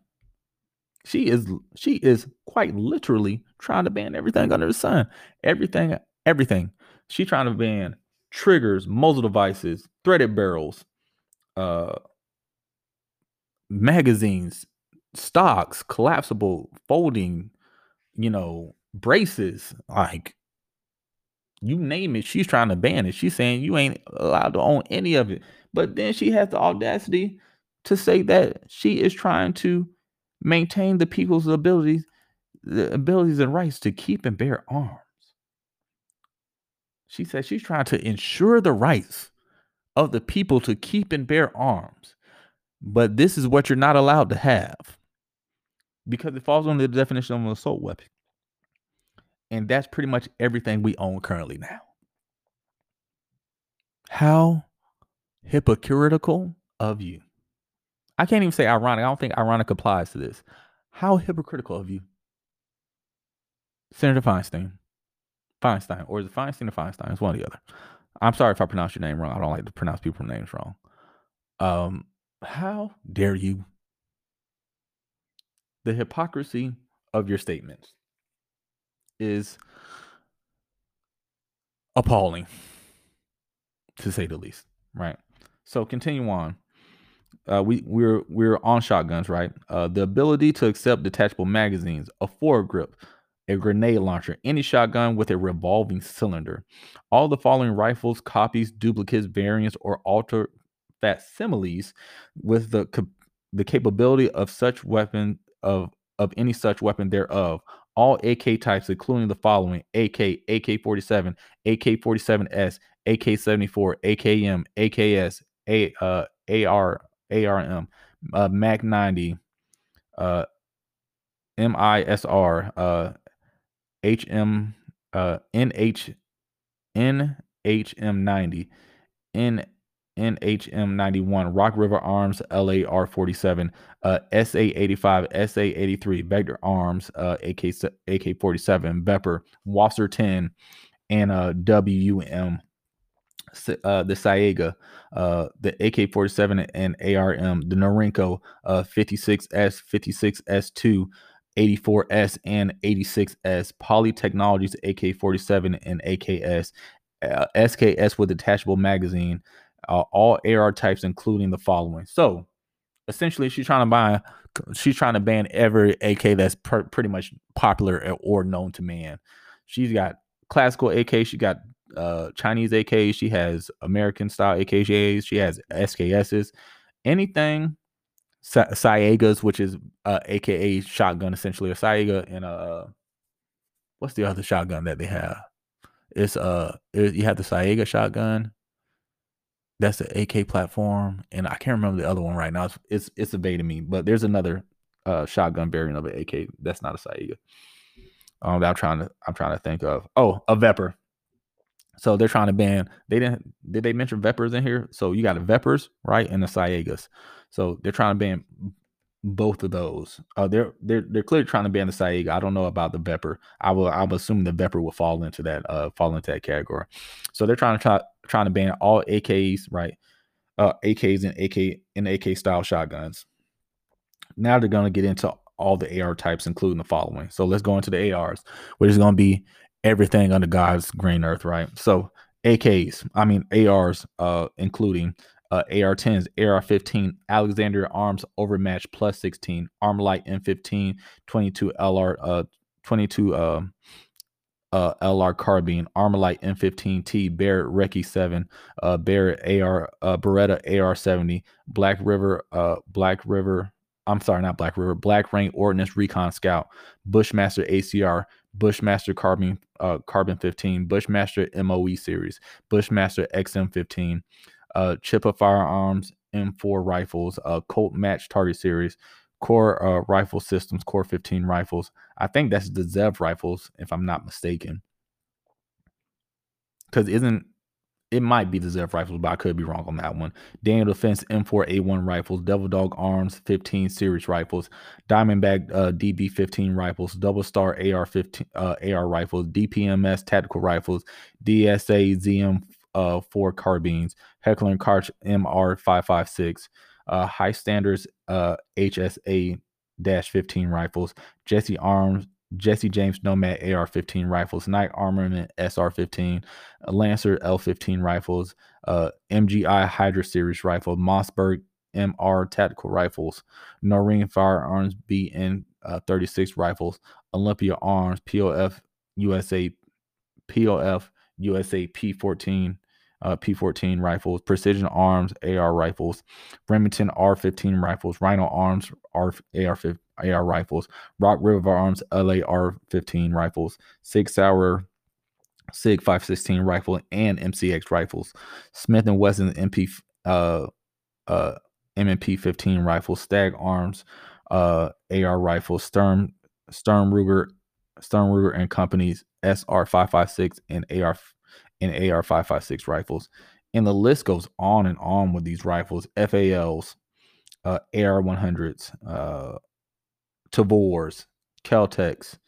She 1.04 1.28
is 1.28 1.46
she 1.76 1.94
is 1.96 2.26
quite 2.46 2.74
literally 2.74 3.44
trying 3.60 3.84
to 3.84 3.90
ban 3.90 4.16
everything 4.16 4.52
under 4.52 4.66
the 4.66 4.74
sun. 4.74 5.08
Everything, 5.44 5.96
everything. 6.26 6.72
She's 7.08 7.28
trying 7.28 7.46
to 7.46 7.52
ban 7.52 7.94
triggers, 8.32 8.88
muzzle 8.88 9.22
devices, 9.22 9.88
threaded 10.04 10.34
barrels, 10.34 10.84
uh, 11.56 11.94
magazines, 13.70 14.66
stocks, 15.14 15.82
collapsible, 15.82 16.68
folding, 16.86 17.50
you 18.16 18.28
know, 18.28 18.74
braces, 18.92 19.74
like 19.88 20.34
you 21.62 21.76
name 21.76 22.16
it, 22.16 22.24
she's 22.24 22.46
trying 22.46 22.68
to 22.68 22.76
ban 22.76 23.06
it. 23.06 23.14
She's 23.14 23.34
saying 23.34 23.62
you 23.62 23.76
ain't 23.76 24.00
allowed 24.16 24.54
to 24.54 24.60
own 24.60 24.82
any 24.90 25.14
of 25.14 25.30
it. 25.30 25.42
But 25.72 25.94
then 25.94 26.12
she 26.12 26.30
has 26.32 26.48
the 26.48 26.58
audacity 26.58 27.38
to 27.84 27.96
say 27.96 28.22
that 28.22 28.62
she 28.68 29.00
is 29.00 29.14
trying 29.14 29.52
to 29.54 29.88
maintain 30.42 30.98
the 30.98 31.06
people's 31.06 31.46
abilities, 31.46 32.04
the 32.62 32.92
abilities 32.92 33.38
and 33.38 33.54
rights 33.54 33.78
to 33.80 33.92
keep 33.92 34.24
and 34.24 34.36
bear 34.36 34.64
arms. 34.68 34.98
She 37.06 37.24
says 37.24 37.46
she's 37.46 37.62
trying 37.62 37.84
to 37.86 38.04
ensure 38.06 38.60
the 38.60 38.72
rights 38.72 39.30
of 39.96 40.12
the 40.12 40.20
people 40.20 40.60
to 40.60 40.74
keep 40.74 41.12
and 41.12 41.26
bear 41.26 41.54
arms. 41.56 42.14
But 42.82 43.16
this 43.16 43.36
is 43.36 43.46
what 43.46 43.68
you're 43.68 43.76
not 43.76 43.96
allowed 43.96 44.30
to 44.30 44.36
have 44.36 44.98
because 46.08 46.34
it 46.34 46.42
falls 46.42 46.66
under 46.66 46.86
the 46.86 46.96
definition 46.96 47.36
of 47.36 47.42
an 47.42 47.48
assault 47.48 47.82
weapon. 47.82 48.06
And 49.50 49.68
that's 49.68 49.86
pretty 49.86 50.08
much 50.08 50.28
everything 50.38 50.82
we 50.82 50.96
own 50.96 51.20
currently 51.20 51.58
now. 51.58 51.80
How 54.08 54.64
hypocritical 55.42 56.54
of 56.78 57.00
you. 57.00 57.20
I 58.18 58.26
can't 58.26 58.42
even 58.42 58.52
say 58.52 58.66
ironic. 58.66 59.02
I 59.02 59.08
don't 59.08 59.20
think 59.20 59.36
ironic 59.36 59.70
applies 59.70 60.10
to 60.10 60.18
this. 60.18 60.42
How 60.90 61.16
hypocritical 61.16 61.76
of 61.76 61.90
you. 61.90 62.00
Senator 63.92 64.20
Feinstein. 64.20 64.72
Feinstein. 65.62 66.04
Or 66.08 66.20
is 66.20 66.26
it 66.26 66.34
Feinstein 66.34 66.68
or 66.68 66.72
Feinstein? 66.72 67.10
It's 67.10 67.20
one 67.20 67.34
or 67.34 67.38
the 67.38 67.46
other. 67.46 67.60
I'm 68.20 68.34
sorry 68.34 68.52
if 68.52 68.60
I 68.60 68.66
pronounce 68.66 68.94
your 68.94 69.00
name 69.00 69.20
wrong. 69.20 69.32
I 69.32 69.40
don't 69.40 69.50
like 69.50 69.64
to 69.64 69.72
pronounce 69.72 70.00
people's 70.00 70.28
names 70.28 70.52
wrong. 70.52 70.74
Um, 71.58 72.04
how 72.42 72.92
dare 73.10 73.34
you? 73.34 73.64
The 75.84 75.94
hypocrisy 75.94 76.72
of 77.14 77.28
your 77.28 77.38
statements 77.38 77.92
is 79.18 79.58
appalling, 81.96 82.46
to 83.96 84.12
say 84.12 84.26
the 84.26 84.36
least. 84.36 84.66
Right. 84.94 85.16
So 85.64 85.84
continue 85.84 86.28
on. 86.28 86.56
Uh, 87.50 87.62
we 87.62 87.82
we're 87.86 88.22
we're 88.28 88.58
on 88.62 88.80
shotguns, 88.80 89.28
right? 89.28 89.52
Uh, 89.68 89.88
the 89.88 90.02
ability 90.02 90.52
to 90.52 90.66
accept 90.66 91.02
detachable 91.02 91.46
magazines, 91.46 92.10
a 92.20 92.26
foregrip, 92.28 92.92
a 93.48 93.56
grenade 93.56 93.98
launcher, 94.00 94.36
any 94.44 94.62
shotgun 94.62 95.16
with 95.16 95.30
a 95.30 95.36
revolving 95.36 96.00
cylinder. 96.00 96.64
All 97.10 97.28
the 97.28 97.36
following 97.36 97.72
rifles, 97.72 98.20
copies, 98.20 98.70
duplicates, 98.70 99.26
variants, 99.26 99.76
or 99.80 100.00
alter 100.04 100.50
facsimiles 101.00 101.92
with 102.42 102.70
the 102.70 102.86
the 103.52 103.64
capability 103.64 104.30
of 104.30 104.50
such 104.50 104.84
weapon 104.84 105.38
of 105.62 105.90
of 106.18 106.32
any 106.36 106.52
such 106.52 106.82
weapon 106.82 107.08
thereof. 107.10 107.60
All 107.96 108.18
AK 108.22 108.60
types, 108.60 108.88
including 108.88 109.28
the 109.28 109.34
following: 109.34 109.82
AK, 109.94 110.20
AK-47, 110.48 111.34
AK-47S, 111.66 112.78
AK-74, 113.06 113.94
AKM, 114.04 114.64
AKS, 114.76 115.42
A, 115.68 115.92
uh, 116.00 116.24
AR, 116.48 117.00
ARM, 117.32 117.88
uh, 118.32 118.48
Mag 118.48 118.84
90, 118.84 119.36
uh, 120.18 120.44
MISR, 121.58 122.72
uh, 122.76 123.12
HM, 124.04 124.74
uh, 125.12 125.38
NH, 125.54 126.14
NHM90, 126.96 128.68
N 129.34 129.64
NHM91, 130.20 131.50
Rock 131.52 131.76
River 131.76 131.98
Arms, 131.98 132.42
LAR 132.50 133.06
47, 133.06 133.72
uh, 134.02 134.18
SA 134.44 134.58
85, 134.58 135.26
SA 135.48 135.60
83, 135.60 136.22
Vector 136.22 136.58
Arms, 136.62 137.10
uh, 137.14 137.36
AK, 137.42 137.64
AK 138.06 138.38
47, 138.38 139.02
Vepr, 139.02 139.40
WASR 139.66 140.10
10, 140.10 140.50
and 141.08 141.32
uh, 141.32 141.52
WM, 141.64 142.60
uh, 143.84 144.02
the 144.02 144.14
Saiga, 144.14 144.74
uh, 145.16 145.48
the 145.60 145.74
AK 145.84 146.12
47 146.12 146.60
and 146.74 146.96
ARM, 147.02 147.62
the 147.68 147.76
Norinco, 147.76 148.38
uh, 148.64 148.84
56S, 148.84 149.82
56S2, 149.92 151.06
84S, 151.56 152.38
and 152.44 152.74
86S, 152.84 153.72
Poly 153.80 154.12
Technologies, 154.12 154.76
AK 154.84 155.16
47 155.18 155.74
and 155.82 156.02
AKS, 156.04 156.72
uh, 157.22 157.46
SKS 157.56 158.18
with 158.18 158.28
detachable 158.28 158.76
magazine, 158.76 159.42
uh, 159.88 160.04
all 160.12 160.38
AR 160.46 160.72
types, 160.72 161.04
including 161.04 161.50
the 161.50 161.58
following. 161.58 162.06
So 162.06 162.46
essentially, 163.08 163.48
she's 163.48 163.66
trying 163.66 163.82
to 163.82 163.90
buy, 163.90 164.20
she's 164.74 164.96
trying 164.96 165.14
to 165.14 165.20
ban 165.20 165.48
every 165.50 165.96
AK 166.00 166.36
that's 166.36 166.54
pretty 166.54 167.08
much 167.08 167.32
popular 167.54 168.16
or 168.20 168.44
known 168.44 168.72
to 168.72 168.82
man. 168.82 169.18
She's 169.66 169.92
got 169.92 170.16
classical 170.48 170.90
AK, 170.90 171.26
she 171.26 171.36
got 171.36 171.58
uh, 171.96 172.30
Chinese 172.34 172.72
AK, 172.72 173.14
she 173.14 173.28
has 173.30 173.70
American 173.82 174.28
style 174.28 174.58
AKs, 174.58 175.26
she 175.26 175.36
has 175.36 175.60
SKSs, 175.72 176.50
anything. 177.04 177.76
Saigas, 178.42 179.42
which 179.42 179.60
is 179.60 179.76
uh, 180.06 180.20
AKA 180.24 180.80
shotgun, 180.80 181.34
essentially 181.34 181.70
a 181.70 181.74
Saiga 181.74 182.24
and 182.26 182.42
a 182.42 182.48
uh, 182.48 182.86
what's 183.98 184.14
the 184.14 184.24
other 184.24 184.42
shotgun 184.42 184.84
that 184.84 184.98
they 184.98 185.06
have? 185.06 185.40
It's 186.16 186.36
uh, 186.36 186.76
it, 186.92 187.14
you 187.14 187.24
have 187.24 187.36
the 187.36 187.42
Saiga 187.44 187.86
shotgun, 187.86 188.52
that's 189.80 189.98
the 189.98 190.22
AK 190.22 190.46
platform, 190.46 191.24
and 191.32 191.48
I 191.48 191.56
can't 191.56 191.76
remember 191.76 192.02
the 192.02 192.08
other 192.08 192.20
one 192.20 192.36
right 192.36 192.52
now. 192.52 192.66
It's 192.66 192.78
it's, 192.90 193.10
it's 193.16 193.34
evading 193.34 193.66
me, 193.66 193.80
but 193.80 194.04
there's 194.04 194.24
another 194.24 194.62
uh, 195.06 195.24
shotgun 195.26 195.70
variant 195.70 195.98
of 195.98 196.04
an 196.04 196.18
AK. 196.18 196.48
That's 196.60 196.82
not 196.82 196.94
a 196.94 197.08
Saiga. 197.08 197.36
Um, 198.42 198.62
I'm 198.62 198.74
trying 198.74 199.00
to 199.00 199.10
I'm 199.26 199.34
trying 199.34 199.56
to 199.56 199.62
think 199.62 199.82
of. 199.82 200.06
Oh, 200.16 200.42
a 200.46 200.54
Vepr. 200.54 200.94
So 201.96 202.16
they're 202.16 202.28
trying 202.28 202.46
to 202.48 202.52
ban. 202.52 202.90
They 203.08 203.18
didn't. 203.18 203.52
Did 203.70 203.82
they 203.82 203.92
mention 203.94 204.20
Veprs 204.20 204.54
in 204.54 204.62
here? 204.62 204.88
So 204.92 205.12
you 205.12 205.22
got 205.22 205.34
the 205.34 205.40
Veprs, 205.52 205.88
right, 206.04 206.28
and 206.28 206.42
the 206.42 206.46
Saigas. 206.46 207.08
So 207.50 207.78
they're 207.82 207.92
trying 207.92 208.14
to 208.14 208.18
ban 208.18 208.44
both 209.22 209.62
of 209.62 209.70
those. 209.70 210.20
Uh, 210.36 210.48
they're 210.48 210.72
they're 210.82 211.02
they're 211.02 211.22
clearly 211.22 211.46
trying 211.46 211.64
to 211.64 211.70
ban 211.70 211.86
the 211.86 211.92
Saiga. 211.92 212.28
I 212.28 212.40
don't 212.40 212.54
know 212.54 212.66
about 212.66 212.92
the 212.92 212.98
Vepr. 212.98 213.36
I 213.60 213.72
will. 213.72 213.88
I'm 213.88 214.12
assuming 214.12 214.44
the 214.44 214.52
Vepr 214.52 214.82
will 214.82 214.92
fall 214.92 215.22
into 215.24 215.42
that 215.44 215.68
uh 215.68 215.90
fall 215.96 216.14
into 216.14 216.32
that 216.32 216.42
category. 216.42 216.84
So 217.32 217.46
they're 217.46 217.56
trying 217.56 217.78
to 217.78 217.82
try 217.82 218.00
trying 218.30 218.46
to 218.46 218.50
ban 218.50 218.70
all 218.80 219.02
AKs, 219.08 219.62
right? 219.70 219.94
Uh, 220.56 220.72
AKs 220.84 221.24
and 221.24 221.36
AK 221.38 221.80
and 221.96 222.06
AK 222.06 222.38
style 222.38 222.62
shotguns. 222.62 223.26
Now 224.36 224.58
they're 224.58 224.68
going 224.68 224.84
to 224.84 224.90
get 224.90 225.04
into 225.04 225.34
all 225.58 225.76
the 225.76 226.00
AR 226.00 226.14
types, 226.14 226.46
including 226.46 226.78
the 226.78 226.84
following. 226.84 227.28
So 227.30 227.44
let's 227.44 227.62
go 227.62 227.76
into 227.76 227.90
the 227.90 228.12
ARs, 228.12 228.42
which 228.78 228.90
is 228.90 228.98
going 228.98 229.12
to 229.12 229.16
be 229.16 229.44
everything 229.82 230.32
under 230.32 230.46
God's 230.46 230.90
green 230.92 231.24
earth, 231.24 231.44
right? 231.44 231.68
So 231.76 232.10
AKs, 232.44 233.06
I 233.14 233.24
mean 233.24 233.44
ARs, 233.52 234.06
uh, 234.18 234.48
including 234.56 235.14
uh, 235.50 235.64
AR-10s, 235.68 236.26
AR-15, 236.38 237.12
Alexandria 237.28 237.88
Arms 237.90 238.24
Overmatch 238.38 238.90
Plus 238.92 239.18
16, 239.20 239.68
Armalite 239.82 240.26
M15, 240.28 240.94
22 241.26 241.72
LR, 241.80 242.14
uh, 242.22 242.44
22 242.84 243.34
uh, 243.34 243.62
uh, 244.72 244.94
LR 245.02 245.36
carbine, 245.36 245.88
Armalite 245.96 246.40
M15T, 246.42 247.36
Barrett 247.36 247.66
Recce 247.66 248.04
7, 248.04 248.48
uh, 248.82 248.96
Barrett 248.96 249.62
AR, 249.62 249.90
uh, 250.02 250.16
Beretta 250.16 250.64
AR70, 250.66 251.42
Black 251.68 251.98
River, 252.00 252.44
uh, 252.52 252.76
Black 252.88 253.20
River, 253.24 253.72
I'm 254.06 254.20
sorry, 254.20 254.42
not 254.42 254.58
Black 254.58 254.76
River, 254.76 254.94
Black 254.94 255.32
Rain 255.32 255.50
Ordnance 255.54 255.96
Recon 255.96 256.32
Scout, 256.32 256.68
Bushmaster 257.04 257.64
ACR, 257.64 258.24
Bushmaster 258.54 259.14
Carbine, 259.14 259.58
uh, 259.80 259.98
Carbon 260.06 260.36
15, 260.36 260.86
Bushmaster 260.86 261.48
MOE 261.54 261.94
series, 261.94 262.40
Bushmaster 262.68 263.26
XM15, 263.34 264.20
uh, 264.74 264.96
Chiappa 265.02 265.36
Firearms 265.36 266.12
M4 266.34 266.84
rifles, 266.84 267.38
uh, 267.44 267.60
Colt 267.62 267.92
Match 267.94 268.28
Target 268.28 268.56
Series, 268.56 268.96
core 269.40 269.82
uh, 269.82 270.04
rifle 270.08 270.40
systems, 270.40 270.84
core 270.84 271.04
15 271.04 271.44
rifles. 271.44 271.90
I 272.18 272.26
think 272.26 272.50
that's 272.50 272.70
the 272.70 272.82
Zev 272.82 273.20
rifles, 273.20 273.70
if 273.78 273.92
I'm 273.92 274.04
not 274.04 274.24
mistaken. 274.24 274.82
Because 276.86 277.08
isn't 277.08 277.44
it 278.10 278.22
might 278.22 278.50
be 278.50 278.58
the 278.58 278.66
Zev 278.66 278.92
rifles, 278.92 279.20
but 279.20 279.30
I 279.30 279.36
could 279.36 279.56
be 279.56 279.62
wrong 279.62 279.84
on 279.86 279.96
that 279.98 280.16
one. 280.16 280.32
Daniel 280.64 280.86
Defense 280.86 281.22
M4A1 281.30 282.04
rifles, 282.06 282.42
Devil 282.42 282.66
Dog 282.66 282.94
Arms 282.98 283.40
15 283.46 283.88
series 283.88 284.26
rifles, 284.26 284.68
Diamondback 285.08 285.70
uh, 285.72 285.92
DB15 285.92 286.74
rifles, 286.74 287.12
Double 287.14 287.44
Star 287.44 287.78
AR 287.80 288.06
15 288.06 288.46
uh, 288.56 288.74
AR 288.82 289.08
rifles, 289.08 289.46
DPMS 289.46 290.24
tactical 290.26 290.60
rifles, 290.60 291.04
DSA 291.44 292.20
ZM 292.20 292.62
uh, 292.94 293.20
4 293.20 293.52
carbines, 293.52 294.16
Heckler 294.40 294.72
and 294.72 294.80
Koch 294.80 295.08
MR 295.24 295.78
556 295.78 296.68
uh, 297.10 297.26
high 297.26 297.52
standards 297.52 298.06
uh, 298.28 298.56
HSA 298.78 299.60
15 300.02 300.68
rifles, 300.68 301.14
Jesse 301.44 301.76
Arms, 301.76 302.26
Jesse 302.56 302.88
James 302.88 303.20
Nomad 303.22 303.62
AR 303.62 303.86
15 303.86 304.26
rifles, 304.26 304.66
Knight 304.66 304.90
Armament 304.94 305.50
SR 305.58 305.90
15, 305.90 306.44
Lancer 306.88 307.38
L 307.42 307.58
15 307.58 308.00
rifles, 308.00 308.54
uh, 308.88 309.10
MGI 309.30 309.86
Hydra 309.86 310.24
Series 310.24 310.64
rifle, 310.64 310.96
Mossberg 310.96 311.62
MR 311.94 312.48
tactical 312.50 312.90
rifles, 312.90 313.42
Noreen 313.82 314.28
Firearms 314.28 314.94
BN 314.94 315.64
uh, 315.84 316.00
36 316.06 316.56
rifles, 316.56 316.98
Olympic 317.34 317.70
Arms 317.82 318.20
POF 318.20 318.80
USA 319.16 319.70
POF 320.48 321.10
USA 321.38 321.86
P14 321.86 322.76
uh, 323.22 323.36
P14 323.36 324.00
rifles, 324.00 324.40
Precision 324.42 324.86
Arms 324.86 325.32
AR 325.42 325.74
rifles, 325.74 326.22
Remington 326.68 327.10
R15 327.10 327.80
rifles, 327.82 328.20
Rhino 328.20 328.46
Arms 328.48 328.90
R, 329.14 329.34
AR, 329.54 329.78
AR 330.18 330.44
rifles, 330.44 330.88
Rock 331.18 331.38
River 331.42 331.70
Arms 331.70 332.02
LAR 332.12 332.76
15 332.90 333.32
rifles, 333.32 333.78
Sig 334.02 334.28
Sauer 334.28 334.86
SIG 335.72 336.02
516 336.02 336.60
rifle 336.60 337.00
and 337.12 337.38
MCX 337.38 337.90
rifles, 337.90 338.32
Smith 338.72 339.06
and 339.06 339.18
Wesson 339.18 339.52
MP 339.54 339.88
uh 340.24 340.66
uh 341.26 341.54
M&P 341.96 342.36
15 342.36 342.80
rifles, 342.80 343.20
Stag 343.20 343.54
Arms 343.58 344.04
uh 344.50 344.90
AR 345.10 345.38
rifles, 345.38 345.84
Sturm 345.84 346.32
Sturm 346.70 347.10
Ruger 347.10 347.48
Sturm 348.00 348.30
Ruger 348.30 348.58
and 348.58 348.70
Company's 348.70 349.24
SR 349.42 349.86
556 349.86 350.60
and 350.68 350.84
AR 350.90 351.16
and 351.80 351.92
AR 352.10 352.22
556 352.22 352.88
rifles. 352.88 353.28
And 353.72 353.86
the 353.86 353.94
list 353.94 354.24
goes 354.24 354.48
on 354.58 354.86
and 354.86 354.98
on 354.98 355.32
with 355.32 355.44
these 355.44 355.64
rifles, 355.64 356.06
FALs, 356.16 356.96
uh, 357.64 357.78
AR 357.94 358.22
100s, 358.22 358.92
uh, 359.06 359.58
Tavors, 360.50 361.26
Keltecs, 361.64 362.38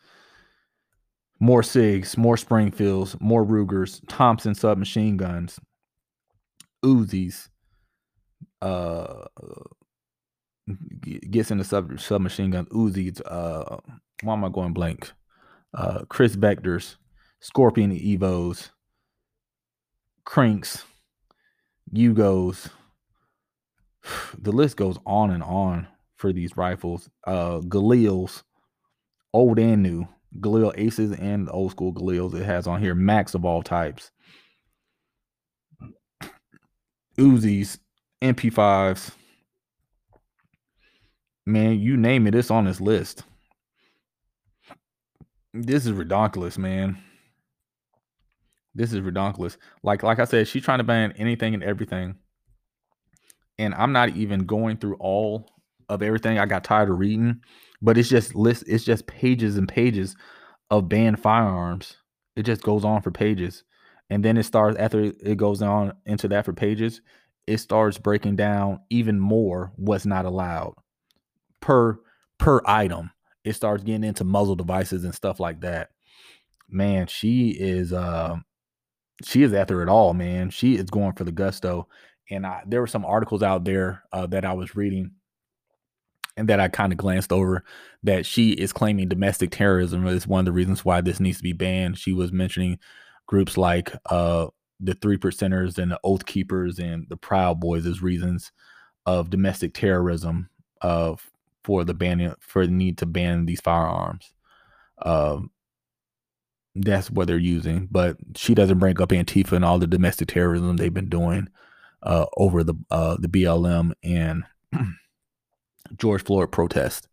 more 1.39 1.63
SIGs, 1.63 2.17
more 2.17 2.37
Springfields, 2.37 3.17
more 3.21 3.45
Rugers, 3.45 4.01
Thompson 4.09 4.55
submachine 4.55 5.17
guns, 5.17 5.59
Uzis, 6.85 7.49
uh, 8.61 9.25
gets 11.31 11.51
into 11.51 11.65
sub 11.65 12.01
submachine 12.01 12.51
guns, 12.51 12.69
Uzis, 12.69 13.21
uh, 13.27 13.77
why 14.23 14.35
am 14.35 14.45
I 14.45 14.49
going 14.49 14.73
blank? 14.73 15.13
Uh, 15.75 16.01
Kriss 16.05 16.37
Vectors, 16.37 16.97
Scorpion 17.41 17.91
Evos, 17.91 18.71
Krinks, 20.25 20.85
Yugos. 21.95 22.69
The 24.39 24.51
list 24.51 24.77
goes 24.77 24.99
on 25.07 25.31
and 25.31 25.45
on 25.45 25.87
for 26.17 26.33
these 26.33 26.57
rifles. 26.57 27.09
Uh, 27.25 27.61
Galils, 27.61 28.43
old 29.33 29.59
and 29.59 29.83
new. 29.83 30.09
Galil 30.41 30.73
Aces 30.77 31.13
and 31.13 31.49
old 31.51 31.73
school 31.73 31.93
Galils. 31.93 32.35
It 32.35 32.45
has 32.45 32.67
on 32.67 32.81
here 32.81 32.95
max 32.95 33.35
of 33.35 33.45
all 33.45 33.63
types. 33.63 34.11
Uzis, 37.19 37.79
MP5s. 38.23 39.13
Man, 41.45 41.81
you 41.81 41.97
name 41.97 42.27
it, 42.27 42.35
it's 42.35 42.51
on 42.51 42.65
this 42.65 42.81
list. 42.81 43.25
This 45.53 45.87
is 45.87 45.93
ridiculous, 45.93 46.57
man. 46.57 47.03
This 48.75 48.93
is 48.93 49.01
ridiculous. 49.01 49.59
Like 49.83 50.03
like 50.03 50.19
I 50.19 50.25
said, 50.25 50.49
she's 50.49 50.65
trying 50.65 50.79
to 50.79 50.85
ban 50.85 51.13
anything 51.17 51.55
and 51.55 51.63
everything. 51.63 52.17
And 53.59 53.75
I'm 53.75 53.93
not 53.93 54.17
even 54.17 54.47
going 54.47 54.79
through 54.79 54.97
all 54.97 55.49
of 55.89 56.03
everything. 56.03 56.39
I 56.39 56.47
got 56.47 56.65
tired 56.65 56.89
of 56.89 56.99
reading, 56.99 57.41
but 57.81 57.99
it's 57.99 58.09
just 58.09 58.35
list 58.35 58.65
it's 58.67 58.85
just 58.85 59.07
pages 59.07 59.57
and 59.57 59.69
pages 59.69 60.17
of 60.71 60.89
banned 60.89 61.21
firearms. 61.21 61.97
It 62.35 62.45
just 62.45 62.63
goes 62.63 62.85
on 62.85 63.03
for 63.03 63.11
pages. 63.11 63.65
And 64.09 64.25
then 64.25 64.37
it 64.37 64.45
starts 64.45 64.79
after 64.79 65.01
it 65.01 65.37
goes 65.37 65.63
on 65.63 65.93
into 66.07 66.29
that 66.29 66.45
for 66.45 66.53
pages, 66.53 67.01
it 67.47 67.59
starts 67.59 67.99
breaking 67.99 68.37
down 68.37 68.81
even 68.91 69.19
more 69.19 69.73
what's 69.77 70.07
not 70.07 70.25
allowed 70.25 70.75
per 71.61 71.99
per 72.39 72.61
item. 72.65 73.11
It 73.45 73.55
starts 73.55 73.83
getting 73.83 74.05
into 74.05 74.25
muzzle 74.25 74.55
devices 74.55 75.05
and 75.05 75.15
stuff 75.15 75.41
like 75.41 75.61
that. 75.61 75.91
Man, 76.69 77.07
she 77.07 77.51
is 77.51 77.93
uh 77.93 78.37
she 79.25 79.43
is 79.43 79.53
after 79.53 79.83
it 79.83 79.89
all, 79.89 80.15
man. 80.15 80.51
She 80.51 80.77
is 80.77 80.91
going 80.91 81.13
for 81.13 81.25
the 81.25 81.33
gusto. 81.33 81.89
And 82.31 82.47
I, 82.47 82.63
there 82.67 82.81
were 82.81 82.87
some 82.87 83.05
articles 83.05 83.43
out 83.43 83.65
there 83.65 84.05
uh, 84.13 84.27
that 84.29 84.45
I 84.45 84.53
was 84.53 84.75
reading 84.75 85.13
and 86.37 86.49
that 86.49 86.61
I 86.61 86.69
kind 86.69 86.93
of 86.93 86.99
glanced 86.99 87.33
over 87.33 87.65
that 88.03 88.25
she 88.25 88.53
is 88.53 88.73
claiming 88.73 89.09
domestic 89.09 89.51
terrorism 89.51 90.07
is 90.07 90.27
one 90.27 90.41
of 90.41 90.45
the 90.47 90.53
reasons 90.53 90.85
why 90.85 91.01
this 91.01 91.21
needs 91.21 91.37
to 91.39 91.43
be 91.43 91.53
banned. 91.53 91.99
She 91.99 92.13
was 92.13 92.33
mentioning 92.33 92.79
groups 93.27 93.57
like 93.57 93.93
uh, 94.07 94.49
the 94.81 94.95
Three 94.95 95.19
Percenters 95.19 95.79
and 95.79 95.93
the 95.93 96.01
Oath 96.05 96.27
Keepers 96.27 96.79
and 96.79 97.07
the 97.09 97.17
Proud 97.17 97.61
Boys 97.61 97.87
as 97.87 98.03
reasons 98.03 98.51
of 99.07 99.31
domestic 99.31 99.75
terrorism 99.75 100.49
of 100.81 101.31
for 101.65 101.85
the 101.85 101.95
banning 101.95 102.35
for 102.41 102.67
the 102.67 102.73
need 102.73 102.99
to 102.99 103.07
ban 103.07 103.47
these 103.47 103.61
firearms. 103.61 104.33
Um, 105.03 105.51
that's 106.75 107.11
what 107.11 107.27
they're 107.27 107.39
using. 107.39 107.89
But 107.91 108.17
she 108.37 108.55
doesn't 108.55 108.79
bring 108.79 109.01
up 109.01 109.11
Antifa 109.11 109.53
and 109.53 109.65
all 109.65 109.79
the 109.79 109.87
domestic 109.87 110.29
terrorism 110.29 110.77
they've 110.77 110.93
been 110.93 111.09
doing 111.09 111.49
uh, 112.03 112.27
over 112.37 112.65
the 112.65 112.75
uh, 112.91 113.17
the 113.19 113.29
BLM 113.29 113.93
and 114.03 114.45
George 115.97 116.25
Floyd 116.25 116.53
protest 116.53 117.09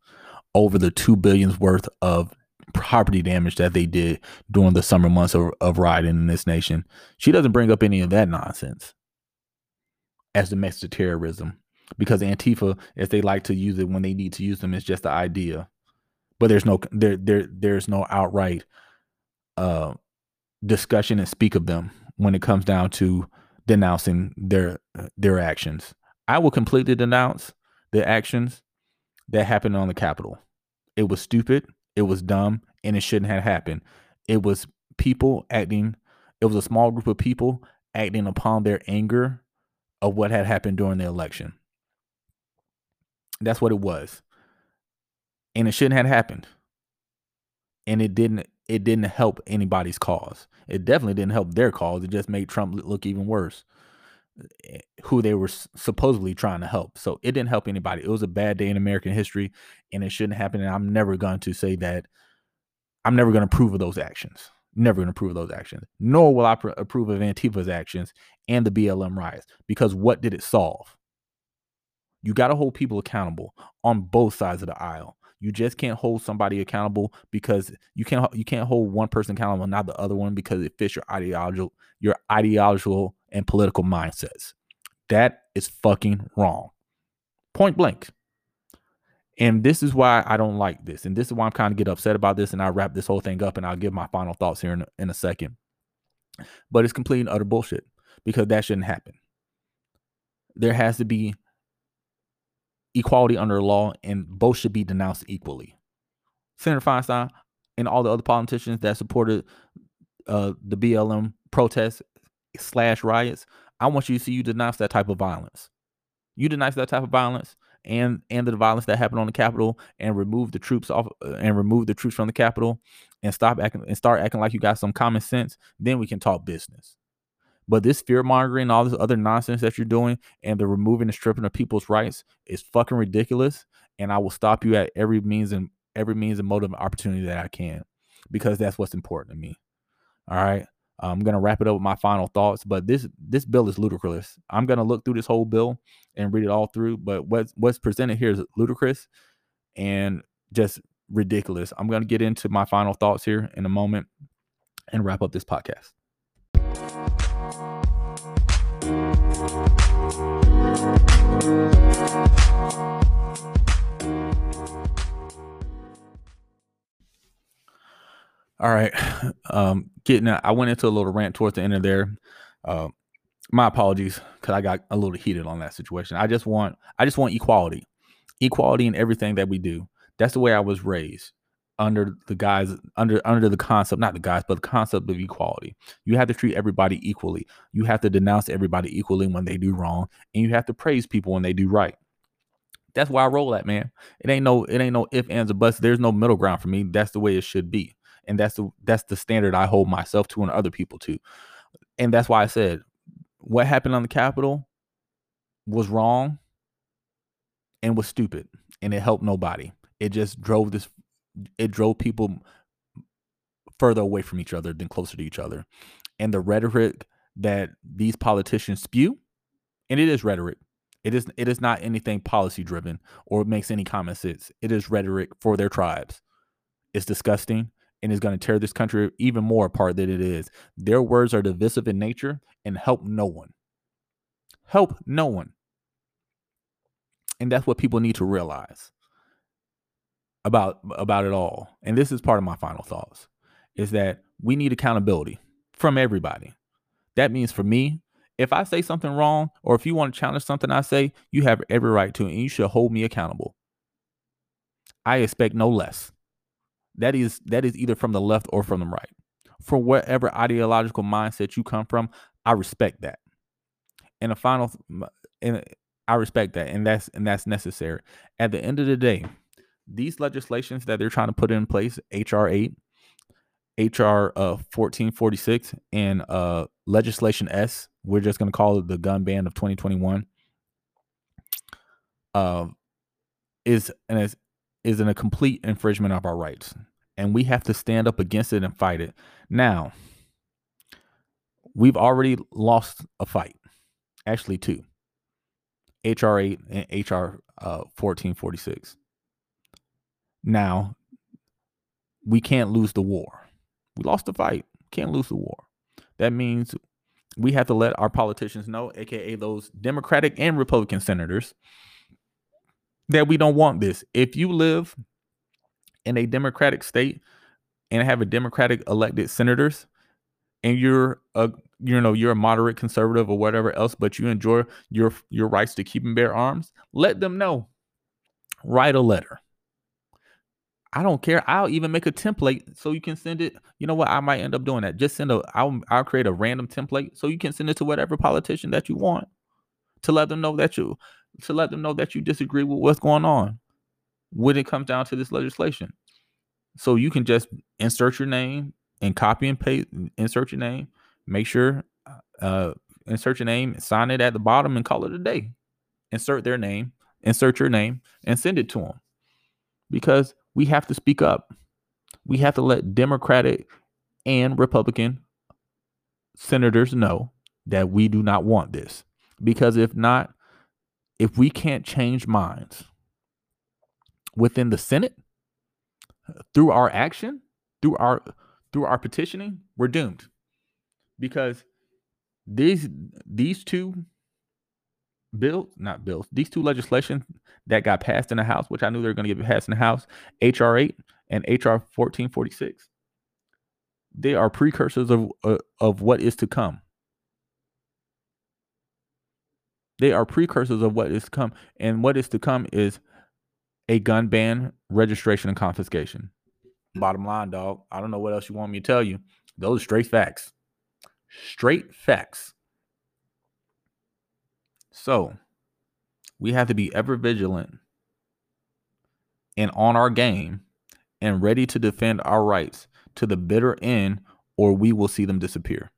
over 0.55 0.77
the 0.77 0.91
two 0.91 1.15
billions 1.15 1.59
worth 1.59 1.87
of 2.01 2.33
property 2.73 3.21
damage 3.21 3.55
that 3.55 3.73
they 3.73 3.85
did 3.85 4.19
during 4.49 4.73
the 4.73 4.83
summer 4.83 5.09
months 5.09 5.33
of, 5.33 5.51
of 5.61 5.77
rioting 5.77 6.11
in 6.11 6.27
this 6.27 6.47
nation. 6.47 6.85
She 7.17 7.31
doesn't 7.31 7.51
bring 7.51 7.71
up 7.71 7.83
any 7.83 8.01
of 8.01 8.09
that 8.11 8.29
nonsense 8.29 8.93
as 10.35 10.49
domestic 10.49 10.91
terrorism 10.91 11.59
because 11.97 12.21
Antifa, 12.21 12.77
as 12.95 13.09
they 13.09 13.21
like 13.21 13.43
to 13.45 13.55
use 13.55 13.79
it 13.79 13.89
when 13.89 14.01
they 14.01 14.13
need 14.13 14.33
to 14.33 14.43
use 14.43 14.59
them, 14.59 14.73
is 14.73 14.83
just 14.83 15.03
the 15.03 15.09
idea. 15.09 15.67
But 16.39 16.47
there's 16.47 16.65
no 16.65 16.79
there 16.91 17.17
there 17.17 17.47
there's 17.51 17.87
no 17.87 18.05
outright 18.09 18.63
uh, 19.59 19.93
discussion 20.65 21.19
and 21.19 21.27
speak 21.27 21.53
of 21.53 21.65
them 21.65 21.91
when 22.15 22.33
it 22.33 22.41
comes 22.41 22.63
down 22.65 22.89
to 22.89 23.27
denouncing 23.67 24.33
their 24.37 24.79
their 25.17 25.39
actions. 25.39 25.93
I 26.27 26.39
will 26.39 26.51
completely 26.51 26.95
denounce 26.95 27.53
the 27.91 28.07
actions 28.07 28.63
that 29.27 29.45
happened 29.45 29.75
on 29.75 29.87
the 29.87 29.93
Capitol. 29.93 30.39
It 30.95 31.09
was 31.09 31.21
stupid, 31.21 31.65
it 31.95 32.03
was 32.03 32.21
dumb, 32.21 32.61
and 32.83 32.95
it 32.95 33.01
shouldn't 33.01 33.31
have 33.31 33.43
happened. 33.43 33.81
It 34.27 34.43
was 34.43 34.65
people 34.97 35.45
acting, 35.49 35.95
it 36.39 36.45
was 36.45 36.55
a 36.55 36.61
small 36.61 36.91
group 36.91 37.07
of 37.07 37.17
people 37.17 37.63
acting 37.93 38.27
upon 38.27 38.63
their 38.63 38.81
anger 38.87 39.41
of 40.01 40.15
what 40.15 40.31
had 40.31 40.45
happened 40.45 40.77
during 40.77 40.99
the 40.99 41.05
election. 41.05 41.53
That's 43.41 43.59
what 43.59 43.71
it 43.71 43.79
was. 43.79 44.21
And 45.53 45.67
it 45.67 45.71
shouldn't 45.71 45.97
have 45.97 46.05
happened. 46.05 46.47
And 47.87 48.01
it 48.01 48.13
didn't 48.15 48.47
it 48.69 48.83
didn't 48.83 49.05
help 49.05 49.41
anybody's 49.47 49.97
cause. 49.97 50.47
It 50.67 50.85
definitely 50.85 51.15
didn't 51.15 51.31
help 51.31 51.55
their 51.55 51.71
cause. 51.71 52.03
It 52.03 52.11
just 52.11 52.29
made 52.29 52.47
Trump 52.47 52.79
look 52.85 53.05
even 53.05 53.25
worse, 53.25 53.65
eh, 54.63 54.77
who 55.05 55.23
they 55.23 55.33
were 55.33 55.47
supposedly 55.47 56.35
trying 56.35 56.61
to 56.61 56.67
help. 56.67 56.97
So 56.97 57.19
it 57.23 57.31
didn't 57.31 57.49
help 57.49 57.67
anybody. 57.67 58.03
It 58.03 58.09
was 58.09 58.21
a 58.21 58.27
bad 58.27 58.57
day 58.57 58.69
in 58.69 58.77
American 58.77 59.11
history, 59.11 59.51
and 59.91 60.03
it 60.03 60.11
shouldn't 60.11 60.37
happen. 60.37 60.61
And 60.61 60.69
I'm 60.69 60.93
never 60.93 61.17
going 61.17 61.39
to 61.39 61.53
say 61.53 61.75
that. 61.77 62.05
I'm 63.03 63.15
never 63.15 63.31
going 63.31 63.41
to 63.41 63.53
approve 63.53 63.73
of 63.73 63.79
those 63.79 63.97
actions. 63.97 64.51
Never 64.75 64.97
going 64.97 65.07
to 65.07 65.11
approve 65.11 65.31
of 65.31 65.35
those 65.35 65.51
actions. 65.51 65.83
Nor 65.99 66.35
will 66.35 66.45
I 66.45 66.53
pr- 66.53 66.69
approve 66.69 67.09
of 67.09 67.23
Antifa's 67.23 67.67
actions 67.67 68.13
and 68.47 68.67
the 68.67 68.71
BLM 68.71 69.17
riots 69.17 69.47
because 69.67 69.95
what 69.95 70.21
did 70.21 70.35
it 70.35 70.43
solve? 70.43 70.95
You 72.21 72.35
got 72.35 72.49
to 72.49 72.55
hold 72.55 72.75
people 72.75 72.99
accountable 72.99 73.55
on 73.83 74.01
both 74.01 74.35
sides 74.35 74.61
of 74.61 74.67
the 74.67 74.79
aisle. 74.81 75.17
You 75.39 75.51
just 75.51 75.77
can't 75.77 75.97
hold 75.97 76.21
somebody 76.21 76.59
accountable 76.59 77.13
because 77.31 77.71
you 77.95 78.03
can't 78.05 78.33
you 78.35 78.43
can't 78.43 78.67
hold 78.67 78.91
one 78.91 79.07
person 79.07 79.35
accountable 79.35 79.67
not 79.67 79.85
the 79.85 79.95
other 79.95 80.15
one 80.15 80.33
because 80.33 80.61
it 80.61 80.77
fits 80.77 80.95
your 80.95 81.05
ideological 81.09 81.73
your 81.99 82.15
ideological 82.31 83.15
and 83.31 83.47
political 83.47 83.83
mindsets. 83.83 84.53
That 85.09 85.43
is 85.55 85.67
fucking 85.67 86.29
wrong. 86.35 86.69
Point 87.53 87.77
blank. 87.77 88.09
And 89.39 89.63
this 89.63 89.81
is 89.81 89.93
why 89.93 90.23
I 90.25 90.37
don't 90.37 90.57
like 90.57 90.83
this. 90.85 91.05
And 91.05 91.15
this 91.15 91.27
is 91.27 91.33
why 91.33 91.45
I'm 91.45 91.51
kind 91.51 91.71
of 91.71 91.77
get 91.77 91.87
upset 91.87 92.15
about 92.15 92.35
this. 92.35 92.51
And 92.51 92.61
I'll 92.61 92.73
wrap 92.73 92.93
this 92.93 93.07
whole 93.07 93.21
thing 93.21 93.41
up 93.41 93.57
and 93.57 93.65
I'll 93.65 93.77
give 93.77 93.93
my 93.93 94.07
final 94.07 94.33
thoughts 94.33 94.61
here 94.61 94.73
in 94.73 94.85
in 94.97 95.09
a 95.09 95.13
second. 95.13 95.55
But 96.69 96.83
it's 96.83 96.93
complete 96.93 97.21
and 97.21 97.29
utter 97.29 97.45
bullshit 97.45 97.85
because 98.25 98.47
that 98.47 98.65
shouldn't 98.65 98.85
happen. 98.85 99.13
There 100.55 100.73
has 100.73 100.97
to 100.97 101.05
be 101.05 101.35
equality 102.93 103.37
under 103.37 103.61
law, 103.61 103.93
and 104.03 104.27
both 104.27 104.57
should 104.57 104.73
be 104.73 104.83
denounced 104.83 105.25
equally. 105.27 105.75
Senator 106.57 106.81
Feinstein 106.85 107.29
and 107.77 107.87
all 107.87 108.03
the 108.03 108.11
other 108.11 108.23
politicians 108.23 108.81
that 108.81 108.97
supported 108.97 109.45
uh, 110.27 110.53
the 110.61 110.77
BLM 110.77 111.33
protests 111.51 112.01
slash 112.57 113.03
riots, 113.03 113.45
I 113.79 113.87
want 113.87 114.09
you 114.09 114.17
to 114.17 114.23
see 114.23 114.33
you 114.33 114.43
denounce 114.43 114.77
that 114.77 114.89
type 114.89 115.09
of 115.09 115.17
violence. 115.17 115.69
You 116.35 116.49
denounce 116.49 116.75
that 116.75 116.89
type 116.89 117.03
of 117.03 117.09
violence 117.09 117.55
and 117.85 118.21
and 118.29 118.45
the 118.45 118.55
violence 118.55 118.85
that 118.85 118.97
happened 118.97 119.19
on 119.19 119.25
the 119.25 119.31
Capitol, 119.31 119.79
and 119.99 120.17
remove 120.17 120.51
the 120.51 120.59
troops 120.59 120.89
off 120.89 121.07
uh, 121.23 121.33
and 121.35 121.55
remove 121.55 121.87
the 121.87 121.93
troops 121.93 122.15
from 122.15 122.27
the 122.27 122.33
Capitol, 122.33 122.79
and 123.23 123.33
stop 123.33 123.59
acting 123.59 123.83
and 123.87 123.97
start 123.97 124.21
acting 124.21 124.41
like 124.41 124.53
you 124.53 124.59
got 124.59 124.77
some 124.77 124.93
common 124.93 125.21
sense. 125.21 125.57
Then 125.79 125.99
we 125.99 126.07
can 126.07 126.19
talk 126.19 126.45
business. 126.45 126.97
But 127.69 127.83
this 127.83 128.01
fear 128.01 128.23
mongering, 128.23 128.71
all 128.71 128.83
this 128.83 128.99
other 128.99 129.15
nonsense 129.15 129.61
that 129.61 129.77
you're 129.77 129.85
doing, 129.85 130.17
and 130.43 130.59
the 130.59 130.67
removing 130.67 131.07
and 131.07 131.13
stripping 131.13 131.45
of 131.45 131.53
people's 131.53 131.87
rights 131.87 132.25
is 132.47 132.61
fucking 132.61 132.97
ridiculous. 132.97 133.65
And 133.99 134.11
I 134.11 134.17
will 134.17 134.31
stop 134.31 134.65
you 134.65 134.75
at 134.75 134.91
every 134.95 135.21
means 135.21 135.51
and 135.51 135.69
every 135.95 136.15
means 136.15 136.39
and 136.39 136.47
motive 136.47 136.71
and 136.71 136.81
opportunity 136.81 137.25
that 137.27 137.45
I 137.45 137.47
can, 137.47 137.85
because 138.31 138.57
that's 138.57 138.77
what's 138.77 138.93
important 138.95 139.35
to 139.35 139.39
me. 139.39 139.55
All 140.27 140.37
right. 140.37 140.65
I'm 141.01 141.19
gonna 141.19 141.39
wrap 141.39 141.61
it 141.61 141.67
up 141.67 141.75
with 141.75 141.81
my 141.81 141.95
final 141.95 142.27
thoughts, 142.27 142.65
but 142.65 142.85
this 142.85 143.07
this 143.17 143.45
bill 143.45 143.69
is 143.69 143.79
ludicrous. 143.79 144.37
I'm 144.49 144.65
gonna 144.65 144.83
look 144.83 145.05
through 145.05 145.13
this 145.13 145.25
whole 145.25 145.45
bill 145.45 145.79
and 146.15 146.33
read 146.33 146.43
it 146.43 146.49
all 146.49 146.67
through, 146.67 146.97
but 146.97 147.25
what's 147.25 147.53
what's 147.55 147.79
presented 147.79 148.17
here 148.17 148.31
is 148.31 148.41
ludicrous 148.57 149.07
and 149.77 150.23
just 150.51 150.81
ridiculous. 151.09 151.71
I'm 151.77 151.87
gonna 151.87 152.03
get 152.03 152.21
into 152.21 152.49
my 152.49 152.65
final 152.65 152.93
thoughts 152.93 153.23
here 153.23 153.49
in 153.55 153.65
a 153.65 153.69
moment 153.69 154.07
and 154.91 155.05
wrap 155.05 155.21
up 155.21 155.31
this 155.31 155.45
podcast. 155.45 155.91
All 168.59 168.73
right. 168.73 168.93
Um, 169.49 169.89
getting 170.03 170.27
I 170.27 170.51
went 170.51 170.69
into 170.69 170.87
a 170.87 170.89
little 170.89 171.11
rant 171.11 171.35
towards 171.35 171.55
the 171.55 171.61
end 171.61 171.73
of 171.73 171.81
there. 171.81 172.15
Uh, 172.63 172.89
my 173.51 173.67
apologies 173.67 174.19
because 174.39 174.53
I 174.53 174.61
got 174.61 174.81
a 174.91 174.97
little 174.97 175.17
heated 175.17 175.45
on 175.47 175.59
that 175.59 175.73
situation. 175.73 176.17
I 176.17 176.27
just 176.27 176.45
want 176.45 176.77
I 176.97 177.05
just 177.05 177.17
want 177.17 177.33
equality, 177.33 177.83
equality 178.41 178.87
in 178.87 178.95
everything 178.95 179.35
that 179.35 179.49
we 179.49 179.57
do. 179.59 179.87
That's 180.17 180.33
the 180.33 180.39
way 180.39 180.53
I 180.53 180.59
was 180.59 180.83
raised 180.83 181.31
under 181.79 182.17
the 182.27 182.35
guys 182.35 182.75
under 182.97 183.21
under 183.25 183.47
the 183.47 183.57
concept 183.57 183.99
not 183.99 184.13
the 184.13 184.19
guys 184.19 184.43
but 184.47 184.55
the 184.55 184.67
concept 184.67 185.09
of 185.09 185.17
equality. 185.17 185.75
You 186.05 186.17
have 186.17 186.27
to 186.27 186.33
treat 186.33 186.55
everybody 186.55 186.99
equally. 187.09 187.47
You 187.71 187.85
have 187.85 188.01
to 188.01 188.09
denounce 188.09 188.49
everybody 188.49 188.95
equally 188.97 189.27
when 189.27 189.45
they 189.45 189.57
do 189.57 189.73
wrong 189.73 190.09
and 190.35 190.43
you 190.43 190.49
have 190.49 190.65
to 190.65 190.73
praise 190.73 191.07
people 191.07 191.33
when 191.33 191.41
they 191.41 191.53
do 191.53 191.69
right. 191.69 191.95
That's 192.93 193.09
why 193.09 193.23
i 193.23 193.27
roll 193.27 193.51
that 193.51 193.65
man. 193.65 193.91
It 194.19 194.29
ain't 194.29 194.43
no 194.43 194.65
it 194.65 194.79
ain't 194.79 194.93
no 194.93 195.07
if 195.11 195.29
ands 195.29 195.49
or 195.49 195.55
buts. 195.55 195.79
There's 195.79 195.99
no 195.99 196.11
middle 196.11 196.35
ground 196.35 196.61
for 196.61 196.67
me. 196.67 196.83
That's 196.83 197.11
the 197.11 197.19
way 197.21 197.37
it 197.37 197.43
should 197.43 197.71
be. 197.71 197.95
And 198.25 198.37
that's 198.37 198.55
the 198.55 198.69
that's 198.83 199.03
the 199.03 199.15
standard 199.15 199.55
i 199.55 199.65
hold 199.65 199.87
myself 199.87 200.27
to 200.29 200.43
and 200.43 200.51
other 200.51 200.71
people 200.71 200.99
to. 200.99 201.17
And 201.97 202.13
that's 202.13 202.27
why 202.27 202.43
i 202.43 202.47
said 202.47 202.81
what 203.37 203.65
happened 203.65 203.95
on 203.95 204.01
the 204.01 204.09
capitol 204.09 204.67
was 205.65 205.87
wrong 205.87 206.39
and 207.81 207.95
was 207.95 208.07
stupid 208.07 208.49
and 208.81 208.93
it 208.93 209.01
helped 209.01 209.23
nobody. 209.23 209.71
It 209.99 210.09
just 210.09 210.41
drove 210.41 210.71
this 210.71 210.89
it 211.57 211.71
drove 211.71 211.97
people 211.97 212.43
further 213.77 214.01
away 214.01 214.21
from 214.21 214.39
each 214.39 214.53
other 214.53 214.73
than 214.73 214.87
closer 214.87 215.15
to 215.17 215.23
each 215.23 215.39
other. 215.39 215.65
And 216.19 216.33
the 216.33 216.41
rhetoric 216.41 217.05
that 217.35 217.69
these 217.83 218.15
politicians 218.15 218.81
spew, 218.81 219.19
and 219.89 219.99
it 219.99 220.09
is 220.09 220.23
rhetoric. 220.23 220.57
It 221.03 221.15
is 221.15 221.27
it 221.37 221.47
is 221.47 221.61
not 221.61 221.81
anything 221.81 222.19
policy 222.19 222.63
driven 222.63 222.99
or 223.25 223.45
makes 223.45 223.71
any 223.71 223.85
common 223.85 224.15
sense. 224.15 224.51
It 224.61 224.71
is 224.71 224.89
rhetoric 224.89 225.29
for 225.39 225.55
their 225.55 225.69
tribes. 225.69 226.21
It's 226.93 227.05
disgusting 227.05 227.71
and 228.01 228.11
is 228.11 228.19
going 228.19 228.37
to 228.37 228.45
tear 228.45 228.59
this 228.59 228.73
country 228.73 229.11
even 229.17 229.43
more 229.43 229.65
apart 229.65 229.95
than 229.95 230.09
it 230.09 230.21
is. 230.21 230.49
Their 230.75 231.01
words 231.01 231.33
are 231.33 231.41
divisive 231.41 231.87
in 231.87 231.99
nature 231.99 232.41
and 232.65 232.77
help 232.77 233.03
no 233.03 233.25
one. 233.25 233.53
Help 234.65 234.97
no 235.05 235.25
one. 235.25 235.53
And 237.39 237.51
that's 237.51 237.65
what 237.65 237.77
people 237.77 237.99
need 237.99 238.15
to 238.15 238.25
realize 238.25 238.91
about 240.45 240.79
about 240.91 241.25
it 241.25 241.33
all 241.33 241.77
and 241.83 241.97
this 241.97 242.11
is 242.11 242.21
part 242.21 242.37
of 242.37 242.43
my 242.43 242.55
final 242.55 242.83
thoughts 242.83 243.27
is 243.75 243.91
that 243.91 244.23
we 244.41 244.55
need 244.55 244.73
accountability 244.73 245.39
from 245.73 245.97
everybody. 245.97 246.53
That 247.15 247.31
means 247.31 247.51
for 247.51 247.63
me 247.63 248.01
if 248.37 248.53
i 248.53 248.63
say 248.63 248.81
something 248.81 249.11
wrong 249.11 249.49
or 249.63 249.75
if 249.75 249.85
you 249.85 249.93
want 249.93 250.13
to 250.13 250.19
challenge 250.19 250.45
something 250.45 250.71
i 250.71 250.79
say 250.79 251.11
you 251.29 251.43
have 251.43 251.61
every 251.69 251.89
right 251.89 252.13
to 252.13 252.25
and 252.25 252.35
you 252.35 252.49
should 252.49 252.67
hold 252.67 252.91
me 252.91 253.03
accountable. 253.03 253.55
I 255.05 255.17
expect 255.17 255.55
no 255.55 255.69
less. 255.69 256.11
That 256.95 257.15
is 257.15 257.39
that 257.45 257.65
is 257.65 257.77
either 257.77 257.95
from 257.95 258.11
the 258.11 258.21
left 258.21 258.47
or 258.51 258.63
from 258.63 258.79
the 258.81 258.85
right. 258.85 259.09
For 259.61 259.77
whatever 259.77 260.33
ideological 260.35 261.03
mindset 261.03 261.57
you 261.57 261.63
come 261.63 261.85
from 261.85 262.09
i 262.45 262.51
respect 262.53 263.01
that. 263.01 263.19
And 264.21 264.31
a 264.31 264.35
final 264.35 264.71
and 265.41 265.63
i 266.07 266.15
respect 266.15 266.53
that 266.53 266.67
and 266.67 266.85
that's 266.85 267.09
and 267.09 267.25
that's 267.27 267.47
necessary. 267.47 268.01
At 268.39 268.51
the 268.51 268.63
end 268.63 268.79
of 268.79 268.87
the 268.87 268.97
day 268.97 269.25
these 269.91 270.19
legislations 270.19 270.85
that 270.85 270.99
they're 270.99 271.09
trying 271.09 271.27
to 271.27 271.33
put 271.33 271.51
in 271.51 271.65
place, 271.65 271.99
HR 272.11 272.47
8, 272.47 272.73
HR 273.77 274.31
uh, 274.35 274.57
1446, 274.73 275.73
and 275.93 276.23
uh, 276.27 276.65
legislation 276.85 277.47
S, 277.49 277.87
we're 278.03 278.19
just 278.19 278.39
going 278.39 278.51
to 278.51 278.55
call 278.55 278.79
it 278.79 278.87
the 278.87 278.97
gun 278.97 279.23
ban 279.23 279.47
of 279.47 279.53
2021, 279.53 280.25
uh, 282.33 282.67
is 283.65 283.91
is 284.09 284.35
is 284.83 284.99
in 284.99 285.07
a 285.07 285.13
complete 285.13 285.61
infringement 285.63 286.13
of 286.13 286.25
our 286.25 286.37
rights, 286.37 286.73
and 287.17 287.33
we 287.33 287.43
have 287.43 287.63
to 287.63 287.73
stand 287.73 288.07
up 288.07 288.19
against 288.19 288.53
it 288.53 288.63
and 288.63 288.77
fight 288.77 289.01
it. 289.01 289.13
Now, 289.49 289.93
we've 291.75 291.97
already 291.97 292.37
lost 292.51 293.05
a 293.19 293.25
fight, 293.25 293.55
actually 294.25 294.57
two. 294.57 294.83
HR 296.05 296.39
8 296.39 296.59
and 296.69 297.11
HR 297.11 297.41
uh, 297.61 297.83
1446. 297.99 298.95
Now, 300.43 300.95
we 302.25 302.41
can't 302.41 302.71
lose 302.71 302.93
the 302.93 303.01
war. 303.01 303.47
We 303.97 304.03
lost 304.03 304.25
the 304.25 304.33
fight. 304.33 304.65
Can't 304.91 305.11
lose 305.11 305.27
the 305.27 305.35
war. 305.35 305.65
That 306.17 306.31
means 306.31 306.75
we 307.37 307.51
have 307.53 307.67
to 307.67 307.73
let 307.73 307.97
our 307.99 308.09
politicians 308.09 308.67
know, 308.67 308.91
aka 308.95 309.35
those 309.35 309.69
Democratic 309.69 310.39
and 310.39 310.57
Republican 310.57 310.99
senators, 310.99 311.53
that 313.09 313.27
we 313.27 313.37
don't 313.37 313.55
want 313.55 313.81
this. 313.81 314.03
If 314.13 314.35
you 314.35 314.51
live 314.51 314.95
in 316.05 316.17
a 316.17 316.25
Democratic 316.25 316.83
state 316.83 317.21
and 317.91 318.03
have 318.03 318.21
a 318.21 318.25
Democratic 318.25 318.83
elected 318.87 319.29
senators, 319.29 319.85
and 320.63 320.77
you're 320.77 321.21
a 321.35 321.51
you 321.79 321.99
know 322.01 322.13
you're 322.13 322.31
a 322.31 322.35
moderate 322.35 322.77
conservative 322.77 323.29
or 323.29 323.37
whatever 323.37 323.73
else, 323.75 323.95
but 323.95 324.19
you 324.19 324.27
enjoy 324.27 324.63
your 324.89 325.13
your 325.29 325.47
rights 325.47 325.75
to 325.75 325.83
keep 325.83 326.03
and 326.03 326.15
bear 326.15 326.35
arms, 326.35 326.71
let 326.93 327.19
them 327.19 327.37
know. 327.37 327.67
Write 328.63 328.95
a 328.95 329.01
letter 329.01 329.39
I 330.91 331.03
don't 331.03 331.21
care. 331.21 331.47
I'll 331.47 331.69
even 331.69 331.91
make 331.91 332.07
a 332.07 332.11
template 332.11 332.75
so 332.77 332.91
you 332.91 333.01
can 333.01 333.15
send 333.15 333.41
it. 333.41 333.55
You 333.77 333.85
know 333.85 333.93
what? 333.93 334.09
I 334.09 334.19
might 334.21 334.41
end 334.41 334.55
up 334.55 334.63
doing 334.63 334.81
that. 334.81 334.97
Just 334.97 335.15
send 335.15 335.31
a. 335.31 335.41
I'll 335.53 335.79
I'll 335.89 336.03
create 336.03 336.25
a 336.25 336.33
random 336.33 336.67
template 336.67 337.17
so 337.17 337.27
you 337.27 337.37
can 337.37 337.53
send 337.53 337.69
it 337.69 337.77
to 337.77 337.85
whatever 337.85 338.17
politician 338.17 338.71
that 338.71 338.89
you 338.89 338.95
want 338.95 339.27
to 340.01 340.11
let 340.11 340.29
them 340.29 340.41
know 340.41 340.55
that 340.55 340.77
you 340.77 340.97
to 341.43 341.53
let 341.53 341.69
them 341.69 341.81
know 341.81 341.93
that 341.93 342.15
you 342.15 342.21
disagree 342.21 342.63
with 342.63 342.79
what's 342.79 342.99
going 342.99 343.23
on 343.23 343.59
when 344.31 344.57
it 344.57 344.65
comes 344.65 344.87
down 344.87 345.05
to 345.05 345.15
this 345.15 345.31
legislation. 345.31 345.93
So 346.77 346.95
you 346.95 347.11
can 347.11 347.23
just 347.23 347.47
insert 347.79 348.17
your 348.17 348.27
name 348.27 348.73
and 349.01 349.15
copy 349.15 349.47
and 349.47 349.59
paste. 349.59 349.87
Insert 350.17 350.51
your 350.51 350.59
name. 350.59 350.87
Make 351.27 351.45
sure 351.45 351.83
uh 352.41 352.73
insert 353.05 353.39
your 353.39 353.45
name, 353.45 353.77
sign 353.79 354.09
it 354.09 354.21
at 354.21 354.33
the 354.33 354.39
bottom, 354.39 354.75
and 354.75 354.85
call 354.85 355.05
it 355.05 355.13
a 355.13 355.19
day. 355.19 355.51
Insert 356.11 356.43
their 356.43 356.57
name, 356.57 356.93
insert 357.21 357.59
your 357.59 357.69
name, 357.69 358.01
and 358.23 358.39
send 358.39 358.57
it 358.57 358.69
to 358.69 358.79
them 358.79 358.99
because 359.91 360.33
we 360.55 360.65
have 360.65 360.87
to 360.87 360.93
speak 360.93 361.21
up. 361.21 361.53
We 362.25 362.37
have 362.37 362.55
to 362.55 362.61
let 362.61 362.95
Democratic 362.95 363.67
and 364.25 364.57
Republican 364.57 365.21
senators 366.35 366.93
know 366.93 367.31
that 367.65 367.89
we 367.89 368.07
do 368.07 368.23
not 368.23 368.43
want 368.43 368.73
this. 368.73 369.03
Because 369.43 369.77
if 369.77 369.95
not, 369.95 370.33
if 371.17 371.37
we 371.37 371.49
can't 371.49 371.85
change 371.85 372.27
minds 372.27 372.85
within 374.35 374.69
the 374.69 374.77
Senate 374.77 375.15
through 376.53 376.71
our 376.71 376.89
action, 376.91 377.41
through 377.81 377.97
our 377.97 378.21
through 378.71 378.85
our 378.85 378.97
petitioning, 378.97 379.61
we're 379.77 379.87
doomed. 379.87 380.25
Because 381.17 381.63
these 382.45 382.89
these 383.25 383.63
two 383.63 384.05
bills, 385.37 385.73
not 385.77 386.05
bills, 386.05 386.27
these 386.31 386.49
two 386.49 386.61
legislation 386.61 387.23
that 387.67 387.83
got 387.83 388.01
passed 388.01 388.31
in 388.31 388.37
the 388.37 388.43
House, 388.43 388.65
which 388.69 388.83
I 388.83 388.89
knew 388.89 389.01
they 389.01 389.07
were 389.07 389.13
going 389.13 389.27
to 389.27 389.35
get 389.35 389.45
passed 389.45 389.67
in 389.67 389.71
the 389.71 389.77
House, 389.77 390.07
HR 390.41 390.77
8 390.77 390.95
and 391.29 391.45
HR 391.47 391.81
1446, 391.95 392.89
they 394.15 394.35
are 394.35 394.49
precursors 394.49 395.09
of, 395.09 395.31
uh, 395.43 395.57
of 395.79 396.01
what 396.01 396.21
is 396.21 396.35
to 396.37 396.47
come. 396.47 396.81
They 399.99 400.11
are 400.13 400.25
precursors 400.25 400.81
of 400.81 400.95
what 400.95 401.11
is 401.11 401.25
to 401.25 401.29
come. 401.29 401.53
And 401.77 402.03
what 402.03 402.17
is 402.17 402.29
to 402.29 402.39
come 402.39 402.65
is 402.71 402.99
a 403.87 403.99
gun 403.99 404.27
ban, 404.27 404.71
registration, 404.89 405.49
and 405.49 405.57
confiscation. 405.57 406.31
Bottom 406.95 407.25
line, 407.25 407.49
dog. 407.49 407.81
I 407.91 407.99
don't 407.99 408.11
know 408.11 408.19
what 408.19 408.33
else 408.33 408.49
you 408.49 408.55
want 408.55 408.71
me 408.71 408.79
to 408.79 408.85
tell 408.85 409.03
you. 409.03 409.19
Those 409.57 409.81
are 409.81 409.83
straight 409.83 410.07
facts. 410.07 410.53
Straight 411.51 411.93
facts. 411.93 412.53
So 415.01 415.37
we 416.39 416.51
have 416.51 416.67
to 416.67 416.73
be 416.73 416.93
ever 416.93 417.15
vigilant 417.15 417.77
and 419.55 419.71
on 419.73 419.95
our 419.95 420.09
game 420.09 420.61
and 421.21 421.41
ready 421.41 421.65
to 421.67 421.79
defend 421.79 422.21
our 422.25 422.43
rights 422.43 422.87
to 423.15 423.25
the 423.25 423.37
bitter 423.37 423.77
end, 423.81 424.19
or 424.57 424.73
we 424.73 424.91
will 424.91 425.07
see 425.07 425.23
them 425.23 425.39
disappear. 425.39 425.91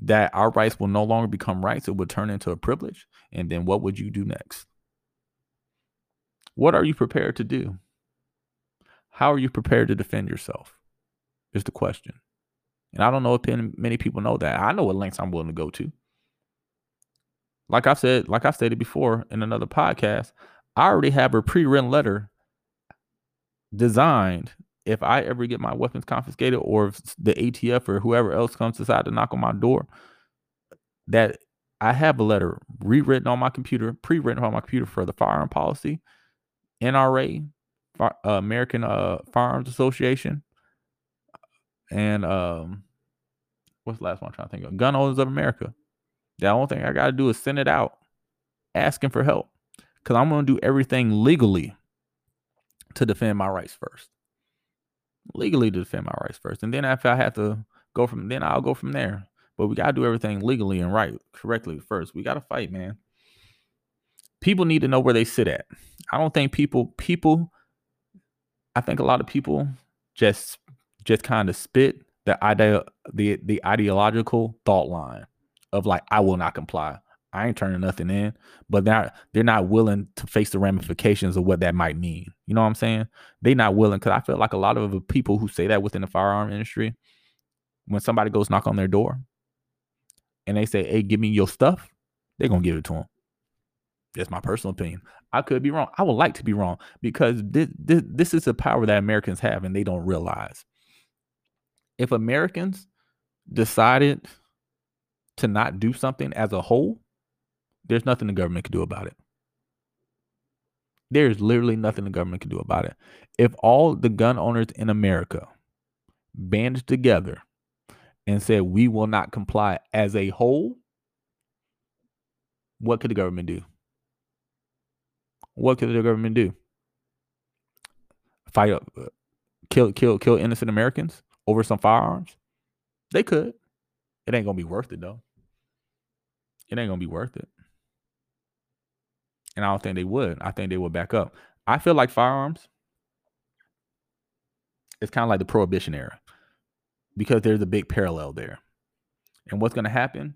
That 0.00 0.32
our 0.34 0.50
rights 0.50 0.80
will 0.80 0.88
no 0.88 1.04
longer 1.04 1.28
become 1.28 1.64
rights, 1.64 1.86
it 1.86 1.96
will 1.96 2.06
turn 2.06 2.28
into 2.28 2.50
a 2.50 2.56
privilege. 2.56 3.06
And 3.32 3.50
then 3.50 3.64
what 3.64 3.82
would 3.82 4.00
you 4.00 4.10
do 4.10 4.24
next? 4.24 4.66
What 6.54 6.74
are 6.74 6.84
you 6.84 6.94
prepared 6.94 7.36
to 7.36 7.44
do? 7.44 7.78
How 9.10 9.32
are 9.32 9.38
you 9.38 9.48
prepared 9.48 9.88
to 9.88 9.94
defend 9.94 10.28
yourself? 10.28 10.76
Is 11.52 11.64
the 11.64 11.70
question. 11.70 12.14
And 12.92 13.02
I 13.02 13.12
don't 13.12 13.22
know 13.22 13.34
if 13.34 13.42
many 13.78 13.96
people 13.96 14.20
know 14.20 14.36
that. 14.38 14.60
I 14.60 14.72
know 14.72 14.84
what 14.84 14.96
lengths 14.96 15.20
I'm 15.20 15.30
willing 15.30 15.48
to 15.48 15.52
go 15.52 15.70
to 15.70 15.92
like 17.68 17.86
I've 17.86 17.98
said, 17.98 18.28
like 18.28 18.44
I 18.44 18.50
stated 18.50 18.78
before 18.78 19.24
in 19.30 19.42
another 19.42 19.66
podcast, 19.66 20.32
I 20.76 20.86
already 20.86 21.10
have 21.10 21.34
a 21.34 21.42
pre-written 21.42 21.90
letter 21.90 22.30
designed 23.74 24.52
if 24.86 25.02
I 25.02 25.20
ever 25.20 25.46
get 25.46 25.60
my 25.60 25.74
weapons 25.74 26.04
confiscated 26.04 26.58
or 26.62 26.88
if 26.88 27.00
the 27.18 27.34
ATF 27.34 27.88
or 27.88 28.00
whoever 28.00 28.32
else 28.32 28.56
comes 28.56 28.78
decide 28.78 29.04
to 29.04 29.10
knock 29.10 29.34
on 29.34 29.40
my 29.40 29.52
door, 29.52 29.86
that 31.08 31.38
I 31.80 31.92
have 31.92 32.18
a 32.18 32.22
letter 32.22 32.58
rewritten 32.80 33.28
on 33.28 33.38
my 33.38 33.50
computer, 33.50 33.92
pre-written 33.92 34.42
on 34.42 34.52
my 34.52 34.60
computer 34.60 34.86
for 34.86 35.04
the 35.04 35.12
firearm 35.12 35.48
policy, 35.48 36.00
NRA, 36.82 37.46
uh, 38.00 38.10
American 38.24 38.82
uh, 38.84 39.18
Firearms 39.32 39.68
Association, 39.68 40.42
and 41.90 42.24
um, 42.24 42.84
what's 43.84 43.98
the 43.98 44.04
last 44.04 44.20
one 44.20 44.28
I'm 44.28 44.34
trying 44.34 44.48
to 44.48 44.52
think 44.52 44.64
of? 44.64 44.76
Gun 44.76 44.96
owners 44.96 45.18
of 45.18 45.28
America. 45.28 45.74
The 46.38 46.48
only 46.48 46.66
thing 46.68 46.84
I 46.84 46.92
got 46.92 47.06
to 47.06 47.12
do 47.12 47.28
is 47.28 47.38
send 47.38 47.58
it 47.58 47.68
out, 47.68 47.98
asking 48.74 49.10
for 49.10 49.24
help, 49.24 49.48
because 50.02 50.16
I'm 50.16 50.28
going 50.28 50.46
to 50.46 50.52
do 50.54 50.60
everything 50.62 51.24
legally 51.24 51.74
to 52.94 53.04
defend 53.04 53.38
my 53.38 53.48
rights 53.48 53.74
first. 53.74 54.08
Legally 55.34 55.70
to 55.70 55.80
defend 55.80 56.06
my 56.06 56.14
rights 56.22 56.38
first, 56.38 56.62
and 56.62 56.72
then 56.72 56.84
if 56.84 57.04
I 57.04 57.16
have 57.16 57.34
to 57.34 57.64
go 57.94 58.06
from, 58.06 58.28
then 58.28 58.42
I'll 58.42 58.60
go 58.60 58.74
from 58.74 58.92
there. 58.92 59.26
But 59.56 59.66
we 59.66 59.74
got 59.74 59.86
to 59.88 59.92
do 59.92 60.06
everything 60.06 60.40
legally 60.40 60.78
and 60.80 60.94
right, 60.94 61.14
correctly 61.32 61.80
first. 61.80 62.14
We 62.14 62.22
got 62.22 62.34
to 62.34 62.40
fight, 62.40 62.70
man. 62.70 62.96
People 64.40 64.64
need 64.64 64.82
to 64.82 64.88
know 64.88 65.00
where 65.00 65.12
they 65.14 65.24
sit 65.24 65.48
at. 65.48 65.66
I 66.12 66.18
don't 66.18 66.32
think 66.32 66.52
people, 66.52 66.94
people, 66.96 67.52
I 68.76 68.80
think 68.80 69.00
a 69.00 69.04
lot 69.04 69.20
of 69.20 69.26
people 69.26 69.66
just, 70.14 70.58
just 71.02 71.24
kind 71.24 71.48
of 71.48 71.56
spit 71.56 72.02
the 72.24 72.42
idea, 72.44 72.84
the 73.12 73.40
the 73.42 73.60
ideological 73.66 74.56
thought 74.64 74.88
line 74.88 75.26
of 75.72 75.86
like, 75.86 76.02
I 76.10 76.20
will 76.20 76.36
not 76.36 76.54
comply. 76.54 76.98
I 77.32 77.46
ain't 77.46 77.56
turning 77.56 77.80
nothing 77.80 78.08
in, 78.08 78.32
but 78.70 78.84
they're 78.84 79.12
they're 79.32 79.44
not 79.44 79.68
willing 79.68 80.08
to 80.16 80.26
face 80.26 80.50
the 80.50 80.58
ramifications 80.58 81.36
of 81.36 81.44
what 81.44 81.60
that 81.60 81.74
might 81.74 81.96
mean. 81.96 82.26
You 82.46 82.54
know 82.54 82.62
what 82.62 82.68
I'm 82.68 82.74
saying? 82.74 83.06
They're 83.42 83.54
not 83.54 83.74
willing 83.74 83.98
because 83.98 84.12
I 84.12 84.20
feel 84.20 84.38
like 84.38 84.54
a 84.54 84.58
lot 84.58 84.78
of 84.78 84.90
the 84.90 85.00
people 85.00 85.38
who 85.38 85.46
say 85.46 85.66
that 85.66 85.82
within 85.82 86.00
the 86.00 86.06
firearm 86.06 86.50
industry, 86.50 86.94
when 87.86 88.00
somebody 88.00 88.30
goes 88.30 88.48
knock 88.48 88.66
on 88.66 88.76
their 88.76 88.88
door 88.88 89.20
and 90.46 90.56
they 90.56 90.64
say, 90.64 90.84
"Hey, 90.84 91.02
give 91.02 91.20
me 91.20 91.28
your 91.28 91.48
stuff," 91.48 91.90
they're 92.38 92.48
gonna 92.48 92.62
give 92.62 92.76
it 92.76 92.84
to 92.84 92.94
them. 92.94 93.04
That's 94.14 94.30
my 94.30 94.40
personal 94.40 94.72
opinion. 94.72 95.02
I 95.32 95.42
could 95.42 95.62
be 95.62 95.70
wrong. 95.70 95.88
I 95.98 96.02
would 96.02 96.12
like 96.12 96.34
to 96.34 96.44
be 96.44 96.54
wrong 96.54 96.78
because 97.02 97.42
this, 97.44 97.68
this, 97.78 98.02
this 98.06 98.34
is 98.34 98.44
the 98.44 98.54
power 98.54 98.86
that 98.86 98.98
Americans 98.98 99.40
have 99.40 99.64
and 99.64 99.76
they 99.76 99.84
don't 99.84 100.06
realize. 100.06 100.64
If 101.98 102.12
Americans 102.12 102.86
decided 103.52 104.26
to 105.38 105.48
not 105.48 105.80
do 105.80 105.92
something 105.92 106.32
as 106.34 106.52
a 106.52 106.62
whole, 106.62 107.00
there's 107.86 108.06
nothing 108.06 108.28
the 108.28 108.34
government 108.34 108.64
can 108.64 108.72
do 108.72 108.82
about 108.82 109.06
it. 109.06 109.16
There's 111.10 111.40
literally 111.40 111.76
nothing 111.76 112.04
the 112.04 112.10
government 112.10 112.42
can 112.42 112.50
do 112.50 112.58
about 112.58 112.84
it. 112.84 112.94
If 113.38 113.54
all 113.60 113.94
the 113.94 114.10
gun 114.10 114.38
owners 114.38 114.66
in 114.76 114.90
America 114.90 115.48
banded 116.34 116.86
together 116.86 117.42
and 118.26 118.42
said, 118.42 118.62
we 118.62 118.88
will 118.88 119.06
not 119.06 119.32
comply 119.32 119.78
as 119.92 120.14
a 120.14 120.28
whole, 120.28 120.76
what 122.78 123.00
could 123.00 123.10
the 123.10 123.14
government 123.14 123.46
do? 123.46 123.62
What 125.54 125.78
could 125.78 125.88
the 125.88 126.02
government 126.02 126.34
do? 126.34 126.54
Fight, 128.52 128.72
uh, 128.72 128.80
kill, 129.70 129.92
kill, 129.92 130.18
kill 130.18 130.36
innocent 130.36 130.68
Americans 130.68 131.22
over 131.46 131.62
some 131.62 131.78
firearms? 131.78 132.36
They 133.12 133.22
could. 133.22 133.54
It 134.26 134.34
ain't 134.34 134.44
gonna 134.44 134.56
be 134.56 134.64
worth 134.64 134.92
it 134.92 135.00
though. 135.00 135.22
It 136.68 136.78
ain't 136.78 136.88
gonna 136.88 136.98
be 136.98 137.06
worth 137.06 137.36
it 137.36 137.48
and 139.58 139.64
I 139.64 139.70
don't 139.70 139.82
think 139.82 139.96
they 139.96 140.04
would. 140.04 140.38
I 140.40 140.52
think 140.52 140.70
they 140.70 140.76
would 140.76 140.92
back 140.92 141.12
up. 141.12 141.34
I 141.66 141.78
feel 141.78 141.94
like 141.94 142.10
firearms. 142.10 142.68
It's 145.00 145.10
kind 145.10 145.24
of 145.24 145.28
like 145.28 145.40
the 145.40 145.44
prohibition 145.44 145.96
era 145.96 146.20
because 147.16 147.42
there's 147.42 147.60
a 147.60 147.66
big 147.66 147.88
parallel 147.88 148.32
there. 148.32 148.60
And 149.50 149.60
what's 149.60 149.74
to 149.74 149.90
happen 149.90 150.34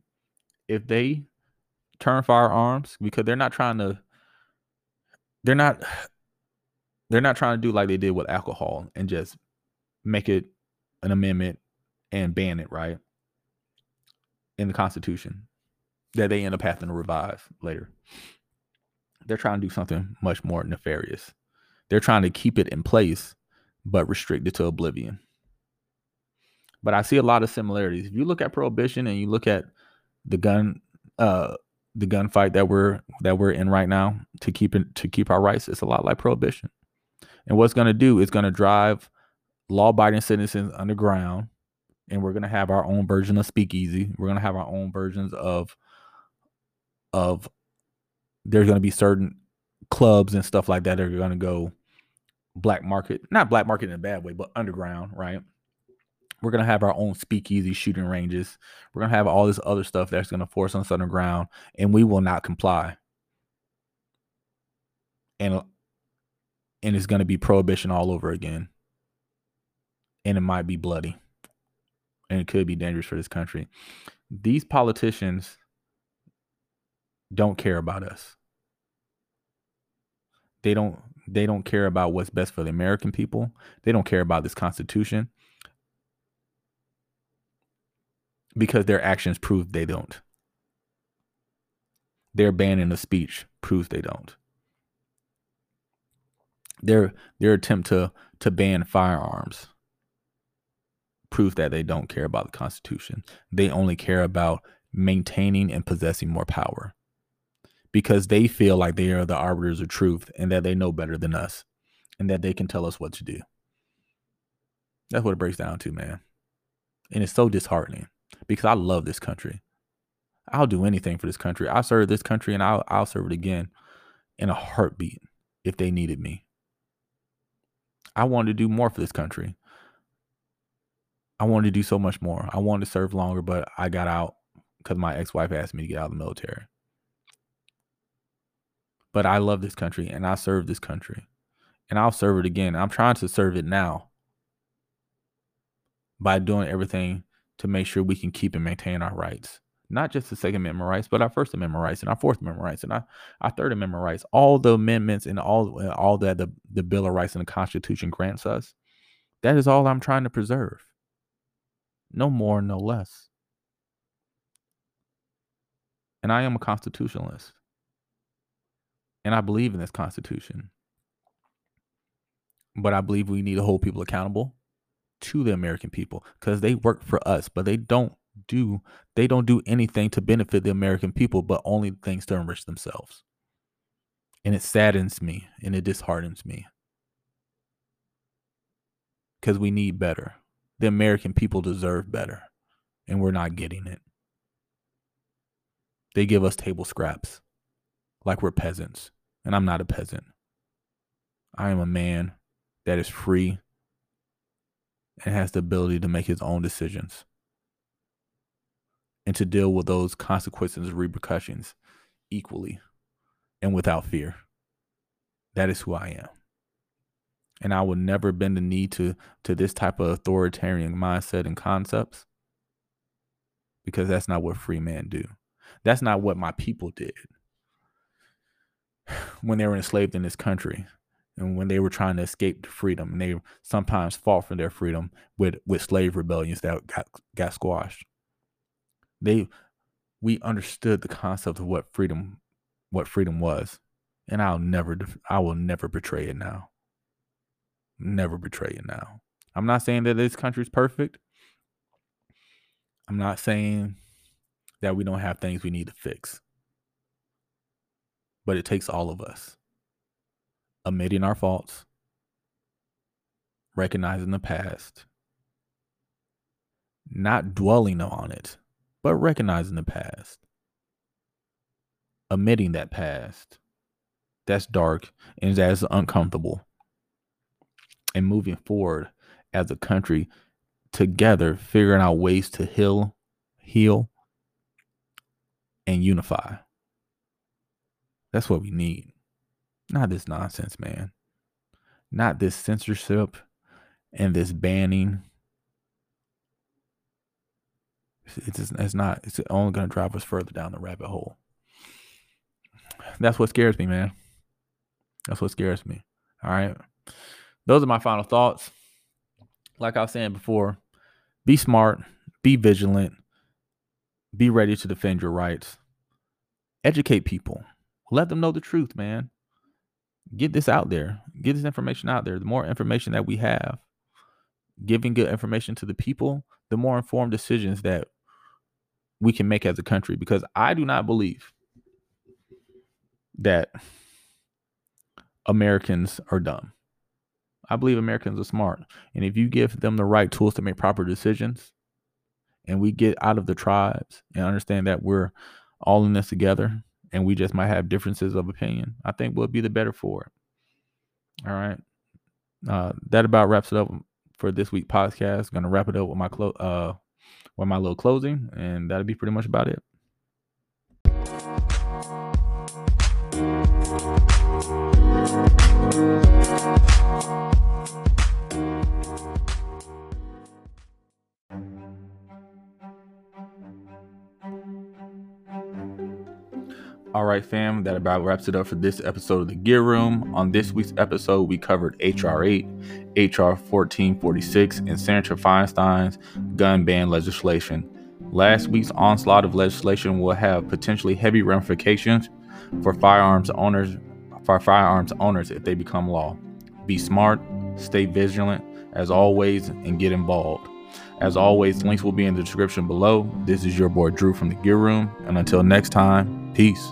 if 0.67 0.89
they 0.89 1.23
turn 2.01 2.25
firearms 2.25 2.97
because 3.01 3.25
they're 3.25 3.37
not 3.37 3.53
trying 3.53 3.79
to 3.79 4.01
they're 5.45 5.55
not 5.55 5.85
they're 7.09 7.21
not 7.21 7.37
trying 7.37 7.57
to 7.57 7.63
do 7.63 7.71
like 7.71 7.87
they 7.87 7.97
did 7.97 8.11
with 8.11 8.29
alcohol 8.29 8.89
and 8.97 9.09
just 9.09 9.37
make 10.05 10.29
it 10.29 10.47
an 11.05 11.13
amendment 11.13 11.61
and 12.11 12.35
ban 12.35 12.59
it, 12.59 12.73
right? 12.73 12.99
In 14.59 14.67
the 14.67 14.75
Constitution 14.75 15.47
that 16.15 16.31
they 16.31 16.45
end 16.45 16.55
up 16.55 16.63
having 16.63 16.89
to 16.89 16.95
revive 16.95 17.49
later 17.63 17.89
they're 19.27 19.37
trying 19.37 19.61
to 19.61 19.67
do 19.67 19.73
something 19.73 20.17
much 20.23 20.43
more 20.45 20.65
nefarious. 20.65 21.33
They're 21.89 22.01
trying 22.01 22.23
to 22.23 22.31
keep 22.31 22.59
it 22.59 22.69
in 22.69 22.83
place, 22.83 23.35
but 23.85 24.09
restrict 24.09 24.47
it 24.47 24.55
to 24.55 24.65
oblivion. 24.65 25.19
But 26.83 26.95
I 26.95 27.03
see 27.03 27.17
a 27.17 27.23
lot 27.23 27.43
of 27.43 27.51
similarities. 27.51 28.07
If 28.07 28.15
you 28.15 28.25
look 28.25 28.41
at 28.41 28.53
prohibition 28.53 29.07
and 29.07 29.19
you 29.19 29.29
look 29.29 29.47
at 29.47 29.65
the 30.25 30.37
gun, 30.37 30.81
uh, 31.19 31.55
the 31.95 32.07
gunfight 32.07 32.55
that 32.55 32.69
we're 32.69 33.01
that 33.21 33.39
we're 33.39 33.53
in 33.53 33.69
right 33.69 33.89
now 33.89 34.19
to 34.41 34.51
keep 34.51 34.75
it 34.75 34.95
to 34.97 35.09
keep 35.09 35.31
our 35.31 35.41
rights, 35.41 35.69
it's 35.69 35.83
a 35.83 35.87
lot 35.87 36.05
like 36.05 36.19
prohibition. 36.19 36.71
And 37.47 37.59
what's 37.59 37.75
going 37.75 37.87
to 37.87 37.93
do 37.93 38.19
is 38.19 38.31
going 38.31 38.45
to 38.45 38.51
drive 38.51 39.11
law-abiding 39.69 40.21
citizens 40.23 40.73
underground, 40.77 41.49
and 42.11 42.23
we're 42.23 42.33
going 42.33 42.43
to 42.43 42.49
have 42.49 42.71
our 42.71 42.85
own 42.85 43.07
version 43.07 43.37
of 43.39 43.47
speakeasy. 43.47 44.11
We're 44.17 44.29
going 44.29 44.37
to 44.37 44.43
have 44.43 44.57
our 44.57 44.67
own 44.67 44.91
versions 44.91 45.33
of 45.35 45.77
of 47.13 47.49
there's 48.45 48.67
going 48.67 48.77
to 48.77 48.81
be 48.81 48.91
certain 48.91 49.37
clubs 49.91 50.35
and 50.35 50.45
stuff 50.45 50.69
like 50.69 50.85
that 50.85 50.97
that 50.97 51.05
are 51.05 51.11
going 51.11 51.31
to 51.31 51.37
go 51.37 51.73
black 52.57 52.83
market, 52.83 53.23
not 53.31 53.51
black 53.51 53.67
market 53.67 53.89
in 53.89 53.95
a 53.95 53.99
bad 53.99 54.25
way, 54.25 54.33
but 54.33 54.51
underground, 54.57 55.13
right? 55.15 55.41
We're 56.43 56.51
going 56.51 56.65
to 56.65 56.71
have 56.71 56.83
our 56.83 56.95
own 56.95 57.15
speakeasy 57.15 57.73
shooting 57.73 58.05
ranges. 58.05 58.59
We're 58.93 59.01
going 59.03 59.11
to 59.11 59.17
have 59.17 59.29
all 59.29 59.47
this 59.47 59.61
other 59.65 59.85
stuff 59.85 60.11
that's 60.11 60.31
going 60.31 60.41
to 60.41 60.47
force 60.47 60.75
us 60.75 60.91
underground, 60.91 61.49
and 61.77 61.95
we 61.95 62.03
will 62.03 62.21
not 62.21 62.43
comply. 62.43 62.97
And 65.39 65.63
and 66.83 66.97
it's 66.97 67.07
going 67.07 67.21
to 67.21 67.25
be 67.25 67.37
prohibition 67.37 67.91
all 67.91 68.11
over 68.11 68.31
again. 68.31 68.69
And 70.25 70.37
it 70.37 70.43
might 70.43 70.67
be 70.67 70.77
bloody. 70.77 71.17
And 72.29 72.41
it 72.41 72.49
could 72.49 72.67
be 72.67 72.77
dangerous 72.77 73.07
for 73.07 73.15
this 73.15 73.29
country. 73.29 73.69
These 74.31 74.65
politicians 74.65 75.59
don't 77.33 77.57
care 77.59 77.79
about 77.79 78.03
us. 78.03 78.37
They 80.63 80.75
don't 80.75 80.99
they 81.27 81.47
don't 81.47 81.65
care 81.65 81.87
about 81.87 82.13
what's 82.13 82.31
best 82.31 82.53
for 82.53 82.63
the 82.63 82.71
American 82.71 83.13
people. 83.13 83.53
They 83.83 83.93
don't 83.93 84.07
care 84.07 84.21
about 84.21 84.43
this 84.43 84.55
constitution. 84.55 85.31
Because 88.57 88.85
their 88.85 89.03
actions 89.03 89.39
prove 89.39 89.73
they 89.73 89.87
don't. 89.87 90.21
Their 92.35 92.53
banning 92.53 92.93
of 92.93 92.99
speech 92.99 93.47
proves 93.61 93.89
they 93.89 94.01
don't. 94.01 94.37
Their 96.83 97.15
their 97.39 97.55
attempt 97.55 97.89
to 97.89 98.13
to 98.41 98.51
ban 98.51 98.85
firearms 98.85 99.69
proves 101.31 101.55
that 101.55 101.71
they 101.71 101.83
don't 101.83 102.09
care 102.09 102.25
about 102.25 102.47
the 102.53 102.59
Constitution. 102.59 103.25
They 103.51 103.71
only 103.71 103.97
care 103.97 104.23
about 104.23 104.63
maintaining 104.93 105.73
and 105.73 105.87
possessing 105.87 106.29
more 106.29 106.45
power 106.45 106.95
because 107.93 108.27
they 108.27 108.49
feel 108.49 108.77
like 108.77 108.97
they 108.97 109.11
are 109.11 109.25
the 109.25 109.37
arbiters 109.37 109.81
of 109.81 109.89
truth 109.89 110.31
and 110.39 110.51
that 110.51 110.63
they 110.63 110.75
know 110.75 110.93
better 110.93 111.19
than 111.19 111.35
us 111.35 111.65
and 112.19 112.29
that 112.31 112.43
they 112.43 112.55
can 112.55 112.67
tell 112.67 112.87
us 112.87 112.99
what 112.99 113.13
to 113.13 113.25
do. 113.25 113.41
That's 115.11 115.25
what 115.25 115.33
it 115.33 115.39
breaks 115.39 115.59
down 115.59 115.79
to, 115.81 115.93
man. 115.93 116.21
And 117.13 117.23
it's 117.23 117.35
so 117.35 117.49
disheartening 117.49 118.09
because 118.47 118.65
I 118.65 118.73
love 118.73 119.05
this 119.05 119.21
country. 119.21 119.63
I'll 120.51 120.67
do 120.67 120.85
anything 120.85 121.19
for 121.19 121.27
this 121.27 121.37
country. 121.37 121.69
I 121.69 121.83
serve 121.83 122.09
this 122.09 122.23
country 122.23 122.55
and 122.55 122.63
I'll, 122.63 122.83
I'll 122.89 123.07
serve 123.07 123.27
it 123.27 123.33
again 123.33 123.69
in 124.39 124.49
a 124.49 124.55
heartbeat 124.55 125.21
if 125.65 125.77
they 125.77 125.91
needed 125.91 126.19
me. 126.19 126.47
I 128.17 128.25
wanted 128.25 128.51
to 128.51 128.55
do 128.55 128.69
more 128.69 128.91
for 128.91 129.01
this 129.01 129.13
country. 129.13 129.55
I 131.39 131.45
wanted 131.45 131.69
to 131.69 131.73
do 131.73 131.83
so 131.83 131.99
much 131.99 132.21
more. 132.23 132.49
I 132.53 132.59
wanted 132.59 132.85
to 132.85 132.91
serve 132.91 133.15
longer, 133.15 133.43
but 133.43 133.69
I 133.77 133.89
got 133.89 134.09
out 134.09 134.37
because 134.79 134.97
my 134.97 135.17
ex 135.17 135.35
wife 135.35 135.53
asked 135.53 135.75
me 135.75 135.83
to 135.83 135.89
get 135.89 135.99
out 135.99 136.07
of 136.07 136.13
the 136.13 136.17
military. 136.17 136.65
But 139.13 139.27
I 139.27 139.39
love 139.39 139.61
this 139.61 139.75
country 139.75 140.09
and 140.09 140.27
I 140.27 140.35
serve 140.35 140.67
this 140.67 140.79
country. 140.79 141.27
And 141.91 141.99
I'll 141.99 142.13
serve 142.13 142.39
it 142.39 142.47
again. 142.47 142.75
I'm 142.75 142.89
trying 142.89 143.17
to 143.17 143.29
serve 143.29 143.57
it 143.57 143.67
now 143.67 144.09
by 146.19 146.39
doing 146.39 146.69
everything 146.69 147.25
to 147.59 147.69
make 147.69 147.87
sure 147.87 148.03
we 148.03 148.17
can 148.17 148.31
keep 148.31 148.55
and 148.55 148.65
maintain 148.65 149.03
our 149.03 149.15
rights. 149.15 149.61
Not 149.91 150.11
just 150.11 150.31
the 150.31 150.37
Second 150.37 150.57
Amendment 150.57 150.89
rights, 150.89 151.07
but 151.07 151.21
our 151.21 151.29
First 151.29 151.53
Amendment 151.53 151.83
rights 151.83 152.01
and 152.01 152.09
our 152.09 152.17
Fourth 152.17 152.41
Amendment 152.41 152.65
rights 152.65 152.83
and 152.83 152.95
our, 152.95 153.07
our 153.43 153.51
Third 153.51 153.73
Amendment 153.73 154.03
rights. 154.03 154.25
All 154.33 154.59
the 154.59 154.73
amendments 154.73 155.27
and 155.27 155.39
all 155.39 155.87
all 155.93 156.17
that 156.19 156.39
the, 156.39 156.51
the 156.73 156.83
Bill 156.83 157.07
of 157.07 157.13
Rights 157.13 157.35
and 157.35 157.43
the 157.43 157.53
Constitution 157.53 158.09
grants 158.09 158.47
us. 158.47 158.75
That 159.43 159.59
is 159.59 159.69
all 159.69 159.87
I'm 159.87 160.01
trying 160.01 160.25
to 160.25 160.31
preserve. 160.31 160.83
No 162.11 162.31
more, 162.31 162.63
no 162.63 162.79
less. 162.79 163.29
And 166.23 166.33
I 166.33 166.43
am 166.43 166.57
a 166.57 166.59
constitutionalist. 166.59 167.53
And 169.25 169.35
I 169.35 169.41
believe 169.41 169.75
in 169.75 169.81
this 169.81 169.91
Constitution. 169.91 170.71
But 172.77 172.95
I 172.95 173.01
believe 173.01 173.29
we 173.29 173.43
need 173.43 173.57
to 173.57 173.63
hold 173.63 173.83
people 173.83 174.03
accountable 174.03 174.55
to 175.23 175.45
the 175.45 175.53
American 175.53 175.91
people 175.91 176.25
because 176.41 176.61
they 176.61 176.75
work 176.75 177.03
for 177.03 177.27
us, 177.29 177.49
but 177.49 177.65
they 177.65 177.77
don't 177.77 178.15
do 178.49 178.81
they 179.15 179.27
don't 179.27 179.47
do 179.47 179.61
anything 179.67 180.09
to 180.11 180.21
benefit 180.21 180.65
the 180.65 180.71
American 180.71 181.13
people, 181.13 181.43
but 181.43 181.61
only 181.65 181.93
things 182.03 182.27
to 182.27 182.35
enrich 182.35 182.65
themselves. 182.65 183.23
And 184.45 184.55
it 184.55 184.63
saddens 184.63 185.21
me 185.21 185.49
and 185.63 185.77
it 185.77 185.85
disheartens 185.85 186.45
me. 186.45 186.67
Because 189.41 189.59
we 189.59 189.71
need 189.71 189.99
better 189.99 190.35
the 190.83 190.89
American 190.89 191.33
people 191.33 191.63
deserve 191.63 192.11
better, 192.11 192.43
and 193.07 193.21
we're 193.21 193.31
not 193.31 193.55
getting 193.55 193.87
it. 193.87 194.01
They 196.17 196.27
give 196.27 196.43
us 196.43 196.57
table 196.57 196.85
scraps 196.85 197.41
like 198.25 198.43
we're 198.43 198.51
peasants, 198.51 199.11
and 199.45 199.55
I'm 199.55 199.65
not 199.65 199.81
a 199.81 199.85
peasant. 199.85 200.25
I 201.57 201.71
am 201.71 201.81
a 201.81 201.87
man 201.87 202.33
that 202.87 202.99
is 202.99 203.09
free 203.09 203.59
and 205.25 205.35
has 205.35 205.53
the 205.53 205.59
ability 205.59 206.01
to 206.01 206.09
make 206.09 206.27
his 206.27 206.41
own 206.41 206.63
decisions 206.63 207.25
and 209.27 209.37
to 209.37 209.45
deal 209.45 209.73
with 209.73 209.87
those 209.87 210.15
consequences 210.15 210.89
and 210.89 210.97
repercussions 210.97 211.75
equally 212.31 212.81
and 213.61 213.75
without 213.75 214.05
fear. 214.05 214.37
That 215.55 215.69
is 215.71 215.83
who 215.83 215.95
I 215.95 216.09
am. 216.09 216.29
And 217.61 217.73
I 217.73 217.83
will 217.83 217.97
never 217.97 218.33
bend 218.33 218.57
the 218.57 218.61
knee 218.61 218.89
to 218.89 219.15
to 219.45 219.55
this 219.55 219.73
type 219.73 220.01
of 220.01 220.09
authoritarian 220.09 220.97
mindset 220.97 221.47
and 221.47 221.57
concepts 221.57 222.27
because 223.85 224.09
that's 224.09 224.27
not 224.27 224.43
what 224.43 224.57
free 224.57 224.81
men 224.81 225.07
do. 225.09 225.25
That's 225.85 226.03
not 226.03 226.23
what 226.23 226.37
my 226.37 226.51
people 226.53 226.91
did 226.91 227.13
when 229.43 229.59
they 229.59 229.67
were 229.67 229.77
enslaved 229.77 230.15
in 230.15 230.23
this 230.23 230.37
country 230.37 230.87
and 231.37 231.57
when 231.57 231.69
they 231.69 231.79
were 231.79 231.91
trying 231.91 232.17
to 232.17 232.23
escape 232.23 232.63
to 232.63 232.69
freedom 232.69 233.13
and 233.13 233.21
they 233.21 233.35
sometimes 233.63 234.17
fought 234.17 234.47
for 234.47 234.55
their 234.55 234.71
freedom 234.71 235.11
with 235.37 235.57
with 235.67 235.83
slave 235.83 236.17
rebellions 236.17 236.61
that 236.61 236.87
got 236.87 237.09
got 237.35 237.53
squashed. 237.53 238.07
They 239.21 239.49
we 240.21 240.39
understood 240.41 241.03
the 241.03 241.09
concept 241.09 241.59
of 241.59 241.67
what 241.67 241.93
freedom 241.93 242.41
what 242.91 243.09
freedom 243.09 243.41
was 243.41 243.81
and 244.29 244.41
i'll 244.43 244.59
never 244.59 244.97
i 245.29 245.39
will 245.39 245.55
never 245.55 245.89
betray 245.89 246.29
it 246.29 246.37
now. 246.37 246.71
Never 247.99 248.39
betray 248.39 248.75
it 248.77 248.87
now. 248.87 249.21
I'm 249.55 249.67
not 249.67 249.83
saying 249.83 250.05
that 250.05 250.17
this 250.17 250.35
country's 250.35 250.69
perfect. 250.69 251.19
I'm 253.09 253.17
not 253.17 253.39
saying 253.39 253.97
that 254.81 254.97
we 254.97 255.05
don't 255.05 255.21
have 255.21 255.39
things 255.39 255.63
we 255.63 255.71
need 255.71 255.87
to 255.89 255.93
fix 255.93 256.41
but 258.45 258.57
it 258.57 258.65
takes 258.65 258.89
all 258.89 259.11
of 259.11 259.21
us. 259.21 259.57
Admitting 260.85 261.23
our 261.23 261.35
faults, 261.35 261.85
recognizing 263.77 264.33
the 264.33 264.41
past, 264.41 265.07
not 267.09 267.55
dwelling 267.55 268.01
on 268.01 268.33
it, 268.33 268.57
but 269.03 269.15
recognizing 269.15 269.77
the 269.77 269.83
past, 269.83 270.41
admitting 272.31 272.73
that 272.73 272.91
past. 272.91 273.59
That's 274.47 274.67
dark 274.67 275.13
and 275.41 275.55
that's 275.55 275.85
uncomfortable, 275.89 276.67
and 278.15 278.27
moving 278.27 278.57
forward 278.57 279.11
as 279.53 279.71
a 279.71 279.77
country 279.77 280.29
together, 280.93 281.55
figuring 281.55 282.03
out 282.03 282.19
ways 282.19 282.51
to 282.51 282.67
heal, 282.67 283.15
heal, 283.57 284.11
and 285.87 286.03
unify. 286.03 286.57
That's 288.33 288.49
what 288.49 288.63
we 288.63 288.71
need. 288.71 289.13
Not 289.91 290.11
this 290.11 290.27
nonsense, 290.27 290.79
man. 290.81 291.13
Not 292.11 292.39
this 292.39 292.55
censorship 292.55 293.37
and 294.13 294.35
this 294.35 294.53
banning. 294.53 295.23
It's, 298.25 298.59
it's, 298.59 298.73
it's 298.73 298.95
not, 298.95 299.21
it's 299.25 299.41
only 299.51 299.73
going 299.73 299.89
to 299.89 299.93
drive 299.93 300.15
us 300.15 300.25
further 300.25 300.53
down 300.53 300.73
the 300.73 300.79
rabbit 300.79 301.09
hole. 301.09 301.37
That's 303.21 303.39
what 303.39 303.51
scares 303.51 303.79
me, 303.79 303.87
man. 303.87 304.13
That's 305.29 305.41
what 305.41 305.51
scares 305.51 305.85
me. 305.85 306.03
All 306.43 306.51
right. 306.51 306.77
Those 307.67 307.83
are 307.83 307.87
my 307.87 307.99
final 307.99 308.25
thoughts. 308.25 308.71
Like 309.79 309.97
I 309.97 310.03
was 310.03 310.13
saying 310.13 310.33
before, 310.33 310.79
be 311.45 311.57
smart, 311.57 312.01
be 312.43 312.57
vigilant, 312.57 313.15
be 314.37 314.51
ready 314.51 314.77
to 314.77 314.89
defend 314.89 315.23
your 315.23 315.31
rights, 315.31 315.77
educate 316.85 317.25
people, 317.25 317.65
let 318.13 318.29
them 318.29 318.41
know 318.41 318.53
the 318.53 318.61
truth, 318.61 318.95
man 318.95 319.31
get 320.37 320.53
this 320.53 320.69
out 320.69 320.91
there. 320.91 321.21
Get 321.41 321.55
this 321.55 321.65
information 321.65 322.09
out 322.09 322.25
there. 322.25 322.39
The 322.39 322.45
more 322.45 322.67
information 322.67 323.13
that 323.13 323.27
we 323.27 323.37
have, 323.37 323.79
giving 324.85 325.15
good 325.15 325.29
information 325.29 325.75
to 325.77 325.87
the 325.87 325.95
people, 325.95 326.45
the 326.71 326.77
more 326.77 326.97
informed 326.97 327.33
decisions 327.33 327.83
that 327.83 328.09
we 329.21 329.33
can 329.33 329.49
make 329.49 329.67
as 329.67 329.79
a 329.79 329.83
country. 329.83 330.17
Because 330.17 330.45
I 330.55 330.75
do 330.75 330.85
not 330.85 331.07
believe 331.07 331.53
that 333.39 333.71
Americans 335.47 336.21
are 336.31 336.41
dumb. 336.41 336.73
I 337.69 337.77
believe 337.77 337.99
Americans 337.99 338.39
are 338.41 338.45
smart. 338.45 338.81
And 339.15 339.25
if 339.25 339.37
you 339.37 339.49
give 339.49 339.81
them 339.81 339.97
the 339.97 340.05
right 340.05 340.31
tools 340.31 340.55
to 340.55 340.63
make 340.63 340.77
proper 340.77 341.05
decisions, 341.05 341.73
and 342.67 342.81
we 342.81 342.93
get 342.93 343.17
out 343.21 343.39
of 343.39 343.47
the 343.47 343.55
tribes 343.55 344.23
and 344.35 344.45
understand 344.45 344.87
that 344.87 345.03
we're 345.03 345.33
all 345.81 346.05
in 346.05 346.13
this 346.13 346.29
together, 346.29 346.85
and 347.13 347.25
we 347.25 347.35
just 347.35 347.55
might 347.55 347.67
have 347.67 347.89
differences 347.89 348.35
of 348.35 348.49
opinion, 348.49 348.97
I 349.05 349.13
think 349.13 349.37
we'll 349.37 349.47
be 349.47 349.61
the 349.61 349.71
better 349.71 349.93
for 349.93 350.23
it. 350.23 350.33
All 351.47 351.55
right. 351.55 351.79
Uh, 352.69 352.93
that 353.11 353.25
about 353.25 353.49
wraps 353.49 353.73
it 353.73 353.79
up 353.79 353.93
for 354.39 354.53
this 354.53 354.73
week 354.73 354.89
podcast. 354.89 355.53
Gonna 355.53 355.69
wrap 355.69 355.89
it 355.89 355.97
up 355.97 356.09
with 356.09 356.19
my 356.19 356.29
clo- 356.29 356.51
uh 356.53 356.95
with 357.57 357.69
my 357.69 357.77
little 357.77 357.97
closing, 357.97 358.49
and 358.57 358.91
that'll 358.91 359.05
be 359.05 359.15
pretty 359.15 359.33
much 359.33 359.47
about 359.47 359.69
it. 359.69 359.83
All 377.15 377.27
right, 377.27 377.45
fam, 377.45 377.83
that 377.85 377.95
about 377.95 378.25
wraps 378.25 378.49
it 378.49 378.57
up 378.57 378.67
for 378.67 378.75
this 378.75 378.99
episode 379.05 379.43
of 379.43 379.49
the 379.49 379.55
Gear 379.55 379.83
Room. 379.83 380.35
On 380.35 380.51
this 380.51 380.73
week's 380.73 380.95
episode, 380.97 381.43
we 381.43 381.59
covered 381.59 381.95
HR 382.01 382.43
8, 382.43 382.65
HR 383.17 383.53
1446, 383.53 384.79
and 384.79 384.99
Senator 384.99 385.37
Feinstein's 385.37 386.19
gun 386.57 386.87
ban 386.87 387.11
legislation. 387.11 387.87
Last 388.31 388.69
week's 388.69 388.91
onslaught 388.93 389.45
of 389.45 389.55
legislation 389.55 390.21
will 390.21 390.33
have 390.33 390.69
potentially 390.69 391.15
heavy 391.15 391.43
ramifications 391.43 392.31
for 392.83 392.95
firearms 392.95 393.51
owners 393.51 393.99
for 394.45 394.59
firearms 394.59 395.13
owners 395.21 395.51
if 395.51 395.65
they 395.65 395.75
become 395.75 396.09
law. 396.09 396.35
Be 396.87 396.97
smart, 396.97 397.43
stay 397.77 398.07
vigilant 398.07 398.65
as 398.95 399.11
always, 399.11 399.69
and 399.69 399.99
get 399.99 400.13
involved. 400.13 400.67
As 401.21 401.37
always, 401.37 401.83
links 401.85 402.03
will 402.03 402.13
be 402.13 402.25
in 402.25 402.35
the 402.35 402.43
description 402.43 402.87
below. 402.87 403.31
This 403.45 403.67
is 403.67 403.79
your 403.79 403.91
boy 403.91 404.11
Drew 404.11 404.33
from 404.33 404.49
the 404.49 404.55
Gear 404.57 404.79
Room, 404.79 405.11
and 405.27 405.37
until 405.37 405.63
next 405.63 405.91
time, 405.91 406.55
peace. 406.55 406.91